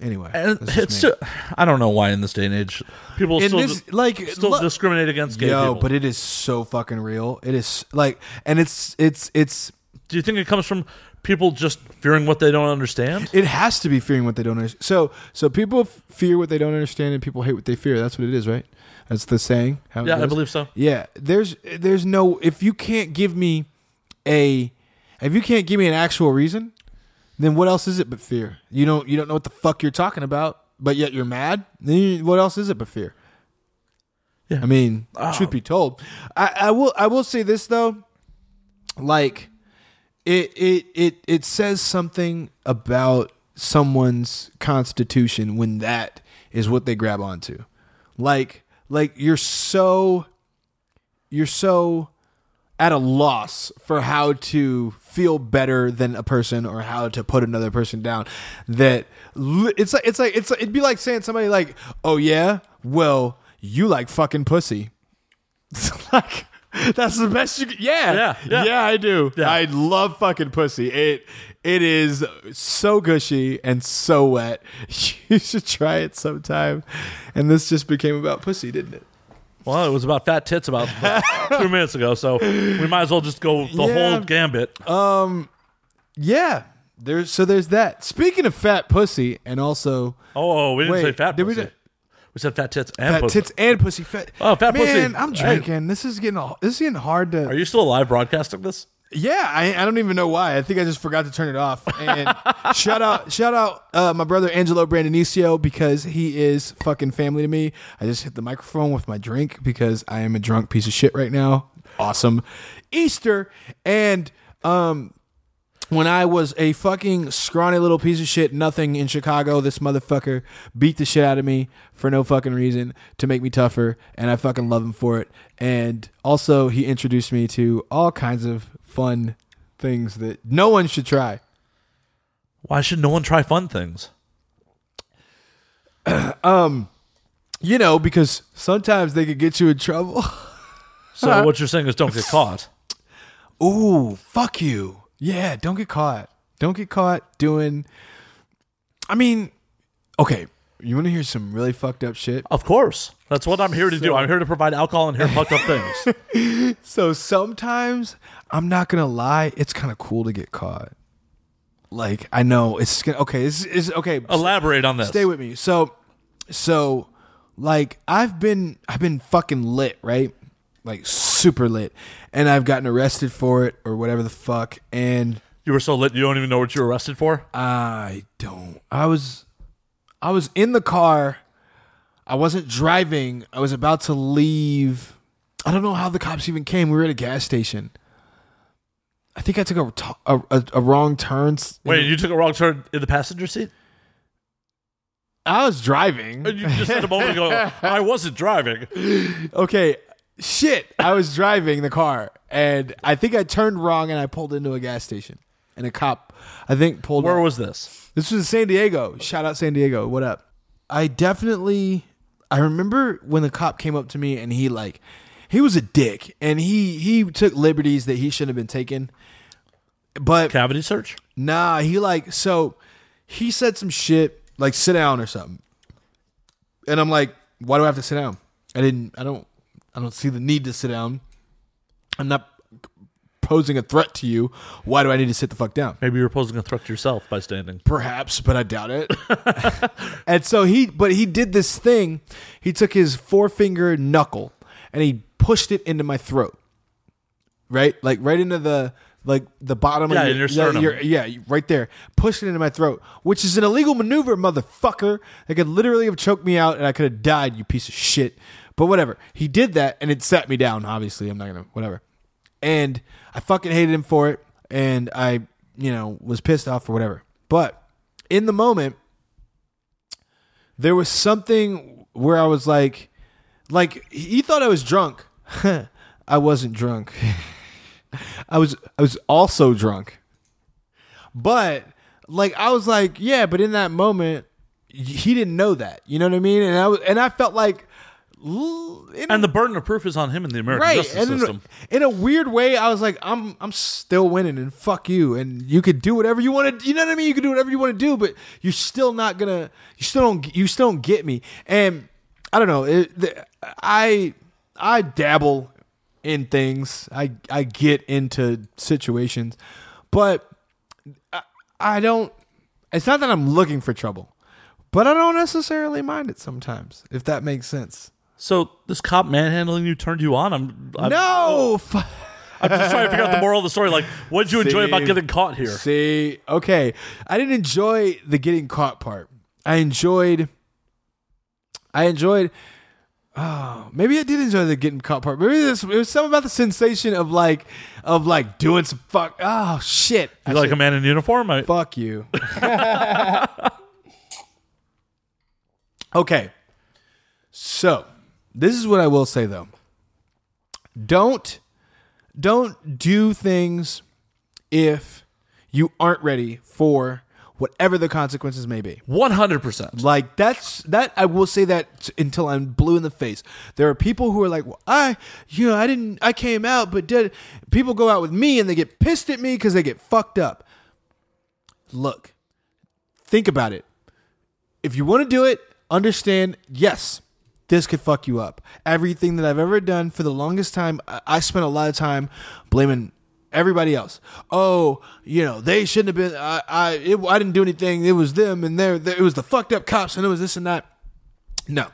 anyway 0.00 0.30
And 0.34 0.58
it's 0.62 0.96
still, 0.96 1.14
I 1.56 1.64
don't 1.64 1.78
know 1.78 1.90
why 1.90 2.10
in 2.10 2.22
this 2.22 2.32
day 2.32 2.46
and 2.46 2.54
age 2.54 2.82
people 3.18 3.40
In 3.40 3.48
still, 3.50 3.60
this- 3.60 3.92
like, 3.92 4.18
still 4.30 4.50
lo- 4.50 4.60
discriminate 4.60 5.08
against 5.08 5.38
gay 5.38 5.48
yo 5.48 5.74
people. 5.74 5.82
but 5.82 5.92
it 5.92 6.04
is 6.04 6.16
so 6.18 6.64
fucking 6.64 6.98
real. 6.98 7.38
It 7.42 7.54
is 7.54 7.84
like 7.92 8.18
and 8.46 8.58
it's 8.58 8.96
it's 8.98 9.30
it's 9.34 9.70
Do 10.08 10.16
you 10.16 10.22
think 10.22 10.38
it 10.38 10.46
comes 10.46 10.66
from 10.66 10.84
people 11.22 11.50
just 11.50 11.78
fearing 12.00 12.26
what 12.26 12.38
they 12.38 12.50
don't 12.50 12.68
understand? 12.68 13.30
It 13.32 13.44
has 13.44 13.80
to 13.80 13.88
be 13.88 14.00
fearing 14.00 14.24
what 14.24 14.36
they 14.36 14.42
don't 14.42 14.58
understand. 14.58 14.82
So, 14.82 15.10
so 15.32 15.48
people 15.48 15.80
f- 15.80 16.02
fear 16.08 16.38
what 16.38 16.48
they 16.48 16.58
don't 16.58 16.74
understand, 16.74 17.14
and 17.14 17.22
people 17.22 17.42
hate 17.42 17.54
what 17.54 17.64
they 17.64 17.76
fear. 17.76 17.98
That's 17.98 18.18
what 18.18 18.28
it 18.28 18.34
is, 18.34 18.48
right? 18.48 18.66
That's 19.08 19.24
the 19.24 19.38
saying. 19.38 19.80
Yeah, 19.94 20.22
I 20.22 20.26
believe 20.26 20.48
so. 20.48 20.68
Yeah, 20.74 21.06
there's 21.14 21.56
there's 21.64 22.06
no 22.06 22.38
if 22.38 22.62
you 22.62 22.72
can't 22.72 23.12
give 23.12 23.36
me 23.36 23.66
a 24.26 24.72
if 25.20 25.34
you 25.34 25.42
can't 25.42 25.66
give 25.66 25.78
me 25.78 25.86
an 25.86 25.94
actual 25.94 26.32
reason, 26.32 26.72
then 27.38 27.54
what 27.54 27.68
else 27.68 27.86
is 27.86 27.98
it 27.98 28.08
but 28.08 28.20
fear? 28.20 28.58
You 28.70 28.86
don't 28.86 29.08
you 29.08 29.16
don't 29.16 29.28
know 29.28 29.34
what 29.34 29.44
the 29.44 29.50
fuck 29.50 29.82
you're 29.82 29.92
talking 29.92 30.22
about, 30.22 30.60
but 30.80 30.96
yet 30.96 31.12
you're 31.12 31.24
mad. 31.24 31.64
Then 31.80 31.96
you, 31.96 32.24
what 32.24 32.38
else 32.38 32.56
is 32.56 32.70
it 32.70 32.78
but 32.78 32.88
fear? 32.88 33.14
Yeah. 34.48 34.60
I 34.62 34.66
mean, 34.66 35.06
oh. 35.16 35.32
truth 35.32 35.50
be 35.50 35.60
told, 35.60 36.02
I, 36.36 36.52
I 36.56 36.70
will 36.70 36.92
I 36.96 37.06
will 37.06 37.24
say 37.24 37.42
this 37.42 37.66
though, 37.66 38.04
like 38.98 39.48
it 40.24 40.52
it 40.56 40.86
it 40.94 41.24
it 41.26 41.44
says 41.44 41.80
something 41.80 42.50
about 42.64 43.32
someone's 43.54 44.50
constitution 44.60 45.56
when 45.56 45.78
that 45.78 46.20
is 46.50 46.68
what 46.68 46.86
they 46.86 46.94
grab 46.94 47.20
onto. 47.20 47.64
Like 48.18 48.62
like 48.88 49.12
you're 49.16 49.36
so 49.36 50.26
you're 51.30 51.46
so 51.46 52.10
at 52.78 52.92
a 52.92 52.98
loss 52.98 53.70
for 53.78 54.00
how 54.00 54.32
to 54.32 54.90
feel 55.00 55.38
better 55.38 55.90
than 55.90 56.16
a 56.16 56.22
person 56.22 56.66
or 56.66 56.82
how 56.82 57.08
to 57.08 57.22
put 57.22 57.44
another 57.44 57.70
person 57.70 58.02
down 58.02 58.26
that 58.66 59.06
it's 59.36 59.92
like 59.92 60.02
it's 60.04 60.18
like 60.18 60.34
it's 60.36 60.50
it'd 60.50 60.72
be 60.72 60.80
like 60.80 60.98
saying 60.98 61.22
somebody 61.22 61.48
like 61.48 61.76
oh 62.02 62.16
yeah 62.16 62.58
well 62.82 63.38
you 63.60 63.86
like 63.86 64.08
fucking 64.08 64.44
pussy 64.44 64.90
like 66.12 66.46
that's 66.94 67.18
the 67.18 67.28
best 67.28 67.58
you 67.60 67.66
can, 67.66 67.76
yeah 67.80 68.36
Yeah, 68.46 68.64
yeah. 68.64 68.82
I 68.84 68.96
do 68.96 69.32
Yeah. 69.36 69.50
I 69.50 69.64
love 69.64 70.18
fucking 70.18 70.50
pussy 70.50 70.90
it 70.90 71.26
it 71.64 71.82
is 71.82 72.24
so 72.52 73.00
gushy 73.00 73.62
and 73.62 73.84
so 73.84 74.26
wet 74.26 74.62
you 75.28 75.38
should 75.38 75.66
try 75.66 75.96
it 75.98 76.16
sometime 76.16 76.82
and 77.34 77.50
this 77.50 77.68
just 77.68 77.86
became 77.86 78.16
about 78.16 78.42
pussy 78.42 78.70
didn't 78.72 78.94
it 78.94 79.02
Well, 79.64 79.86
it 79.86 79.90
was 79.90 80.02
about 80.04 80.24
fat 80.24 80.44
tits 80.46 80.66
about 80.68 80.88
two 81.58 81.68
minutes 81.68 81.94
ago, 81.94 82.14
so 82.14 82.38
we 82.40 82.86
might 82.88 83.02
as 83.02 83.10
well 83.12 83.20
just 83.20 83.40
go 83.40 83.66
the 83.68 83.84
Yeah. 83.86 84.10
whole 84.10 84.20
gambit. 84.20 84.88
Um, 84.90 85.48
Yeah. 86.16 86.64
There's 86.98 87.30
so 87.30 87.44
there's 87.44 87.68
that. 87.68 88.02
Speaking 88.04 88.44
of 88.46 88.54
fat 88.54 88.88
pussy 88.88 89.38
and 89.44 89.60
also 89.60 90.16
oh, 90.34 90.50
oh, 90.72 90.74
we 90.74 90.84
didn't 90.84 90.92
Wait, 90.94 91.02
say 91.02 91.12
fat 91.12 91.36
did 91.36 91.46
pussy. 91.46 91.60
We, 91.62 91.68
do- 92.34 92.38
said 92.40 92.56
fat 92.56 92.70
tits 92.72 92.92
and 92.98 93.14
fat 93.14 93.20
pussy. 93.22 93.40
tits 93.40 93.52
and 93.58 93.80
pussy 93.80 94.02
fat. 94.02 94.30
Oh, 94.40 94.56
fat 94.56 94.74
pussy. 94.74 94.86
Man, 94.86 95.16
I'm 95.16 95.32
drinking. 95.32 95.86
This 95.86 96.04
is 96.04 96.18
getting 96.20 96.40
this 96.60 96.74
is 96.74 96.78
getting 96.78 96.94
hard 96.94 97.32
to. 97.32 97.46
Are 97.46 97.54
you 97.54 97.64
still 97.64 97.80
alive 97.82 98.08
broadcasting 98.08 98.62
this? 98.62 98.86
yeah, 99.14 99.44
I, 99.46 99.74
I 99.74 99.84
don't 99.84 99.98
even 99.98 100.16
know 100.16 100.28
why. 100.28 100.56
I 100.56 100.62
think 100.62 100.80
I 100.80 100.84
just 100.84 101.00
forgot 101.00 101.26
to 101.26 101.30
turn 101.30 101.48
it 101.48 101.56
off. 101.56 101.86
And 102.00 102.34
shout 102.74 103.02
out 103.02 103.32
shout 103.32 103.54
out 103.54 103.84
uh, 103.92 104.14
my 104.14 104.24
brother 104.24 104.50
Angelo 104.50 104.86
Brandonicio 104.86 105.60
because 105.60 106.04
he 106.04 106.40
is 106.42 106.72
fucking 106.82 107.10
family 107.12 107.42
to 107.42 107.48
me. 107.48 107.72
I 108.00 108.06
just 108.06 108.24
hit 108.24 108.34
the 108.34 108.42
microphone 108.42 108.92
with 108.92 109.08
my 109.08 109.18
drink 109.18 109.62
because 109.62 110.04
I 110.08 110.20
am 110.20 110.34
a 110.34 110.38
drunk 110.38 110.70
piece 110.70 110.86
of 110.86 110.92
shit 110.92 111.14
right 111.14 111.32
now. 111.32 111.70
Awesome. 111.98 112.42
Easter 112.90 113.50
and 113.84 114.30
um 114.64 115.12
when 115.92 116.06
I 116.06 116.24
was 116.24 116.54
a 116.56 116.72
fucking 116.72 117.30
scrawny 117.32 117.78
little 117.78 117.98
piece 117.98 118.18
of 118.18 118.26
shit, 118.26 118.54
nothing 118.54 118.96
in 118.96 119.08
Chicago, 119.08 119.60
this 119.60 119.78
motherfucker 119.78 120.42
beat 120.76 120.96
the 120.96 121.04
shit 121.04 121.22
out 121.22 121.36
of 121.36 121.44
me 121.44 121.68
for 121.92 122.10
no 122.10 122.24
fucking 122.24 122.54
reason 122.54 122.94
to 123.18 123.26
make 123.26 123.42
me 123.42 123.50
tougher, 123.50 123.98
and 124.14 124.30
I 124.30 124.36
fucking 124.36 124.70
love 124.70 124.82
him 124.82 124.92
for 124.92 125.20
it. 125.20 125.30
And 125.58 126.08
also, 126.24 126.68
he 126.68 126.86
introduced 126.86 127.30
me 127.30 127.46
to 127.48 127.84
all 127.90 128.10
kinds 128.10 128.46
of 128.46 128.70
fun 128.82 129.36
things 129.78 130.14
that 130.16 130.42
no 130.44 130.70
one 130.70 130.86
should 130.86 131.04
try. 131.04 131.40
Why 132.62 132.80
should 132.80 133.00
no 133.00 133.10
one 133.10 133.22
try 133.22 133.42
fun 133.42 133.68
things? 133.68 134.10
Um, 136.44 136.88
you 137.60 137.78
know, 137.78 138.00
because 138.00 138.42
sometimes 138.52 139.14
they 139.14 139.24
could 139.24 139.38
get 139.38 139.60
you 139.60 139.68
in 139.68 139.78
trouble. 139.78 140.24
So 141.14 141.44
what 141.44 141.58
you're 141.60 141.68
saying 141.68 141.86
is 141.86 141.94
don't 141.94 142.12
get 142.12 142.24
caught. 142.24 142.68
Ooh, 143.62 144.16
fuck 144.16 144.60
you. 144.60 145.01
Yeah, 145.22 145.54
don't 145.54 145.76
get 145.76 145.86
caught. 145.86 146.28
Don't 146.58 146.76
get 146.76 146.90
caught 146.90 147.38
doing. 147.38 147.86
I 149.08 149.14
mean, 149.14 149.52
okay, 150.18 150.48
you 150.80 150.96
want 150.96 151.04
to 151.06 151.12
hear 151.12 151.22
some 151.22 151.52
really 151.52 151.72
fucked 151.72 152.02
up 152.02 152.16
shit? 152.16 152.44
Of 152.50 152.64
course. 152.64 153.12
That's 153.28 153.46
what 153.46 153.60
I'm 153.60 153.72
here 153.72 153.88
to 153.88 154.00
do. 154.00 154.16
I'm 154.16 154.28
here 154.28 154.40
to 154.40 154.46
provide 154.46 154.74
alcohol 154.74 155.10
and 155.10 155.16
hear 155.16 155.28
fucked 155.28 155.52
up 155.52 155.60
things. 155.60 156.74
So 156.82 157.12
sometimes 157.12 158.16
I'm 158.50 158.68
not 158.68 158.88
gonna 158.88 159.06
lie, 159.06 159.52
it's 159.56 159.72
kind 159.72 159.92
of 159.92 159.98
cool 159.98 160.24
to 160.24 160.32
get 160.32 160.50
caught. 160.50 160.92
Like 161.90 162.28
I 162.32 162.42
know 162.42 162.78
it's 162.78 163.02
gonna 163.02 163.18
okay. 163.18 163.44
This 163.44 163.64
is 163.64 163.92
okay. 163.92 164.20
Elaborate 164.28 164.84
on 164.84 164.96
this. 164.96 165.08
Stay 165.08 165.24
with 165.24 165.38
me. 165.38 165.54
So, 165.54 165.94
so 166.50 167.08
like 167.56 167.98
I've 168.08 168.40
been 168.40 168.78
I've 168.88 169.00
been 169.00 169.20
fucking 169.20 169.62
lit, 169.62 169.98
right? 170.02 170.34
Like 170.84 171.06
super 171.06 171.68
lit, 171.68 171.92
and 172.32 172.48
I've 172.48 172.64
gotten 172.64 172.86
arrested 172.86 173.30
for 173.32 173.66
it 173.66 173.76
or 173.84 173.96
whatever 173.96 174.22
the 174.22 174.30
fuck. 174.30 174.78
And 174.90 175.40
You 175.64 175.72
were 175.72 175.80
so 175.80 175.94
lit 175.94 176.14
you 176.14 176.22
don't 176.22 176.36
even 176.36 176.48
know 176.50 176.58
what 176.58 176.74
you 176.74 176.82
were 176.82 176.88
arrested 176.88 177.16
for? 177.16 177.44
I 177.54 178.24
don't. 178.38 178.80
I 178.90 179.06
was 179.06 179.44
I 180.20 180.30
was 180.32 180.50
in 180.54 180.72
the 180.72 180.80
car. 180.80 181.38
I 182.26 182.34
wasn't 182.34 182.66
driving. 182.68 183.44
I 183.52 183.60
was 183.60 183.72
about 183.72 184.00
to 184.02 184.12
leave. 184.14 185.16
I 185.64 185.70
don't 185.72 185.82
know 185.82 185.94
how 185.94 186.08
the 186.08 186.18
cops 186.18 186.48
even 186.48 186.64
came. 186.64 186.90
We 186.90 186.96
were 186.96 187.04
at 187.04 187.10
a 187.10 187.14
gas 187.14 187.44
station. 187.44 187.90
I 189.36 189.40
think 189.40 189.58
I 189.58 189.62
took 189.62 189.76
a 190.26 190.34
a, 190.34 190.42
a, 190.50 190.64
a 190.74 190.80
wrong 190.80 191.16
turn. 191.16 191.58
Wait, 191.84 192.06
you 192.06 192.16
took 192.16 192.30
a 192.30 192.36
wrong 192.36 192.52
turn 192.54 192.84
in 192.92 193.00
the 193.00 193.06
passenger 193.06 193.46
seat? 193.46 193.70
I 195.44 195.64
was 195.66 195.80
driving. 195.82 196.44
You 196.46 196.52
just 196.68 196.86
said 196.86 197.02
a 197.04 197.08
moment 197.08 197.32
ago, 197.32 197.70
I 197.82 198.00
wasn't 198.00 198.36
driving. 198.36 198.86
Okay, 199.52 199.96
shit. 200.42 200.86
I 200.98 201.12
was 201.12 201.34
driving 201.34 201.82
the 201.82 201.90
car, 201.90 202.32
and 202.50 202.94
I 203.02 203.14
think 203.14 203.34
I 203.34 203.44
turned 203.44 203.82
wrong, 203.82 204.10
and 204.10 204.18
I 204.18 204.26
pulled 204.26 204.52
into 204.52 204.74
a 204.74 204.80
gas 204.80 205.04
station, 205.04 205.38
and 205.76 205.86
a 205.86 205.90
cop, 205.90 206.32
I 206.68 206.74
think, 206.74 207.02
pulled. 207.02 207.24
Where 207.24 207.38
up. 207.38 207.44
was 207.44 207.56
this? 207.56 208.10
This 208.14 208.30
was 208.30 208.40
in 208.40 208.44
San 208.44 208.68
Diego. 208.68 209.16
Shout 209.18 209.44
out 209.44 209.56
San 209.56 209.72
Diego. 209.72 210.06
What 210.06 210.22
up? 210.22 210.52
I 210.90 211.06
definitely 211.06 212.04
I 212.52 212.58
remember 212.58 213.18
when 213.24 213.42
the 213.42 213.48
cop 213.48 213.78
came 213.78 213.96
up 213.96 214.08
to 214.10 214.18
me 214.18 214.36
and 214.36 214.52
he 214.52 214.68
like 214.68 215.00
he 215.48 215.62
was 215.62 215.74
a 215.74 215.80
dick 215.80 216.36
and 216.38 216.60
he 216.60 216.98
he 216.98 217.24
took 217.24 217.54
liberties 217.54 218.04
that 218.04 218.18
he 218.18 218.28
shouldn't 218.28 218.50
have 218.50 218.56
been 218.56 218.66
taking. 218.66 219.08
But 220.20 220.50
Cavity 220.50 220.82
search? 220.82 221.16
nah, 221.34 221.78
he 221.78 221.98
like 221.98 222.30
so 222.30 222.74
he 223.26 223.50
said 223.50 223.78
some 223.78 223.88
shit 223.88 224.42
like 224.58 224.74
sit 224.74 224.92
down 224.92 225.18
or 225.18 225.26
something. 225.26 225.62
And 226.86 227.00
I'm 227.00 227.08
like, 227.08 227.34
why 227.58 227.78
do 227.78 227.84
I 227.84 227.86
have 227.86 227.96
to 227.96 228.02
sit 228.02 228.16
down? 228.16 228.36
I 228.74 228.82
didn't 228.82 229.14
I 229.16 229.24
don't 229.24 229.46
I 229.94 230.00
don't 230.00 230.14
see 230.14 230.28
the 230.28 230.40
need 230.40 230.64
to 230.64 230.72
sit 230.72 230.88
down. 230.88 231.20
I'm 232.18 232.28
not 232.28 232.48
posing 233.42 233.76
a 233.76 233.82
threat 233.82 234.14
to 234.14 234.26
you. 234.26 234.50
Why 234.84 235.02
do 235.02 235.10
I 235.10 235.16
need 235.16 235.28
to 235.28 235.34
sit 235.34 235.50
the 235.50 235.56
fuck 235.56 235.74
down? 235.74 235.98
Maybe 236.00 236.18
you're 236.18 236.30
posing 236.30 236.56
a 236.56 236.62
threat 236.62 236.86
to 236.86 236.92
yourself 236.92 237.28
by 237.28 237.40
standing. 237.40 237.82
Perhaps, 237.84 238.40
but 238.40 238.56
I 238.56 238.62
doubt 238.62 238.90
it. 238.90 239.10
and 240.26 240.44
so 240.44 240.64
he, 240.64 240.86
but 240.86 241.12
he 241.12 241.26
did 241.26 241.52
this 241.52 241.78
thing. 241.78 242.22
He 242.60 242.72
took 242.72 242.94
his 242.94 243.14
forefinger 243.16 243.96
knuckle 243.96 244.52
and 244.92 245.02
he 245.02 245.24
pushed 245.38 245.70
it 245.70 245.82
into 245.82 246.04
my 246.04 246.16
throat. 246.16 246.58
Right, 247.68 247.94
like 248.02 248.18
right 248.20 248.38
into 248.38 248.58
the 248.58 248.92
like 249.24 249.44
the 249.60 249.76
bottom 249.76 250.10
Yeah, 250.10 250.22
of 250.22 250.28
in 250.30 250.36
your 250.36 250.48
sternum. 250.48 250.98
yeah, 251.02 251.26
right 251.48 251.66
there. 251.68 251.88
pushing 252.16 252.46
it 252.46 252.50
into 252.50 252.58
my 252.58 252.70
throat, 252.70 253.02
which 253.22 253.44
is 253.44 253.56
an 253.56 253.64
illegal 253.64 253.94
maneuver, 253.94 254.36
motherfucker. 254.36 255.18
That 255.46 255.54
could 255.54 255.68
literally 255.68 256.06
have 256.06 256.16
choked 256.16 256.44
me 256.44 256.58
out, 256.58 256.76
and 256.76 256.86
I 256.86 256.92
could 256.92 257.04
have 257.10 257.22
died. 257.22 257.56
You 257.56 257.64
piece 257.64 257.88
of 257.88 257.94
shit. 257.94 258.36
But 258.76 258.86
whatever. 258.86 259.18
He 259.34 259.48
did 259.48 259.74
that, 259.74 259.96
and 260.00 260.10
it 260.10 260.22
sat 260.22 260.48
me 260.48 260.56
down. 260.56 260.84
Obviously, 260.84 261.28
I'm 261.28 261.38
not 261.38 261.46
gonna 261.48 261.66
whatever. 261.72 262.02
And 262.62 263.00
I 263.34 263.40
fucking 263.40 263.70
hated 263.72 263.92
him 263.92 264.02
for 264.02 264.28
it, 264.30 264.40
and 264.70 265.10
I, 265.14 265.40
you 265.76 265.92
know, 265.92 266.16
was 266.20 266.40
pissed 266.40 266.66
off 266.68 266.88
or 266.88 266.92
whatever. 266.92 267.22
But 267.48 267.82
in 268.30 268.46
the 268.46 268.52
moment, 268.52 268.96
there 270.78 270.94
was 270.94 271.08
something 271.08 272.06
where 272.12 272.38
I 272.38 272.46
was 272.46 272.66
like, 272.66 273.10
like 273.70 274.10
he 274.12 274.42
thought 274.42 274.62
I 274.62 274.68
was 274.68 274.82
drunk. 274.82 275.24
I 276.28 276.38
wasn't 276.38 276.72
drunk. 276.74 277.12
I 278.48 278.58
was 278.58 278.76
I 278.98 279.02
was 279.02 279.16
also 279.28 279.74
drunk. 279.74 280.18
But 281.34 281.84
like 282.28 282.54
I 282.54 282.70
was 282.70 282.86
like, 282.86 283.18
yeah, 283.18 283.46
but 283.46 283.60
in 283.60 283.72
that 283.72 283.90
moment, 283.90 284.46
he 284.88 285.34
didn't 285.34 285.56
know 285.56 285.74
that. 285.74 286.00
You 286.06 286.18
know 286.18 286.26
what 286.28 286.34
I 286.34 286.40
mean? 286.40 286.62
And 286.62 286.78
I 286.78 286.88
was, 286.88 287.00
and 287.06 287.18
I 287.18 287.28
felt 287.28 287.54
like, 287.54 287.86
in 288.44 289.26
And 289.30 289.42
the 289.42 289.48
burden 289.48 289.76
of 289.76 289.84
proof 289.84 290.04
is 290.04 290.16
on 290.16 290.30
him 290.30 290.44
in 290.44 290.50
the 290.50 290.58
American 290.58 290.88
right. 290.88 290.96
justice 290.96 291.28
in 291.28 291.34
a, 291.34 291.38
system. 291.38 291.62
in 291.90 292.02
a 292.02 292.08
weird 292.08 292.48
way, 292.48 292.76
I 292.76 292.88
was 292.88 293.00
like, 293.00 293.16
I'm 293.22 293.56
I'm 293.60 293.70
still 293.70 294.28
winning, 294.28 294.58
and 294.58 294.74
fuck 294.74 295.08
you. 295.08 295.34
And 295.34 295.62
you 295.62 295.80
could 295.80 296.02
do 296.02 296.14
whatever 296.14 296.40
you 296.40 296.50
want 296.50 296.80
to. 296.80 296.86
You 296.86 296.94
know 296.94 297.04
what 297.04 297.12
I 297.12 297.14
mean? 297.14 297.28
You 297.28 297.34
could 297.34 297.44
do 297.44 297.50
whatever 297.50 297.70
you 297.70 297.78
want 297.78 297.98
to 297.98 297.98
do, 297.98 298.16
but 298.16 298.34
you're 298.60 298.72
still 298.72 299.12
not 299.12 299.38
gonna. 299.38 299.70
You 299.96 300.04
still 300.04 300.22
don't. 300.22 300.56
You 300.56 300.66
still 300.66 300.90
don't 300.90 301.02
get 301.02 301.24
me. 301.24 301.42
And 301.66 302.08
I 302.52 302.58
don't 302.58 302.68
know. 302.68 302.84
It, 302.84 303.18
the, 303.18 303.46
I 303.82 304.34
I 304.76 305.02
dabble 305.02 305.71
in 306.22 306.46
things. 306.46 307.08
I 307.12 307.32
I 307.50 307.64
get 307.64 308.02
into 308.04 308.68
situations, 308.76 309.56
but 310.10 310.48
I, 311.32 311.42
I 311.80 312.00
don't. 312.00 312.32
It's 312.92 313.06
not 313.06 313.20
that 313.20 313.30
I'm 313.30 313.50
looking 313.50 313.80
for 313.80 313.92
trouble, 313.92 314.34
but 314.90 315.06
I 315.06 315.14
don't 315.14 315.34
necessarily 315.34 316.02
mind 316.02 316.30
it 316.30 316.38
sometimes. 316.38 317.04
If 317.10 317.24
that 317.24 317.42
makes 317.42 317.66
sense. 317.66 318.10
So 318.36 318.70
this 318.88 319.00
cop 319.00 319.26
manhandling 319.26 319.86
you 319.86 319.94
turned 319.94 320.20
you 320.20 320.34
on? 320.34 320.52
I'm, 320.52 320.92
I'm 320.98 321.10
no. 321.10 321.78
fu- 321.78 321.98
I'm 322.60 322.68
just 322.68 322.90
trying 322.90 323.04
to 323.06 323.10
figure 323.10 323.24
out 323.24 323.32
the 323.32 323.40
moral 323.40 323.60
of 323.60 323.64
the 323.64 323.70
story. 323.70 323.90
Like, 323.90 324.04
what 324.30 324.44
did 324.44 324.52
you 324.52 324.60
enjoy 324.60 324.84
about 324.84 325.04
getting 325.04 325.26
caught 325.26 325.56
here? 325.56 325.68
See, 325.68 326.38
okay. 326.48 326.94
I 327.26 327.38
didn't 327.38 327.54
enjoy 327.54 328.20
the 328.26 328.38
getting 328.38 328.68
caught 328.68 329.00
part. 329.00 329.28
I 329.64 329.76
enjoyed 329.76 330.48
I 331.94 332.04
enjoyed 332.04 332.50
Oh, 333.34 333.88
maybe 333.94 334.18
I 334.18 334.24
did 334.24 334.40
enjoy 334.40 334.66
the 334.66 334.76
getting 334.76 335.00
caught 335.00 335.22
part. 335.22 335.40
Maybe 335.40 335.54
this, 335.54 335.82
it 335.82 335.88
was 335.88 336.10
something 336.10 336.30
about 336.30 336.42
the 336.42 336.50
sensation 336.50 337.14
of 337.14 337.30
like 337.30 337.64
of 338.04 338.26
like 338.26 338.58
doing 338.58 338.84
some 338.84 339.00
fuck. 339.08 339.38
Oh 339.40 339.80
shit! 339.80 340.30
You 340.46 340.52
like 340.52 340.70
a 340.70 340.76
man 340.76 340.92
in 340.92 341.02
uniform? 341.02 341.50
I, 341.50 341.62
Fuck 341.62 341.96
you. 341.96 342.26
okay. 346.14 346.50
So, 347.50 348.04
this 348.54 348.76
is 348.76 348.86
what 348.86 349.00
I 349.00 349.06
will 349.06 349.26
say 349.26 349.46
though. 349.46 349.68
Don't 351.06 351.58
don't 352.38 352.98
do 352.98 353.32
things 353.32 354.02
if 354.70 355.24
you 355.70 355.92
aren't 355.98 356.22
ready 356.22 356.60
for 356.62 357.21
whatever 357.62 357.96
the 357.96 358.08
consequences 358.08 358.66
may 358.66 358.80
be. 358.80 359.00
100%. 359.08 360.02
Like 360.02 360.34
that's 360.34 360.82
that 360.82 361.12
I 361.16 361.26
will 361.26 361.46
say 361.46 361.64
that 361.66 362.00
t- 362.00 362.12
until 362.18 362.48
I'm 362.48 362.64
blue 362.64 362.96
in 362.96 363.04
the 363.04 363.10
face. 363.10 363.44
There 363.76 363.88
are 363.88 363.94
people 363.94 364.32
who 364.32 364.42
are 364.42 364.48
like, 364.48 364.66
well, 364.66 364.80
I, 364.84 365.16
you 365.48 365.68
know, 365.68 365.76
I 365.76 365.86
didn't, 365.86 366.18
I 366.20 366.32
came 366.32 366.64
out, 366.64 366.90
but 366.90 367.06
did 367.06 367.30
people 367.70 367.94
go 367.94 368.08
out 368.08 368.20
with 368.20 368.32
me 368.32 368.58
and 368.58 368.68
they 368.68 368.74
get 368.74 368.98
pissed 368.98 369.30
at 369.30 369.38
me 369.38 369.54
because 369.54 369.74
they 369.74 369.84
get 369.84 370.00
fucked 370.00 370.40
up. 370.40 370.64
Look, 371.92 372.34
think 373.24 373.46
about 373.46 373.72
it. 373.72 373.84
If 374.82 374.96
you 374.96 375.04
want 375.04 375.22
to 375.22 375.28
do 375.28 375.44
it, 375.44 375.60
understand. 375.88 376.56
Yes, 376.68 377.20
this 377.68 377.86
could 377.86 378.00
fuck 378.00 378.26
you 378.26 378.40
up. 378.40 378.60
Everything 378.84 379.36
that 379.36 379.46
I've 379.46 379.60
ever 379.60 379.80
done 379.80 380.10
for 380.10 380.24
the 380.24 380.32
longest 380.32 380.74
time, 380.74 381.00
I 381.06 381.38
spent 381.38 381.64
a 381.64 381.68
lot 381.68 381.88
of 381.88 381.94
time 381.94 382.28
blaming 382.70 383.12
everybody 383.52 383.94
else. 383.94 384.20
Oh, 384.50 385.00
you 385.24 385.44
know, 385.44 385.60
they 385.60 385.84
shouldn't 385.84 386.16
have 386.16 386.30
been. 386.30 386.38
I, 386.38 386.62
I, 386.68 386.92
it, 386.92 387.20
I 387.24 387.38
didn't 387.38 387.52
do 387.52 387.62
anything. 387.62 388.04
It 388.04 388.12
was 388.12 388.34
them, 388.34 388.64
and 388.64 388.78
there, 388.78 388.94
it 388.94 389.20
was 389.20 389.34
the 389.34 389.42
fucked 389.42 389.72
up 389.72 389.86
cops, 389.86 390.16
and 390.16 390.26
it 390.26 390.28
was 390.28 390.40
this 390.40 390.56
and 390.56 390.66
that. 390.66 390.86
No, 391.68 391.88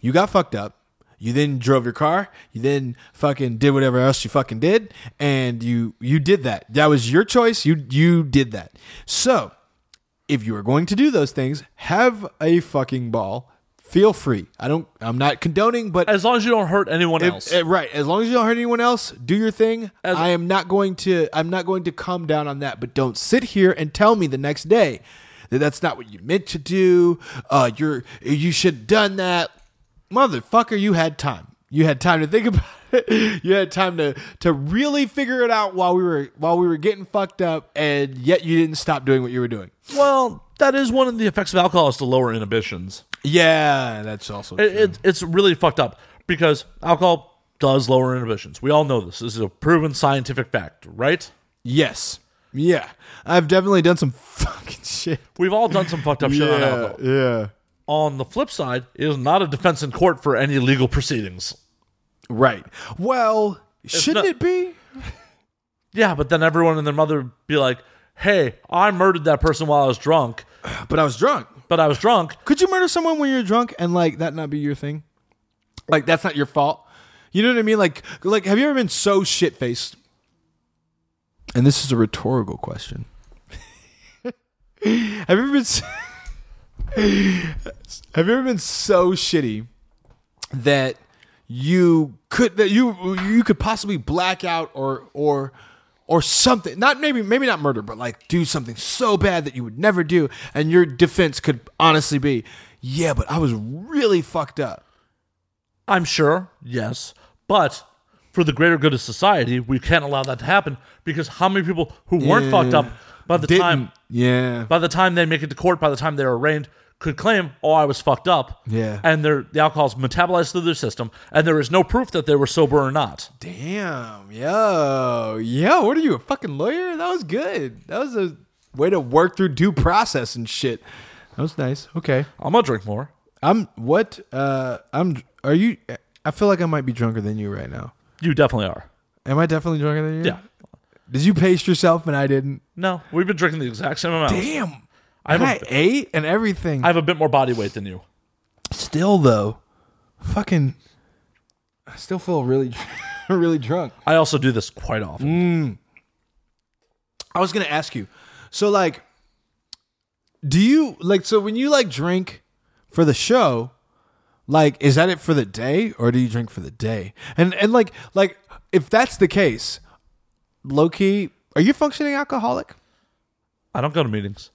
you 0.00 0.12
got 0.12 0.30
fucked 0.30 0.54
up. 0.54 0.76
You 1.22 1.34
then 1.34 1.58
drove 1.58 1.84
your 1.84 1.92
car. 1.92 2.30
You 2.50 2.62
then 2.62 2.96
fucking 3.12 3.58
did 3.58 3.72
whatever 3.72 3.98
else 3.98 4.24
you 4.24 4.30
fucking 4.30 4.60
did, 4.60 4.94
and 5.18 5.62
you 5.62 5.94
you 6.00 6.18
did 6.18 6.42
that. 6.44 6.64
That 6.70 6.86
was 6.86 7.12
your 7.12 7.24
choice. 7.24 7.66
You 7.66 7.84
you 7.90 8.22
did 8.24 8.52
that. 8.52 8.72
So, 9.04 9.52
if 10.28 10.46
you 10.46 10.56
are 10.56 10.62
going 10.62 10.86
to 10.86 10.96
do 10.96 11.10
those 11.10 11.32
things, 11.32 11.62
have 11.74 12.26
a 12.40 12.60
fucking 12.60 13.10
ball. 13.10 13.49
Feel 13.90 14.12
free. 14.12 14.46
I 14.58 14.68
don't. 14.68 14.86
I'm 15.00 15.18
not 15.18 15.40
condoning, 15.40 15.90
but 15.90 16.08
As 16.08 16.24
long 16.24 16.36
as 16.36 16.44
you 16.44 16.50
don't 16.50 16.68
hurt 16.68 16.88
anyone 16.88 17.22
if- 17.22 17.32
else. 17.34 17.52
eh, 17.52 17.62
right. 17.64 17.90
As 17.92 18.06
long 18.06 18.22
as 18.22 18.28
you 18.28 18.34
don't 18.34 18.46
hurt 18.46 18.52
anyone 18.56 18.80
else, 18.80 19.10
do 19.12 19.36
your 19.36 19.50
thing. 19.50 19.90
As- 20.02 20.16
I 20.16 20.28
am 20.28 20.46
not 20.46 20.68
going 20.68 20.94
to. 20.96 21.28
I'm 21.32 21.50
not 21.50 21.66
going 21.66 21.84
to 21.84 21.92
calm 21.92 22.26
down 22.26 22.48
on 22.48 22.60
that. 22.60 22.80
But 22.80 22.94
don't 22.94 23.16
sit 23.18 23.44
here 23.44 23.72
and 23.72 23.92
tell 23.92 24.16
me 24.16 24.26
the 24.26 24.38
next 24.38 24.68
day 24.68 25.00
that 25.50 25.58
that's 25.58 25.82
not 25.82 25.96
what 25.96 26.10
you 26.12 26.20
meant 26.22 26.46
to 26.46 26.58
do. 26.58 27.18
Uh, 27.50 27.70
you're 27.76 28.04
you 28.22 28.52
should 28.52 28.74
have 28.74 28.86
done 28.86 29.16
that, 29.16 29.50
motherfucker. 30.12 30.78
You 30.78 30.92
had 30.94 31.18
time. 31.18 31.48
You 31.70 31.84
had 31.84 32.00
time 32.00 32.20
to 32.20 32.26
think 32.26 32.46
about 32.48 32.62
it. 32.62 32.64
You 33.42 33.54
had 33.54 33.70
time 33.72 33.96
to 33.98 34.14
to 34.40 34.52
really 34.52 35.06
figure 35.06 35.42
it 35.42 35.50
out 35.50 35.74
while 35.74 35.94
we 35.96 36.02
were 36.02 36.30
while 36.36 36.58
we 36.58 36.66
were 36.66 36.76
getting 36.76 37.04
fucked 37.06 37.40
up, 37.42 37.70
and 37.76 38.16
yet 38.18 38.44
you 38.44 38.58
didn't 38.58 38.76
stop 38.78 39.04
doing 39.04 39.22
what 39.22 39.30
you 39.30 39.40
were 39.40 39.48
doing. 39.48 39.70
well, 39.96 40.44
that 40.58 40.74
is 40.74 40.90
one 40.92 41.08
of 41.08 41.18
the 41.18 41.26
effects 41.26 41.52
of 41.54 41.58
alcohol 41.58 41.88
is 41.88 41.96
to 41.98 42.04
lower 42.04 42.32
inhibitions. 42.32 43.04
Yeah, 43.22 44.02
that's 44.02 44.30
also 44.30 44.56
It, 44.56 44.76
it, 44.76 44.98
it's 45.04 45.22
really 45.22 45.54
fucked 45.54 45.78
up 45.80 45.98
because 46.26 46.64
alcohol 46.82 47.42
does 47.58 47.88
lower 47.88 48.14
inhibitions. 48.16 48.62
We 48.62 48.70
all 48.70 48.84
know 48.84 49.00
this. 49.00 49.18
This 49.20 49.34
is 49.34 49.40
a 49.40 49.48
proven 49.48 49.94
scientific 49.94 50.50
fact, 50.50 50.86
right? 50.88 51.30
yes. 51.62 52.18
Yeah, 52.52 52.88
I've 53.24 53.46
definitely 53.46 53.80
done 53.82 53.96
some 53.96 54.10
fucking 54.16 54.82
shit. 54.82 55.20
We've 55.38 55.52
all 55.52 55.68
done 55.68 55.86
some 55.86 56.02
fucked 56.02 56.24
up 56.24 56.32
shit 56.32 56.50
on 56.50 56.62
alcohol. 56.62 56.96
yeah. 57.00 57.46
On 57.86 58.18
the 58.18 58.24
flip 58.24 58.50
side, 58.50 58.86
it 58.94 59.06
is 59.08 59.16
not 59.16 59.40
a 59.42 59.46
defense 59.46 59.82
in 59.84 59.92
court 59.92 60.20
for 60.20 60.34
any 60.36 60.58
legal 60.58 60.88
proceedings. 60.88 61.56
Right. 62.30 62.64
Well, 62.98 63.60
shouldn't 63.84 64.24
not- 64.24 64.30
it 64.30 64.38
be? 64.38 64.72
Yeah, 65.92 66.14
but 66.14 66.28
then 66.28 66.40
everyone 66.44 66.78
and 66.78 66.86
their 66.86 66.94
mother 66.94 67.16
would 67.22 67.30
be 67.48 67.56
like, 67.56 67.78
"Hey, 68.14 68.54
I 68.70 68.92
murdered 68.92 69.24
that 69.24 69.40
person 69.40 69.66
while 69.66 69.82
I 69.82 69.86
was 69.88 69.98
drunk, 69.98 70.44
But 70.88 71.00
I 71.00 71.02
was 71.02 71.16
drunk. 71.16 71.48
but 71.68 71.80
I 71.80 71.88
was 71.88 71.98
drunk." 71.98 72.36
Could 72.44 72.60
you 72.60 72.70
murder 72.70 72.86
someone 72.86 73.18
when 73.18 73.28
you're 73.28 73.42
drunk 73.42 73.74
and 73.76 73.92
like 73.92 74.18
that 74.18 74.32
not 74.32 74.50
be 74.50 74.58
your 74.58 74.76
thing? 74.76 75.02
Like 75.88 76.06
that's 76.06 76.22
not 76.22 76.36
your 76.36 76.46
fault. 76.46 76.86
You 77.32 77.42
know 77.42 77.48
what 77.48 77.58
I 77.58 77.62
mean? 77.62 77.78
Like 77.78 78.02
like 78.22 78.44
have 78.44 78.56
you 78.56 78.66
ever 78.66 78.74
been 78.74 78.88
so 78.88 79.24
shit 79.24 79.56
faced? 79.56 79.96
And 81.56 81.66
this 81.66 81.84
is 81.84 81.90
a 81.90 81.96
rhetorical 81.96 82.56
question. 82.56 83.06
have 84.24 84.32
you 84.84 85.24
ever 85.26 85.46
been 85.50 85.56
s- 85.56 85.82
Have 88.14 88.26
you 88.28 88.32
ever 88.34 88.42
been 88.44 88.58
so 88.58 89.10
shitty 89.12 89.66
that 90.52 90.96
you 91.52 92.16
could 92.28 92.56
that 92.58 92.70
you 92.70 93.16
you 93.24 93.42
could 93.42 93.58
possibly 93.58 93.96
black 93.96 94.44
out 94.44 94.70
or 94.72 95.08
or 95.14 95.52
or 96.06 96.22
something. 96.22 96.78
Not 96.78 97.00
maybe 97.00 97.22
maybe 97.22 97.44
not 97.44 97.60
murder 97.60 97.82
but 97.82 97.98
like 97.98 98.28
do 98.28 98.44
something 98.44 98.76
so 98.76 99.16
bad 99.16 99.44
that 99.46 99.56
you 99.56 99.64
would 99.64 99.76
never 99.76 100.04
do 100.04 100.28
and 100.54 100.70
your 100.70 100.86
defense 100.86 101.40
could 101.40 101.58
honestly 101.80 102.18
be 102.18 102.44
yeah 102.80 103.12
but 103.14 103.28
i 103.30 103.36
was 103.36 103.52
really 103.52 104.22
fucked 104.22 104.60
up. 104.60 104.84
I'm 105.88 106.04
sure, 106.04 106.48
yes, 106.62 107.14
but 107.48 107.82
for 108.30 108.44
the 108.44 108.52
greater 108.52 108.78
good 108.78 108.94
of 108.94 109.00
society, 109.00 109.58
we 109.58 109.80
can't 109.80 110.04
allow 110.04 110.22
that 110.22 110.38
to 110.38 110.44
happen 110.44 110.76
because 111.02 111.26
how 111.26 111.48
many 111.48 111.66
people 111.66 111.92
who 112.06 112.18
weren't 112.18 112.44
Yeah. 112.44 112.50
fucked 112.52 112.74
up 112.74 112.86
by 113.26 113.38
the 113.38 113.48
Didn't- 113.48 113.60
time 113.62 113.92
yeah. 114.08 114.66
by 114.68 114.78
the 114.78 114.86
time 114.88 115.16
they 115.16 115.26
make 115.26 115.42
it 115.42 115.50
to 115.50 115.56
court, 115.56 115.80
by 115.80 115.90
the 115.90 115.96
time 115.96 116.14
they're 116.14 116.32
arraigned, 116.32 116.68
could 117.00 117.16
claim, 117.16 117.50
"Oh, 117.62 117.72
I 117.72 117.86
was 117.86 118.00
fucked 118.00 118.28
up." 118.28 118.60
Yeah. 118.66 119.00
and 119.02 119.24
their 119.24 119.42
the 119.52 119.58
alcohol's 119.60 119.94
metabolized 119.96 120.52
through 120.52 120.60
their 120.60 120.74
system, 120.74 121.10
and 121.32 121.44
there 121.46 121.58
is 121.58 121.70
no 121.70 121.82
proof 121.82 122.12
that 122.12 122.26
they 122.26 122.36
were 122.36 122.46
sober 122.46 122.78
or 122.78 122.92
not. 122.92 123.30
damn 123.40 124.30
yo 124.30 125.36
yo 125.36 125.82
what 125.82 125.96
are 125.96 126.00
you 126.00 126.14
a 126.14 126.18
fucking 126.18 126.56
lawyer 126.56 126.96
that 126.96 127.08
was 127.08 127.24
good 127.24 127.82
that 127.88 127.98
was 127.98 128.14
a 128.16 128.36
way 128.76 128.88
to 128.90 129.00
work 129.00 129.36
through 129.36 129.48
due 129.48 129.72
process 129.72 130.36
and 130.36 130.48
shit 130.48 130.80
that 131.36 131.42
was 131.42 131.58
nice 131.58 131.88
okay 131.96 132.24
I'm 132.38 132.52
gonna 132.52 132.62
drink 132.62 132.84
more. 132.86 133.10
i'm 133.42 133.66
what 133.76 134.20
uh 134.32 134.78
i'm 134.92 135.22
are 135.42 135.54
you 135.54 135.76
i 136.24 136.30
feel 136.30 136.48
like 136.48 136.60
i 136.60 136.66
might 136.66 136.86
be 136.86 136.92
drunker 136.92 137.20
than 137.20 137.38
you 137.38 137.50
right 137.52 137.70
now 137.70 137.92
You 138.20 138.34
definitely 138.34 138.66
are. 138.66 138.88
am 139.26 139.38
i 139.38 139.46
definitely 139.46 139.78
drunker 139.80 140.02
than 140.02 140.24
you 140.24 140.30
Yeah. 140.30 140.38
did 141.10 141.22
you 141.22 141.34
pace 141.34 141.66
yourself 141.66 142.06
and 142.06 142.14
i 142.14 142.26
didn't 142.26 142.62
No, 142.76 143.00
we've 143.10 143.26
been 143.26 143.36
drinking 143.36 143.60
the 143.60 143.66
exact 143.66 143.98
same 144.00 144.12
amount. 144.12 144.32
damn 144.32 144.82
I 145.26 145.36
have 145.36 145.42
a- 145.42 145.44
I 145.46 145.60
ate 145.68 146.10
and 146.14 146.24
everything 146.24 146.82
I 146.84 146.88
have 146.88 146.96
a 146.96 147.02
bit 147.02 147.16
more 147.16 147.28
body 147.28 147.52
weight 147.52 147.74
than 147.74 147.86
you. 147.86 148.00
Still 148.72 149.18
though, 149.18 149.58
fucking, 150.20 150.74
I 151.86 151.96
still 151.96 152.18
feel 152.18 152.44
really, 152.44 152.72
really 153.28 153.58
drunk. 153.58 153.92
I 154.06 154.14
also 154.14 154.38
do 154.38 154.52
this 154.52 154.70
quite 154.70 155.02
often. 155.02 155.26
Mm. 155.26 155.78
I 157.34 157.40
was 157.40 157.52
gonna 157.52 157.66
ask 157.66 157.94
you, 157.94 158.06
so 158.50 158.70
like, 158.70 159.02
do 160.46 160.58
you 160.60 160.96
like 161.00 161.24
so 161.26 161.38
when 161.40 161.56
you 161.56 161.68
like 161.70 161.90
drink 161.90 162.42
for 162.88 163.04
the 163.04 163.14
show, 163.14 163.70
like 164.46 164.76
is 164.80 164.94
that 164.94 165.08
it 165.08 165.20
for 165.20 165.34
the 165.34 165.44
day 165.44 165.92
or 165.98 166.10
do 166.10 166.18
you 166.18 166.28
drink 166.28 166.50
for 166.50 166.60
the 166.60 166.70
day? 166.70 167.12
And 167.36 167.54
and 167.54 167.72
like 167.72 167.92
like 168.14 168.38
if 168.72 168.88
that's 168.88 169.16
the 169.16 169.28
case, 169.28 169.80
low 170.64 170.88
key, 170.88 171.30
are 171.56 171.60
you 171.62 171.70
a 171.72 171.74
functioning 171.74 172.14
alcoholic? 172.14 172.74
I 173.74 173.80
don't 173.80 173.94
go 173.94 174.02
to 174.02 174.08
meetings. 174.08 174.50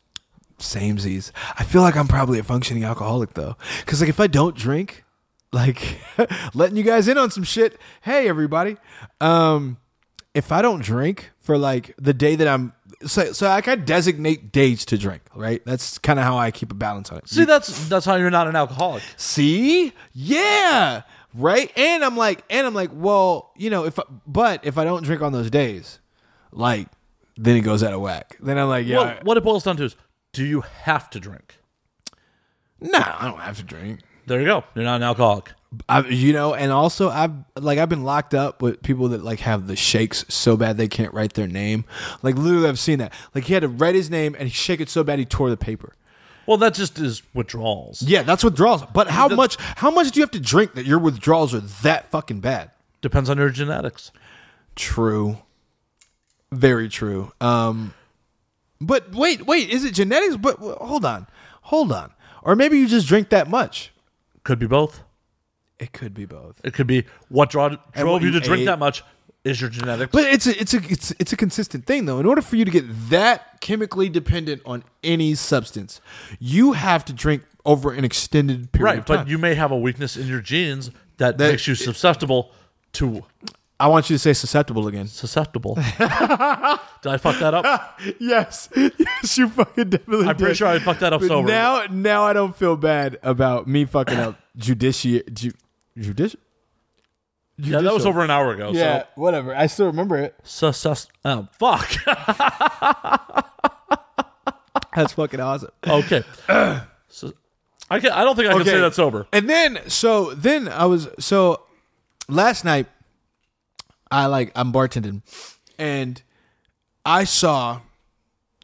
Samesies. 0.60 1.32
I 1.58 1.64
feel 1.64 1.82
like 1.82 1.96
I'm 1.96 2.08
probably 2.08 2.40
a 2.40 2.44
functioning 2.44 2.84
alcoholic 2.84 3.34
though, 3.34 3.58
because 3.80 4.02
like 4.02 4.10
if 4.10 4.20
I 4.20 4.28
don't 4.28 4.56
drink, 4.56 5.04
like 5.52 6.00
letting 6.54 6.78
you 6.78 6.84
guys 6.84 7.08
in 7.08 7.18
on 7.18 7.32
some 7.32 7.44
shit. 7.44 7.80
Hey 8.02 8.28
everybody, 8.28 8.78
um, 9.22 9.78
if 10.34 10.52
I 10.52 10.62
don't 10.62 10.82
drink 10.84 11.32
for 11.40 11.58
like 11.58 11.96
the 11.98 12.14
day 12.14 12.36
that 12.36 12.48
I'm 12.48 12.74
so 13.06 13.34
so 13.34 13.48
like 13.48 13.68
I 13.68 13.76
designate 13.76 14.52
days 14.52 14.86
to 14.86 14.98
drink. 14.98 15.22
Right, 15.36 15.62
that's 15.66 15.98
kind 15.98 16.20
of 16.20 16.26
how 16.26 16.38
I 16.38 16.52
keep 16.52 16.72
a 16.72 16.76
balance 16.76 17.12
on 17.12 17.20
it. 17.20 17.30
See, 17.30 17.46
that's 17.46 17.88
that's 17.90 18.06
how 18.06 18.16
you're 18.16 18.30
not 18.30 18.48
an 18.48 18.56
alcoholic. 18.56 19.04
See, 19.18 19.94
yeah, 20.14 21.02
right. 21.34 21.72
And 21.78 22.04
I'm 22.04 22.16
like, 22.18 22.44
and 22.50 22.66
I'm 22.66 22.74
like, 22.74 22.92
well, 22.94 23.52
you 23.56 23.70
know, 23.70 23.86
if 23.86 24.00
I, 24.00 24.04
but 24.26 24.66
if 24.66 24.78
I 24.78 24.84
don't 24.84 25.04
drink 25.04 25.22
on 25.22 25.32
those 25.34 25.50
days, 25.50 26.00
like 26.52 26.88
then 27.38 27.58
it 27.58 27.62
goes 27.62 27.84
out 27.84 27.94
of 27.94 28.00
whack. 28.02 28.38
Then 28.40 28.58
I'm 28.58 28.70
like, 28.70 28.88
yeah, 28.88 28.98
Well, 28.98 29.18
what 29.24 29.38
it 29.38 29.44
boils 29.44 29.64
down 29.64 29.76
to 29.78 29.84
is, 29.84 29.96
do 30.36 30.44
you 30.46 30.62
have 30.62 31.10
to 31.12 31.20
drink? 31.20 31.56
nah, 32.82 33.16
I 33.20 33.26
don't 33.26 33.40
have 33.40 33.58
to 33.58 33.64
drink. 33.64 34.02
There 34.28 34.40
you 34.40 34.46
go. 34.46 34.64
You're 34.76 34.84
not 34.84 34.98
an 34.98 35.04
alcoholic. 35.04 35.54
I, 35.88 36.02
you 36.08 36.34
know, 36.34 36.54
and 36.54 36.72
also 36.72 37.10
I've 37.10 37.32
like 37.56 37.80
I've 37.80 37.90
been 37.90 38.04
locked 38.04 38.34
up 38.34 38.62
with 38.62 38.82
people 38.82 39.10
that 39.10 39.24
like 39.24 39.40
have 39.40 39.68
the 39.68 39.76
shakes 39.76 40.26
so 40.28 40.58
bad 40.58 40.78
they 40.78 40.88
can't 40.88 41.14
write 41.14 41.34
their 41.34 41.48
name. 41.48 41.86
Like 42.22 42.36
literally, 42.36 42.68
I've 42.68 42.80
seen 42.80 43.00
that. 43.00 43.14
Like 43.34 43.46
he 43.46 43.54
had 43.54 43.62
to 43.62 43.68
write 43.68 43.96
his 43.96 44.10
name 44.10 44.36
and 44.38 44.48
he 44.48 44.54
shake 44.54 44.82
it 44.82 44.90
so 44.90 45.04
bad 45.04 45.20
he 45.20 45.26
tore 45.26 45.50
the 45.50 45.58
paper. 45.58 45.94
Well, 46.46 46.58
that 46.58 46.74
just 46.74 47.00
is 47.00 47.24
withdrawals. 47.34 48.02
Yeah, 48.02 48.24
that's 48.24 48.44
withdrawals. 48.44 48.84
But 48.94 49.08
how 49.10 49.28
much? 49.30 49.58
How 49.60 49.90
much 49.90 50.12
do 50.12 50.20
you 50.20 50.24
have 50.24 50.32
to 50.32 50.40
drink 50.40 50.74
that 50.74 50.86
your 50.86 51.00
withdrawals 51.00 51.54
are 51.54 51.62
that 51.62 52.12
fucking 52.12 52.42
bad? 52.42 52.72
Depends 53.02 53.30
on 53.30 53.38
your 53.38 53.50
genetics. 53.50 54.12
True. 54.76 55.40
Very 56.52 56.90
true. 56.90 57.32
Um, 57.42 57.94
but 58.82 59.14
wait, 59.14 59.46
wait, 59.46 59.70
is 59.70 59.84
it 59.84 59.94
genetics? 59.94 60.38
But 60.38 60.58
hold 60.58 61.06
on, 61.06 61.28
hold 61.62 61.92
on. 61.92 62.12
Or 62.42 62.56
maybe 62.56 62.78
you 62.78 62.88
just 62.88 63.08
drink 63.08 63.30
that 63.30 63.50
much. 63.50 63.92
Could 64.44 64.60
be 64.60 64.68
both. 64.68 65.04
It 65.80 65.92
could 65.92 66.14
be 66.14 66.26
both. 66.26 66.62
It 66.64 66.74
could 66.74 66.88
be 66.88 67.06
what 67.30 67.50
draw, 67.50 67.76
drove 67.94 68.22
you 68.22 68.28
you 68.28 68.34
to 68.34 68.40
drink 68.40 68.62
ate. 68.62 68.66
that 68.66 68.80
much 68.80 69.04
is 69.44 69.60
your 69.60 69.70
genetics. 69.70 70.12
But 70.12 70.26
it's 70.26 70.48
a 70.48 70.60
it's 70.60 70.74
a 70.74 70.78
it's 70.90 71.14
it's 71.20 71.34
a 71.34 71.38
consistent 71.38 71.86
thing 71.86 72.06
though. 72.06 72.20
In 72.20 72.26
order 72.26 72.42
for 72.42 72.56
you 72.56 72.66
to 72.66 72.72
get 72.72 72.86
that 73.10 73.62
chemically 73.62 74.10
dependent 74.10 74.62
on 74.66 74.84
any 75.04 75.36
substance, 75.36 76.02
you 76.40 76.74
have 76.74 77.04
to 77.06 77.14
drink 77.14 77.44
over 77.66 77.92
an 77.92 78.06
extended 78.06 78.72
period 78.72 78.86
right, 78.86 79.00
of 79.00 79.06
time. 79.06 79.18
but 79.18 79.28
you 79.28 79.38
may 79.38 79.56
have 79.56 79.72
a 79.72 79.78
weakness 79.78 80.16
in 80.16 80.28
your 80.28 80.42
genes 80.42 80.92
that, 81.18 81.38
That- 81.38 81.52
makes 81.52 81.68
you 81.68 81.76
susceptible 81.76 82.52
to 82.94 83.24
I 83.80 83.88
want 83.88 84.10
you 84.10 84.16
to 84.16 84.20
say 84.20 84.32
susceptible 84.34 84.88
again. 84.88 85.08
susceptible. 85.08 85.76
Did 86.00 86.00
I 86.00 87.18
fuck 87.20 87.40
that 87.40 87.54
up? 87.54 88.00
Yes, 88.20 88.70
yes, 88.76 89.38
you 89.38 89.50
fucking 89.50 89.90
definitely. 89.90 90.28
I'm 90.28 90.38
pretty 90.38 90.56
sure 90.56 90.68
I 90.68 90.80
fucked 90.80 91.02
that 91.02 91.12
up 91.12 91.22
But 91.22 91.28
sober. 91.28 91.48
now, 91.48 91.84
now 91.90 92.24
I 92.24 92.34
don't 92.34 92.56
feel 92.56 92.78
bad 92.78 93.18
about 93.24 93.68
me 93.68 93.84
fucking 93.86 94.18
up 94.18 94.40
judici 94.58 95.22
ju, 95.34 95.52
judici. 95.98 96.38
yeah, 97.58 97.82
that 97.82 97.94
was 97.94 98.06
over 98.06 98.22
an 98.24 98.32
hour 98.32 98.52
ago. 98.54 98.72
Yeah, 98.74 99.04
whatever. 99.16 99.54
I 99.56 99.68
still 99.68 99.88
remember 99.88 100.18
it. 100.18 100.36
So, 100.44 100.72
sus, 100.72 101.08
oh, 101.26 101.48
fuck. 101.60 101.90
That's 104.96 105.14
fucking 105.14 105.40
awesome. 105.42 105.72
okay. 105.86 106.24
so, 107.10 107.34
I 107.90 108.00
can 108.00 108.12
I 108.12 108.24
don't 108.24 108.36
think 108.38 108.48
I 108.48 108.54
can 108.54 108.62
Okay. 108.62 108.72
say 108.72 108.80
that 108.80 108.96
sober. 108.96 109.28
And 109.34 109.50
then, 109.50 109.80
so 109.88 110.34
then 110.34 110.70
I 110.70 110.86
was 110.86 111.10
so 111.20 111.62
last 112.30 112.64
night. 112.64 112.88
I 114.16 114.26
like 114.28 114.52
I'm 114.56 114.72
bartending, 114.72 115.22
and 115.78 116.22
I 117.06 117.24
saw 117.26 117.82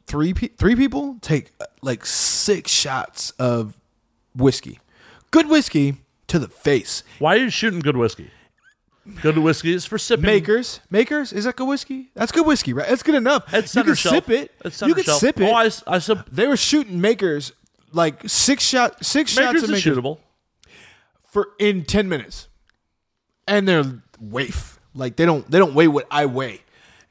three 0.06 0.32
pe- 0.34 0.48
three 0.48 0.74
people 0.76 1.18
take 1.20 1.52
uh, 1.60 1.64
like 1.82 2.06
six 2.06 2.70
shots 2.70 3.30
of 3.32 3.76
whiskey, 4.34 4.80
good 5.30 5.48
whiskey 5.48 5.96
to 6.28 6.38
the 6.38 6.48
face. 6.48 7.02
Why 7.18 7.34
are 7.34 7.38
you 7.40 7.50
shooting 7.50 7.80
good 7.80 7.96
whiskey? 7.96 8.30
Good 9.20 9.36
whiskey 9.38 9.74
is 9.74 9.84
for 9.84 9.98
sipping. 9.98 10.24
Makers, 10.26 10.78
makers, 10.88 11.32
is 11.32 11.44
that 11.44 11.56
good 11.56 11.66
whiskey? 11.66 12.10
That's 12.14 12.30
good 12.30 12.46
whiskey, 12.46 12.72
right? 12.72 12.88
That's 12.88 13.02
good 13.02 13.16
enough. 13.16 13.52
At 13.52 13.74
you 13.74 13.82
can 13.82 13.94
shelf. 13.96 14.14
sip 14.14 14.30
it. 14.30 14.52
You 14.86 14.94
can 14.94 15.02
shelf. 15.04 15.18
sip 15.20 15.40
it. 15.40 15.44
Oh, 15.50 15.54
I, 15.54 15.68
I 15.88 15.98
sip. 15.98 16.20
they 16.30 16.46
were 16.46 16.56
shooting 16.56 17.00
makers 17.00 17.52
like 17.92 18.22
six 18.28 18.62
shot 18.64 19.04
six 19.04 19.32
shots 19.32 19.46
Makers 19.46 19.62
of 19.64 19.70
is 19.70 19.84
makers. 19.84 19.98
shootable. 19.98 20.18
for 21.28 21.48
in 21.58 21.84
10 21.84 22.08
minutes. 22.08 22.48
And 23.48 23.66
they're 23.66 24.02
waif. 24.20 24.78
Like 24.94 25.16
they 25.16 25.24
don't 25.26 25.48
they 25.50 25.58
don't 25.58 25.74
weigh 25.74 25.88
what 25.88 26.06
I 26.10 26.26
weigh. 26.26 26.60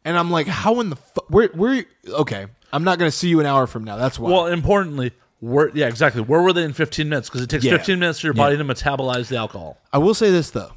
And 0.03 0.18
I'm 0.18 0.32
like, 0.32 0.48
how 0.48 0.80
in 0.80 0.90
the 0.90 0.95
fuck 0.95 1.30
where 1.30 1.48
where 1.49 1.86
okay. 2.08 2.48
I'm 2.74 2.84
not 2.84 2.99
gonna 2.99 3.12
see 3.12 3.28
you 3.28 3.40
an 3.40 3.45
hour 3.45 3.68
from 3.68 3.84
now. 3.84 3.98
That's 3.98 4.18
why. 4.18 4.32
Well, 4.32 4.48
importantly, 4.48 5.12
where 5.40 5.70
yeah, 5.74 5.88
exactly. 5.88 6.22
Where 6.22 6.41
were 6.41 6.53
they 6.53 6.64
in 6.64 6.74
15 6.74 7.10
minutes? 7.10 7.30
Because 7.30 7.41
it 7.41 7.49
takes 7.49 7.64
Yeah. 7.64 7.78
15 7.78 7.99
minutes 7.99 8.20
for 8.20 8.28
your 8.28 8.34
body 8.34 8.58
to 8.58 8.64
metabolize 8.64 9.28
the 9.28 9.38
alcohol. 9.38 9.78
I 9.91 9.98
will 9.98 10.14
say 10.14 10.32
this 10.32 10.52
though. 10.52 10.72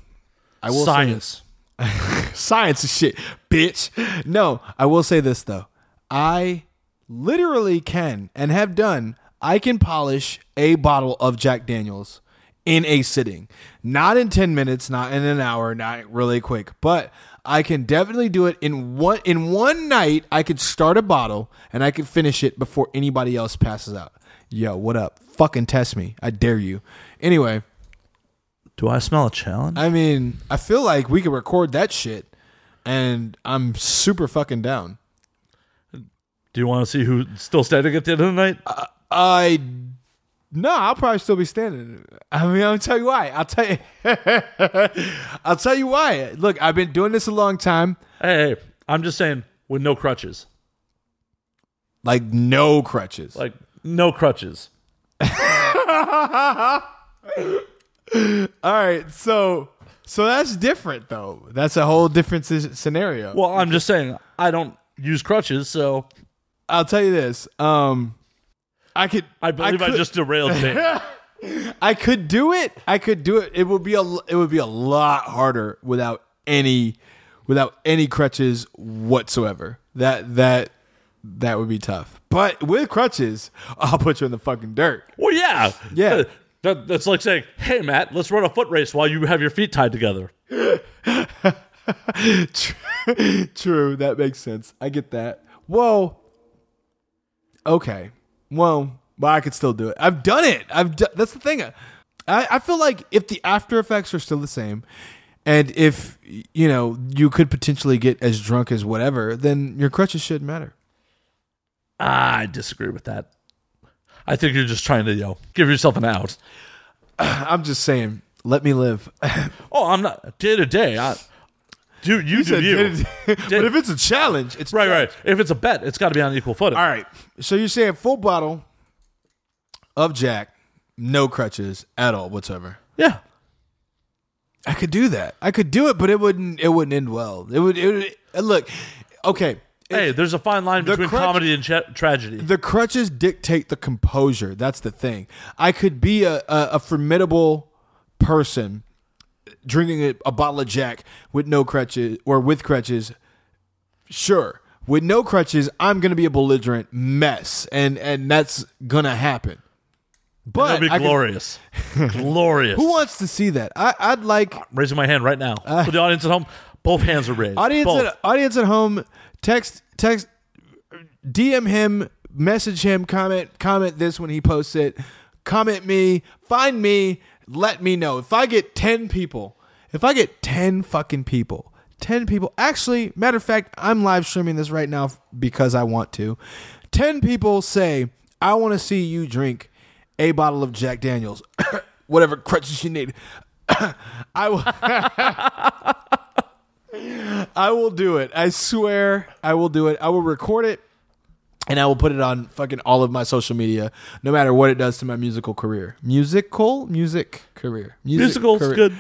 I 0.62 0.70
will 0.70 0.86
say 0.86 1.06
this. 1.06 1.42
Science. 1.78 2.32
Science 2.34 2.84
is 2.84 2.96
shit, 2.96 3.18
bitch. 3.50 3.90
No, 4.26 4.60
I 4.78 4.86
will 4.86 5.02
say 5.02 5.20
this 5.20 5.42
though. 5.42 5.66
I 6.10 6.64
literally 7.08 7.80
can 7.80 8.30
and 8.34 8.50
have 8.50 8.74
done. 8.74 9.16
I 9.42 9.58
can 9.58 9.78
polish 9.78 10.40
a 10.56 10.76
bottle 10.76 11.16
of 11.20 11.36
Jack 11.36 11.66
Daniels 11.66 12.22
in 12.64 12.84
a 12.86 13.02
sitting. 13.02 13.48
Not 13.82 14.16
in 14.16 14.28
10 14.30 14.54
minutes, 14.54 14.88
not 14.88 15.12
in 15.12 15.22
an 15.22 15.40
hour, 15.40 15.74
not 15.74 16.10
really 16.12 16.40
quick, 16.40 16.72
but 16.80 17.12
I 17.44 17.62
can 17.62 17.84
definitely 17.84 18.28
do 18.28 18.46
it 18.46 18.56
in 18.60 18.96
one 18.96 19.20
in 19.24 19.50
one 19.50 19.88
night. 19.88 20.24
I 20.32 20.42
could 20.42 20.60
start 20.60 20.96
a 20.96 21.02
bottle 21.02 21.50
and 21.72 21.84
I 21.84 21.90
could 21.90 22.08
finish 22.08 22.42
it 22.42 22.58
before 22.58 22.88
anybody 22.94 23.36
else 23.36 23.56
passes 23.56 23.94
out. 23.94 24.12
Yo, 24.48 24.76
what 24.76 24.96
up? 24.96 25.18
Fucking 25.18 25.66
test 25.66 25.96
me. 25.96 26.14
I 26.22 26.30
dare 26.30 26.58
you. 26.58 26.80
Anyway, 27.20 27.62
Do 28.76 28.88
I 28.88 28.98
smell 28.98 29.26
a 29.26 29.30
challenge? 29.30 29.78
I 29.78 29.88
mean, 29.88 30.38
I 30.50 30.56
feel 30.56 30.82
like 30.82 31.08
we 31.08 31.22
could 31.22 31.32
record 31.32 31.72
that 31.72 31.92
shit, 31.92 32.26
and 32.84 33.36
I'm 33.44 33.74
super 33.76 34.26
fucking 34.26 34.62
down. 34.62 34.98
Do 35.92 36.60
you 36.60 36.66
want 36.66 36.84
to 36.84 36.90
see 36.90 37.04
who's 37.04 37.26
still 37.40 37.64
standing 37.64 37.94
at 37.94 38.04
the 38.04 38.12
end 38.12 38.20
of 38.20 38.26
the 38.26 38.32
night? 38.32 38.58
I 39.10 39.60
no, 40.54 40.70
I'll 40.70 40.94
probably 40.94 41.18
still 41.18 41.36
be 41.36 41.44
standing. 41.44 42.04
I 42.32 42.46
mean, 42.46 42.62
I'll 42.62 42.78
tell 42.78 42.96
you 42.96 43.06
why. 43.06 43.28
I'll 43.30 43.44
tell 43.44 43.66
you. 43.66 43.78
I'll 45.44 45.56
tell 45.56 45.74
you 45.74 45.86
why. 45.88 46.30
Look, 46.36 46.60
I've 46.62 46.74
been 46.74 46.92
doing 46.92 47.12
this 47.12 47.26
a 47.26 47.32
long 47.32 47.58
time. 47.58 47.96
hey, 48.22 48.54
hey, 48.54 48.56
I'm 48.88 49.02
just 49.02 49.18
saying, 49.18 49.42
with 49.68 49.82
no 49.82 49.94
crutches. 49.96 50.46
Like 52.04 52.22
no 52.22 52.82
crutches. 52.82 53.34
Like, 53.36 53.54
no 53.82 54.12
crutches. 54.12 54.70
All 55.22 56.80
right, 58.62 59.10
so 59.10 59.70
so 60.06 60.26
that's 60.26 60.56
different 60.56 61.08
though. 61.08 61.48
That's 61.52 61.76
a 61.76 61.86
whole 61.86 62.08
different 62.08 62.50
s- 62.50 62.78
scenario. 62.78 63.34
Well, 63.34 63.54
I'm 63.54 63.70
just 63.70 63.86
saying, 63.86 64.16
I 64.38 64.50
don't 64.50 64.76
use 64.98 65.22
crutches, 65.22 65.68
so 65.68 66.06
I'll 66.68 66.84
tell 66.84 67.02
you 67.02 67.10
this. 67.10 67.48
Um, 67.58 68.14
I 68.96 69.08
could. 69.08 69.24
I 69.42 69.50
believe 69.50 69.82
I, 69.82 69.86
could- 69.88 69.96
just 69.96 70.14
derailed 70.14 70.52
it. 70.54 71.02
I 71.82 71.94
could 71.94 72.28
do 72.28 72.52
it. 72.52 72.72
I 72.86 72.98
could 72.98 73.22
do 73.22 73.38
it. 73.38 73.52
It 73.54 73.64
would 73.64 73.82
be 73.82 73.94
a 73.94 74.02
it 74.02 74.34
would 74.34 74.50
be 74.50 74.58
a 74.58 74.66
lot 74.66 75.24
harder 75.24 75.78
without 75.82 76.22
any 76.46 76.94
without 77.46 77.74
any 77.84 78.06
crutches 78.06 78.64
whatsoever. 78.74 79.78
That 79.94 80.36
that 80.36 80.70
that 81.22 81.58
would 81.58 81.68
be 81.68 81.78
tough. 81.78 82.20
But 82.30 82.62
with 82.62 82.88
crutches, 82.88 83.50
I'll 83.78 83.98
put 83.98 84.20
you 84.20 84.26
in 84.26 84.30
the 84.32 84.38
fucking 84.38 84.74
dirt. 84.74 85.04
well, 85.18 85.32
yeah. 85.34 85.72
Yeah. 85.94 86.16
That- 86.16 86.28
that- 86.62 86.86
that's 86.86 87.06
like 87.06 87.20
saying, 87.20 87.44
hey, 87.58 87.82
Matt, 87.82 88.14
let's 88.14 88.30
run 88.30 88.42
a 88.42 88.48
foot 88.48 88.68
race 88.70 88.94
while 88.94 89.06
you 89.06 89.26
have 89.26 89.38
your 89.42 89.50
feet 89.50 89.70
tied 89.70 89.92
together. 89.92 90.32
True, 93.54 93.96
that 93.96 94.14
makes 94.16 94.38
sense. 94.38 94.72
I 94.80 94.88
get 94.88 95.10
that. 95.10 95.44
Whoa. 95.66 96.16
Okay. 97.66 98.10
Well, 98.54 98.98
but 99.18 99.28
I 99.28 99.40
could 99.40 99.54
still 99.54 99.72
do 99.72 99.88
it. 99.88 99.96
I've 99.98 100.22
done 100.22 100.44
it. 100.44 100.64
I've 100.70 100.96
done, 100.96 101.10
that's 101.14 101.32
the 101.32 101.40
thing. 101.40 101.62
I 101.62 101.72
I 102.26 102.58
feel 102.58 102.78
like 102.78 103.02
if 103.10 103.28
the 103.28 103.40
after 103.44 103.78
effects 103.78 104.14
are 104.14 104.18
still 104.18 104.38
the 104.38 104.46
same, 104.46 104.82
and 105.46 105.70
if 105.76 106.18
you 106.22 106.68
know 106.68 106.98
you 107.10 107.30
could 107.30 107.50
potentially 107.50 107.98
get 107.98 108.22
as 108.22 108.40
drunk 108.40 108.72
as 108.72 108.84
whatever, 108.84 109.36
then 109.36 109.76
your 109.78 109.90
crutches 109.90 110.22
shouldn't 110.22 110.46
matter. 110.46 110.74
I 112.00 112.46
disagree 112.46 112.88
with 112.88 113.04
that. 113.04 113.30
I 114.26 114.36
think 114.36 114.54
you're 114.54 114.64
just 114.64 114.84
trying 114.84 115.04
to, 115.04 115.12
you 115.12 115.20
know, 115.20 115.38
give 115.52 115.68
yourself 115.68 115.96
an 115.96 116.04
out. 116.04 116.36
I'm 117.18 117.62
just 117.62 117.82
saying, 117.84 118.22
let 118.42 118.64
me 118.64 118.72
live. 118.72 119.08
Oh, 119.76 119.88
I'm 119.88 120.02
not 120.02 120.38
day 120.38 120.54
to 120.54 120.66
day. 120.66 120.98
I, 120.98 121.16
do 122.04 122.20
you 122.20 122.44
do 122.44 122.62
you? 122.62 123.04
but 123.26 123.52
if 123.52 123.74
it's 123.74 123.88
a 123.88 123.96
challenge, 123.96 124.56
it's 124.58 124.72
Right, 124.72 124.88
right. 124.88 125.10
If 125.24 125.40
it's 125.40 125.50
a 125.50 125.54
bet, 125.54 125.82
it's 125.82 125.98
got 125.98 126.10
to 126.10 126.14
be 126.14 126.20
on 126.20 126.36
equal 126.36 126.54
footing. 126.54 126.78
All 126.78 126.86
right. 126.86 127.06
So 127.40 127.56
you're 127.56 127.68
saying 127.68 127.94
full 127.94 128.16
bottle 128.18 128.64
of 129.96 130.12
Jack, 130.14 130.54
no 130.96 131.26
crutches 131.28 131.86
at 131.98 132.14
all 132.14 132.28
whatsoever. 132.30 132.78
Yeah. 132.96 133.18
I 134.66 134.74
could 134.74 134.90
do 134.90 135.08
that. 135.08 135.34
I 135.42 135.50
could 135.50 135.70
do 135.70 135.88
it, 135.88 135.98
but 135.98 136.08
it 136.10 136.20
wouldn't. 136.20 136.60
It 136.60 136.68
wouldn't 136.68 136.92
end 136.94 137.08
well. 137.10 137.46
It 137.52 137.58
would. 137.58 137.76
It 137.76 137.92
would 137.92 138.14
uh, 138.34 138.40
look. 138.40 138.68
Okay. 139.24 139.60
Hey, 139.90 140.12
there's 140.12 140.32
a 140.32 140.38
fine 140.38 140.64
line 140.64 140.84
The 140.86 140.92
between 140.92 141.08
crutch- 141.10 141.22
comedy 141.22 141.52
and 141.52 141.62
tra- 141.62 141.92
tragedy. 141.92 142.38
The 142.38 142.56
crutches 142.56 143.10
dictate 143.10 143.68
the 143.68 143.76
composure. 143.76 144.54
That's 144.54 144.80
the 144.80 144.90
thing. 144.90 145.26
I 145.58 145.72
could 145.72 146.00
be 146.00 146.24
a, 146.24 146.36
a, 146.48 146.68
a 146.72 146.78
formidable 146.78 147.70
person 148.18 148.82
drinking 149.66 150.02
a, 150.02 150.14
a 150.26 150.32
bottle 150.32 150.60
of 150.60 150.66
Jack 150.68 151.04
with 151.32 151.46
no 151.46 151.64
crutches 151.64 152.18
or 152.24 152.40
with 152.40 152.62
crutches. 152.62 153.12
Sure. 154.10 154.60
With 154.86 155.02
no 155.02 155.22
crutches, 155.24 155.70
I'm 155.80 156.00
going 156.00 156.10
to 156.10 156.16
be 156.16 156.26
a 156.26 156.30
belligerent 156.30 156.88
mess, 156.92 157.66
and 157.72 157.96
and 157.98 158.30
that's 158.30 158.64
going 158.86 159.04
to 159.04 159.14
happen. 159.14 159.62
But 160.46 160.66
That'd 160.66 160.80
be 160.82 160.88
could- 160.90 161.00
glorious. 161.00 161.58
glorious. 162.10 162.76
who 162.76 162.90
wants 162.90 163.16
to 163.18 163.26
see 163.26 163.48
that? 163.50 163.72
I, 163.76 163.94
I'd 163.98 164.24
like 164.24 164.54
Raising 164.74 164.96
my 164.96 165.06
hand 165.06 165.24
right 165.24 165.38
now. 165.38 165.54
Uh, 165.64 165.84
For 165.84 165.90
the 165.90 165.98
audience 166.00 166.24
at 166.26 166.30
home, 166.30 166.44
both 166.82 167.00
hands 167.00 167.30
are 167.30 167.32
raised. 167.32 167.56
audience 167.56 167.86
Both. 167.86 168.04
at, 168.04 168.18
audience 168.22 168.58
at 168.58 168.66
home 168.66 169.06
text 169.40 169.82
text 169.96 170.26
dm 171.26 171.66
him 171.66 172.08
message 172.34 172.82
him 172.82 173.04
comment 173.04 173.58
comment 173.58 173.98
this 173.98 174.18
when 174.20 174.28
he 174.30 174.40
posts 174.40 174.74
it 174.76 174.96
comment 175.44 175.84
me 175.86 176.22
find 176.48 176.80
me 176.82 177.20
let 177.48 177.82
me 177.82 177.96
know. 177.96 178.18
If 178.18 178.32
i 178.32 178.46
get 178.46 178.74
10 178.74 179.08
people 179.08 179.56
if 179.92 180.04
i 180.04 180.12
get 180.12 180.42
10 180.42 180.82
fucking 180.82 181.24
people 181.24 181.72
10 182.00 182.26
people 182.26 182.52
actually 182.58 183.12
matter 183.14 183.36
of 183.36 183.42
fact 183.42 183.74
i'm 183.78 184.02
live 184.02 184.26
streaming 184.26 184.56
this 184.56 184.70
right 184.70 184.88
now 184.88 185.10
because 185.38 185.74
i 185.74 185.82
want 185.82 186.12
to. 186.12 186.36
10 186.90 187.20
people 187.20 187.62
say 187.62 188.10
i 188.40 188.54
want 188.54 188.72
to 188.72 188.78
see 188.78 189.02
you 189.02 189.26
drink 189.26 189.70
a 190.18 190.32
bottle 190.32 190.62
of 190.62 190.72
jack 190.72 191.00
daniels. 191.00 191.42
Whatever 192.06 192.36
crutches 192.36 192.84
you 192.84 192.90
need. 192.90 193.14
I 193.68 194.48
will 194.48 194.62
I 197.56 197.70
will 197.70 197.90
do 197.90 198.18
it. 198.18 198.30
I 198.34 198.50
swear 198.50 199.28
I 199.42 199.54
will 199.54 199.68
do 199.68 199.88
it. 199.88 199.98
I 200.00 200.10
will 200.10 200.22
record 200.22 200.64
it 200.64 200.80
and 201.68 201.80
I 201.80 201.86
will 201.86 201.96
put 201.96 202.12
it 202.12 202.20
on 202.20 202.46
fucking 202.46 202.80
all 202.80 203.02
of 203.02 203.10
my 203.10 203.22
social 203.22 203.56
media, 203.56 203.90
no 204.22 204.32
matter 204.32 204.52
what 204.52 204.70
it 204.70 204.76
does 204.76 204.98
to 204.98 205.04
my 205.04 205.16
musical 205.16 205.54
career. 205.54 205.96
Musical? 206.02 206.86
Music 206.86 207.42
career. 207.54 207.96
Music 208.04 208.42
Musical's 208.42 208.58
career. 208.60 208.74
good. 208.74 208.96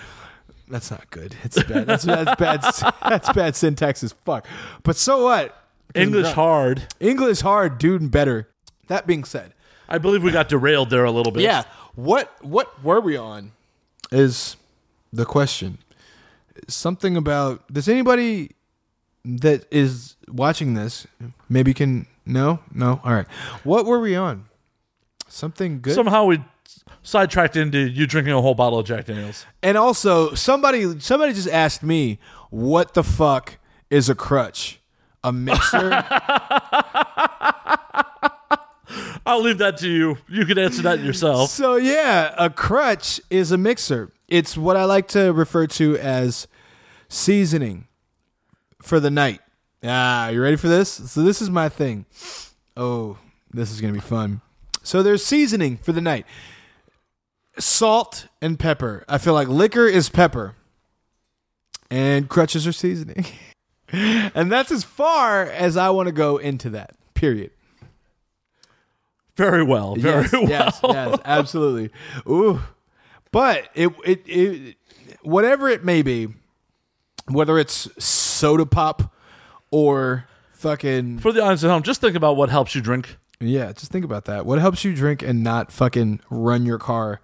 That's 0.68 0.90
not 0.90 1.10
good. 1.10 1.36
It's 1.44 1.62
bad. 1.62 1.86
That's, 1.86 2.04
that's 2.04 2.34
bad. 2.36 2.62
That's 3.02 3.32
bad 3.32 3.54
syntax 3.54 4.02
as 4.02 4.12
fuck. 4.24 4.46
But 4.82 4.96
so 4.96 5.24
what? 5.24 5.54
English 5.94 6.32
hard. 6.32 6.88
English 7.00 7.40
hard, 7.42 7.76
dude, 7.78 8.00
and 8.00 8.10
better. 8.10 8.48
That 8.88 9.06
being 9.06 9.24
said, 9.24 9.52
I 9.88 9.98
believe 9.98 10.22
we 10.22 10.30
got 10.32 10.48
derailed 10.48 10.90
there 10.90 11.04
a 11.04 11.10
little 11.10 11.32
bit. 11.32 11.42
yeah. 11.42 11.64
What 11.94 12.32
what 12.42 12.82
were 12.82 13.00
we 13.00 13.16
on? 13.16 13.52
Is 14.10 14.56
the 15.12 15.24
question. 15.24 15.78
Something 16.66 17.16
about 17.16 17.72
does 17.72 17.88
anybody 17.88 18.52
that 19.24 19.66
is 19.70 20.16
watching 20.28 20.74
this 20.74 21.06
maybe 21.48 21.72
can 21.74 22.06
no? 22.26 22.60
No? 22.72 23.00
All 23.04 23.12
right. 23.12 23.26
What 23.64 23.86
were 23.86 24.00
we 24.00 24.16
on? 24.16 24.46
Something 25.28 25.80
good? 25.80 25.94
Somehow 25.94 26.24
we 26.26 26.42
sidetracked 27.02 27.56
into 27.56 27.78
you 27.78 28.06
drinking 28.06 28.32
a 28.32 28.40
whole 28.40 28.54
bottle 28.54 28.78
of 28.78 28.86
Jack 28.86 29.06
Daniels. 29.06 29.44
and 29.62 29.76
also 29.76 30.32
somebody 30.34 30.98
somebody 31.00 31.32
just 31.34 31.48
asked 31.48 31.82
me 31.82 32.18
what 32.50 32.94
the 32.94 33.02
fuck 33.04 33.58
is 33.90 34.08
a 34.08 34.14
crutch? 34.14 34.80
A 35.22 35.32
mixer? 35.32 35.90
I'll 39.26 39.40
leave 39.40 39.58
that 39.58 39.78
to 39.78 39.88
you. 39.88 40.18
You 40.28 40.44
can 40.44 40.58
answer 40.58 40.82
that 40.82 41.00
yourself. 41.00 41.48
So 41.50 41.76
yeah, 41.76 42.34
a 42.36 42.50
crutch 42.50 43.20
is 43.30 43.50
a 43.52 43.58
mixer. 43.58 44.12
It's 44.28 44.56
what 44.56 44.76
I 44.76 44.84
like 44.84 45.08
to 45.08 45.32
refer 45.32 45.66
to 45.68 45.96
as 45.98 46.46
seasoning 47.08 47.86
for 48.82 49.00
the 49.00 49.10
night. 49.10 49.40
Ah, 49.86 50.28
you 50.30 50.40
ready 50.40 50.56
for 50.56 50.68
this? 50.68 50.88
So 50.88 51.22
this 51.22 51.42
is 51.42 51.50
my 51.50 51.68
thing. 51.68 52.06
Oh, 52.76 53.18
this 53.52 53.70
is 53.70 53.80
gonna 53.80 53.92
be 53.92 54.00
fun. 54.00 54.40
So 54.82 55.02
there's 55.02 55.24
seasoning 55.24 55.76
for 55.76 55.92
the 55.92 56.00
night. 56.00 56.26
Salt 57.58 58.26
and 58.40 58.58
pepper. 58.58 59.04
I 59.08 59.18
feel 59.18 59.34
like 59.34 59.48
liquor 59.48 59.86
is 59.86 60.08
pepper. 60.08 60.54
And 61.90 62.28
crutches 62.28 62.66
are 62.66 62.72
seasoning. 62.72 63.26
and 63.92 64.50
that's 64.50 64.72
as 64.72 64.84
far 64.84 65.42
as 65.42 65.76
I 65.76 65.90
want 65.90 66.06
to 66.06 66.12
go 66.12 66.38
into 66.38 66.70
that. 66.70 66.94
Period. 67.14 67.50
Very 69.36 69.62
well. 69.62 69.96
Very 69.96 70.22
yes, 70.22 70.32
well. 70.32 70.48
yes, 70.48 70.80
yes, 70.82 71.18
absolutely. 71.24 71.90
Ooh. 72.28 72.60
But 73.30 73.68
it, 73.74 73.92
it 74.04 74.22
it 74.26 74.76
whatever 75.22 75.68
it 75.68 75.84
may 75.84 76.02
be, 76.02 76.28
whether 77.28 77.58
it's 77.58 77.88
soda 78.02 78.64
pop 78.64 79.13
or 79.74 80.26
fucking 80.52 81.18
For 81.18 81.32
the 81.32 81.42
audience 81.42 81.64
at 81.64 81.70
home, 81.70 81.82
just 81.82 82.00
think 82.00 82.14
about 82.14 82.36
what 82.36 82.48
helps 82.48 82.74
you 82.76 82.80
drink. 82.80 83.16
yeah, 83.40 83.72
just 83.72 83.90
think 83.90 84.04
about 84.04 84.24
that. 84.26 84.46
What 84.46 84.60
helps 84.60 84.84
you 84.84 84.94
drink 84.94 85.20
and 85.22 85.42
not 85.42 85.72
fucking 85.72 86.20
run 86.30 86.64
your 86.64 86.78
car 86.78 87.20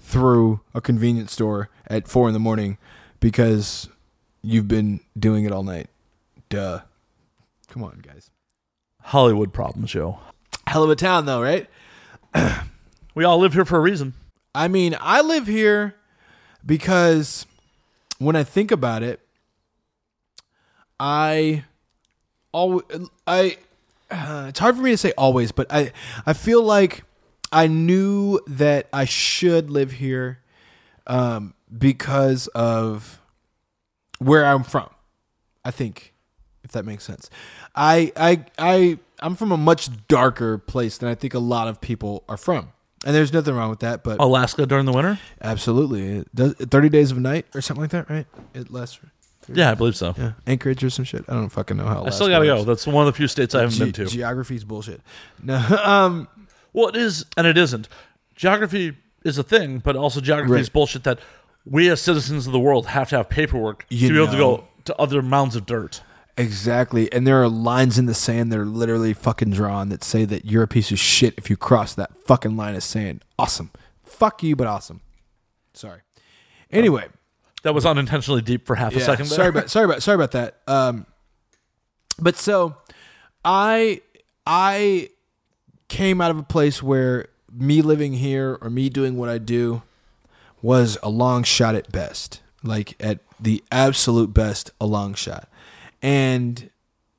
through 0.00 0.60
a 0.74 0.80
convenience 0.80 1.32
store 1.32 1.68
at 1.86 2.08
four 2.08 2.26
in 2.28 2.32
the 2.34 2.40
morning 2.40 2.76
because 3.20 3.88
you've 4.42 4.66
been 4.66 4.98
doing 5.16 5.44
it 5.44 5.52
all 5.52 5.62
night? 5.62 5.88
Duh. 6.48 6.80
Come 7.68 7.84
on, 7.84 8.02
guys. 8.06 8.30
Hollywood 9.02 9.52
problem 9.52 9.86
show. 9.86 10.18
Hell 10.66 10.82
of 10.82 10.90
a 10.90 10.96
town, 10.96 11.26
though, 11.26 11.40
right? 11.42 11.68
We 13.14 13.24
all 13.24 13.38
live 13.38 13.52
here 13.52 13.66
for 13.66 13.76
a 13.76 13.80
reason. 13.80 14.14
I 14.54 14.68
mean, 14.68 14.96
I 14.98 15.20
live 15.20 15.46
here 15.46 15.94
because 16.64 17.44
when 18.18 18.36
I 18.36 18.42
think 18.42 18.70
about 18.70 19.02
it, 19.02 19.20
I 20.98 21.64
always 22.52 22.84
I 23.26 23.58
uh, 24.10 24.46
it's 24.48 24.58
hard 24.58 24.76
for 24.76 24.82
me 24.82 24.90
to 24.90 24.96
say 24.96 25.12
always, 25.18 25.52
but 25.52 25.66
I 25.70 25.92
I 26.26 26.32
feel 26.32 26.62
like 26.62 27.04
I 27.50 27.66
knew 27.66 28.40
that 28.46 28.88
I 28.92 29.04
should 29.04 29.70
live 29.70 29.92
here 29.92 30.40
um, 31.06 31.54
because 31.76 32.46
of 32.48 33.20
where 34.18 34.44
I'm 34.44 34.64
from. 34.64 34.88
I 35.64 35.70
think 35.70 36.14
if 36.64 36.72
that 36.72 36.84
makes 36.84 37.04
sense. 37.04 37.28
I 37.74 38.12
I 38.16 38.44
I 38.58 38.98
I'm 39.20 39.36
from 39.36 39.52
a 39.52 39.56
much 39.56 39.88
darker 40.08 40.58
place 40.58 40.98
than 40.98 41.08
I 41.08 41.14
think 41.14 41.34
a 41.34 41.38
lot 41.38 41.68
of 41.68 41.80
people 41.80 42.24
are 42.28 42.36
from. 42.36 42.72
And 43.04 43.14
there's 43.16 43.32
nothing 43.32 43.54
wrong 43.54 43.68
with 43.68 43.80
that, 43.80 44.04
but 44.04 44.20
Alaska 44.20 44.64
during 44.64 44.86
the 44.86 44.92
winter? 44.92 45.18
absolutely. 45.40 46.18
It 46.18 46.34
does, 46.34 46.54
30 46.54 46.88
days 46.88 47.10
of 47.10 47.18
night 47.18 47.46
or 47.52 47.60
something 47.60 47.82
like 47.82 47.90
that, 47.90 48.08
right? 48.08 48.26
It 48.54 48.70
lasts. 48.70 49.00
Yeah, 49.48 49.70
I 49.70 49.74
believe 49.74 49.96
so. 49.96 50.14
Yeah. 50.16 50.32
Anchorage 50.46 50.84
or 50.84 50.90
some 50.90 51.04
shit. 51.04 51.24
I 51.28 51.32
don't 51.34 51.48
fucking 51.48 51.76
know 51.76 51.86
how. 51.86 52.04
I 52.04 52.10
still 52.10 52.28
gotta 52.28 52.44
go. 52.46 52.64
That's 52.64 52.86
one 52.86 53.06
of 53.06 53.12
the 53.12 53.16
few 53.16 53.26
states 53.28 53.54
I 53.54 53.60
haven't 53.62 53.74
Ge- 53.74 53.78
been 53.80 53.92
to. 53.92 54.06
Geography's 54.06 54.64
bullshit. 54.64 55.00
No, 55.42 55.56
um, 55.84 56.28
well, 56.72 56.88
it 56.88 56.96
is 56.96 57.26
and 57.36 57.46
it 57.46 57.58
isn't. 57.58 57.88
Geography 58.36 58.96
is 59.24 59.38
a 59.38 59.42
thing, 59.42 59.78
but 59.78 59.96
also 59.96 60.20
geography 60.20 60.60
is 60.60 60.66
Right. 60.68 60.72
bullshit 60.72 61.04
that 61.04 61.18
we 61.64 61.88
as 61.90 62.00
citizens 62.00 62.46
of 62.46 62.52
the 62.52 62.58
world 62.60 62.86
have 62.86 63.08
to 63.10 63.16
have 63.16 63.28
paperwork 63.28 63.86
You 63.88 64.08
to 64.08 64.14
be 64.14 64.20
able 64.20 64.32
to 64.32 64.38
know. 64.38 64.56
go 64.56 64.68
to 64.86 64.96
other 64.96 65.22
mounds 65.22 65.54
of 65.56 65.64
dirt. 65.66 66.02
exactly. 66.36 67.12
And 67.12 67.24
there 67.26 67.40
are 67.42 67.48
lines 67.48 67.98
in 67.98 68.06
the 68.06 68.14
sand 68.14 68.50
that 68.52 68.58
are 68.58 68.64
literally 68.64 69.12
fucking 69.12 69.50
drawn 69.50 69.90
that 69.90 70.02
say 70.02 70.24
that 70.24 70.44
you're 70.44 70.62
a 70.64 70.68
piece 70.68 70.90
of 70.90 70.98
shit 70.98 71.34
if 71.36 71.48
you 71.50 71.56
cross 71.56 71.94
that 71.94 72.10
fucking 72.24 72.56
line 72.56 72.74
of 72.74 72.82
sand. 72.82 73.24
Awesome. 73.38 73.70
Fuck 74.02 74.42
you, 74.42 74.56
but 74.56 74.66
awesome. 74.66 75.02
Sorry. 75.74 76.00
Anyway, 76.70 77.06
That 77.62 77.74
was 77.74 77.86
unintentionally 77.86 78.42
deep 78.42 78.66
for 78.66 78.74
half 78.74 78.94
a 78.94 79.00
second. 79.00 79.26
There. 79.28 79.36
sorry 79.36 79.48
about 79.48 79.70
sorry 79.70 79.84
about 79.84 80.02
sorry 80.02 80.14
about 80.16 80.32
that. 80.32 80.58
Um, 80.66 81.06
but 82.18 82.36
so 82.36 82.76
I 83.44 84.00
I 84.46 85.10
came 85.88 86.20
out 86.20 86.30
of 86.30 86.38
a 86.38 86.42
place 86.42 86.82
where 86.82 87.28
me 87.52 87.82
living 87.82 88.14
here 88.14 88.58
or 88.60 88.70
me 88.70 88.88
doing 88.88 89.16
what 89.16 89.28
I 89.28 89.38
do 89.38 89.82
was 90.60 90.96
a 91.02 91.10
long 91.10 91.42
shot 91.42 91.74
at 91.74 91.90
best, 91.92 92.40
like 92.62 92.96
at 93.02 93.18
the 93.38 93.62
absolute 93.70 94.32
best, 94.32 94.70
a 94.80 94.86
long 94.86 95.14
shot. 95.14 95.48
And 96.00 96.70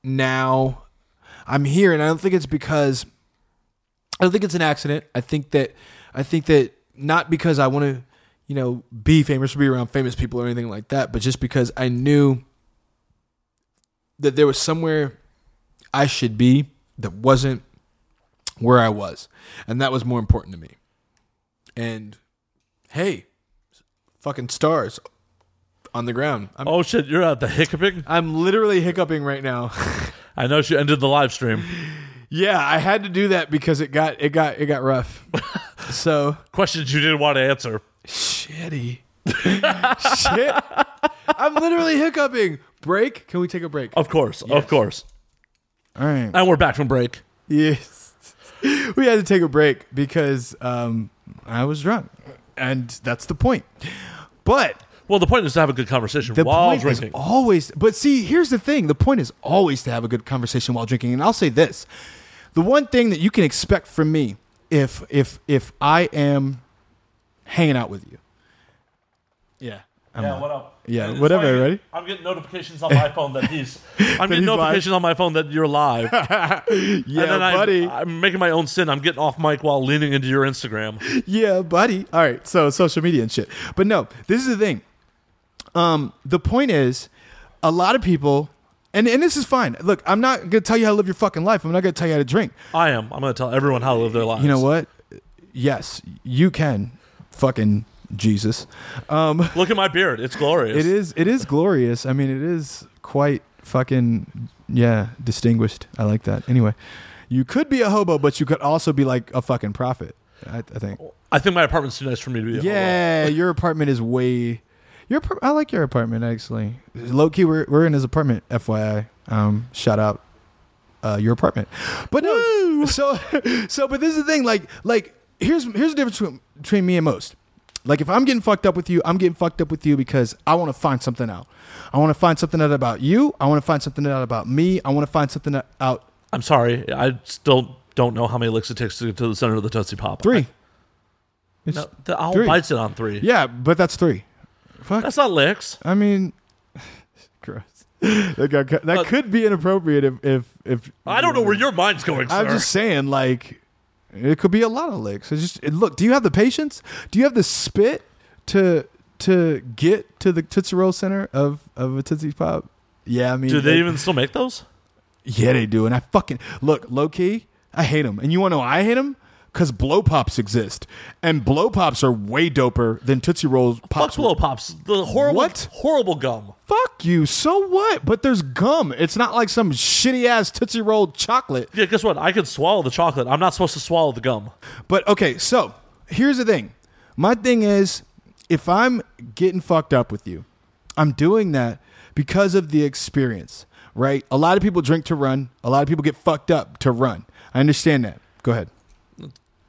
now 0.04 0.84
I'm 1.46 1.66
here, 1.66 1.94
and 1.94 2.02
I 2.02 2.08
don't 2.08 2.20
think 2.20 2.34
it's 2.34 2.46
because 2.46 3.06
I 4.20 4.26
don't 4.26 4.32
think 4.32 4.44
it's 4.44 4.56
an 4.56 4.62
accident. 4.62 5.06
I 5.14 5.22
think 5.22 5.52
that 5.52 5.74
I 6.14 6.24
think 6.24 6.46
that 6.46 6.74
not 6.96 7.30
because 7.30 7.60
I 7.60 7.68
want 7.68 7.84
to, 7.84 8.04
you 8.54 8.60
know, 8.62 8.84
be 8.92 9.24
famous 9.24 9.56
or 9.56 9.60
be 9.60 9.68
around 9.68 9.88
famous 9.88 10.14
people 10.14 10.40
or 10.40 10.46
anything 10.46 10.70
like 10.70 10.90
that, 10.90 11.12
but 11.12 11.24
just 11.24 11.40
because 11.40 11.72
I 11.76 11.90
knew 11.90 12.44
that 14.20 14.36
there 14.36 14.46
was 14.46 14.60
somewhere 14.60 15.18
I 15.92 16.06
should 16.06 16.38
be 16.38 16.70
that 17.00 17.14
wasn't 17.14 17.64
where 18.60 18.78
I 18.78 18.90
was, 18.90 19.28
and 19.66 19.82
that 19.82 19.92
was 19.92 20.06
more 20.06 20.20
important 20.20 20.54
to 20.54 20.62
me. 20.62 20.70
And 21.76 22.16
hey, 22.92 23.26
fucking 24.20 24.50
stars 24.50 25.00
on 25.96 26.06
the 26.06 26.14
ground. 26.14 26.50
I'm, 26.56 26.68
Oh 26.68 26.84
shit, 26.84 27.08
you're 27.08 27.24
at 27.24 27.40
the 27.40 27.48
hiccuping? 27.48 28.04
I'm 28.06 28.36
literally 28.36 28.82
hiccuping 28.82 29.24
right 29.24 29.42
now. 29.42 29.72
I 30.38 30.46
know 30.46 30.62
she 30.62 30.78
ended 30.78 31.00
the 31.00 31.08
live 31.08 31.34
stream. 31.34 31.64
yeah, 32.30 32.60
I 32.60 32.78
had 32.78 33.02
to 33.02 33.10
do 33.10 33.30
that 33.30 33.50
because 33.50 33.82
it 33.82 33.92
got 33.92 34.22
it 34.22 34.30
got 34.30 34.60
it 34.60 34.68
got 34.68 34.84
rough. 34.84 35.26
so 35.90 36.38
Questions 36.52 36.94
you 36.94 37.00
didn't 37.00 37.18
want 37.18 37.38
to 37.38 37.42
answer. 37.42 37.82
Shitty. 38.08 39.00
Shit. 40.34 40.56
I'm 41.28 41.56
literally 41.56 41.98
hiccuping. 41.98 42.60
Break? 42.82 43.28
Can 43.28 43.40
we 43.40 43.48
take 43.48 43.64
a 43.64 43.70
break? 43.70 43.92
Of 43.96 44.10
course, 44.10 44.42
of 44.42 44.68
course. 44.68 45.06
All 45.96 46.06
right. 46.06 46.30
And 46.34 46.48
we're 46.48 46.58
back 46.58 46.76
from 46.76 46.88
break. 46.88 47.22
Yes. 47.48 48.02
We 48.96 49.08
had 49.08 49.16
to 49.18 49.24
take 49.24 49.42
a 49.42 49.50
break 49.50 49.94
because 49.94 50.56
um, 50.62 51.10
I 51.46 51.66
was 51.66 51.82
drunk. 51.82 52.10
And 52.56 52.88
that's 53.04 53.26
the 53.26 53.36
point. 53.36 53.66
But 54.46 54.82
Well, 55.10 55.20
the 55.20 55.28
point 55.28 55.46
is 55.46 55.52
to 55.54 55.60
have 55.60 55.70
a 55.70 55.74
good 55.74 55.90
conversation 55.90 56.34
the 56.34 56.46
while 56.46 56.70
point 56.70 56.82
drinking. 56.82 57.08
is 57.10 57.14
always 57.14 57.72
but 57.72 57.94
see, 57.94 58.24
here's 58.24 58.50
the 58.50 58.58
thing. 58.60 58.88
The 58.88 58.96
point 58.96 59.20
is 59.20 59.34
always 59.42 59.84
to 59.84 59.92
have 59.92 60.06
a 60.06 60.08
good 60.08 60.24
conversation 60.26 60.74
while 60.76 60.86
drinking. 60.86 61.12
And 61.12 61.22
I'll 61.22 61.34
say 61.34 61.50
this. 61.50 61.86
The 62.54 62.62
one 62.62 62.88
thing 62.88 63.10
that 63.10 63.20
you 63.20 63.32
can 63.32 63.44
expect 63.44 63.86
from 63.86 64.14
me 64.14 64.38
if 64.70 65.04
if 65.10 65.40
if 65.46 65.74
I 65.82 66.08
am 66.14 66.62
hanging 67.44 67.78
out 67.78 67.90
with 67.90 68.06
you. 68.12 68.18
Yeah. 69.60 69.80
I'm 70.16 70.24
yeah, 70.24 70.34
on. 70.34 70.42
what 70.42 70.52
up? 70.52 70.80
Yeah, 70.86 71.12
it's 71.12 71.20
whatever, 71.20 71.44
funny, 71.44 71.60
ready? 71.60 71.80
I'm 71.92 72.06
getting 72.06 72.24
notifications 72.24 72.84
on 72.84 72.94
my 72.94 73.10
phone 73.10 73.34
that 73.34 73.50
he's. 73.50 73.80
I'm 74.00 74.30
getting 74.30 74.44
he's 74.44 74.48
live. 74.48 74.60
notifications 74.60 74.94
on 74.94 75.02
my 75.02 75.14
phone 75.16 75.34
that 75.34 75.52
you're 75.52 75.68
live. 75.68 76.12
Yeah, 77.06 77.24
and 77.24 77.32
then 77.32 77.42
I, 77.42 77.54
buddy. 77.56 77.88
I'm 77.88 78.20
making 78.20 78.40
my 78.40 78.52
own 78.52 78.68
sin. 78.68 78.90
I'm 78.90 79.00
getting 79.00 79.20
off 79.20 79.40
mic 79.40 79.64
while 79.64 79.84
leaning 79.84 80.14
into 80.14 80.28
your 80.28 80.44
Instagram. 80.44 81.24
yeah, 81.26 81.62
buddy. 81.62 82.06
All 82.14 82.20
right, 82.22 82.46
so 82.48 82.70
social 82.70 83.02
media 83.02 83.24
and 83.24 83.32
shit. 83.32 83.50
But 83.76 83.88
no, 83.88 84.08
this 84.28 84.42
is 84.42 84.48
the 84.48 84.58
thing. 84.58 84.82
Um, 85.74 86.14
the 86.24 86.40
point 86.40 86.72
is, 86.72 87.10
a 87.62 87.72
lot 87.72 87.96
of 87.96 88.02
people, 88.02 88.50
and 88.94 89.08
and 89.08 89.22
this 89.22 89.36
is 89.36 89.46
fine. 89.46 89.76
Look, 89.82 90.04
I'm 90.06 90.22
not 90.22 90.50
gonna 90.50 90.62
tell 90.62 90.78
you 90.78 90.86
how 90.86 90.92
to 90.92 90.96
live 90.96 91.08
your 91.08 91.16
fucking 91.16 91.44
life. 91.44 91.66
I'm 91.66 91.72
not 91.72 91.82
gonna 91.82 91.94
tell 91.94 92.08
you 92.08 92.14
how 92.14 92.20
to 92.20 92.26
drink. 92.26 92.54
I 92.74 92.90
am. 92.90 93.12
I'm 93.12 93.22
going 93.22 93.34
to 93.34 93.38
tell 93.38 93.52
everyone 93.52 93.82
how 93.82 93.96
to 93.96 94.00
live 94.02 94.14
their 94.14 94.26
lives. 94.26 94.44
You 94.44 94.50
know 94.50 94.60
what? 94.60 94.88
Yes, 95.54 96.02
you 96.24 96.52
can. 96.52 96.92
Fucking 97.34 97.86
Jesus. 98.16 98.68
Um, 99.10 99.38
Look 99.56 99.70
at 99.70 99.76
my 99.76 99.88
beard. 99.88 100.20
It's 100.20 100.36
glorious. 100.36 100.78
it 100.78 100.86
is. 100.86 101.14
It 101.16 101.28
is 101.28 101.46
glorious. 101.46 102.06
I 102.06 102.14
mean, 102.14 102.30
it 102.30 102.42
is 102.42 102.88
quite 103.02 103.42
fucking 103.60 104.50
yeah, 104.70 105.10
distinguished. 105.24 105.88
I 105.98 106.04
like 106.04 106.24
that. 106.24 106.48
Anyway, 106.50 106.74
you 107.30 107.46
could 107.46 107.70
be 107.70 107.82
a 107.82 107.90
hobo, 107.90 108.18
but 108.18 108.40
you 108.40 108.46
could 108.46 108.62
also 108.62 108.94
be 108.94 109.06
like 109.06 109.34
a 109.34 109.42
fucking 109.42 109.74
prophet. 109.74 110.16
I, 110.48 110.60
I 110.60 110.80
think. 110.80 111.00
I 111.32 111.40
think 111.40 111.56
my 111.56 111.64
apartment's 111.64 111.98
too 111.98 112.06
nice 112.06 112.20
for 112.20 112.30
me 112.30 112.40
to 112.42 112.46
be. 112.46 112.54
a 112.54 112.56
hobo. 112.58 112.68
Yeah, 112.68 113.28
your 113.28 113.50
apartment 113.50 113.90
is 113.90 114.02
way. 114.02 114.62
Your 115.10 115.22
I 115.42 115.52
like 115.52 115.72
your 115.72 115.84
apartment 115.84 116.24
actually. 116.24 116.76
Low 116.96 117.30
key, 117.30 117.46
we're 117.46 117.66
we're 117.68 117.86
in 117.86 117.94
his 117.94 118.04
apartment. 118.04 118.48
FYI, 118.50 119.08
um, 119.28 119.68
shout 119.74 120.00
out, 120.00 120.24
uh, 121.04 121.18
your 121.20 121.34
apartment. 121.34 121.68
But 122.10 122.24
no, 122.24 122.86
so 122.86 123.20
so 123.68 123.88
but 123.88 124.00
this 124.00 124.16
is 124.16 124.24
the 124.26 124.32
thing. 124.32 124.44
Like 124.44 124.64
like 124.84 125.14
here's 125.44 125.64
here's 125.66 125.92
the 125.92 125.96
difference 125.96 126.20
between, 126.20 126.40
between 126.58 126.86
me 126.86 126.98
and 126.98 127.06
most. 127.06 127.36
Like 127.86 128.00
if 128.02 128.10
I'm 128.10 128.24
getting 128.26 128.42
fucked 128.42 128.66
up 128.66 128.76
with 128.76 128.90
you, 128.90 129.02
I'm 129.04 129.18
getting 129.18 129.34
fucked 129.36 129.62
up 129.62 129.70
with 129.70 129.86
you 129.86 129.98
because 129.98 130.36
I 130.48 130.56
want 130.56 130.70
to 130.74 130.80
find 130.80 131.02
something 131.04 131.30
out. 131.30 131.48
I 131.92 131.98
want 131.98 132.10
to 132.12 132.20
find 132.20 132.40
something 132.40 132.62
out 132.62 132.72
about 132.72 133.02
you. 133.02 133.36
I 133.42 133.48
want 133.48 133.62
to 133.62 133.66
find 133.66 133.84
something 133.84 134.06
out 134.08 134.24
about 134.24 134.48
me. 134.48 134.80
I 134.86 134.90
want 134.92 135.06
to 135.06 135.12
find 135.12 135.30
something 135.30 135.62
out. 135.82 136.04
I'm 136.32 136.42
sorry. 136.42 136.92
I 136.94 137.20
still 137.26 137.78
don't 137.96 138.14
know 138.14 138.28
how 138.28 138.38
many 138.38 138.52
licks 138.52 138.72
it 138.72 138.78
takes 138.78 138.98
to 139.00 139.06
get 139.08 139.18
to 139.18 139.28
the 139.28 139.36
center 139.36 139.56
of 139.56 139.64
the 139.64 139.70
Tootsie 139.70 139.96
Pop. 139.98 140.22
Three. 140.22 140.48
It's, 141.66 141.76
No, 141.78 141.90
the 142.06 142.20
owl 142.22 142.34
Three. 142.34 142.48
bites 142.48 142.72
it 142.72 142.78
on 142.78 142.94
three. 142.94 143.20
Yeah, 143.20 143.48
but 143.48 143.78
that's 143.78 143.96
three. 143.96 144.24
Fuck. 144.82 145.04
That's 145.04 145.16
not 145.18 145.32
licks. 145.32 145.78
I 145.84 145.94
mean, 145.94 146.34
gross. 147.42 147.62
That, 148.02 148.50
got, 148.50 148.68
that 148.70 148.84
But- 148.86 149.06
could 149.08 149.32
be 149.32 149.46
inappropriate 149.46 150.04
if 150.04 150.14
if 150.26 150.46
if 150.66 150.92
I 151.06 151.22
don't 151.22 151.34
know 151.34 151.42
where 151.42 151.54
your 151.54 151.72
mind's 151.72 152.04
going, 152.04 152.28
sir. 152.30 152.36
I'm 152.36 152.48
just 152.48 152.70
saying, 152.70 153.08
like, 153.08 153.62
it 154.16 154.38
could 154.38 154.52
be 154.52 154.62
a 154.62 154.70
lot 154.70 154.90
of 154.90 155.00
licks. 155.00 155.32
It's 155.32 155.42
just 155.42 155.60
it, 155.64 155.74
look. 155.74 155.96
Do 155.96 156.04
you 156.04 156.14
have 156.14 156.24
the 156.24 156.32
patience? 156.32 156.82
Do 157.12 157.20
you 157.20 157.26
have 157.26 157.34
the 157.36 157.44
spit 157.44 158.04
to 158.48 158.86
to 159.20 159.62
get 159.76 160.20
to 160.20 160.32
the 160.32 160.42
Tootsie 160.42 160.76
Roll 160.76 160.92
center 160.92 161.30
of 161.34 161.62
of 161.76 161.98
a 161.98 162.04
Tootsie 162.04 162.32
Pop? 162.32 162.70
Yeah, 163.06 163.34
I 163.34 163.38
mean, 163.38 163.50
Do 163.52 163.60
they 163.62 163.78
even 163.80 163.98
still 163.98 164.14
make 164.14 164.32
those? 164.32 164.64
Yeah, 165.26 165.54
they 165.54 165.66
do. 165.66 165.86
And 165.86 165.94
I 165.96 166.00
fucking 166.00 166.40
look 166.62 166.86
low 166.90 167.10
key. 167.10 167.48
I 167.74 167.84
hate 167.84 168.04
them. 168.04 168.20
And 168.20 168.32
you 168.32 168.40
want 168.40 168.52
to 168.52 168.56
know 168.56 168.60
why 168.60 168.80
I 168.80 168.84
hate 168.84 168.94
them? 168.96 169.16
Because 169.54 169.72
blow 169.72 170.02
pops 170.02 170.40
exist, 170.40 170.88
and 171.22 171.46
blow 171.46 171.70
pops 171.70 172.04
are 172.04 172.12
way 172.12 172.50
doper 172.50 173.00
than 173.02 173.22
Tootsie 173.22 173.46
Rolls 173.46 173.80
pops. 173.82 174.16
Fuck 174.16 174.24
blow 174.24 174.34
pops. 174.34 174.70
The 174.86 175.06
horrible, 175.06 175.38
What? 175.38 175.68
horrible 175.72 176.16
gum. 176.16 176.54
Fuck 176.66 177.06
you. 177.06 177.28
So 177.28 177.68
what? 177.68 178.04
But 178.04 178.24
there's 178.24 178.42
gum. 178.42 178.92
It's 178.98 179.16
not 179.16 179.36
like 179.36 179.50
some 179.50 179.72
shitty 179.72 180.26
ass 180.26 180.50
Tootsie 180.50 180.82
Roll 180.82 181.12
chocolate. 181.12 181.70
Yeah, 181.76 181.86
guess 181.86 182.04
what? 182.04 182.18
I 182.18 182.32
can 182.32 182.46
swallow 182.46 182.82
the 182.82 182.90
chocolate. 182.90 183.28
I'm 183.28 183.40
not 183.40 183.54
supposed 183.54 183.74
to 183.76 183.80
swallow 183.80 184.12
the 184.12 184.22
gum. 184.22 184.50
But 184.88 185.08
okay, 185.08 185.38
so 185.38 185.76
here's 186.08 186.38
the 186.40 186.46
thing. 186.46 186.74
My 187.16 187.36
thing 187.36 187.62
is, 187.62 188.02
if 188.50 188.68
I'm 188.68 189.04
getting 189.36 189.62
fucked 189.62 189.94
up 189.94 190.12
with 190.12 190.26
you, 190.28 190.46
I'm 190.98 191.12
doing 191.12 191.52
that 191.52 191.80
because 192.16 192.56
of 192.56 192.72
the 192.72 192.84
experience, 192.84 193.68
right? 193.94 194.26
A 194.32 194.38
lot 194.38 194.58
of 194.58 194.64
people 194.64 194.82
drink 194.82 195.06
to 195.06 195.16
run. 195.16 195.50
A 195.64 195.70
lot 195.70 195.84
of 195.84 195.88
people 195.88 196.02
get 196.02 196.16
fucked 196.16 196.50
up 196.50 196.80
to 196.80 196.92
run. 196.92 197.26
I 197.54 197.60
understand 197.60 198.04
that. 198.06 198.20
Go 198.42 198.52
ahead. 198.54 198.70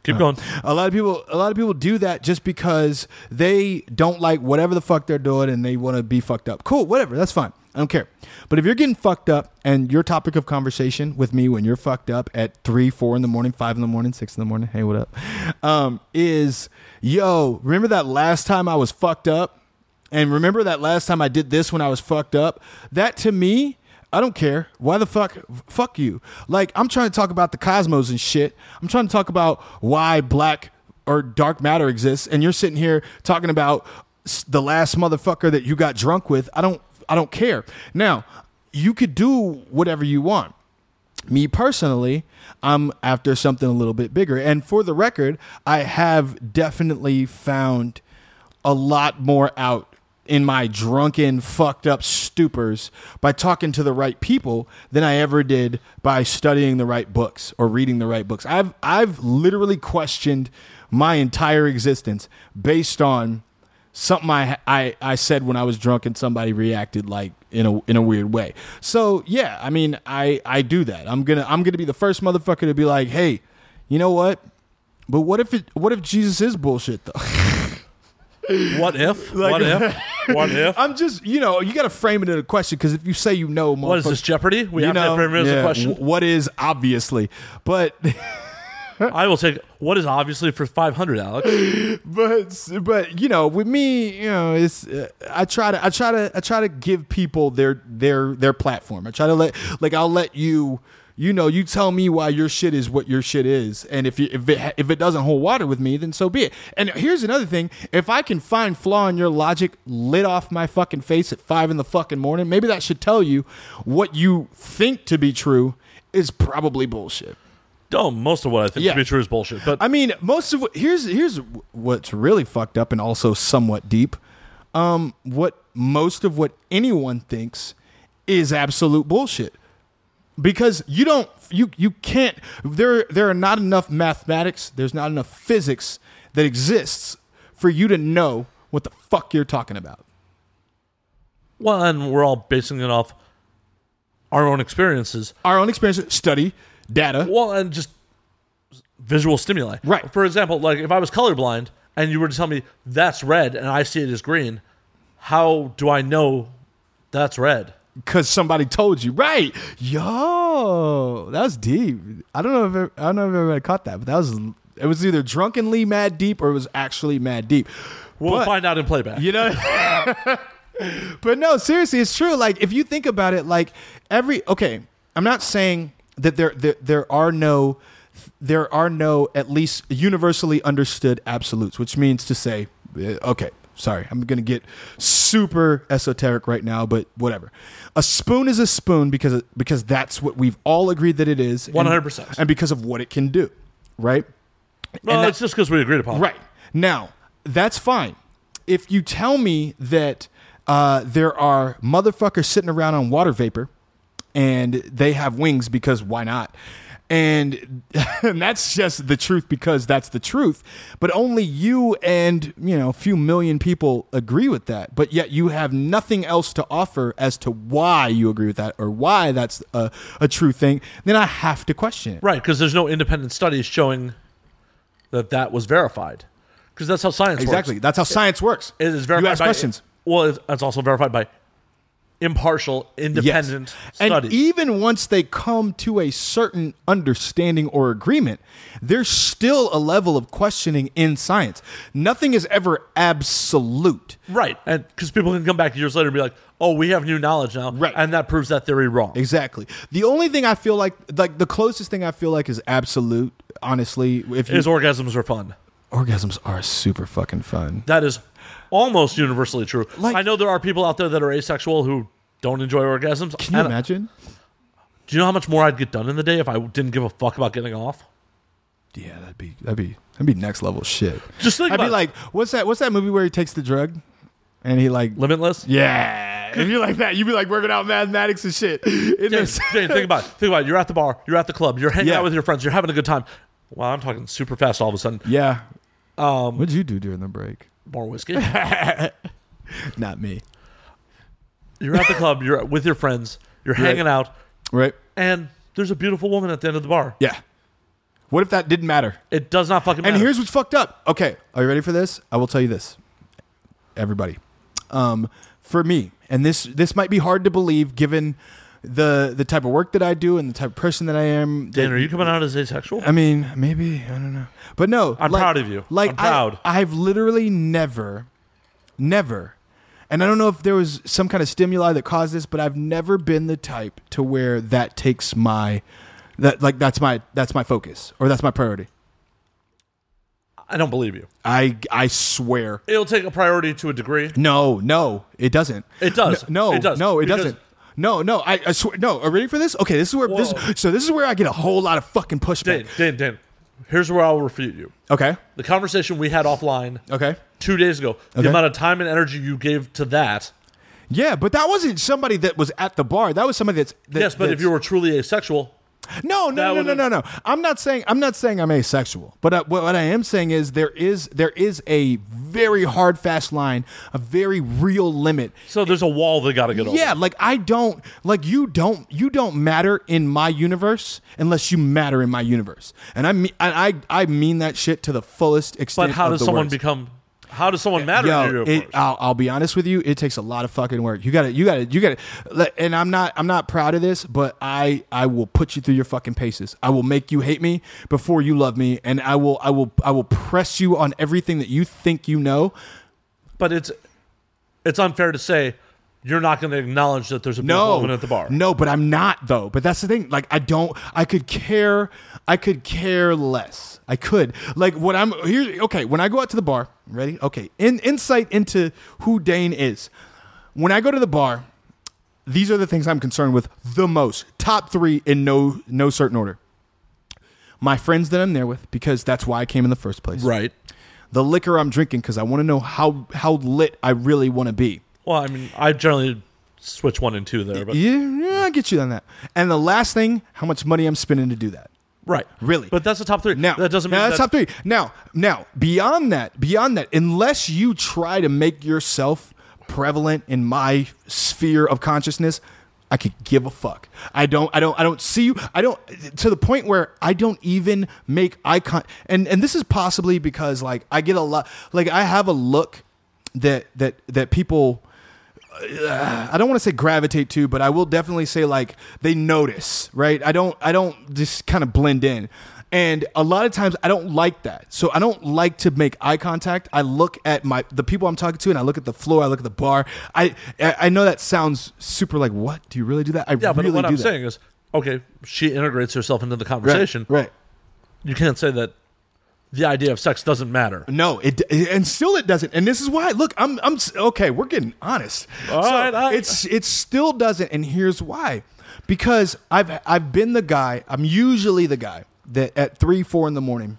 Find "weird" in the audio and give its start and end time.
68.02-68.32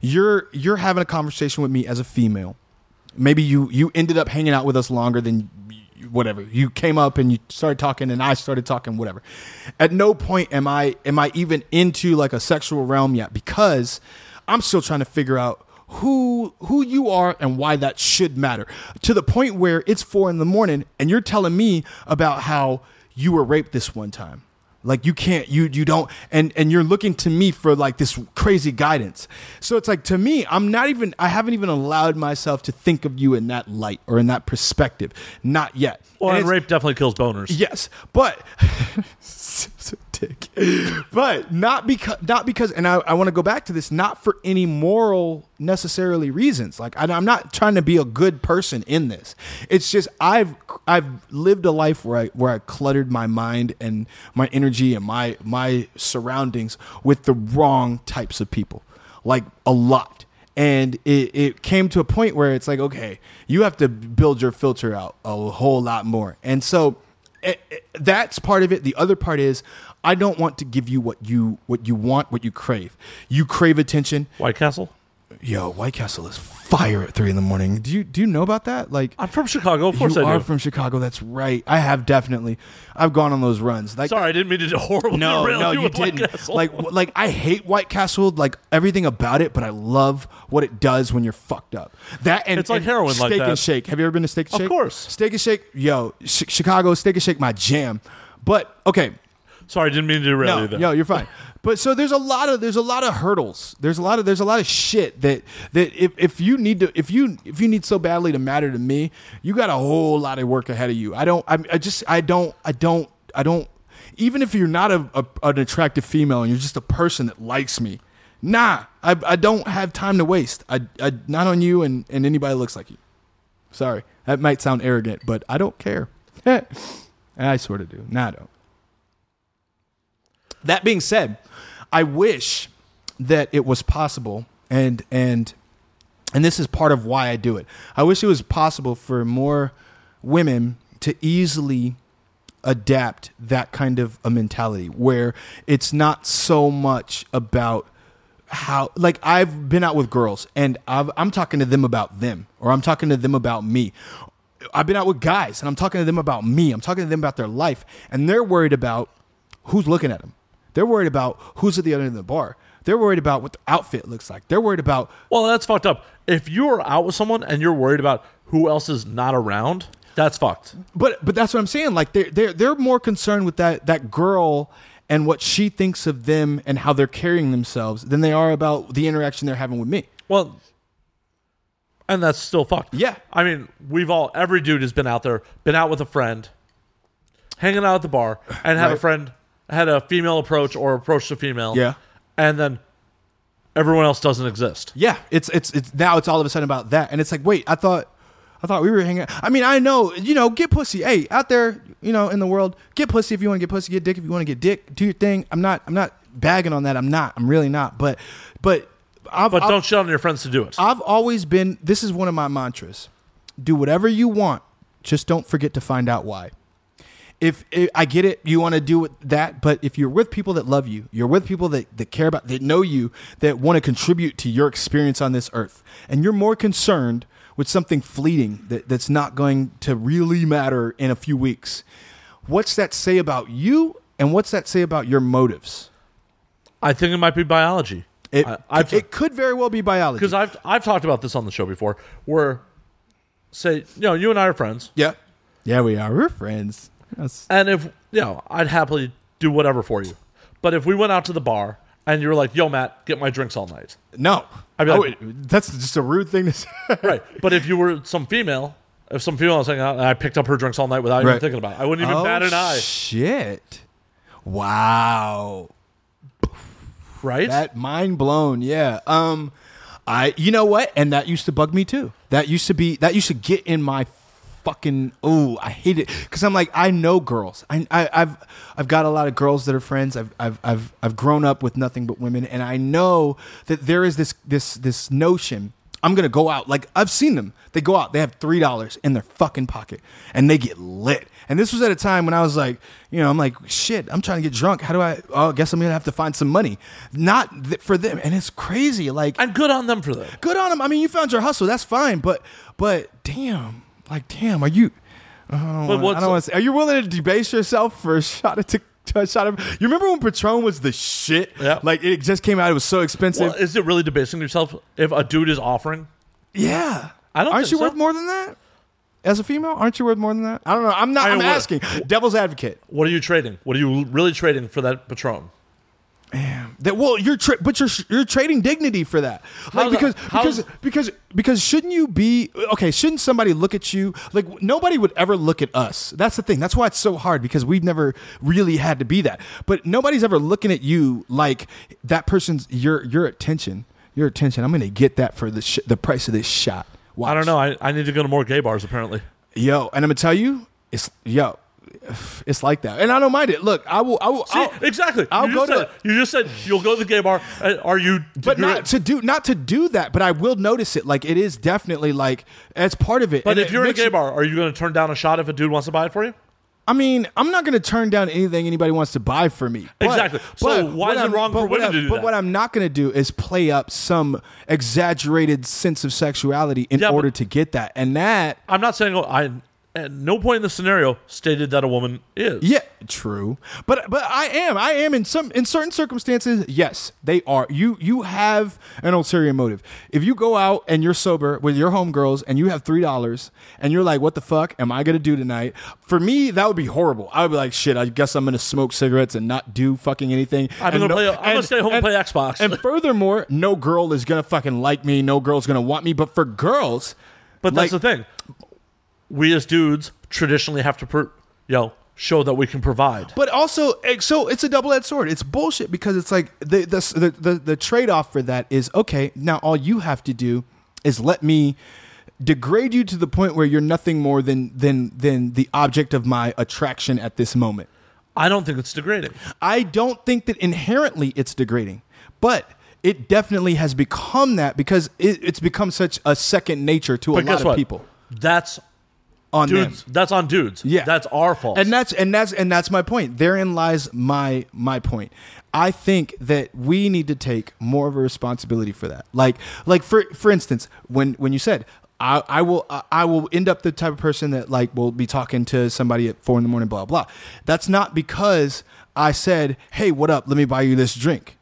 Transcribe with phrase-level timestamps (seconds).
[0.00, 2.56] you're you're having a conversation with me as a female.
[3.14, 5.50] Maybe you you ended up hanging out with us longer than
[6.10, 9.22] whatever you came up and you started talking and I started talking whatever.
[9.78, 14.00] At no point am I am I even into like a sexual realm yet because
[14.48, 18.66] I'm still trying to figure out who who you are and why that should matter.
[19.02, 22.80] To the point where it's four in the morning and you're telling me about how
[23.14, 24.42] you were raped this one time.
[24.84, 28.18] Like you can't you you don't and and you're looking to me for like this
[28.34, 29.28] crazy guidance.
[29.60, 33.04] So it's like to me I'm not even I haven't even allowed myself to think
[33.04, 35.12] of you in that light or in that perspective.
[35.44, 36.00] Not yet.
[36.18, 37.46] Well, And and rape definitely kills boners.
[37.56, 38.42] Yes, but
[41.12, 44.22] But not because not because, and I, I want to go back to this, not
[44.22, 46.80] for any moral necessarily reasons.
[46.80, 49.34] Like I, I'm not trying to be a good person in this.
[49.68, 50.54] It's just I've
[50.86, 55.04] I've lived a life where I where I cluttered my mind and my energy and
[55.04, 58.82] my my surroundings with the wrong types of people,
[59.24, 60.24] like a lot
[60.56, 64.42] and it, it came to a point where it's like okay you have to build
[64.42, 66.94] your filter out a whole lot more and so
[67.42, 69.62] it, it- that's part of it the other part is
[70.04, 72.96] i don't want to give you what you what you want what you crave
[73.28, 74.90] you crave attention White Castle.
[75.40, 77.80] yo, White Castle is fire at three in the morning.
[77.80, 78.92] Do you do you know about that?
[78.92, 79.88] Like, I'm from Chicago.
[79.88, 80.20] Of course I do.
[80.20, 80.44] you I are do.
[80.44, 80.98] from Chicago.
[80.98, 81.62] That's right.
[81.66, 82.58] I have definitely.
[82.94, 83.96] I've gone on those runs.
[83.98, 86.48] Like, Sorry, I didn't mean to horribly no, no, you didn't.
[86.48, 90.80] Like, like I hate White Castle, like everything about it, but I love what it
[90.80, 91.94] does when you're fucked up.
[92.22, 93.48] That and It's like and heroin like Steak that.
[93.50, 93.86] and Shake.
[93.88, 94.62] Have you ever been to Steak and Shake?
[94.62, 94.94] Of course.
[94.96, 95.62] Steak and Shake.
[95.74, 98.00] Yo, Ch- Chicago Steak and Shake, my jam.
[98.44, 99.12] But okay,
[99.72, 100.78] Sorry, I didn't mean to derail no, you there.
[100.78, 101.26] no, you're fine.
[101.62, 103.74] But so there's a lot of there's a lot of hurdles.
[103.80, 105.42] There's a lot of there's a lot of shit that
[105.72, 108.70] that if, if you need to if you if you need so badly to matter
[108.70, 111.14] to me, you got a whole lot of work ahead of you.
[111.14, 113.66] I don't I, I just I don't I don't I don't
[114.18, 117.40] even if you're not a, a an attractive female and you're just a person that
[117.40, 117.98] likes me,
[118.42, 120.64] nah, I, I don't have time to waste.
[120.68, 122.98] I, I not on you and, and anybody looks like you.
[123.70, 126.10] Sorry, that might sound arrogant, but I don't care.
[127.38, 128.04] I sort of do.
[128.10, 128.50] Nah, I don't.
[130.64, 131.38] That being said,
[131.92, 132.68] I wish
[133.18, 135.52] that it was possible, and and
[136.34, 137.66] and this is part of why I do it.
[137.96, 139.72] I wish it was possible for more
[140.22, 141.96] women to easily
[142.64, 145.34] adapt that kind of a mentality where
[145.66, 147.86] it's not so much about
[148.46, 152.46] how like I've been out with girls and I've, I'm talking to them about them
[152.60, 153.92] or I'm talking to them about me.
[154.72, 156.70] I've been out with guys and I'm talking to them about me.
[156.70, 159.08] I'm talking to them about their life and they're worried about
[159.64, 160.34] who's looking at them.
[160.74, 162.56] They're worried about who's at the other end of the bar.
[162.84, 164.48] They're worried about what the outfit looks like.
[164.48, 166.04] They're worried about Well, that's fucked up.
[166.26, 169.86] If you are out with someone and you're worried about who else is not around,
[170.14, 170.74] that's fucked.
[170.94, 171.94] But but that's what I'm saying.
[171.94, 174.70] Like they're they're they're more concerned with that that girl
[175.08, 178.94] and what she thinks of them and how they're carrying themselves than they are about
[178.94, 180.08] the interaction they're having with me.
[180.28, 180.60] Well,
[182.08, 182.94] and that's still fucked.
[182.94, 183.16] Yeah.
[183.32, 186.48] I mean, we've all, every dude has been out there, been out with a friend,
[187.58, 189.32] hanging out at the bar, and had a friend,
[189.68, 191.76] had a female approach or approach a female.
[191.76, 191.94] Yeah.
[192.36, 192.78] And then
[193.76, 194.92] everyone else doesn't exist.
[194.94, 197.44] Yeah, it's it's it's now it's all of a sudden about that, and it's like,
[197.44, 198.08] wait, I thought,
[198.62, 199.26] I thought we were hanging.
[199.28, 201.02] I mean, I know, you know, get pussy.
[201.02, 203.70] Hey, out there, you know, in the world, get pussy if you want to get
[203.70, 203.92] pussy.
[203.92, 204.94] Get dick if you want to get dick.
[204.94, 205.46] Do your thing.
[205.50, 206.96] I'm not, I'm not bagging on that.
[206.96, 207.32] I'm not.
[207.36, 207.98] I'm really not.
[207.98, 208.18] But,
[208.60, 208.88] but,
[209.30, 210.76] I've, But I've, don't shit on your friends to do it.
[210.78, 211.78] I've always been.
[211.82, 213.08] This is one of my mantras.
[213.62, 214.62] Do whatever you want.
[215.02, 216.50] Just don't forget to find out why.
[217.42, 220.54] If, if I get it, you want to do that, but if you're with people
[220.54, 223.10] that love you, you're with people that, that care about, that know you,
[223.40, 227.66] that want to contribute to your experience on this earth, and you're more concerned with
[227.66, 231.82] something fleeting that, that's not going to really matter in a few weeks,
[232.46, 235.90] what's that say about you, and what's that say about your motives?
[236.80, 238.04] I think it might be biology.
[238.30, 240.20] It, I, I've, it could very well be biology.
[240.20, 242.60] because I've I've talked about this on the show before, where
[243.50, 245.14] say you know you and I are friends, yeah,
[245.64, 246.12] yeah, we are.
[246.14, 246.90] We're friends.
[247.16, 250.16] That's, and if you know I'd happily do whatever for you,
[250.62, 253.18] but if we went out to the bar and you were like, "Yo, Matt, get
[253.18, 254.44] my drinks all night," no,
[254.78, 256.68] I'd be like- would- that's just a rude thing to say.
[257.02, 257.22] right?
[257.40, 258.74] But if you were some female,
[259.10, 261.22] if some female was hanging out and I picked up her drinks all night without
[261.22, 263.80] even thinking about it, I wouldn't even bat an eye, Shit.
[264.44, 265.68] Wow.
[267.22, 267.48] right?
[267.48, 268.62] That mind blown.
[268.62, 269.00] Yeah.
[269.06, 269.52] Um
[270.06, 270.92] I you know what?
[270.96, 272.12] And that used to bug me too.
[272.30, 274.06] That used to be that used to get in my
[274.64, 277.64] fucking oh, I hate it cuz I'm like I know girls.
[277.70, 278.36] I, I I've
[278.76, 280.16] I've got a lot of girls that are friends.
[280.16, 283.36] I've I've I've I've grown up with nothing but women and I know
[283.66, 285.72] that there is this this this notion
[286.02, 286.68] I'm gonna go out.
[286.68, 287.52] Like I've seen them.
[287.72, 288.12] They go out.
[288.12, 290.00] They have three dollars in their fucking pocket,
[290.34, 291.28] and they get lit.
[291.48, 292.78] And this was at a time when I was like,
[293.10, 294.08] you know, I'm like, shit.
[294.10, 294.80] I'm trying to get drunk.
[294.80, 295.20] How do I?
[295.30, 296.78] Oh, I guess I'm gonna have to find some money.
[297.12, 298.20] Not th- for them.
[298.22, 299.10] And it's crazy.
[299.10, 300.40] Like, and good on them for that.
[300.40, 300.80] good on them.
[300.80, 301.66] I mean, you found your hustle.
[301.66, 302.18] That's fine.
[302.18, 302.42] But,
[302.76, 304.90] but damn, like, damn, are you?
[305.50, 306.54] I don't But wanna- what's- I don't want to say.
[306.56, 308.58] Are you willing to debase yourself for a shot
[309.28, 309.58] shot of.
[309.80, 311.52] You remember when Patron was the shit?
[311.60, 311.80] Yeah.
[311.82, 312.70] Like it just came out.
[312.70, 313.48] It was so expensive.
[313.48, 316.06] Well, is it really debasing yourself if a dude is offering?
[316.54, 317.10] Yeah.
[317.34, 317.84] I don't Aren't you so.
[317.84, 318.56] worth more than that?
[319.24, 320.62] As a female, aren't you worth more than that?
[320.66, 320.90] I don't know.
[320.90, 321.26] I'm not.
[321.28, 321.46] I I'm would.
[321.46, 321.80] asking.
[322.06, 322.80] Devil's advocate.
[322.88, 323.58] What are you trading?
[323.64, 325.50] What are you really trading for that Patron?
[326.80, 329.42] That well, you're tra- but you're you're trading dignity for that.
[329.72, 332.90] Like because because because because shouldn't you be okay?
[332.90, 336.10] Shouldn't somebody look at you like nobody would ever look at us?
[336.10, 336.58] That's the thing.
[336.60, 339.40] That's why it's so hard because we've never really had to be that.
[339.66, 341.68] But nobody's ever looking at you like
[342.02, 343.84] that person's your your attention.
[344.14, 344.62] Your attention.
[344.62, 346.86] I'm going to get that for the sh- the price of this shot.
[347.16, 347.30] Watch.
[347.30, 347.58] I don't know.
[347.58, 349.22] I, I need to go to more gay bars apparently.
[349.54, 351.58] Yo, and I'm gonna tell you, it's yo,
[352.46, 353.62] it's like that, and I don't mind it.
[353.62, 355.26] Look, I will, I will, See, I'll, exactly.
[355.30, 357.40] I'll you go to- said, You just said you'll go to the gay bar.
[357.84, 358.20] Are you?
[358.36, 360.12] but not to do, not to do that.
[360.12, 361.06] But I will notice it.
[361.06, 362.44] Like it is definitely like
[362.76, 363.44] as part of it.
[363.44, 365.10] But and if it you're in a gay bar, are you going to turn down
[365.10, 366.34] a shot if a dude wants to buy it for you?
[366.88, 369.88] I mean, I'm not going to turn down anything anybody wants to buy for me.
[370.00, 370.40] But- Exactly.
[370.56, 372.24] So why what is it I'm- wrong but for what women to do But that?
[372.24, 376.98] what I'm not going to do is play up some exaggerated sense of sexuality in
[377.00, 377.92] Yeah, but- order to get that.
[377.94, 379.50] And that, I'm not saying oh, I
[379.94, 382.62] at no point in the scenario stated that a woman is.
[382.62, 383.58] yeah, true.
[383.86, 384.78] But but I am.
[384.78, 386.64] I am in some in certain circumstances.
[386.66, 387.66] Yes, they are.
[387.68, 389.82] You you have an ulterior motive.
[390.10, 393.50] If you go out and you're sober with your homegirls and you have three dollars
[393.80, 395.74] and you're like, what the fuck am I gonna do tonight?
[396.00, 397.28] For me, that would be horrible.
[397.32, 397.96] I would be like, shit.
[397.98, 400.70] I guess I'm gonna smoke cigarettes and not do fucking anything.
[400.80, 401.28] I'm gonna no- play.
[401.28, 402.60] I'm gonna stay home and, play Xbox.
[402.60, 405.20] And furthermore, no girl is gonna fucking like me.
[405.20, 406.14] No girl's gonna want me.
[406.14, 407.14] But for girls,
[407.60, 408.24] but like- that's the thing.
[409.32, 411.22] We as dudes traditionally have to, per,
[411.66, 413.32] you know, show that we can provide.
[413.34, 415.28] But also, eh, so it's a double edged sword.
[415.28, 418.90] It's bullshit because it's like the the the, the, the trade off for that is
[418.94, 419.32] okay.
[419.34, 420.64] Now all you have to do
[421.02, 421.76] is let me
[422.42, 426.26] degrade you to the point where you're nothing more than than than the object of
[426.26, 427.88] my attraction at this moment.
[428.36, 429.32] I don't think it's degrading.
[429.60, 432.02] I don't think that inherently it's degrading,
[432.40, 432.70] but
[433.02, 437.40] it definitely has become that because it, it's become such a second nature to a
[437.40, 437.76] lot of what?
[437.76, 438.78] people That's
[439.52, 439.84] on them.
[439.90, 440.04] dudes.
[440.08, 440.84] That's on dudes.
[440.84, 441.04] Yeah.
[441.04, 441.78] that's our fault.
[441.78, 445.32] and that's and that's and that's my point therein lies my my point
[445.74, 449.56] i think that we need to take more of a responsibility for that like
[449.86, 451.84] like for for instance when when you said
[452.20, 455.10] I, I will I- I will end up the type of person that like will
[455.12, 457.26] be talking to somebody at four in the morning blah blah
[457.64, 458.84] that's not because
[459.16, 461.58] I said hey what up let me buy you this drink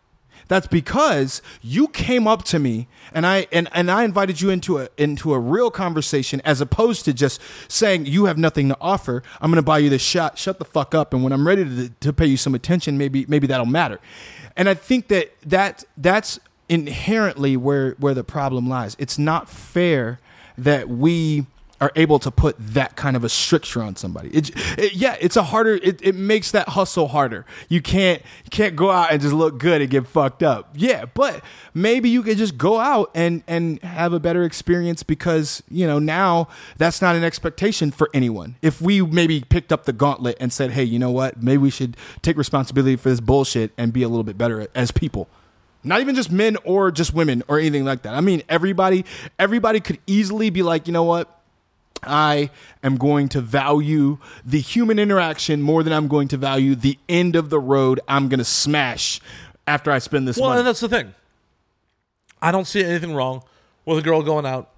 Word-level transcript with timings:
that's 0.50 0.66
because 0.66 1.42
you 1.62 1.86
came 1.86 2.26
up 2.26 2.42
to 2.42 2.58
me 2.58 2.88
and 3.12 3.24
I 3.24 3.46
and, 3.52 3.68
and 3.72 3.88
I 3.88 4.02
invited 4.02 4.40
you 4.40 4.50
into 4.50 4.78
a 4.78 4.88
into 4.98 5.32
a 5.32 5.38
real 5.38 5.70
conversation 5.70 6.42
as 6.44 6.60
opposed 6.60 7.04
to 7.04 7.12
just 7.12 7.40
saying 7.68 8.06
you 8.06 8.24
have 8.24 8.36
nothing 8.36 8.68
to 8.68 8.76
offer. 8.80 9.22
I'm 9.40 9.52
gonna 9.52 9.62
buy 9.62 9.78
you 9.78 9.88
this 9.88 10.02
shot. 10.02 10.38
Shut 10.38 10.58
the 10.58 10.64
fuck 10.64 10.92
up. 10.92 11.14
And 11.14 11.22
when 11.22 11.32
I'm 11.32 11.46
ready 11.46 11.64
to, 11.64 11.88
to 11.88 12.12
pay 12.12 12.26
you 12.26 12.36
some 12.36 12.56
attention, 12.56 12.98
maybe 12.98 13.24
maybe 13.28 13.46
that'll 13.46 13.64
matter. 13.64 14.00
And 14.56 14.68
I 14.68 14.74
think 14.74 15.06
that 15.06 15.32
that 15.42 15.84
that's 15.96 16.40
inherently 16.68 17.56
where 17.56 17.92
where 18.00 18.12
the 18.12 18.24
problem 18.24 18.68
lies. 18.68 18.96
It's 18.98 19.18
not 19.18 19.48
fair 19.48 20.18
that 20.58 20.88
we 20.88 21.46
are 21.80 21.90
able 21.96 22.18
to 22.18 22.30
put 22.30 22.56
that 22.58 22.94
kind 22.96 23.16
of 23.16 23.24
a 23.24 23.28
stricture 23.28 23.82
on 23.82 23.96
somebody. 23.96 24.28
It, 24.30 24.50
it- 24.78 24.92
yeah, 24.94 25.16
it's 25.20 25.36
a 25.36 25.42
harder. 25.44 25.74
It, 25.76 26.00
it 26.02 26.14
makes 26.14 26.50
that 26.50 26.68
hustle 26.70 27.08
harder. 27.08 27.46
You 27.68 27.80
can't 27.80 28.20
you 28.44 28.50
can't 28.50 28.76
go 28.76 28.90
out 28.90 29.10
and 29.12 29.20
just 29.20 29.32
look 29.34 29.58
good 29.58 29.80
and 29.80 29.90
get 29.90 30.06
fucked 30.06 30.42
up. 30.42 30.74
Yeah, 30.76 31.06
but 31.06 31.42
maybe 31.72 32.10
you 32.10 32.22
could 32.22 32.36
just 32.38 32.58
go 32.58 32.78
out 32.78 33.10
and 33.14 33.42
and 33.48 33.82
have 33.82 34.12
a 34.12 34.20
better 34.20 34.44
experience 34.44 35.02
because 35.02 35.62
you 35.70 35.86
know 35.86 35.98
now 35.98 36.48
that's 36.76 37.00
not 37.00 37.16
an 37.16 37.24
expectation 37.24 37.90
for 37.90 38.10
anyone. 38.12 38.56
If 38.62 38.80
we 38.82 39.00
maybe 39.00 39.40
picked 39.48 39.72
up 39.72 39.84
the 39.84 39.92
gauntlet 39.92 40.36
and 40.40 40.52
said, 40.52 40.72
hey, 40.72 40.84
you 40.84 40.98
know 40.98 41.10
what, 41.10 41.42
maybe 41.42 41.58
we 41.58 41.70
should 41.70 41.96
take 42.22 42.36
responsibility 42.36 42.96
for 42.96 43.08
this 43.08 43.20
bullshit 43.20 43.72
and 43.78 43.92
be 43.92 44.02
a 44.02 44.08
little 44.08 44.24
bit 44.24 44.36
better 44.36 44.66
as 44.74 44.90
people. 44.90 45.28
Not 45.82 46.02
even 46.02 46.14
just 46.14 46.30
men 46.30 46.58
or 46.64 46.90
just 46.90 47.14
women 47.14 47.42
or 47.48 47.58
anything 47.58 47.86
like 47.86 48.02
that. 48.02 48.12
I 48.14 48.20
mean, 48.20 48.42
everybody 48.50 49.06
everybody 49.38 49.80
could 49.80 49.98
easily 50.06 50.50
be 50.50 50.62
like, 50.62 50.86
you 50.86 50.92
know 50.92 51.04
what? 51.04 51.39
I 52.02 52.50
am 52.82 52.96
going 52.96 53.28
to 53.30 53.40
value 53.40 54.18
the 54.44 54.60
human 54.60 54.98
interaction 54.98 55.60
more 55.60 55.82
than 55.82 55.92
I'm 55.92 56.08
going 56.08 56.28
to 56.28 56.36
value 56.36 56.74
the 56.74 56.98
end 57.08 57.36
of 57.36 57.50
the 57.50 57.58
road 57.60 58.00
I'm 58.08 58.28
going 58.28 58.38
to 58.38 58.44
smash 58.44 59.20
after 59.66 59.90
I 59.90 59.98
spend 59.98 60.26
this 60.26 60.38
well, 60.38 60.48
money. 60.50 60.60
and 60.60 60.66
that's 60.68 60.80
the 60.80 60.88
thing. 60.88 61.14
I 62.40 62.52
don't 62.52 62.66
see 62.66 62.82
anything 62.82 63.14
wrong 63.14 63.42
with 63.84 63.98
a 63.98 64.02
girl 64.02 64.22
going 64.22 64.46
out 64.46 64.70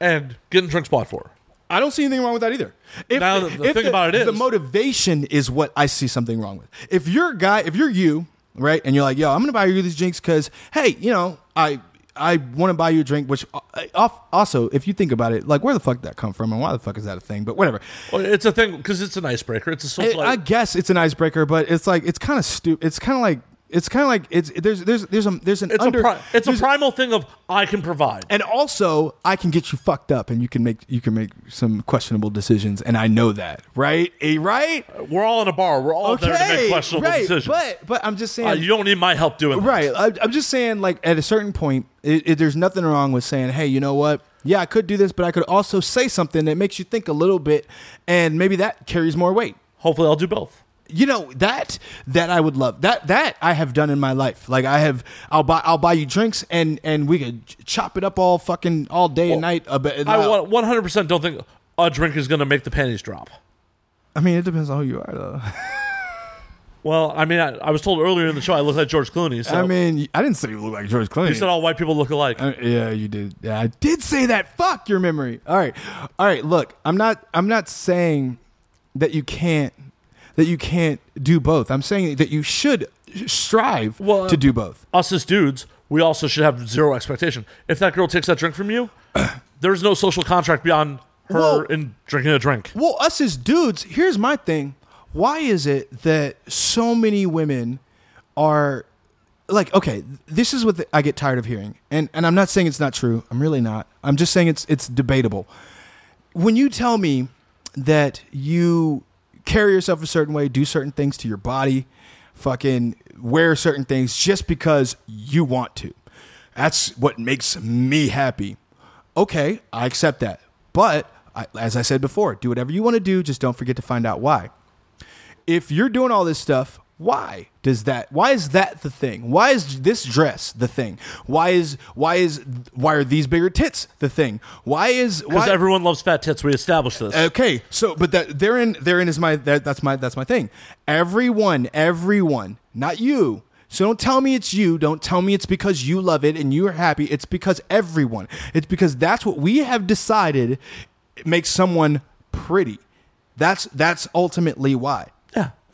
and 0.00 0.36
getting 0.50 0.68
drinks 0.70 0.88
bought 0.88 1.08
for 1.08 1.24
her. 1.24 1.30
I 1.68 1.80
don't 1.80 1.90
see 1.90 2.04
anything 2.04 2.22
wrong 2.22 2.34
with 2.34 2.42
that 2.42 2.52
either. 2.52 2.72
If 3.08 3.20
Now, 3.20 3.40
the- 3.40 3.48
the 3.48 3.74
thing 3.74 3.86
about 3.86 4.14
it 4.14 4.26
the 4.26 4.32
motivation 4.32 5.24
is 5.24 5.50
what 5.50 5.72
I 5.76 5.86
see 5.86 6.06
something 6.06 6.40
wrong 6.40 6.58
with. 6.58 6.68
If 6.90 7.08
you're 7.08 7.30
a 7.30 7.36
guy, 7.38 7.60
if 7.60 7.74
you're 7.74 7.90
you, 7.90 8.26
right, 8.54 8.80
and 8.84 8.94
you're 8.94 9.02
like, 9.04 9.18
yo, 9.18 9.32
I'm 9.32 9.40
gonna 9.40 9.52
buy 9.52 9.64
you 9.64 9.82
these 9.82 9.96
drinks 9.96 10.20
because, 10.20 10.50
hey, 10.72 10.96
you 11.00 11.10
know, 11.10 11.38
I 11.56 11.80
I 12.16 12.36
want 12.36 12.70
to 12.70 12.74
buy 12.74 12.90
you 12.90 13.00
a 13.00 13.04
drink. 13.04 13.28
Which 13.28 13.44
uh, 13.52 13.60
off- 13.94 14.20
also, 14.32 14.68
if 14.68 14.86
you 14.86 14.92
think 14.94 15.12
about 15.12 15.32
it, 15.32 15.46
like, 15.48 15.64
where 15.64 15.74
the 15.74 15.80
fuck 15.80 15.98
did 15.98 16.08
that 16.08 16.16
come 16.16 16.32
from, 16.32 16.52
and 16.52 16.60
why 16.60 16.72
the 16.72 16.78
fuck 16.78 16.96
is 16.98 17.04
that 17.04 17.16
a 17.16 17.20
thing? 17.20 17.44
But 17.44 17.56
whatever. 17.56 17.80
Well, 18.12 18.24
it's 18.24 18.44
a 18.44 18.52
thing 18.52 18.76
because 18.76 19.02
it's 19.02 19.16
an 19.16 19.24
icebreaker. 19.24 19.70
It's 19.70 19.84
a 19.84 19.88
social. 19.88 20.20
I 20.20 20.36
guess 20.36 20.76
it's 20.76 20.90
an 20.90 20.96
icebreaker, 20.96 21.46
but 21.46 21.70
it's 21.70 21.86
like 21.86 22.04
it's 22.04 22.18
kind 22.18 22.38
of 22.38 22.44
stupid. 22.44 22.86
It's 22.86 22.98
kind 22.98 23.16
of 23.16 23.22
like 23.22 23.40
it's 23.74 23.88
kind 23.88 24.02
of 24.02 24.08
like 24.08 24.22
it's 24.30 24.50
there's 24.56 24.84
there's 24.84 25.04
there's 25.06 25.26
a 25.26 25.30
there's 25.30 25.62
an 25.62 25.72
it's 25.72 25.84
under 25.84 25.98
a 25.98 26.02
pri- 26.02 26.20
it's 26.32 26.46
a 26.46 26.52
primal 26.52 26.92
thing 26.92 27.12
of 27.12 27.26
I 27.48 27.66
can 27.66 27.82
provide. 27.82 28.24
and 28.30 28.40
also 28.42 29.16
I 29.24 29.36
can 29.36 29.50
get 29.50 29.72
you 29.72 29.78
fucked 29.78 30.12
up, 30.12 30.30
and 30.30 30.40
you 30.40 30.48
can 30.48 30.62
make 30.62 30.78
you 30.88 31.00
can 31.00 31.12
make 31.14 31.30
some 31.48 31.82
questionable 31.82 32.30
decisions, 32.30 32.80
and 32.80 32.96
I 32.96 33.08
know 33.08 33.32
that, 33.32 33.62
right? 33.74 34.12
Eh, 34.20 34.36
right? 34.38 34.86
We're 35.10 35.24
all 35.24 35.42
in 35.42 35.48
a 35.48 35.52
bar. 35.52 35.82
We're 35.82 35.94
all 35.94 36.16
there 36.16 36.38
to 36.38 36.54
make 36.56 36.70
questionable 36.70 37.08
right. 37.08 37.20
decisions. 37.22 37.48
But 37.48 37.86
but 37.86 38.04
I'm 38.04 38.16
just 38.16 38.34
saying, 38.34 38.48
Uh, 38.48 38.52
you 38.52 38.68
don't 38.68 38.84
need 38.84 38.98
my 38.98 39.14
help 39.14 39.38
doing 39.38 39.60
right? 39.60 39.90
I, 39.94 40.12
I'm 40.22 40.30
just 40.30 40.48
saying, 40.48 40.80
like 40.80 41.04
at 41.04 41.18
a 41.18 41.22
certain 41.22 41.52
point, 41.52 41.86
it, 42.02 42.22
it, 42.26 42.38
there's 42.38 42.56
nothing 42.56 42.84
wrong 42.84 43.10
with 43.12 43.24
saying, 43.24 43.50
hey, 43.50 43.66
you 43.66 43.80
know 43.80 43.94
what? 43.94 44.22
Yeah, 44.44 44.60
I 44.60 44.66
could 44.66 44.86
do 44.86 44.96
this, 44.96 45.10
but 45.10 45.24
I 45.24 45.32
could 45.32 45.44
also 45.44 45.80
say 45.80 46.06
something 46.06 46.44
that 46.44 46.56
makes 46.56 46.78
you 46.78 46.84
think 46.84 47.08
a 47.08 47.12
little 47.12 47.38
bit, 47.38 47.66
and 48.06 48.38
maybe 48.38 48.56
that 48.56 48.86
carries 48.86 49.16
more 49.16 49.32
weight 49.32 49.56
Hopefully, 49.84 50.08
I'll 50.08 50.16
do 50.16 50.26
both. 50.26 50.63
You 50.88 51.06
know 51.06 51.32
that 51.36 51.78
that 52.08 52.30
I 52.30 52.40
would 52.40 52.56
love 52.56 52.82
that 52.82 53.06
that 53.06 53.36
I 53.40 53.52
have 53.52 53.72
done 53.72 53.90
in 53.90 53.98
my 54.00 54.12
life. 54.12 54.48
Like 54.48 54.64
I 54.64 54.80
have, 54.80 55.04
I'll 55.30 55.42
buy 55.42 55.60
I'll 55.64 55.78
buy 55.78 55.94
you 55.94 56.06
drinks 56.06 56.44
and 56.50 56.80
and 56.84 57.08
we 57.08 57.18
could 57.18 57.46
chop 57.64 57.96
it 57.96 58.04
up 58.04 58.18
all 58.18 58.38
fucking 58.38 58.88
all 58.90 59.08
day 59.08 59.32
and 59.32 59.40
night. 59.40 59.64
A 59.66 59.78
bit, 59.78 60.06
I 60.06 60.40
one 60.40 60.64
hundred 60.64 60.82
percent 60.82 61.08
don't 61.08 61.22
think 61.22 61.40
a 61.78 61.90
drink 61.90 62.16
is 62.16 62.28
going 62.28 62.40
to 62.40 62.46
make 62.46 62.64
the 62.64 62.70
panties 62.70 63.02
drop. 63.02 63.30
I 64.16 64.20
mean, 64.20 64.36
it 64.36 64.44
depends 64.44 64.70
on 64.70 64.78
who 64.78 64.84
you 64.84 65.00
are, 65.00 65.12
though. 65.12 65.40
Well, 66.84 67.14
I 67.16 67.24
mean, 67.24 67.40
I, 67.40 67.56
I 67.56 67.70
was 67.70 67.80
told 67.80 68.00
earlier 68.00 68.28
in 68.28 68.34
the 68.34 68.42
show 68.42 68.52
I 68.52 68.60
look 68.60 68.76
like 68.76 68.88
George 68.88 69.10
Clooney. 69.10 69.42
So 69.42 69.54
I 69.54 69.66
mean, 69.66 70.06
I 70.12 70.20
didn't 70.22 70.36
say 70.36 70.50
you 70.50 70.60
look 70.60 70.74
like 70.74 70.86
George 70.86 71.08
Clooney. 71.08 71.30
you 71.30 71.34
said 71.34 71.48
all 71.48 71.62
white 71.62 71.78
people 71.78 71.96
look 71.96 72.10
alike. 72.10 72.40
Uh, 72.40 72.52
yeah, 72.60 72.90
you 72.90 73.08
did. 73.08 73.34
Yeah, 73.40 73.58
I 73.58 73.68
did 73.68 74.02
say 74.02 74.26
that. 74.26 74.54
Fuck 74.58 74.90
your 74.90 75.00
memory. 75.00 75.40
All 75.46 75.56
right, 75.56 75.74
all 76.18 76.26
right. 76.26 76.44
Look, 76.44 76.76
I'm 76.84 76.98
not. 76.98 77.26
I'm 77.32 77.48
not 77.48 77.70
saying 77.70 78.36
that 78.94 79.14
you 79.14 79.22
can't. 79.22 79.72
That 80.36 80.46
you 80.46 80.56
can't 80.58 81.00
do 81.22 81.38
both. 81.40 81.70
I'm 81.70 81.82
saying 81.82 82.16
that 82.16 82.30
you 82.30 82.42
should 82.42 82.88
strive 83.26 84.00
Well, 84.00 84.28
to 84.28 84.36
do 84.36 84.52
both. 84.52 84.86
Uh, 84.92 84.98
us 84.98 85.12
as 85.12 85.24
dudes, 85.24 85.66
we 85.88 86.00
also 86.00 86.26
should 86.26 86.42
have 86.44 86.68
zero 86.68 86.94
expectation. 86.94 87.46
If 87.68 87.78
that 87.78 87.92
girl 87.94 88.08
takes 88.08 88.26
that 88.26 88.38
drink 88.38 88.54
from 88.54 88.70
you, 88.70 88.90
there's 89.60 89.82
no 89.82 89.94
social 89.94 90.22
contract 90.24 90.64
beyond 90.64 90.98
her 91.26 91.38
Well- 91.38 91.60
in 91.62 91.94
drinking 92.06 92.32
a 92.32 92.38
drink. 92.38 92.72
Well, 92.74 92.96
us 93.00 93.20
as 93.20 93.36
dudes, 93.36 93.84
here's 93.84 94.18
my 94.18 94.36
thing. 94.36 94.74
Why 95.12 95.38
is 95.38 95.66
it 95.66 96.02
that 96.02 96.36
so 96.50 96.94
many 96.94 97.24
women 97.26 97.78
are 98.36 98.84
like, 99.48 99.72
okay, 99.74 100.02
this 100.26 100.52
is 100.54 100.64
what 100.64 100.84
I 100.92 101.02
get 101.02 101.16
tired 101.16 101.38
of 101.38 101.44
hearing. 101.44 101.76
And 101.90 102.08
and 102.12 102.26
I'm 102.26 102.34
not 102.34 102.48
saying 102.48 102.66
it's 102.66 102.80
not 102.80 102.94
true. 102.94 103.22
I'm 103.30 103.40
really 103.40 103.60
not. 103.60 103.86
I'm 104.02 104.16
just 104.16 104.32
saying 104.32 104.48
it's 104.48 104.64
it's 104.68 104.88
debatable. 104.88 105.46
When 106.32 106.56
you 106.56 106.68
tell 106.68 106.98
me 106.98 107.28
that 107.76 108.22
you 108.32 109.04
carry 109.44 109.72
yourself 109.72 110.02
a 110.02 110.06
certain 110.06 110.34
way, 110.34 110.48
do 110.48 110.64
certain 110.64 110.92
things 110.92 111.16
to 111.18 111.28
your 111.28 111.36
body, 111.36 111.86
fucking 112.34 112.96
wear 113.20 113.54
certain 113.56 113.84
things 113.84 114.16
just 114.16 114.46
because 114.46 114.96
you 115.06 115.44
want 115.44 115.76
to. 115.76 115.94
That's 116.56 116.96
what 116.96 117.18
makes 117.18 117.60
me 117.60 118.08
happy. 118.08 118.56
Okay, 119.16 119.60
I 119.72 119.86
accept 119.86 120.20
that. 120.20 120.40
But 120.72 121.10
I, 121.34 121.46
as 121.58 121.76
I 121.76 121.82
said 121.82 122.00
before, 122.00 122.34
do 122.34 122.48
whatever 122.48 122.72
you 122.72 122.82
want 122.82 122.94
to 122.94 123.00
do, 123.00 123.22
just 123.22 123.40
don't 123.40 123.56
forget 123.56 123.76
to 123.76 123.82
find 123.82 124.06
out 124.06 124.20
why. 124.20 124.50
If 125.46 125.70
you're 125.70 125.88
doing 125.88 126.10
all 126.10 126.24
this 126.24 126.38
stuff 126.38 126.80
why 126.96 127.48
does 127.62 127.84
that 127.84 128.10
why 128.12 128.30
is 128.30 128.50
that 128.50 128.82
the 128.82 128.90
thing 128.90 129.30
why 129.30 129.50
is 129.50 129.80
this 129.80 130.04
dress 130.04 130.52
the 130.52 130.68
thing 130.68 130.96
why 131.26 131.48
is 131.48 131.76
why 131.94 132.14
is 132.14 132.44
why 132.72 132.94
are 132.94 133.02
these 133.02 133.26
bigger 133.26 133.50
tits 133.50 133.88
the 133.98 134.08
thing 134.08 134.40
why 134.62 134.88
is 134.88 135.24
Because 135.34 135.48
everyone 135.48 135.82
loves 135.82 136.02
fat 136.02 136.22
tits. 136.22 136.44
We 136.44 136.52
established 136.52 136.98
this. 136.98 137.14
Okay, 137.14 137.62
so 137.70 137.94
but 137.94 138.12
that 138.12 138.38
therein 138.38 138.76
therein 138.80 139.08
is 139.08 139.18
my 139.18 139.36
that, 139.36 139.64
that's 139.64 139.82
my 139.82 139.96
that's 139.96 140.16
my 140.16 140.24
thing. 140.24 140.50
Everyone, 140.86 141.68
everyone, 141.72 142.58
not 142.74 143.00
you. 143.00 143.42
So 143.68 143.84
don't 143.84 143.98
tell 143.98 144.20
me 144.20 144.34
it's 144.34 144.54
you. 144.54 144.78
Don't 144.78 145.02
tell 145.02 145.22
me 145.22 145.34
it's 145.34 145.46
because 145.46 145.88
you 145.88 146.00
love 146.00 146.24
it 146.24 146.36
and 146.36 146.54
you 146.54 146.66
are 146.68 146.72
happy. 146.72 147.06
It's 147.06 147.24
because 147.24 147.60
everyone. 147.68 148.28
It's 148.52 148.66
because 148.66 148.96
that's 148.96 149.26
what 149.26 149.38
we 149.38 149.58
have 149.58 149.86
decided 149.86 150.58
makes 151.24 151.48
someone 151.48 152.02
pretty. 152.30 152.78
That's 153.36 153.64
that's 153.66 154.06
ultimately 154.14 154.74
why. 154.74 155.08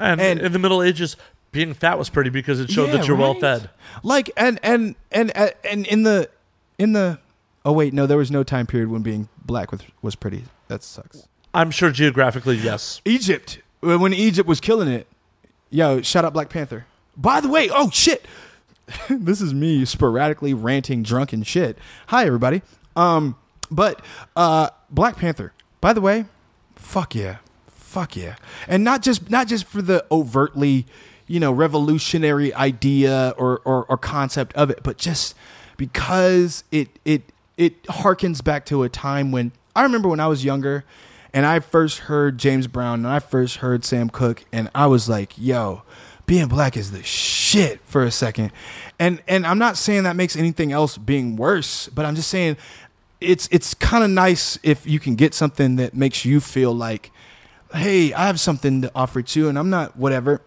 And, 0.01 0.21
and- 0.21 0.41
in 0.41 0.53
the 0.53 0.59
Middle 0.59 0.83
Ages, 0.83 1.17
being 1.53 1.75
fat 1.75 1.99
was 1.99 2.09
pretty 2.11 2.31
because 2.31 2.61
it 2.61 2.71
showed 2.71 2.87
Yeah, 2.91 2.99
that 2.99 3.07
you're 3.09 3.17
well 3.17 3.35
fed. 3.35 3.71
Like 4.03 4.31
and 4.37 4.59
and 4.63 4.95
and 5.11 5.33
uh, 5.35 5.49
and 5.65 5.87
in 5.87 6.05
the 6.05 6.31
in 6.79 6.93
the 6.93 7.19
oh 7.65 7.73
wait 7.73 7.93
no 7.93 8.07
there 8.07 8.17
was 8.19 8.31
no 8.31 8.43
time 8.45 8.67
period 8.67 8.89
when 8.89 9.03
being 9.03 9.29
black 9.45 9.73
was 9.73 9.81
was 10.01 10.15
pretty. 10.15 10.45
That 10.69 10.83
sucks. 10.85 11.27
I'm 11.53 11.71
sure 11.73 11.91
geographically, 11.91 12.57
yes. 12.57 13.01
Egypt 13.05 13.61
when 13.81 14.15
Egypt 14.15 14.49
was 14.49 14.61
killing 14.61 14.87
it. 14.89 15.07
Yo, 15.71 16.01
shout 16.03 16.25
out 16.25 16.33
Black 16.33 16.49
Panther. 16.51 16.87
By 17.17 17.41
the 17.41 17.49
way, 17.49 17.69
oh 17.73 17.91
shit, 17.91 18.25
this 19.11 19.41
is 19.41 19.53
me 19.53 19.85
sporadically 19.85 20.55
ranting 20.55 21.03
drunken 21.03 21.43
shit. 21.43 21.77
Hi 22.09 22.25
everybody. 22.27 22.63
Um, 22.95 23.37
but 23.71 24.01
uh, 24.37 24.71
Black 24.91 25.17
Panther. 25.17 25.53
By 25.81 25.93
the 25.93 26.01
way, 26.01 26.27
fuck 26.77 27.15
yeah, 27.15 27.39
fuck 27.91 28.17
yeah, 28.17 28.37
and 28.69 28.85
not 28.85 29.03
just 29.03 29.31
not 29.31 29.49
just 29.49 29.65
for 29.67 29.83
the 29.83 30.07
overtly, 30.11 30.87
you 31.27 31.41
know, 31.41 31.51
revolutionary 31.51 32.55
idea 32.55 33.35
or 33.37 33.61
or, 33.65 33.85
or 33.87 33.97
concept 33.99 34.55
of 34.55 34.71
it, 34.71 34.83
but 34.83 34.97
just 34.97 35.35
because 35.77 36.63
it 36.71 36.89
it 37.05 37.23
it 37.57 37.83
harkens 37.85 38.43
back 38.43 38.65
to 38.67 38.85
a 38.85 38.89
time 38.89 39.33
when 39.33 39.51
I 39.75 39.83
remember 39.83 40.09
when 40.09 40.21
I 40.21 40.29
was 40.29 40.45
younger 40.45 40.85
and 41.35 41.45
I 41.45 41.61
first 41.61 42.01
heard 42.01 42.39
James 42.39 42.67
Brown 42.67 43.01
and 43.01 43.09
I 43.09 43.19
first 43.19 43.57
heard 43.57 43.85
Sam 43.85 44.09
Cooke 44.09 44.45
and 44.53 44.71
I 44.75 44.87
was 44.87 45.09
like, 45.09 45.33
yo, 45.37 45.83
being 46.27 46.49
black 46.49 46.77
is 46.77 46.93
the 46.93 47.03
shit 47.03 47.81
for 47.85 48.05
a 48.05 48.11
second. 48.11 48.53
And 48.99 49.21
and 49.27 49.45
I'm 49.45 49.59
not 49.59 49.77
saying 49.77 50.05
that 50.05 50.15
makes 50.15 50.37
anything 50.37 50.71
else 50.71 50.97
being 50.97 51.35
worse, 51.37 51.89
but 51.89 52.07
I'm 52.07 52.15
just 52.15 52.29
saying 52.29 52.57
it's 53.21 53.49
it's 53.51 53.75
kind 53.75 54.05
of 54.05 54.11
nice 54.11 54.59
if 54.63 54.87
you 54.87 55.01
can 55.01 55.15
get 55.15 55.35
something 55.35 55.77
that 55.77 55.95
makes 55.95 56.25
you 56.25 56.41
feel 56.41 56.73
like, 56.73 57.11
hey, 57.75 58.13
I 58.13 58.27
have 58.27 58.41
something 58.41 58.83
to 58.83 58.91
offer 58.95 59.23
too, 59.23 59.49
and 59.49 59.59
I'm 59.59 59.71
not 59.71 59.97
whatever. 59.97 60.43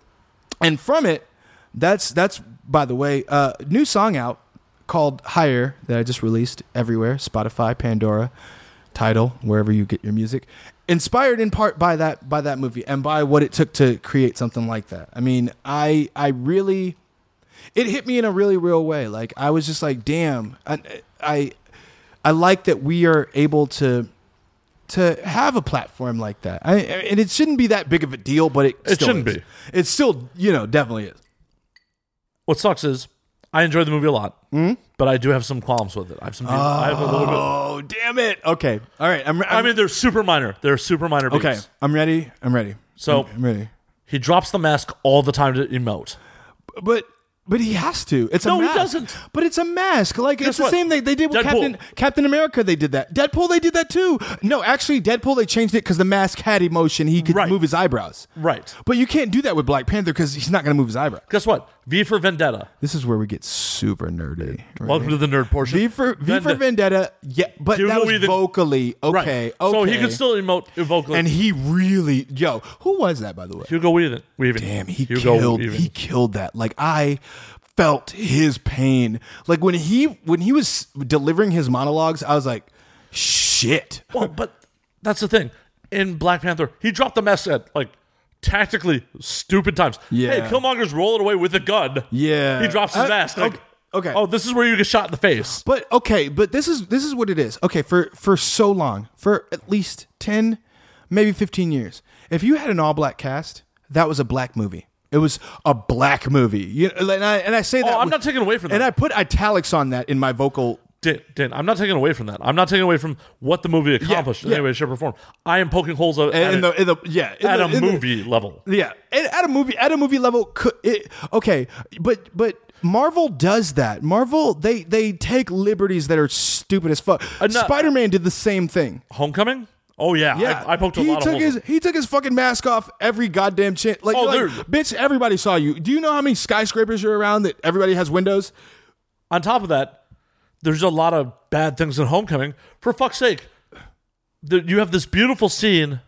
And 0.61 0.79
from 0.79 1.05
it, 1.05 1.27
that's 1.73 2.11
that's 2.11 2.41
by 2.67 2.85
the 2.85 2.95
way, 2.95 3.23
uh, 3.27 3.53
new 3.67 3.85
song 3.85 4.15
out 4.15 4.39
called 4.87 5.21
Higher 5.25 5.75
that 5.87 5.97
I 5.97 6.03
just 6.03 6.23
released 6.23 6.63
everywhere, 6.75 7.15
Spotify, 7.15 7.77
Pandora, 7.77 8.31
Tidal, 8.93 9.29
wherever 9.41 9.71
you 9.71 9.85
get 9.85 10.03
your 10.03 10.13
music. 10.13 10.45
Inspired 10.87 11.39
in 11.39 11.49
part 11.49 11.79
by 11.79 11.95
that 11.95 12.27
by 12.27 12.41
that 12.41 12.59
movie 12.59 12.85
and 12.85 13.01
by 13.01 13.23
what 13.23 13.41
it 13.41 13.51
took 13.53 13.73
to 13.73 13.97
create 13.99 14.37
something 14.37 14.67
like 14.67 14.87
that. 14.87 15.09
I 15.13 15.21
mean, 15.21 15.51
I 15.63 16.09
I 16.15 16.29
really 16.29 16.97
it 17.75 17.87
hit 17.87 18.05
me 18.05 18.17
in 18.17 18.25
a 18.25 18.31
really 18.31 18.57
real 18.57 18.85
way. 18.85 19.07
Like 19.07 19.33
I 19.37 19.49
was 19.49 19.65
just 19.65 19.81
like, 19.81 20.03
damn, 20.03 20.57
I 20.67 20.81
I, 21.21 21.51
I 22.25 22.31
like 22.31 22.65
that 22.65 22.83
we 22.83 23.05
are 23.05 23.29
able 23.33 23.67
to 23.67 24.09
to 24.89 25.19
have 25.25 25.55
a 25.55 25.61
platform 25.61 26.19
like 26.19 26.41
that. 26.41 26.61
I, 26.65 26.77
and 26.79 27.19
it 27.19 27.29
shouldn't 27.29 27.57
be 27.57 27.67
that 27.67 27.89
big 27.89 28.03
of 28.03 28.13
a 28.13 28.17
deal, 28.17 28.49
but 28.49 28.65
it 28.67 28.75
It 28.85 28.95
still 28.95 29.07
shouldn't 29.07 29.27
is. 29.27 29.35
be. 29.37 29.43
It 29.73 29.87
still, 29.87 30.29
you 30.35 30.51
know, 30.51 30.65
definitely 30.65 31.05
is. 31.05 31.17
What 32.45 32.59
sucks 32.59 32.83
is 32.83 33.07
I 33.53 33.63
enjoyed 33.63 33.87
the 33.87 33.91
movie 33.91 34.07
a 34.07 34.11
lot, 34.11 34.37
Hmm? 34.51 34.73
but 34.97 35.07
I 35.07 35.17
do 35.17 35.29
have 35.29 35.45
some 35.45 35.61
qualms 35.61 35.95
with 35.95 36.11
it. 36.11 36.17
I 36.21 36.25
have 36.25 36.35
some. 36.35 36.47
I 36.47 36.87
have 36.87 36.99
a 36.99 37.05
little 37.05 37.19
bit. 37.27 37.35
Oh, 37.35 37.81
damn 37.81 38.19
it. 38.19 38.39
Okay. 38.45 38.79
All 38.99 39.07
right. 39.07 39.23
I'm, 39.27 39.41
I'm 39.43 39.47
I 39.49 39.61
mean, 39.61 39.75
they're 39.75 39.87
super 39.87 40.23
minor. 40.23 40.55
They're 40.61 40.77
super 40.77 41.07
minor. 41.07 41.29
Beats. 41.29 41.45
okay. 41.45 41.57
I'm 41.81 41.93
ready. 41.93 42.31
I'm 42.41 42.53
ready. 42.53 42.75
So- 42.95 43.23
I'm, 43.23 43.35
I'm 43.35 43.45
ready. 43.45 43.69
he 44.05 44.19
drops 44.19 44.51
the 44.51 44.59
mask 44.59 44.91
all 45.03 45.23
the 45.23 45.31
time 45.31 45.53
to 45.55 45.65
emote. 45.67 46.17
But 46.81 47.05
but 47.47 47.59
he 47.59 47.73
has 47.73 48.05
to. 48.05 48.29
It's 48.31 48.45
No, 48.45 48.59
a 48.59 48.61
mask. 48.61 48.73
he 48.73 48.79
doesn't. 48.79 49.17
But 49.33 49.43
it's 49.43 49.57
a 49.57 49.65
mask. 49.65 50.17
Like 50.17 50.41
it's 50.41 50.57
the 50.57 50.63
what? 50.63 50.71
same 50.71 50.89
thing 50.89 51.03
they 51.03 51.15
did 51.15 51.29
with 51.29 51.39
Deadpool. 51.39 51.43
Captain 51.43 51.77
Captain 51.95 52.25
America. 52.25 52.63
They 52.63 52.75
did 52.75 52.91
that. 52.93 53.13
Deadpool. 53.13 53.49
They 53.49 53.59
did 53.59 53.73
that 53.73 53.89
too. 53.89 54.19
No, 54.41 54.63
actually, 54.63 55.01
Deadpool. 55.01 55.35
They 55.35 55.45
changed 55.45 55.73
it 55.75 55.83
because 55.83 55.97
the 55.97 56.05
mask 56.05 56.39
had 56.39 56.61
emotion. 56.61 57.07
He 57.07 57.21
could 57.21 57.35
Right. 57.35 57.49
move 57.49 57.61
his 57.61 57.73
eyebrows. 57.73 58.27
Right. 58.35 58.73
But 58.85 58.97
you 58.97 59.05
can't 59.07 59.31
do 59.31 59.41
that 59.41 59.55
with 59.55 59.65
Black 59.65 59.87
Panther 59.87 60.13
because 60.13 60.33
he's 60.35 60.49
not 60.49 60.63
going 60.63 60.75
to 60.75 60.79
move 60.79 60.87
his 60.87 60.95
eyebrow. 60.95 61.19
Guess 61.29 61.45
what? 61.45 61.69
V 61.85 62.03
for 62.05 62.17
Vendetta. 62.17 62.69
This 62.79 62.95
is 62.95 63.05
where 63.05 63.17
we 63.17 63.27
get 63.27 63.43
super 63.43 64.07
nerdy. 64.09 64.61
right? 64.79 64.87
Welcome 64.89 65.09
to 65.09 65.17
the 65.17 65.27
nerd 65.27 65.49
portion. 65.49 65.77
V 65.79 65.87
for 65.89 66.15
V 66.15 66.39
for 66.39 66.51
Vende- 66.51 66.57
Vendetta. 66.57 67.11
Yeah, 67.21 67.47
but 67.59 67.77
Hugo 67.77 67.89
that 67.89 67.99
was 67.99 68.07
Weaving- 68.07 68.27
vocally 68.27 68.95
okay. 69.03 69.45
Right. 69.47 69.53
So 69.59 69.83
he 69.83 69.97
could 69.97 70.13
still 70.13 70.35
emote 70.35 70.67
vocally. 70.75 71.19
And 71.19 71.27
he 71.27 71.51
really, 71.51 72.25
yo, 72.33 72.59
who 72.81 72.99
was 72.99 73.19
that 73.19 73.35
by 73.35 73.47
the 73.47 73.57
way? 73.57 73.65
Hugo 73.67 73.89
Weaving. 73.89 74.21
Weaving. 74.37 74.61
Damn, 74.61 74.87
he 74.87 75.03
Hugo 75.03 75.21
killed. 75.39 75.59
Weaving. 75.59 75.79
He 75.79 75.89
killed 75.89 76.33
that. 76.33 76.55
Like 76.55 76.73
I 76.77 77.19
felt 77.75 78.11
his 78.11 78.57
pain. 78.59 79.19
Like 79.47 79.61
when 79.63 79.73
he 79.75 80.05
when 80.23 80.39
he 80.41 80.53
was 80.53 80.87
delivering 80.97 81.51
his 81.51 81.69
monologues, 81.69 82.23
I 82.23 82.33
was 82.35 82.45
like, 82.45 82.65
shit. 83.11 84.03
Well, 84.13 84.27
but 84.29 84.53
that's 85.01 85.19
the 85.19 85.27
thing. 85.27 85.51
In 85.91 86.15
Black 86.15 86.41
Panther, 86.41 86.71
he 86.79 86.91
dropped 86.91 87.15
the 87.15 87.21
mask 87.21 87.47
at 87.47 87.67
like 87.75 87.89
tactically 88.43 89.05
stupid 89.19 89.75
times. 89.75 89.97
Yeah. 90.11 90.31
Hey, 90.33 90.41
Killmonger's 90.49 90.93
rolling 90.93 91.21
away 91.21 91.35
with 91.35 91.55
a 91.55 91.59
gun. 91.59 92.03
Yeah. 92.11 92.61
He 92.61 92.67
drops 92.67 92.93
his 92.93 93.05
Uh, 93.05 93.07
mask. 93.07 93.37
Like, 93.37 93.53
okay- 93.53 93.61
okay. 93.95 94.13
Oh, 94.15 94.25
this 94.27 94.45
is 94.45 94.53
where 94.53 94.67
you 94.67 94.75
get 94.75 94.85
shot 94.85 95.05
in 95.05 95.11
the 95.11 95.17
face. 95.17 95.63
But 95.65 95.91
okay, 95.91 96.27
but 96.29 96.51
this 96.51 96.67
is 96.67 96.87
this 96.87 97.03
is 97.03 97.15
what 97.15 97.29
it 97.29 97.39
is. 97.39 97.57
Okay, 97.63 97.81
for 97.81 98.09
for 98.15 98.37
so 98.37 98.71
long, 98.71 99.09
for 99.15 99.47
at 99.51 99.69
least 99.69 100.07
ten, 100.19 100.59
maybe 101.09 101.31
fifteen 101.31 101.71
years, 101.71 102.01
if 102.29 102.43
you 102.43 102.55
had 102.55 102.69
an 102.69 102.79
all 102.79 102.93
black 102.93 103.17
cast, 103.17 103.63
that 103.89 104.07
was 104.07 104.19
a 104.19 104.25
black 104.25 104.55
movie. 104.55 104.87
It 105.11 105.17
was 105.19 105.37
a 105.63 105.75
black 105.75 106.29
movie. 106.31 106.63
You 106.63 106.89
and 106.97 107.23
I 107.23 107.37
and 107.37 107.55
I 107.55 107.61
say 107.61 107.81
that. 107.83 107.93
Oh, 107.93 107.99
I'm 107.99 108.07
with- 108.07 108.11
not 108.13 108.21
taking 108.23 108.41
away 108.41 108.57
from 108.57 108.69
that. 108.69 108.75
And 108.75 108.83
I 108.83 108.89
put 108.89 109.11
italics 109.11 109.71
on 109.73 109.91
that 109.91 110.09
in 110.09 110.17
my 110.17 110.31
vocal. 110.31 110.79
Dan, 111.03 111.53
I'm 111.53 111.65
not 111.65 111.77
taking 111.77 111.95
away 111.95 112.13
from 112.13 112.25
that. 112.27 112.37
I'm 112.41 112.55
not 112.55 112.67
taking 112.67 112.83
away 112.83 112.97
from 112.97 113.17
what 113.39 113.61
the 113.63 113.69
movie 113.69 113.95
accomplished 113.95 114.43
in 114.43 114.49
yeah. 114.49 114.55
any 114.57 114.65
way, 114.65 114.73
shape, 114.73 114.89
or 114.89 114.95
form. 114.95 115.13
I 115.45 115.59
am 115.59 115.69
poking 115.69 115.95
holes 115.95 116.17
at, 116.17 116.29
at, 116.33 116.53
In 116.53 116.61
the, 116.61 116.71
in 116.81 116.87
the 116.87 116.95
yeah 117.05 117.35
in 117.39 117.47
at 117.47 117.57
the- 117.57 117.63
a 117.63 117.67
in 117.67 117.71
the- 117.73 117.81
movie 117.81 118.23
level. 118.23 118.61
Yeah, 118.65 118.93
and 119.11 119.27
at 119.27 119.45
a 119.45 119.47
movie 119.47 119.77
at 119.77 119.91
a 119.91 119.97
movie 119.97 120.19
level, 120.19 120.45
could 120.45 120.73
it, 120.83 121.09
okay, 121.31 121.67
but 121.99 122.29
but 122.35 122.57
Marvel 122.81 123.27
does 123.29 123.73
that. 123.73 124.01
Marvel 124.03 124.53
they 124.53 124.83
they 124.83 125.11
take 125.13 125.51
liberties 125.51 126.07
that 126.07 126.17
are 126.17 126.27
stupid 126.29 126.91
as 126.91 126.99
fuck. 126.99 127.21
Uh, 127.41 127.47
no- 127.47 127.61
Spider 127.61 127.91
Man 127.91 128.09
did 128.09 128.23
the 128.23 128.31
same 128.31 128.67
thing. 128.67 129.01
Homecoming? 129.11 129.67
Oh 129.99 130.15
yeah, 130.15 130.39
Yeah, 130.39 130.63
I, 130.65 130.73
I 130.73 130.77
poked 130.77 130.97
a 130.97 131.01
he 131.01 131.07
lot 131.11 131.21
took 131.21 131.35
of 131.35 131.39
his 131.39 131.53
holes. 131.53 131.65
he 131.65 131.79
took 131.79 131.93
his 131.93 132.07
fucking 132.07 132.33
mask 132.33 132.65
off 132.65 132.89
every 132.99 133.27
goddamn 133.29 133.75
chin. 133.75 133.95
Like, 134.01 134.17
Oh, 134.17 134.23
like, 134.23 134.49
bitch, 134.67 134.91
everybody 134.91 135.37
saw 135.37 135.55
you. 135.55 135.79
Do 135.79 135.91
you 135.91 136.01
know 136.01 136.11
how 136.11 136.21
many 136.21 136.33
skyscrapers 136.33 137.03
you're 137.03 137.15
around 137.17 137.43
that 137.43 137.59
everybody 137.63 137.93
has 137.93 138.09
windows? 138.09 138.51
On 139.29 139.39
top 139.41 139.61
of 139.61 139.69
that, 139.69 140.02
there's 140.63 140.81
a 140.81 140.89
lot 140.89 141.13
of 141.13 141.31
bad 141.51 141.77
things 141.77 141.99
in 141.99 142.07
Homecoming. 142.07 142.55
For 142.79 142.91
fuck's 142.93 143.17
sake, 143.17 143.45
the, 144.41 144.61
you 144.63 144.79
have 144.79 144.91
this 144.91 145.05
beautiful 145.05 145.49
scene 145.49 145.99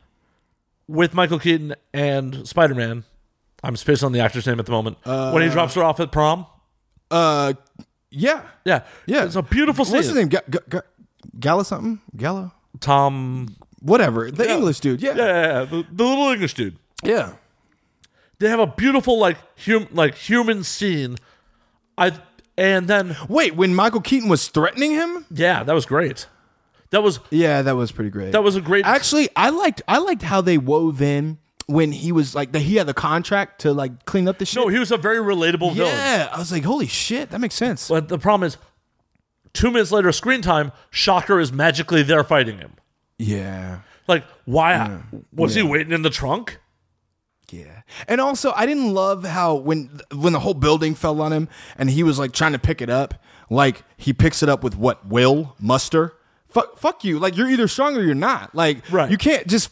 with 0.87 1.13
Michael 1.13 1.39
Keaton 1.39 1.75
and 1.93 2.47
Spider 2.47 2.73
Man. 2.73 3.03
I'm 3.63 3.75
spaced 3.75 4.03
on 4.03 4.11
the 4.11 4.19
actor's 4.19 4.47
name 4.47 4.59
at 4.59 4.65
the 4.65 4.71
moment. 4.71 4.97
when 5.03 5.41
he 5.43 5.49
drops 5.49 5.73
her 5.75 5.83
off 5.83 5.99
at 5.99 6.11
prom. 6.11 6.45
Uh, 7.11 7.53
yeah, 8.09 8.41
Yeah, 8.63 8.81
yeah, 9.05 9.25
It's 9.25 9.35
a 9.35 9.41
beautiful 9.43 9.85
scene. 9.85 9.95
What's 9.95 10.07
his 10.07 10.15
name? 10.15 10.29
Ga- 10.29 10.59
Ga- 10.69 10.81
Gala 11.39 11.65
something? 11.65 11.99
Gala? 12.15 12.53
Tom. 12.79 13.55
Whatever. 13.81 14.31
The 14.31 14.49
English 14.49 14.79
dude. 14.79 15.01
Yeah. 15.01 15.15
Yeah, 15.15 15.25
yeah, 15.25 15.41
yeah, 15.59 15.65
the, 15.65 15.85
the 15.91 16.03
little 16.03 16.29
English 16.31 16.53
dude. 16.55 16.77
yeah. 17.03 17.33
They 18.39 18.49
have 18.49 18.59
a 18.59 18.67
beautiful 18.67 19.17
like 19.17 19.37
hum, 19.65 19.87
like 19.91 20.15
human 20.15 20.63
scene. 20.65 21.15
I 21.97 22.11
and 22.57 22.87
then 22.87 23.15
Wait, 23.29 23.55
when 23.55 23.75
Michael 23.75 24.01
Keaton 24.01 24.29
was 24.29 24.47
threatening 24.47 24.91
him? 24.91 25.25
yeah, 25.31 25.63
that 25.63 25.73
was 25.73 25.85
great. 25.85 26.27
That 26.91 27.03
was 27.03 27.19
Yeah, 27.31 27.61
that 27.63 27.75
was 27.75 27.91
pretty 27.91 28.09
great. 28.11 28.31
that 28.31 28.43
was 28.43 28.55
a 28.55 28.61
great. 28.61 28.85
Actually, 28.85 29.29
I 29.35 29.49
liked 29.49 29.81
I 29.87 29.97
liked 29.97 30.21
how 30.21 30.41
they 30.41 30.57
wove 30.57 31.01
in 31.01 31.37
when 31.67 31.91
he 31.91 32.11
was 32.11 32.35
like 32.35 32.51
that 32.51 32.59
he 32.59 32.75
had 32.75 32.87
the 32.87 32.93
contract 32.93 33.61
to 33.61 33.73
like 33.73 34.05
clean 34.05 34.27
up 34.27 34.37
the 34.37 34.45
shit. 34.45 34.57
no, 34.63 34.67
he 34.67 34.77
was 34.79 34.91
a 34.91 34.97
very 34.97 35.17
relatable 35.17 35.73
villain. 35.73 35.91
yeah, 35.93 36.29
I 36.31 36.37
was 36.37 36.51
like, 36.51 36.63
holy 36.63 36.87
shit, 36.87 37.31
that 37.31 37.39
makes 37.39 37.55
sense. 37.55 37.87
But 37.89 38.07
the 38.07 38.19
problem 38.19 38.45
is, 38.47 38.57
two 39.53 39.71
minutes 39.71 39.91
later, 39.91 40.11
screen 40.11 40.41
time, 40.41 40.71
Shocker 40.91 41.39
is 41.39 41.51
magically 41.51 42.03
there 42.03 42.23
fighting 42.23 42.59
him. 42.59 42.73
Yeah. 43.17 43.79
Like, 44.07 44.23
why? 44.45 45.01
Was 45.33 45.55
he 45.55 45.63
waiting 45.63 45.91
in 45.91 46.03
the 46.03 46.11
trunk? 46.11 46.59
Yeah. 47.49 47.81
And 48.07 48.19
also, 48.21 48.51
I 48.55 48.65
didn't 48.65 48.93
love 48.93 49.23
how 49.23 49.55
when 49.55 50.01
when 50.13 50.33
the 50.33 50.39
whole 50.39 50.53
building 50.53 50.95
fell 50.95 51.21
on 51.21 51.31
him 51.33 51.47
and 51.77 51.89
he 51.89 52.03
was 52.03 52.17
like 52.19 52.31
trying 52.31 52.53
to 52.53 52.59
pick 52.59 52.81
it 52.81 52.89
up, 52.89 53.13
like 53.49 53.83
he 53.97 54.13
picks 54.13 54.41
it 54.43 54.49
up 54.49 54.63
with 54.63 54.75
what 54.77 55.05
will 55.07 55.55
muster 55.59 56.13
fuck, 56.47 56.77
fuck 56.77 57.03
you. 57.03 57.19
Like 57.19 57.35
you're 57.35 57.49
either 57.49 57.67
strong 57.67 57.97
or 57.97 58.01
you're 58.01 58.15
not. 58.15 58.55
Like 58.55 58.89
Right. 58.89 59.11
you 59.11 59.17
can't 59.17 59.45
just 59.45 59.71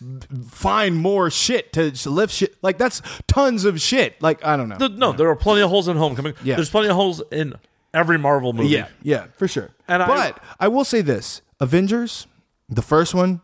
find 0.49 0.97
more 0.97 1.29
shit 1.31 1.71
to, 1.73 1.91
to 1.91 2.09
lift 2.09 2.33
shit. 2.33 2.55
Like 2.61 2.77
that's 2.77 3.01
tons 3.25 3.63
of 3.65 3.79
shit. 3.81 4.21
Like 4.21 4.43
I 4.45 4.57
don't 4.57 4.67
know. 4.69 4.77
The- 4.77 4.89
no, 4.89 5.13
there 5.13 5.29
are 5.29 5.35
plenty 5.35 5.61
of 5.61 5.69
holes 5.69 5.87
in 5.87 5.95
Homecoming. 5.97 6.33
Yeah. 6.43 6.55
There's 6.55 6.69
plenty 6.69 6.89
of 6.89 6.95
holes 6.95 7.21
in 7.31 7.53
every 7.93 8.17
Marvel 8.19 8.51
movie. 8.53 8.69
yeah, 8.69 8.87
yeah, 9.01 9.27
for 9.37 9.47
sure. 9.47 9.69
And 9.87 10.03
I- 10.03 10.07
but 10.07 10.43
I, 10.59 10.67
will 10.67 10.83
say 10.83 11.01
this: 11.01 11.41
Avengers, 11.61 12.27
the 12.69 12.81
first 12.81 13.13
one. 13.15 13.41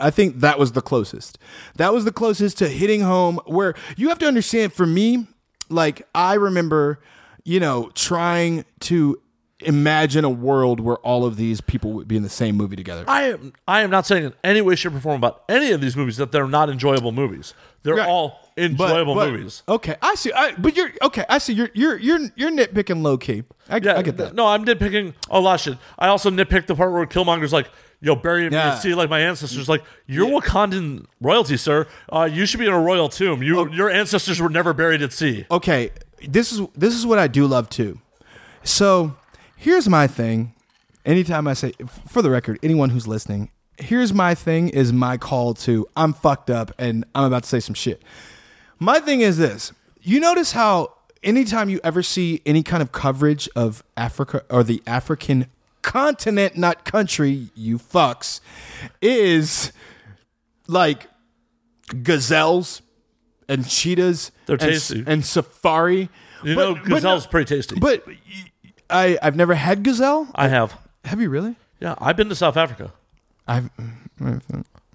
I 0.00 0.10
think 0.10 0.40
that 0.40 0.58
was 0.58 0.72
the 0.72 0.82
closest. 0.82 1.38
That 1.76 1.92
was 1.92 2.04
the 2.04 2.12
closest 2.12 2.58
to 2.58 2.68
hitting 2.68 3.00
home 3.02 3.38
where 3.46 3.74
you 3.96 4.08
have 4.08 4.18
to 4.20 4.26
understand 4.26 4.72
for 4.72 4.86
me, 4.86 5.26
like 5.68 6.06
I 6.14 6.34
remember, 6.34 7.00
you 7.44 7.60
know, 7.60 7.90
trying 7.94 8.64
to 8.80 9.20
imagine 9.60 10.24
a 10.24 10.30
world 10.30 10.80
where 10.80 10.96
all 10.98 11.24
of 11.24 11.36
these 11.36 11.60
people 11.60 11.92
would 11.92 12.06
be 12.08 12.16
in 12.16 12.22
the 12.22 12.28
same 12.28 12.56
movie 12.56 12.76
together. 12.76 13.04
I 13.06 13.22
am 13.30 13.52
I 13.66 13.80
am 13.82 13.90
not 13.90 14.04
saying 14.04 14.24
in 14.24 14.32
any 14.42 14.60
way, 14.60 14.74
shape, 14.74 14.94
or 14.94 15.00
form 15.00 15.16
about 15.16 15.42
any 15.48 15.70
of 15.70 15.80
these 15.80 15.96
movies 15.96 16.16
that 16.18 16.32
they're 16.32 16.48
not 16.48 16.68
enjoyable 16.68 17.12
movies. 17.12 17.54
They're 17.82 17.94
Right. 17.94 18.08
all 18.08 18.40
But- 18.56 18.62
enjoyable 18.64 19.14
but- 19.14 19.30
movies. 19.30 19.62
Okay, 19.68 19.96
I 20.02 20.16
see. 20.16 20.32
I, 20.32 20.52
but 20.52 20.76
you're 20.76 20.90
okay. 21.02 21.24
I 21.28 21.38
see. 21.38 21.52
You're 21.54 21.70
you're 21.72 21.96
you're 21.98 22.20
you're 22.34 22.50
nitpicking 22.50 23.02
low 23.02 23.16
key. 23.16 23.44
I, 23.70 23.76
Yeah, 23.78 23.96
I 23.96 24.02
get 24.02 24.16
that. 24.18 24.34
No, 24.34 24.46
I'm 24.46 24.64
nitpicking 24.66 25.14
a 25.30 25.40
lot 25.40 25.54
of 25.54 25.60
shit. 25.60 25.78
I 25.98 26.08
also 26.08 26.30
nitpicked 26.30 26.66
the 26.66 26.74
part 26.74 26.92
where 26.92 27.06
Killmonger's 27.06 27.52
like, 27.52 27.70
"Yo, 28.04 28.14
bury 28.14 28.48
me 28.50 28.54
Yeah. 28.56 28.74
at 28.74 28.82
sea 28.82 28.94
like 28.94 29.08
my 29.10 29.20
ancestors." 29.20 29.68
Like, 29.68 29.82
you're 30.06 30.28
Wakandan 30.28 31.06
royalty, 31.20 31.56
sir. 31.56 31.86
Uh, 32.12 32.28
you 32.30 32.46
should 32.46 32.60
be 32.60 32.66
in 32.66 32.72
a 32.72 32.78
royal 32.80 33.08
tomb. 33.08 33.42
You, 33.42 33.60
Oh. 33.60 33.66
your 33.66 33.90
ancestors 33.90 34.40
were 34.40 34.48
never 34.50 34.72
buried 34.72 35.02
at 35.02 35.12
sea. 35.12 35.46
okay 35.50 35.90
this 36.28 36.52
is 36.52 36.60
this 36.74 36.94
is 36.94 37.04
what 37.04 37.18
i 37.18 37.26
do 37.26 37.46
love 37.46 37.68
too 37.68 38.00
so 38.62 39.14
here's 39.56 39.88
my 39.88 40.06
thing 40.06 40.54
anytime 41.04 41.46
i 41.46 41.52
say 41.52 41.72
for 42.08 42.22
the 42.22 42.30
record 42.30 42.58
anyone 42.62 42.88
who's 42.90 43.06
listening 43.06 43.50
here's 43.78 44.12
my 44.14 44.34
thing 44.34 44.68
is 44.70 44.90
my 44.90 45.18
call 45.18 45.52
to 45.52 45.86
i'm 45.96 46.14
fucked 46.14 46.48
up 46.48 46.72
and 46.78 47.04
i'm 47.14 47.24
about 47.24 47.42
to 47.42 47.48
say 47.48 47.60
some 47.60 47.74
shit 47.74 48.02
my 48.78 48.98
thing 49.00 49.20
is 49.20 49.36
this 49.36 49.72
you 50.00 50.18
notice 50.18 50.52
how 50.52 50.90
anytime 51.22 51.68
you 51.68 51.78
ever 51.84 52.02
see 52.02 52.40
any 52.46 52.62
kind 52.62 52.80
of 52.82 52.90
coverage 52.90 53.46
of 53.54 53.82
africa 53.98 54.42
or 54.48 54.62
the 54.64 54.82
african 54.86 55.46
continent 55.84 56.56
not 56.56 56.84
country 56.84 57.48
you 57.54 57.78
fucks 57.78 58.40
is 59.02 59.72
like 60.66 61.06
gazelles 62.02 62.80
and 63.48 63.68
cheetahs 63.68 64.32
They're 64.46 64.54
and, 64.54 64.62
tasty. 64.72 65.04
and 65.06 65.24
safari. 65.24 66.08
You 66.42 66.54
But- 66.54 66.60
know, 66.62 66.74
but 66.74 66.84
gazelle's 67.02 67.24
no- 67.24 67.30
pretty 67.30 67.54
tasty. 67.54 67.78
But 67.78 68.04
I 68.90 69.18
I've 69.22 69.36
never 69.36 69.54
had 69.54 69.82
gazelle. 69.82 70.28
I 70.34 70.48
have. 70.48 70.74
Have 71.04 71.20
you 71.20 71.28
really? 71.30 71.56
Yeah, 71.80 71.94
I've 71.98 72.16
been 72.16 72.28
to 72.30 72.34
South 72.34 72.56
Africa. 72.56 72.92
I've 73.46 73.68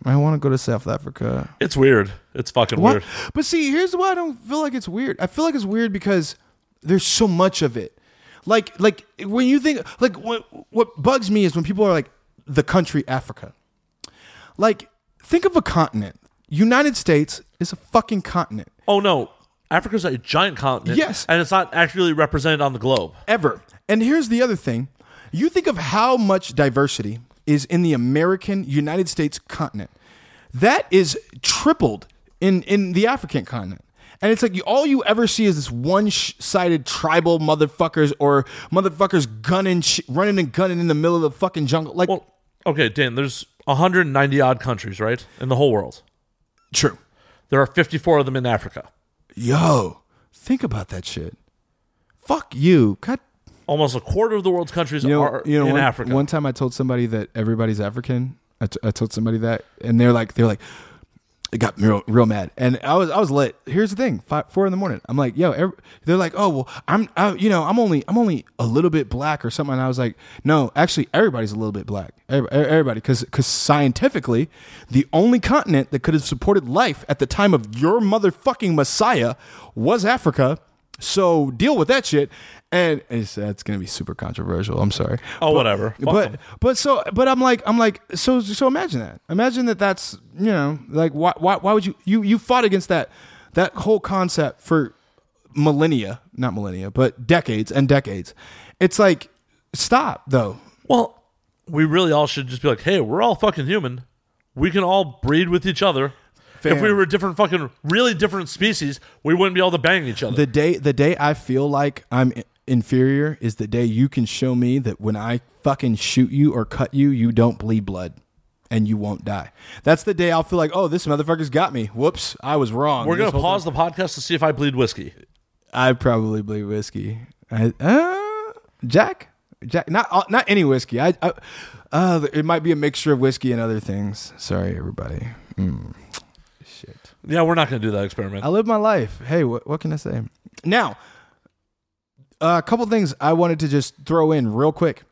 I 0.05 0.15
want 0.15 0.33
to 0.33 0.39
go 0.39 0.49
to 0.49 0.57
South 0.57 0.87
Africa. 0.87 1.49
It's 1.59 1.75
weird. 1.77 2.11
It's 2.33 2.51
fucking 2.51 2.79
What? 2.79 2.91
weird. 2.93 3.03
But 3.33 3.45
see, 3.45 3.69
here's 3.69 3.95
why 3.95 4.11
I 4.11 4.15
don't 4.15 4.39
feel 4.47 4.61
like 4.61 4.73
it's 4.73 4.87
weird. 4.87 5.17
I 5.19 5.27
feel 5.27 5.43
like 5.45 5.55
it's 5.55 5.65
weird 5.65 5.91
because 5.93 6.35
there's 6.81 7.05
so 7.05 7.27
much 7.27 7.61
of 7.61 7.75
it. 7.77 7.98
Like 8.45 8.79
like 8.79 9.05
when 9.19 9.47
you 9.47 9.59
think 9.59 9.85
like 10.01 10.15
what 10.17 10.45
what 10.71 11.01
bugs 11.01 11.29
me 11.29 11.45
is 11.45 11.55
when 11.55 11.63
people 11.63 11.85
are 11.85 11.91
like 11.91 12.09
the 12.45 12.63
country 12.63 13.03
Africa. 13.07 13.53
Like 14.57 14.89
think 15.23 15.45
of 15.45 15.55
a 15.55 15.61
continent. 15.61 16.19
United 16.49 16.97
States 16.97 17.41
is 17.59 17.71
a 17.71 17.75
fucking 17.75 18.21
continent. 18.23 18.69
Oh 18.87 18.99
no, 18.99 19.29
Africa's 19.69 20.05
a 20.05 20.17
giant 20.17 20.57
continent. 20.57 20.97
Yes. 20.97 21.25
and 21.29 21.39
it's 21.41 21.51
not 21.51 21.73
actually 21.73 22.13
represented 22.13 22.61
on 22.61 22.73
the 22.73 22.79
globe. 22.79 23.13
ever. 23.27 23.61
And 23.87 24.01
here's 24.03 24.29
the 24.29 24.41
other 24.41 24.55
thing. 24.55 24.87
You 25.31 25.49
think 25.49 25.67
of 25.67 25.77
how 25.77 26.17
much 26.17 26.53
diversity 26.55 27.19
is 27.45 27.65
in 27.65 27.81
the 27.81 27.93
American 27.93 28.63
United 28.63 29.07
States 29.09 29.39
continent. 29.39 29.91
That 30.53 30.87
is 30.89 31.17
tripled 31.41 32.07
in 32.41 32.63
in 32.63 32.93
the 32.93 33.05
African 33.07 33.45
continent. 33.45 33.81
And 34.21 34.31
it's 34.31 34.41
like 34.43 34.53
you, 34.53 34.63
all 34.63 34.85
you 34.85 35.03
ever 35.05 35.27
see 35.27 35.45
is 35.45 35.55
this 35.55 35.71
one-sided 35.71 36.85
tribal 36.85 37.39
motherfuckers 37.39 38.11
or 38.19 38.43
motherfuckers 38.71 39.41
gunning, 39.41 39.81
sh- 39.81 40.01
running 40.09 40.37
and 40.39 40.51
gunning 40.51 40.79
in 40.79 40.87
the 40.87 40.93
middle 40.93 41.15
of 41.15 41.21
the 41.21 41.31
fucking 41.31 41.67
jungle. 41.67 41.93
Like, 41.93 42.09
Well, 42.09 42.25
okay, 42.65 42.89
Dan. 42.89 43.15
There's 43.15 43.45
190 43.65 44.41
odd 44.41 44.59
countries, 44.59 44.99
right, 44.99 45.25
in 45.39 45.47
the 45.49 45.55
whole 45.55 45.71
world. 45.71 46.01
true. 46.73 46.97
There 47.49 47.61
are 47.61 47.65
54 47.65 48.19
of 48.19 48.25
them 48.25 48.35
in 48.35 48.45
Africa. 48.45 48.89
Yo, 49.35 50.01
think 50.33 50.63
about 50.63 50.89
that 50.89 51.05
shit. 51.05 51.35
Fuck 52.19 52.53
you. 52.53 52.97
God 53.01 53.19
Almost 53.65 53.95
a 53.95 53.99
quarter 54.01 54.35
of 54.35 54.43
the 54.43 54.49
world's 54.49 54.71
countries 54.71 55.03
you 55.03 55.09
know, 55.11 55.21
are 55.21 55.43
you 55.45 55.59
know, 55.59 55.67
in 55.67 55.73
one, 55.73 55.81
Africa. 55.81 56.13
One 56.13 56.25
time 56.25 56.45
I 56.45 56.51
told 56.51 56.73
somebody 56.73 57.05
that 57.07 57.29
everybody's 57.35 57.79
African. 57.79 58.37
I, 58.59 58.65
t- 58.65 58.79
I 58.83 58.89
told 58.91 59.13
somebody 59.13 59.37
that, 59.39 59.63
and 59.81 60.01
they're 60.01 60.11
like, 60.11 60.33
they're 60.33 60.47
like, 60.47 60.59
it 61.51 61.57
got 61.57 61.79
real, 61.79 62.03
real 62.07 62.25
mad. 62.25 62.51
And 62.57 62.79
I 62.83 62.95
was, 62.95 63.09
I 63.09 63.19
was 63.19 63.31
lit. 63.31 63.55
Here's 63.65 63.89
the 63.89 63.95
thing: 63.95 64.19
five, 64.19 64.45
four 64.49 64.65
in 64.65 64.71
the 64.71 64.77
morning. 64.77 65.01
I'm 65.07 65.17
like, 65.17 65.37
yo, 65.37 65.51
every, 65.51 65.75
they're 66.05 66.17
like, 66.17 66.33
oh 66.35 66.49
well, 66.49 66.69
I'm, 66.87 67.09
I, 67.17 67.33
you 67.33 67.49
know, 67.49 67.63
I'm 67.63 67.79
only, 67.79 68.03
I'm 68.07 68.17
only 68.17 68.45
a 68.57 68.65
little 68.65 68.89
bit 68.89 69.09
black 69.09 69.43
or 69.43 69.49
something. 69.49 69.73
And 69.73 69.81
I 69.81 69.87
was 69.87 69.99
like, 69.99 70.15
no, 70.43 70.71
actually, 70.75 71.09
everybody's 71.13 71.51
a 71.51 71.55
little 71.55 71.71
bit 71.71 71.85
black. 71.85 72.13
Everybody, 72.29 72.99
because, 72.99 73.21
because 73.21 73.47
scientifically, 73.47 74.49
the 74.89 75.07
only 75.11 75.39
continent 75.39 75.91
that 75.91 76.03
could 76.03 76.13
have 76.13 76.23
supported 76.23 76.67
life 76.69 77.03
at 77.09 77.19
the 77.19 77.25
time 77.25 77.53
of 77.53 77.77
your 77.77 77.99
motherfucking 77.99 78.75
Messiah 78.75 79.35
was 79.73 80.05
Africa. 80.05 80.59
So 80.99 81.51
deal 81.51 81.75
with 81.77 81.87
that 81.87 82.05
shit. 82.05 82.29
And 82.71 83.01
it's, 83.09 83.33
that's 83.35 83.63
gonna 83.63 83.79
be 83.79 83.87
super 83.87 84.13
controversial. 84.13 84.79
I'm 84.79 84.91
sorry. 84.91 85.17
oh, 85.41 85.51
whatever. 85.53 85.91
Fuck 85.91 85.99
But 86.13 86.27
'em. 86.33 86.37
but 86.59 86.77
so 86.77 87.03
but 87.13 87.27
I'm 87.27 87.41
like 87.41 87.63
I'm 87.65 87.77
like 87.79 88.01
so 88.15 88.41
so 88.41 88.67
imagine 88.67 88.99
that 88.99 89.21
imagine 89.29 89.65
that 89.65 89.79
that's 89.79 90.17
you 90.37 90.51
know 90.51 90.77
like 90.89 91.13
why 91.13 91.33
why 91.37 91.55
why 91.55 91.73
would 91.73 91.85
you 91.85 91.95
you 92.05 92.21
you 92.21 92.37
fought 92.37 92.65
against 92.65 92.89
that 92.89 93.09
that 93.53 93.73
whole 93.73 93.99
concept 93.99 94.61
for 94.61 94.93
millennia 95.55 96.21
not 96.37 96.53
millennia 96.53 96.91
but 96.91 97.25
decades 97.25 97.71
and 97.71 97.89
decades 97.89 98.35
it's 98.79 98.99
like 98.99 99.29
stop 99.73 100.23
though 100.27 100.59
well, 100.87 101.23
we 101.67 101.85
really 101.85 102.11
all 102.11 102.25
should 102.25 102.47
just 102.47 102.63
be 102.63 102.67
like, 102.67 102.81
hey, 102.81 102.99
we're 102.99 103.21
all 103.21 103.35
fucking 103.35 103.67
human. 103.67 104.05
We 104.55 104.71
can 104.71 104.83
all 104.83 105.19
breed 105.21 105.47
with 105.49 105.67
each 105.67 105.83
other. 105.83 106.13
If 106.63 106.81
we 106.81 106.91
were 106.93 107.05
different, 107.05 107.37
fucking 107.37 107.69
really 107.83 108.13
different 108.13 108.49
species, 108.49 108.99
we 109.23 109.33
wouldn't 109.33 109.55
be 109.55 109.61
able 109.61 109.71
to 109.71 109.77
bang 109.77 110.05
each 110.05 110.23
other. 110.23 110.35
the 110.35 110.45
day 110.47 110.75
the 110.77 110.93
day 110.93 111.15
I 111.19 111.33
feel 111.33 111.69
like 111.69 112.05
I'm 112.11 112.33
inferior 112.67 113.37
is 113.41 113.55
the 113.55 113.67
day 113.67 113.83
you 113.85 114.07
can 114.07 114.25
show 114.25 114.53
me 114.55 114.77
that 114.79 115.01
when 115.01 115.15
I 115.15 115.41
fucking 115.63 115.95
shoot 115.95 116.29
you 116.31 116.53
or 116.53 116.65
cut 116.65 116.93
you 116.93 117.09
you 117.09 117.31
don't 117.31 117.57
bleed 117.57 117.85
blood 117.85 118.13
and 118.69 118.87
you 118.87 118.95
won't 118.95 119.25
die 119.25 119.51
that's 119.83 120.03
the 120.03 120.13
day 120.13 120.31
I'll 120.31 120.43
feel 120.43 120.59
like 120.59 120.71
oh 120.75 120.87
this 120.87 121.07
motherfucker's 121.07 121.49
got 121.49 121.73
me 121.73 121.87
whoops 121.87 122.37
I 122.41 122.57
was 122.57 122.71
wrong 122.71 123.07
we're 123.07 123.15
This 123.15 123.31
gonna 123.31 123.41
pause 123.41 123.63
the 123.65 123.71
podcast 123.71 124.13
to 124.15 124.21
see 124.21 124.35
if 124.35 124.43
I 124.43 124.51
bleed 124.51 124.75
whiskey. 124.75 125.13
I 125.73 125.93
probably 125.93 126.41
bleed 126.43 126.63
whiskey. 126.63 127.19
I, 127.51 127.73
uh, 127.79 128.53
Jack, 128.85 129.29
Jack, 129.65 129.89
not 129.89 130.07
uh, 130.11 130.23
not 130.29 130.45
any 130.47 130.63
whiskey. 130.63 130.99
I, 131.01 131.15
I 131.21 131.33
uh, 131.91 132.27
it 132.33 132.45
might 132.45 132.61
be 132.63 132.71
a 132.71 132.75
mixture 132.75 133.11
of 133.13 133.19
whiskey 133.19 133.51
and 133.51 133.59
other 133.59 133.79
things. 133.79 134.31
Sorry, 134.37 134.75
everybody. 134.77 135.27
Mm. 135.57 135.93
Yeah, 137.27 137.41
we're 137.43 137.55
not 137.55 137.69
gonna 137.69 137.79
do 137.79 137.91
that 137.91 138.03
experiment. 138.03 138.43
I 138.45 138.49
live 138.49 138.65
my 138.65 138.77
life. 138.77 139.21
Hey, 139.25 139.43
what 139.43 139.67
what 139.67 139.79
can 139.81 139.93
I 139.93 139.97
say? 139.97 140.21
Now, 140.63 140.97
a 142.41 142.61
couple 142.61 142.85
things 142.85 143.13
I 143.19 143.33
wanted 143.33 143.59
to 143.61 143.67
just 143.67 143.95
throw 144.05 144.31
in 144.31 144.53
real 144.53 144.71
quick 144.71 145.03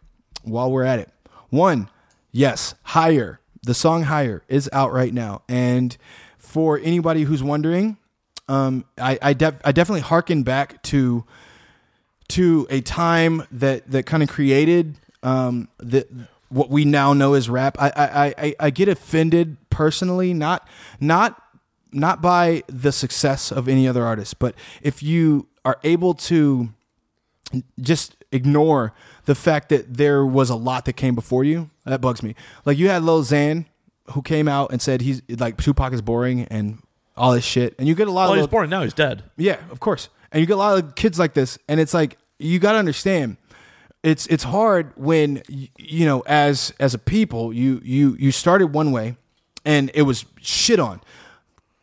while 0.44 0.72
we're 0.72 0.84
at 0.84 1.00
it. 1.00 1.10
One, 1.50 1.90
yes, 2.32 2.76
higher. 2.84 3.40
The 3.64 3.74
song 3.74 4.04
"Higher" 4.04 4.44
is 4.48 4.70
out 4.72 4.94
right 4.94 5.14
now, 5.14 5.42
and 5.50 5.98
for 6.38 6.80
anybody 6.80 7.24
who's 7.24 7.44
wondering, 7.44 7.98
um, 8.48 8.86
I 8.98 9.20
I, 9.22 9.34
def- 9.34 9.60
I 9.66 9.72
definitely 9.74 10.02
harken 10.02 10.44
back 10.44 10.82
to 10.84 11.26
to 12.30 12.68
a 12.70 12.82
time 12.82 13.44
that 13.52 13.90
that 13.92 14.06
kind 14.06 14.24
of 14.24 14.30
created 14.30 14.96
um, 15.24 15.68
the 15.80 16.08
what 16.50 16.70
we 16.70 16.86
now 16.86 17.12
know 17.12 17.34
as 17.34 17.50
rap. 17.50 17.76
I, 17.80 17.92
I 17.96 18.26
I 18.38 18.56
I 18.60 18.70
get 18.70 18.88
offended 18.88 19.58
personally, 19.70 20.34
not 20.34 20.66
not 21.02 21.42
not 21.92 22.22
by 22.22 22.64
the 22.68 22.92
success 22.92 23.52
of 23.52 23.68
any 23.68 23.88
other 23.88 24.06
artist, 24.06 24.40
but 24.40 24.56
if 24.82 25.02
you 25.02 25.48
are 25.66 25.80
able 25.84 26.14
to 26.14 26.70
just 27.80 28.16
ignore 28.32 28.94
the 29.26 29.36
fact 29.36 29.70
that 29.70 29.96
there 29.96 30.26
was 30.26 30.50
a 30.50 30.56
lot 30.56 30.86
that 30.86 30.94
came 30.94 31.16
before 31.16 31.44
you, 31.44 31.70
that 31.86 32.02
bugs 32.02 32.22
me. 32.22 32.36
Like 32.66 32.78
you 32.78 32.90
had 32.90 33.04
Lil 33.04 33.24
Xan, 33.24 33.66
who 34.12 34.22
came 34.22 34.48
out 34.48 34.72
and 34.72 34.82
said 34.82 35.02
he's 35.02 35.22
like 35.30 35.58
Tupac 35.58 35.94
is 35.94 36.02
boring 36.02 36.44
and 36.46 36.80
all 37.16 37.32
this 37.34 37.46
shit, 37.46 37.76
and 37.80 37.88
you 37.88 37.96
get 37.96 38.08
a 38.08 38.12
lot 38.12 38.24
well, 38.24 38.32
of 38.32 38.36
he's 38.36 38.42
little- 38.44 38.52
boring 38.52 38.70
now. 38.70 38.84
He's 38.84 38.94
dead. 38.94 39.24
yeah, 39.38 39.58
of 39.72 39.80
course. 39.80 40.10
And 40.32 40.42
you 40.42 40.46
get 40.46 40.54
a 40.54 40.58
lot 40.58 40.78
of 40.78 40.96
kids 40.96 41.18
like 41.18 41.34
this, 41.34 41.58
and 41.70 41.80
it's 41.80 41.94
like 41.94 42.18
you 42.38 42.60
got 42.60 42.74
to 42.74 42.78
understand. 42.78 43.38
It's 44.04 44.28
it's 44.28 44.44
hard 44.44 44.92
when 44.96 45.42
you 45.78 46.06
know 46.06 46.22
as 46.28 46.74
as 46.80 46.94
a 46.94 47.00
people 47.00 47.52
you 47.54 47.82
you 47.84 48.16
you 48.20 48.32
started 48.32 48.68
one 48.68 48.92
way, 48.92 49.16
and 49.66 49.90
it 49.94 50.04
was 50.04 50.26
shit 50.42 50.80
on 50.80 51.02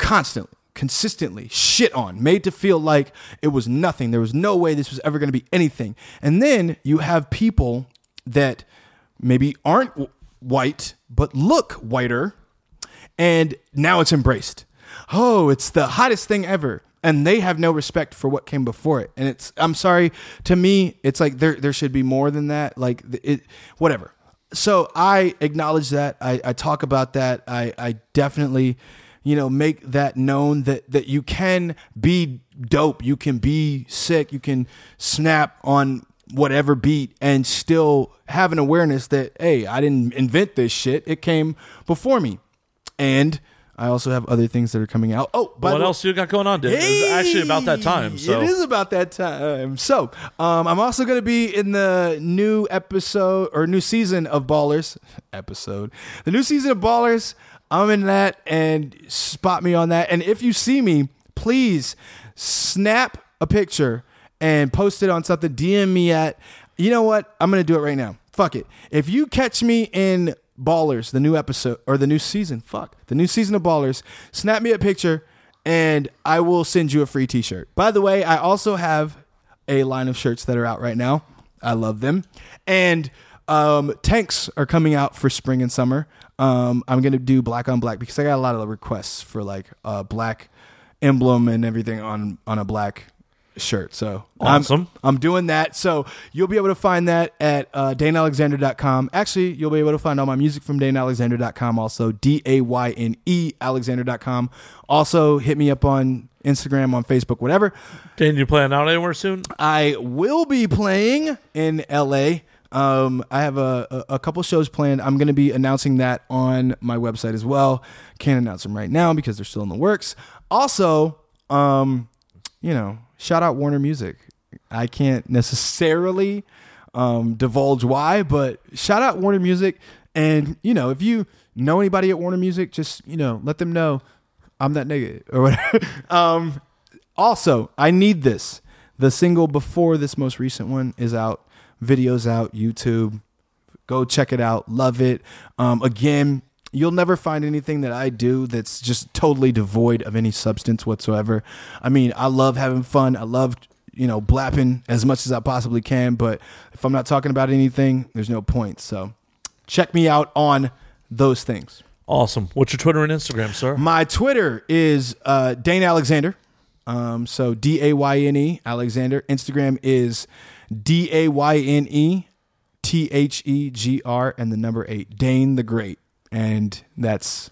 constantly, 0.04 0.52
consistently 0.74 1.48
shit 1.48 1.92
on, 1.94 2.22
made 2.22 2.44
to 2.44 2.50
feel 2.50 2.78
like 2.78 3.12
it 3.40 3.48
was 3.48 3.66
nothing. 3.66 4.10
There 4.10 4.20
was 4.20 4.34
no 4.34 4.54
way 4.54 4.74
this 4.74 4.90
was 4.90 5.00
ever 5.02 5.18
going 5.18 5.28
to 5.28 5.32
be 5.32 5.46
anything. 5.50 5.96
And 6.20 6.42
then 6.42 6.76
you 6.82 6.98
have 6.98 7.30
people 7.30 7.86
that 8.26 8.64
maybe 9.18 9.56
aren't 9.64 10.10
white, 10.40 10.94
but 11.08 11.34
look 11.34 11.72
whiter. 11.74 12.34
And 13.16 13.54
now 13.72 14.00
it's 14.00 14.12
embraced. 14.12 14.66
Oh, 15.10 15.48
it's 15.48 15.70
the 15.70 15.86
hottest 15.86 16.28
thing 16.28 16.44
ever. 16.44 16.82
And 17.02 17.26
they 17.26 17.40
have 17.40 17.58
no 17.58 17.70
respect 17.70 18.12
for 18.12 18.28
what 18.28 18.44
came 18.44 18.64
before 18.64 19.00
it. 19.00 19.10
And 19.16 19.26
it's, 19.26 19.52
I'm 19.56 19.74
sorry, 19.74 20.12
to 20.44 20.54
me, 20.54 20.98
it's 21.02 21.18
like 21.20 21.38
there, 21.38 21.54
there 21.54 21.72
should 21.72 21.92
be 21.92 22.02
more 22.02 22.30
than 22.30 22.48
that. 22.48 22.76
Like, 22.76 23.02
it, 23.22 23.42
whatever. 23.78 24.12
So 24.52 24.90
I 24.94 25.34
acknowledge 25.40 25.90
that. 25.90 26.16
I, 26.20 26.40
I 26.44 26.52
talk 26.52 26.82
about 26.82 27.14
that. 27.14 27.42
I, 27.48 27.72
I 27.78 27.96
definitely, 28.12 28.76
you 29.24 29.34
know, 29.34 29.50
make 29.50 29.80
that 29.82 30.16
known 30.16 30.62
that, 30.62 30.88
that 30.90 31.08
you 31.08 31.22
can 31.22 31.74
be 31.98 32.40
dope. 32.60 33.02
You 33.02 33.16
can 33.16 33.38
be 33.38 33.86
sick. 33.88 34.32
You 34.32 34.38
can 34.38 34.68
snap 34.98 35.58
on 35.64 36.06
whatever 36.32 36.74
beat 36.74 37.16
and 37.20 37.46
still 37.46 38.12
have 38.28 38.52
an 38.52 38.58
awareness 38.58 39.08
that, 39.08 39.32
hey, 39.40 39.66
I 39.66 39.80
didn't 39.80 40.14
invent 40.14 40.54
this 40.54 40.70
shit. 40.70 41.02
It 41.06 41.22
came 41.22 41.56
before 41.86 42.20
me. 42.20 42.38
And 42.98 43.40
I 43.76 43.88
also 43.88 44.10
have 44.10 44.24
other 44.26 44.46
things 44.46 44.72
that 44.72 44.80
are 44.80 44.86
coming 44.86 45.12
out. 45.12 45.30
Oh, 45.34 45.52
by 45.58 45.72
what 45.72 45.82
else 45.82 46.04
you 46.04 46.12
got 46.12 46.28
going 46.28 46.46
on, 46.46 46.60
dude? 46.60 46.74
It's 46.76 47.10
actually 47.10 47.42
about 47.42 47.64
that 47.64 47.82
time. 47.82 48.18
So 48.18 48.40
it 48.40 48.48
is 48.48 48.60
about 48.60 48.90
that 48.90 49.10
time. 49.10 49.76
So, 49.76 50.12
um, 50.38 50.68
I'm 50.68 50.78
also 50.78 51.04
going 51.04 51.18
to 51.18 51.22
be 51.22 51.54
in 51.54 51.72
the 51.72 52.18
new 52.20 52.68
episode 52.70 53.50
or 53.52 53.66
new 53.66 53.80
season 53.80 54.26
of 54.26 54.46
Ballers. 54.46 54.96
Episode. 55.32 55.90
The 56.24 56.30
new 56.30 56.44
season 56.44 56.70
of 56.70 56.78
Ballers. 56.78 57.34
I'm 57.82 57.90
in 57.90 58.02
that 58.02 58.38
and 58.46 58.96
spot 59.08 59.64
me 59.64 59.74
on 59.74 59.88
that. 59.88 60.08
And 60.10 60.22
if 60.22 60.42
you 60.42 60.52
see 60.52 60.80
me, 60.80 61.08
please 61.34 61.96
snap 62.36 63.18
a 63.40 63.48
picture 63.48 64.04
and 64.40 64.72
post 64.72 65.02
it 65.02 65.10
on 65.10 65.24
something. 65.24 65.52
DM 65.54 65.92
me 65.92 66.12
at, 66.12 66.38
you 66.76 66.90
know 66.90 67.02
what? 67.02 67.34
I'm 67.40 67.50
going 67.50 67.60
to 67.60 67.66
do 67.66 67.76
it 67.76 67.82
right 67.82 67.96
now. 67.96 68.16
Fuck 68.32 68.54
it. 68.54 68.66
If 68.92 69.08
you 69.08 69.26
catch 69.26 69.62
me 69.62 69.90
in 69.92 70.34
Ballers, 70.60 71.10
the 71.10 71.18
new 71.18 71.36
episode 71.36 71.78
or 71.84 71.98
the 71.98 72.06
new 72.06 72.20
season, 72.20 72.60
fuck, 72.60 72.96
the 73.06 73.16
new 73.16 73.26
season 73.26 73.56
of 73.56 73.62
Ballers, 73.62 74.02
snap 74.30 74.62
me 74.62 74.70
a 74.70 74.78
picture 74.78 75.24
and 75.64 76.08
I 76.24 76.40
will 76.40 76.62
send 76.62 76.92
you 76.92 77.02
a 77.02 77.06
free 77.06 77.26
t 77.26 77.42
shirt. 77.42 77.74
By 77.74 77.90
the 77.90 78.00
way, 78.00 78.22
I 78.22 78.36
also 78.36 78.76
have 78.76 79.16
a 79.66 79.82
line 79.82 80.06
of 80.06 80.16
shirts 80.16 80.44
that 80.44 80.56
are 80.56 80.66
out 80.66 80.80
right 80.80 80.96
now. 80.96 81.24
I 81.60 81.72
love 81.72 82.00
them. 82.00 82.24
And 82.68 83.10
um, 83.48 83.94
tanks 84.02 84.48
are 84.56 84.66
coming 84.66 84.94
out 84.94 85.16
for 85.16 85.28
spring 85.28 85.60
and 85.60 85.72
summer. 85.72 86.06
Um, 86.38 86.82
I'm 86.88 87.00
going 87.00 87.12
to 87.12 87.18
do 87.18 87.42
black 87.42 87.68
on 87.68 87.80
black 87.80 87.98
because 87.98 88.18
I 88.18 88.24
got 88.24 88.36
a 88.36 88.42
lot 88.42 88.54
of 88.54 88.68
requests 88.68 89.20
for 89.22 89.42
like 89.42 89.66
a 89.84 90.02
black 90.04 90.50
emblem 91.00 91.48
and 91.48 91.64
everything 91.64 92.00
on, 92.00 92.38
on 92.46 92.58
a 92.58 92.64
black 92.64 93.04
shirt. 93.56 93.94
So 93.94 94.24
Awesome. 94.40 94.88
I'm, 95.02 95.08
I'm 95.10 95.20
doing 95.20 95.46
that. 95.46 95.76
So 95.76 96.06
you'll 96.32 96.48
be 96.48 96.56
able 96.56 96.68
to 96.68 96.74
find 96.74 97.08
that 97.08 97.34
at 97.40 97.68
uh, 97.72 97.94
DayneAlexander.com. 97.94 99.10
Actually, 99.12 99.52
you'll 99.52 99.70
be 99.70 99.78
able 99.78 99.92
to 99.92 99.98
find 99.98 100.18
all 100.18 100.26
my 100.26 100.36
music 100.36 100.62
from 100.62 100.80
DayneAlexander.com. 100.80 101.78
Also, 101.78 102.12
D 102.12 102.42
A 102.46 102.60
Y 102.62 102.90
N 102.90 103.16
E 103.26 103.52
Alexander.com. 103.60 104.50
Also, 104.88 105.38
hit 105.38 105.56
me 105.56 105.70
up 105.70 105.84
on 105.84 106.28
Instagram, 106.44 106.94
on 106.94 107.04
Facebook, 107.04 107.40
whatever. 107.40 107.72
Dan, 108.16 108.36
you 108.36 108.46
playing 108.46 108.72
out 108.72 108.88
anywhere 108.88 109.14
soon? 109.14 109.42
I 109.58 109.96
will 109.98 110.44
be 110.44 110.66
playing 110.66 111.38
in 111.54 111.84
LA. 111.90 112.40
Um, 112.74 113.24
I 113.30 113.42
have 113.42 113.56
a, 113.56 114.04
a, 114.08 114.18
couple 114.18 114.42
shows 114.42 114.68
planned. 114.68 115.00
I'm 115.00 115.16
going 115.16 115.28
to 115.28 115.32
be 115.32 115.52
announcing 115.52 115.98
that 115.98 116.22
on 116.28 116.74
my 116.80 116.96
website 116.96 117.32
as 117.32 117.44
well. 117.44 117.84
Can't 118.18 118.36
announce 118.36 118.64
them 118.64 118.76
right 118.76 118.90
now 118.90 119.14
because 119.14 119.36
they're 119.38 119.44
still 119.44 119.62
in 119.62 119.68
the 119.68 119.76
works. 119.76 120.16
Also, 120.50 121.20
um, 121.50 122.08
you 122.60 122.74
know, 122.74 122.98
shout 123.16 123.44
out 123.44 123.54
Warner 123.54 123.78
Music. 123.78 124.16
I 124.72 124.88
can't 124.88 125.30
necessarily 125.30 126.42
um, 126.94 127.34
divulge 127.34 127.84
why, 127.84 128.24
but 128.24 128.60
shout 128.72 129.02
out 129.02 129.18
Warner 129.18 129.38
Music. 129.38 129.78
And 130.16 130.56
you 130.62 130.74
know, 130.74 130.90
if 130.90 131.00
you 131.00 131.26
know 131.54 131.80
anybody 131.80 132.10
at 132.10 132.18
Warner 132.18 132.36
Music, 132.36 132.72
just 132.72 133.06
you 133.06 133.16
know, 133.16 133.40
let 133.44 133.58
them 133.58 133.72
know 133.72 134.02
I'm 134.58 134.72
that 134.72 134.88
nigga 134.88 135.22
or 135.32 135.42
whatever. 135.42 135.86
um, 136.10 136.60
also, 137.16 137.70
I 137.78 137.92
need 137.92 138.22
this. 138.22 138.60
The 138.98 139.12
single 139.12 139.46
before 139.46 139.96
this 139.96 140.18
most 140.18 140.40
recent 140.40 140.68
one 140.68 140.94
is 140.96 141.14
out. 141.14 141.46
Videos 141.82 142.26
out. 142.26 142.54
YouTube. 142.54 143.20
Go 143.86 144.04
check 144.04 144.32
it 144.32 144.40
out. 144.40 144.70
Love 144.70 145.00
it. 145.00 145.22
Um, 145.58 145.82
again, 145.82 146.42
you'll 146.72 146.90
never 146.90 147.16
find 147.16 147.44
anything 147.44 147.82
that 147.82 147.92
I 147.92 148.08
do 148.08 148.46
that's 148.46 148.80
just 148.80 149.12
totally 149.14 149.52
devoid 149.52 150.02
of 150.02 150.16
any 150.16 150.30
substance 150.30 150.84
whatsoever. 150.86 151.42
I 151.82 151.88
mean, 151.88 152.12
I 152.16 152.26
love 152.26 152.56
having 152.56 152.82
fun. 152.82 153.16
I 153.16 153.22
love 153.22 153.56
you 153.96 154.06
know 154.06 154.20
blapping 154.20 154.82
as 154.88 155.04
much 155.06 155.26
as 155.26 155.32
I 155.32 155.40
possibly 155.40 155.80
can. 155.80 156.14
But 156.14 156.40
if 156.72 156.84
I'm 156.84 156.92
not 156.92 157.06
talking 157.06 157.30
about 157.30 157.50
anything, 157.50 158.10
there's 158.14 158.30
no 158.30 158.42
point. 158.42 158.80
So 158.80 159.14
check 159.66 159.94
me 159.94 160.08
out 160.08 160.32
on 160.34 160.70
those 161.10 161.44
things. 161.44 161.82
Awesome. 162.06 162.50
What's 162.54 162.72
your 162.72 162.78
Twitter 162.78 163.02
and 163.02 163.12
Instagram, 163.12 163.54
sir? 163.54 163.76
My 163.76 164.04
Twitter 164.04 164.64
is 164.68 165.16
uh, 165.24 165.54
Dayne 165.54 165.82
Alexander. 165.82 166.36
Um, 166.86 167.26
so 167.26 167.54
D 167.54 167.82
A 167.82 167.94
Y 167.94 168.18
N 168.20 168.36
E 168.36 168.60
Alexander. 168.66 169.22
Instagram 169.22 169.78
is 169.82 170.26
D 170.72 171.08
A 171.12 171.28
Y 171.28 171.56
N 171.58 171.86
E 171.90 172.26
T 172.82 173.08
H 173.10 173.42
E 173.44 173.70
G 173.70 174.02
R 174.04 174.34
and 174.38 174.52
the 174.52 174.56
number 174.56 174.84
eight. 174.88 175.16
Dayne 175.16 175.56
the 175.56 175.62
Great. 175.62 175.98
And 176.30 176.82
that's 176.96 177.50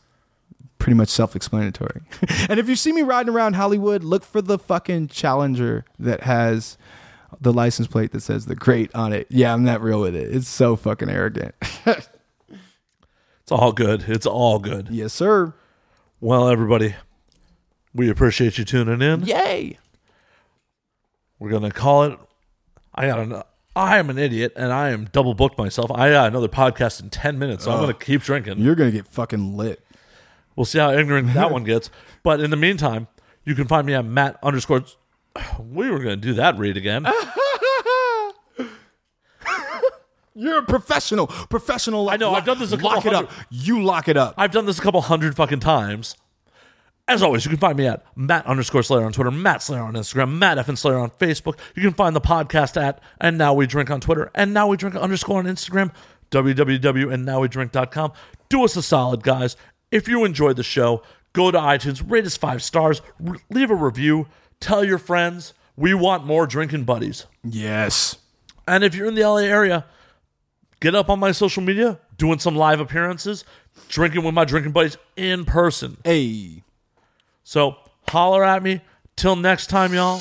pretty 0.79 0.97
much 0.97 1.09
self 1.09 1.37
explanatory. 1.37 2.03
and 2.49 2.59
if 2.59 2.69
you 2.69 2.77
see 2.77 2.93
me 2.93 3.03
riding 3.03 3.33
around 3.33 3.55
Hollywood, 3.55 4.03
look 4.03 4.25
for 4.25 4.43
the 4.43 4.59
fucking 4.59 5.09
Challenger 5.09 5.85
that 5.99 6.23
has 6.23 6.77
the 7.41 7.53
license 7.53 7.89
plate 7.89 8.13
that 8.13 8.21
says 8.21 8.47
the 8.47 8.57
Great 8.57 8.95
on 8.95 9.13
it. 9.13 9.27
Yeah, 9.31 9.53
I'm 9.53 9.65
not 9.65 9.81
real 9.81 10.01
with 10.01 10.15
it. 10.17 10.35
It's 10.35 10.49
so 10.49 10.77
fucking 10.77 11.09
arrogant. 11.09 11.55
It's 13.43 13.51
all 13.51 13.73
good. 13.73 14.05
It's 14.07 14.25
all 14.25 14.61
good. 14.61 14.89
yes, 14.89 15.13
sir. 15.13 15.53
Well, 16.21 16.49
everybody, 16.49 16.95
we 17.93 18.09
appreciate 18.09 18.57
you 18.57 18.65
tuning 18.65 19.03
in. 19.03 19.25
Yay. 19.25 19.79
We're 21.41 21.51
gonna 21.51 21.73
call 21.73 22.05
it. 22.05 22.19
I 22.95 23.07
got 23.07 23.19
an. 23.21 23.43
I 23.75 23.99
am 23.99 24.11
an 24.11 24.19
idiot, 24.19 24.53
and 24.55 24.71
I 24.73 24.91
am 24.91 25.07
double 25.13 25.33
booked 25.33 25.57
myself. 25.57 25.91
I 25.91 26.11
got 26.11 26.27
another 26.29 26.49
podcast 26.49 27.03
in 27.03 27.09
ten 27.09 27.39
minutes, 27.39 27.65
so 27.65 27.71
I'm 27.73 27.81
gonna 27.81 27.95
keep 27.95 28.23
drinking. 28.23 28.59
You're 28.59 28.75
going 28.75 28.91
to 28.91 28.97
get 28.97 29.07
fucking 29.09 29.57
lit. 29.57 29.83
We'll 30.57 30.67
see 30.67 30.79
how 30.79 30.91
ignorant 30.93 31.33
that 31.33 31.51
one 31.53 31.65
gets. 31.65 31.89
But 32.23 32.41
in 32.41 32.51
the 32.51 32.57
meantime, 32.57 33.09
you 33.45 33.55
can 33.55 33.67
find 33.67 33.87
me 33.87 33.95
at 33.95 34.05
Matt 34.05 34.39
underscore. 34.43 34.85
We 35.59 35.91
were 35.91 35.99
gonna 36.01 36.17
do 36.17 36.35
that 36.35 36.59
read 36.59 36.77
again. 36.77 37.07
You're 40.35 40.59
a 40.61 40.63
professional. 40.63 41.27
Professional. 41.27 42.09
I 42.09 42.17
know, 42.17 42.35
I've 42.35 42.47
done 42.47 42.59
this 42.59 42.73
a 42.73 42.77
couple 42.77 42.91
Lock 42.91 43.05
it 43.07 43.13
up. 43.15 43.27
hundred- 43.31 43.47
You 43.51 43.83
lock 43.83 44.09
it 44.09 44.17
up. 44.17 44.35
I've 44.39 44.51
done 44.51 44.65
this 44.65 44.79
a 44.79 44.83
couple 44.83 45.01
hundred 45.03 45.37
fucking 45.37 45.61
times. 45.61 46.17
As 47.09 47.23
always, 47.23 47.45
you 47.45 47.51
can 47.51 47.59
find 47.59 47.77
me 47.77 47.87
at 47.87 48.05
Matt 48.17 48.47
underscore 48.47 48.83
Slayer 48.83 49.05
on 49.05 49.13
Twitter, 49.13 49.31
Matt 49.31 49.61
Slayer 49.63 49.83
on 49.83 49.95
Instagram, 49.95 50.39
Matt 50.39 50.59
F 50.59 50.69
and 50.69 50.79
Slayer 50.79 50.99
on 50.99 51.11
Facebook. 51.11 51.59
You 51.75 51.83
can 51.83 51.93
find 51.93 52.15
the 52.15 52.21
podcast 52.21 52.81
at 52.81 53.01
And 53.21 53.37
Now 53.37 53.55
We 53.55 53.67
Drink 53.67 53.91
on 53.91 54.01
Twitter, 54.01 54.31
and 54.35 54.55
Now 54.55 54.69
We 54.69 54.77
Drink 54.77 54.95
underscore 54.97 55.39
on 55.41 55.47
Instagram, 55.47 55.93
www.andnowwedrink.com. 56.31 58.13
Do 58.49 58.65
us 58.65 58.77
a 58.77 58.83
solid, 58.83 59.23
guys. 59.23 59.57
If 59.91 60.09
you 60.09 60.25
enjoyed 60.25 60.57
the 60.57 60.63
show, 60.63 61.03
go 61.33 61.51
to 61.51 61.59
iTunes, 61.59 62.09
rate 62.09 62.25
us 62.25 62.37
five 62.37 62.63
stars, 62.63 63.03
r- 63.27 63.37
leave 63.51 63.71
a 63.71 63.75
review, 63.75 64.29
tell 64.61 64.85
your 64.85 64.99
friends. 64.99 65.55
We 65.77 65.95
want 65.95 66.25
more 66.25 66.47
drinking 66.47 66.85
buddies. 66.85 67.27
yes. 67.43 68.17
And 68.69 68.85
if 68.85 68.95
you're 68.95 69.09
in 69.09 69.17
the 69.17 69.23
LA 69.29 69.39
area, 69.39 69.87
get 70.79 70.95
up 70.95 71.11
on 71.11 71.19
my 71.19 71.33
social 71.33 71.65
media, 71.65 71.99
doing 72.17 72.39
some 72.39 72.55
live 72.55 72.79
appearances, 72.79 73.45
drinking 73.89 74.23
with 74.23 74.35
my 74.35 74.45
drinking 74.45 74.71
buddies 74.71 74.97
in 75.17 75.45
person. 75.45 75.97
Hey. 76.05 76.63
So 77.45 77.77
holler 78.09 78.45
at 78.45 78.63
me. 78.63 78.81
Till 79.17 79.37
next 79.37 79.69
time, 79.69 79.93
y'all. 79.95 80.21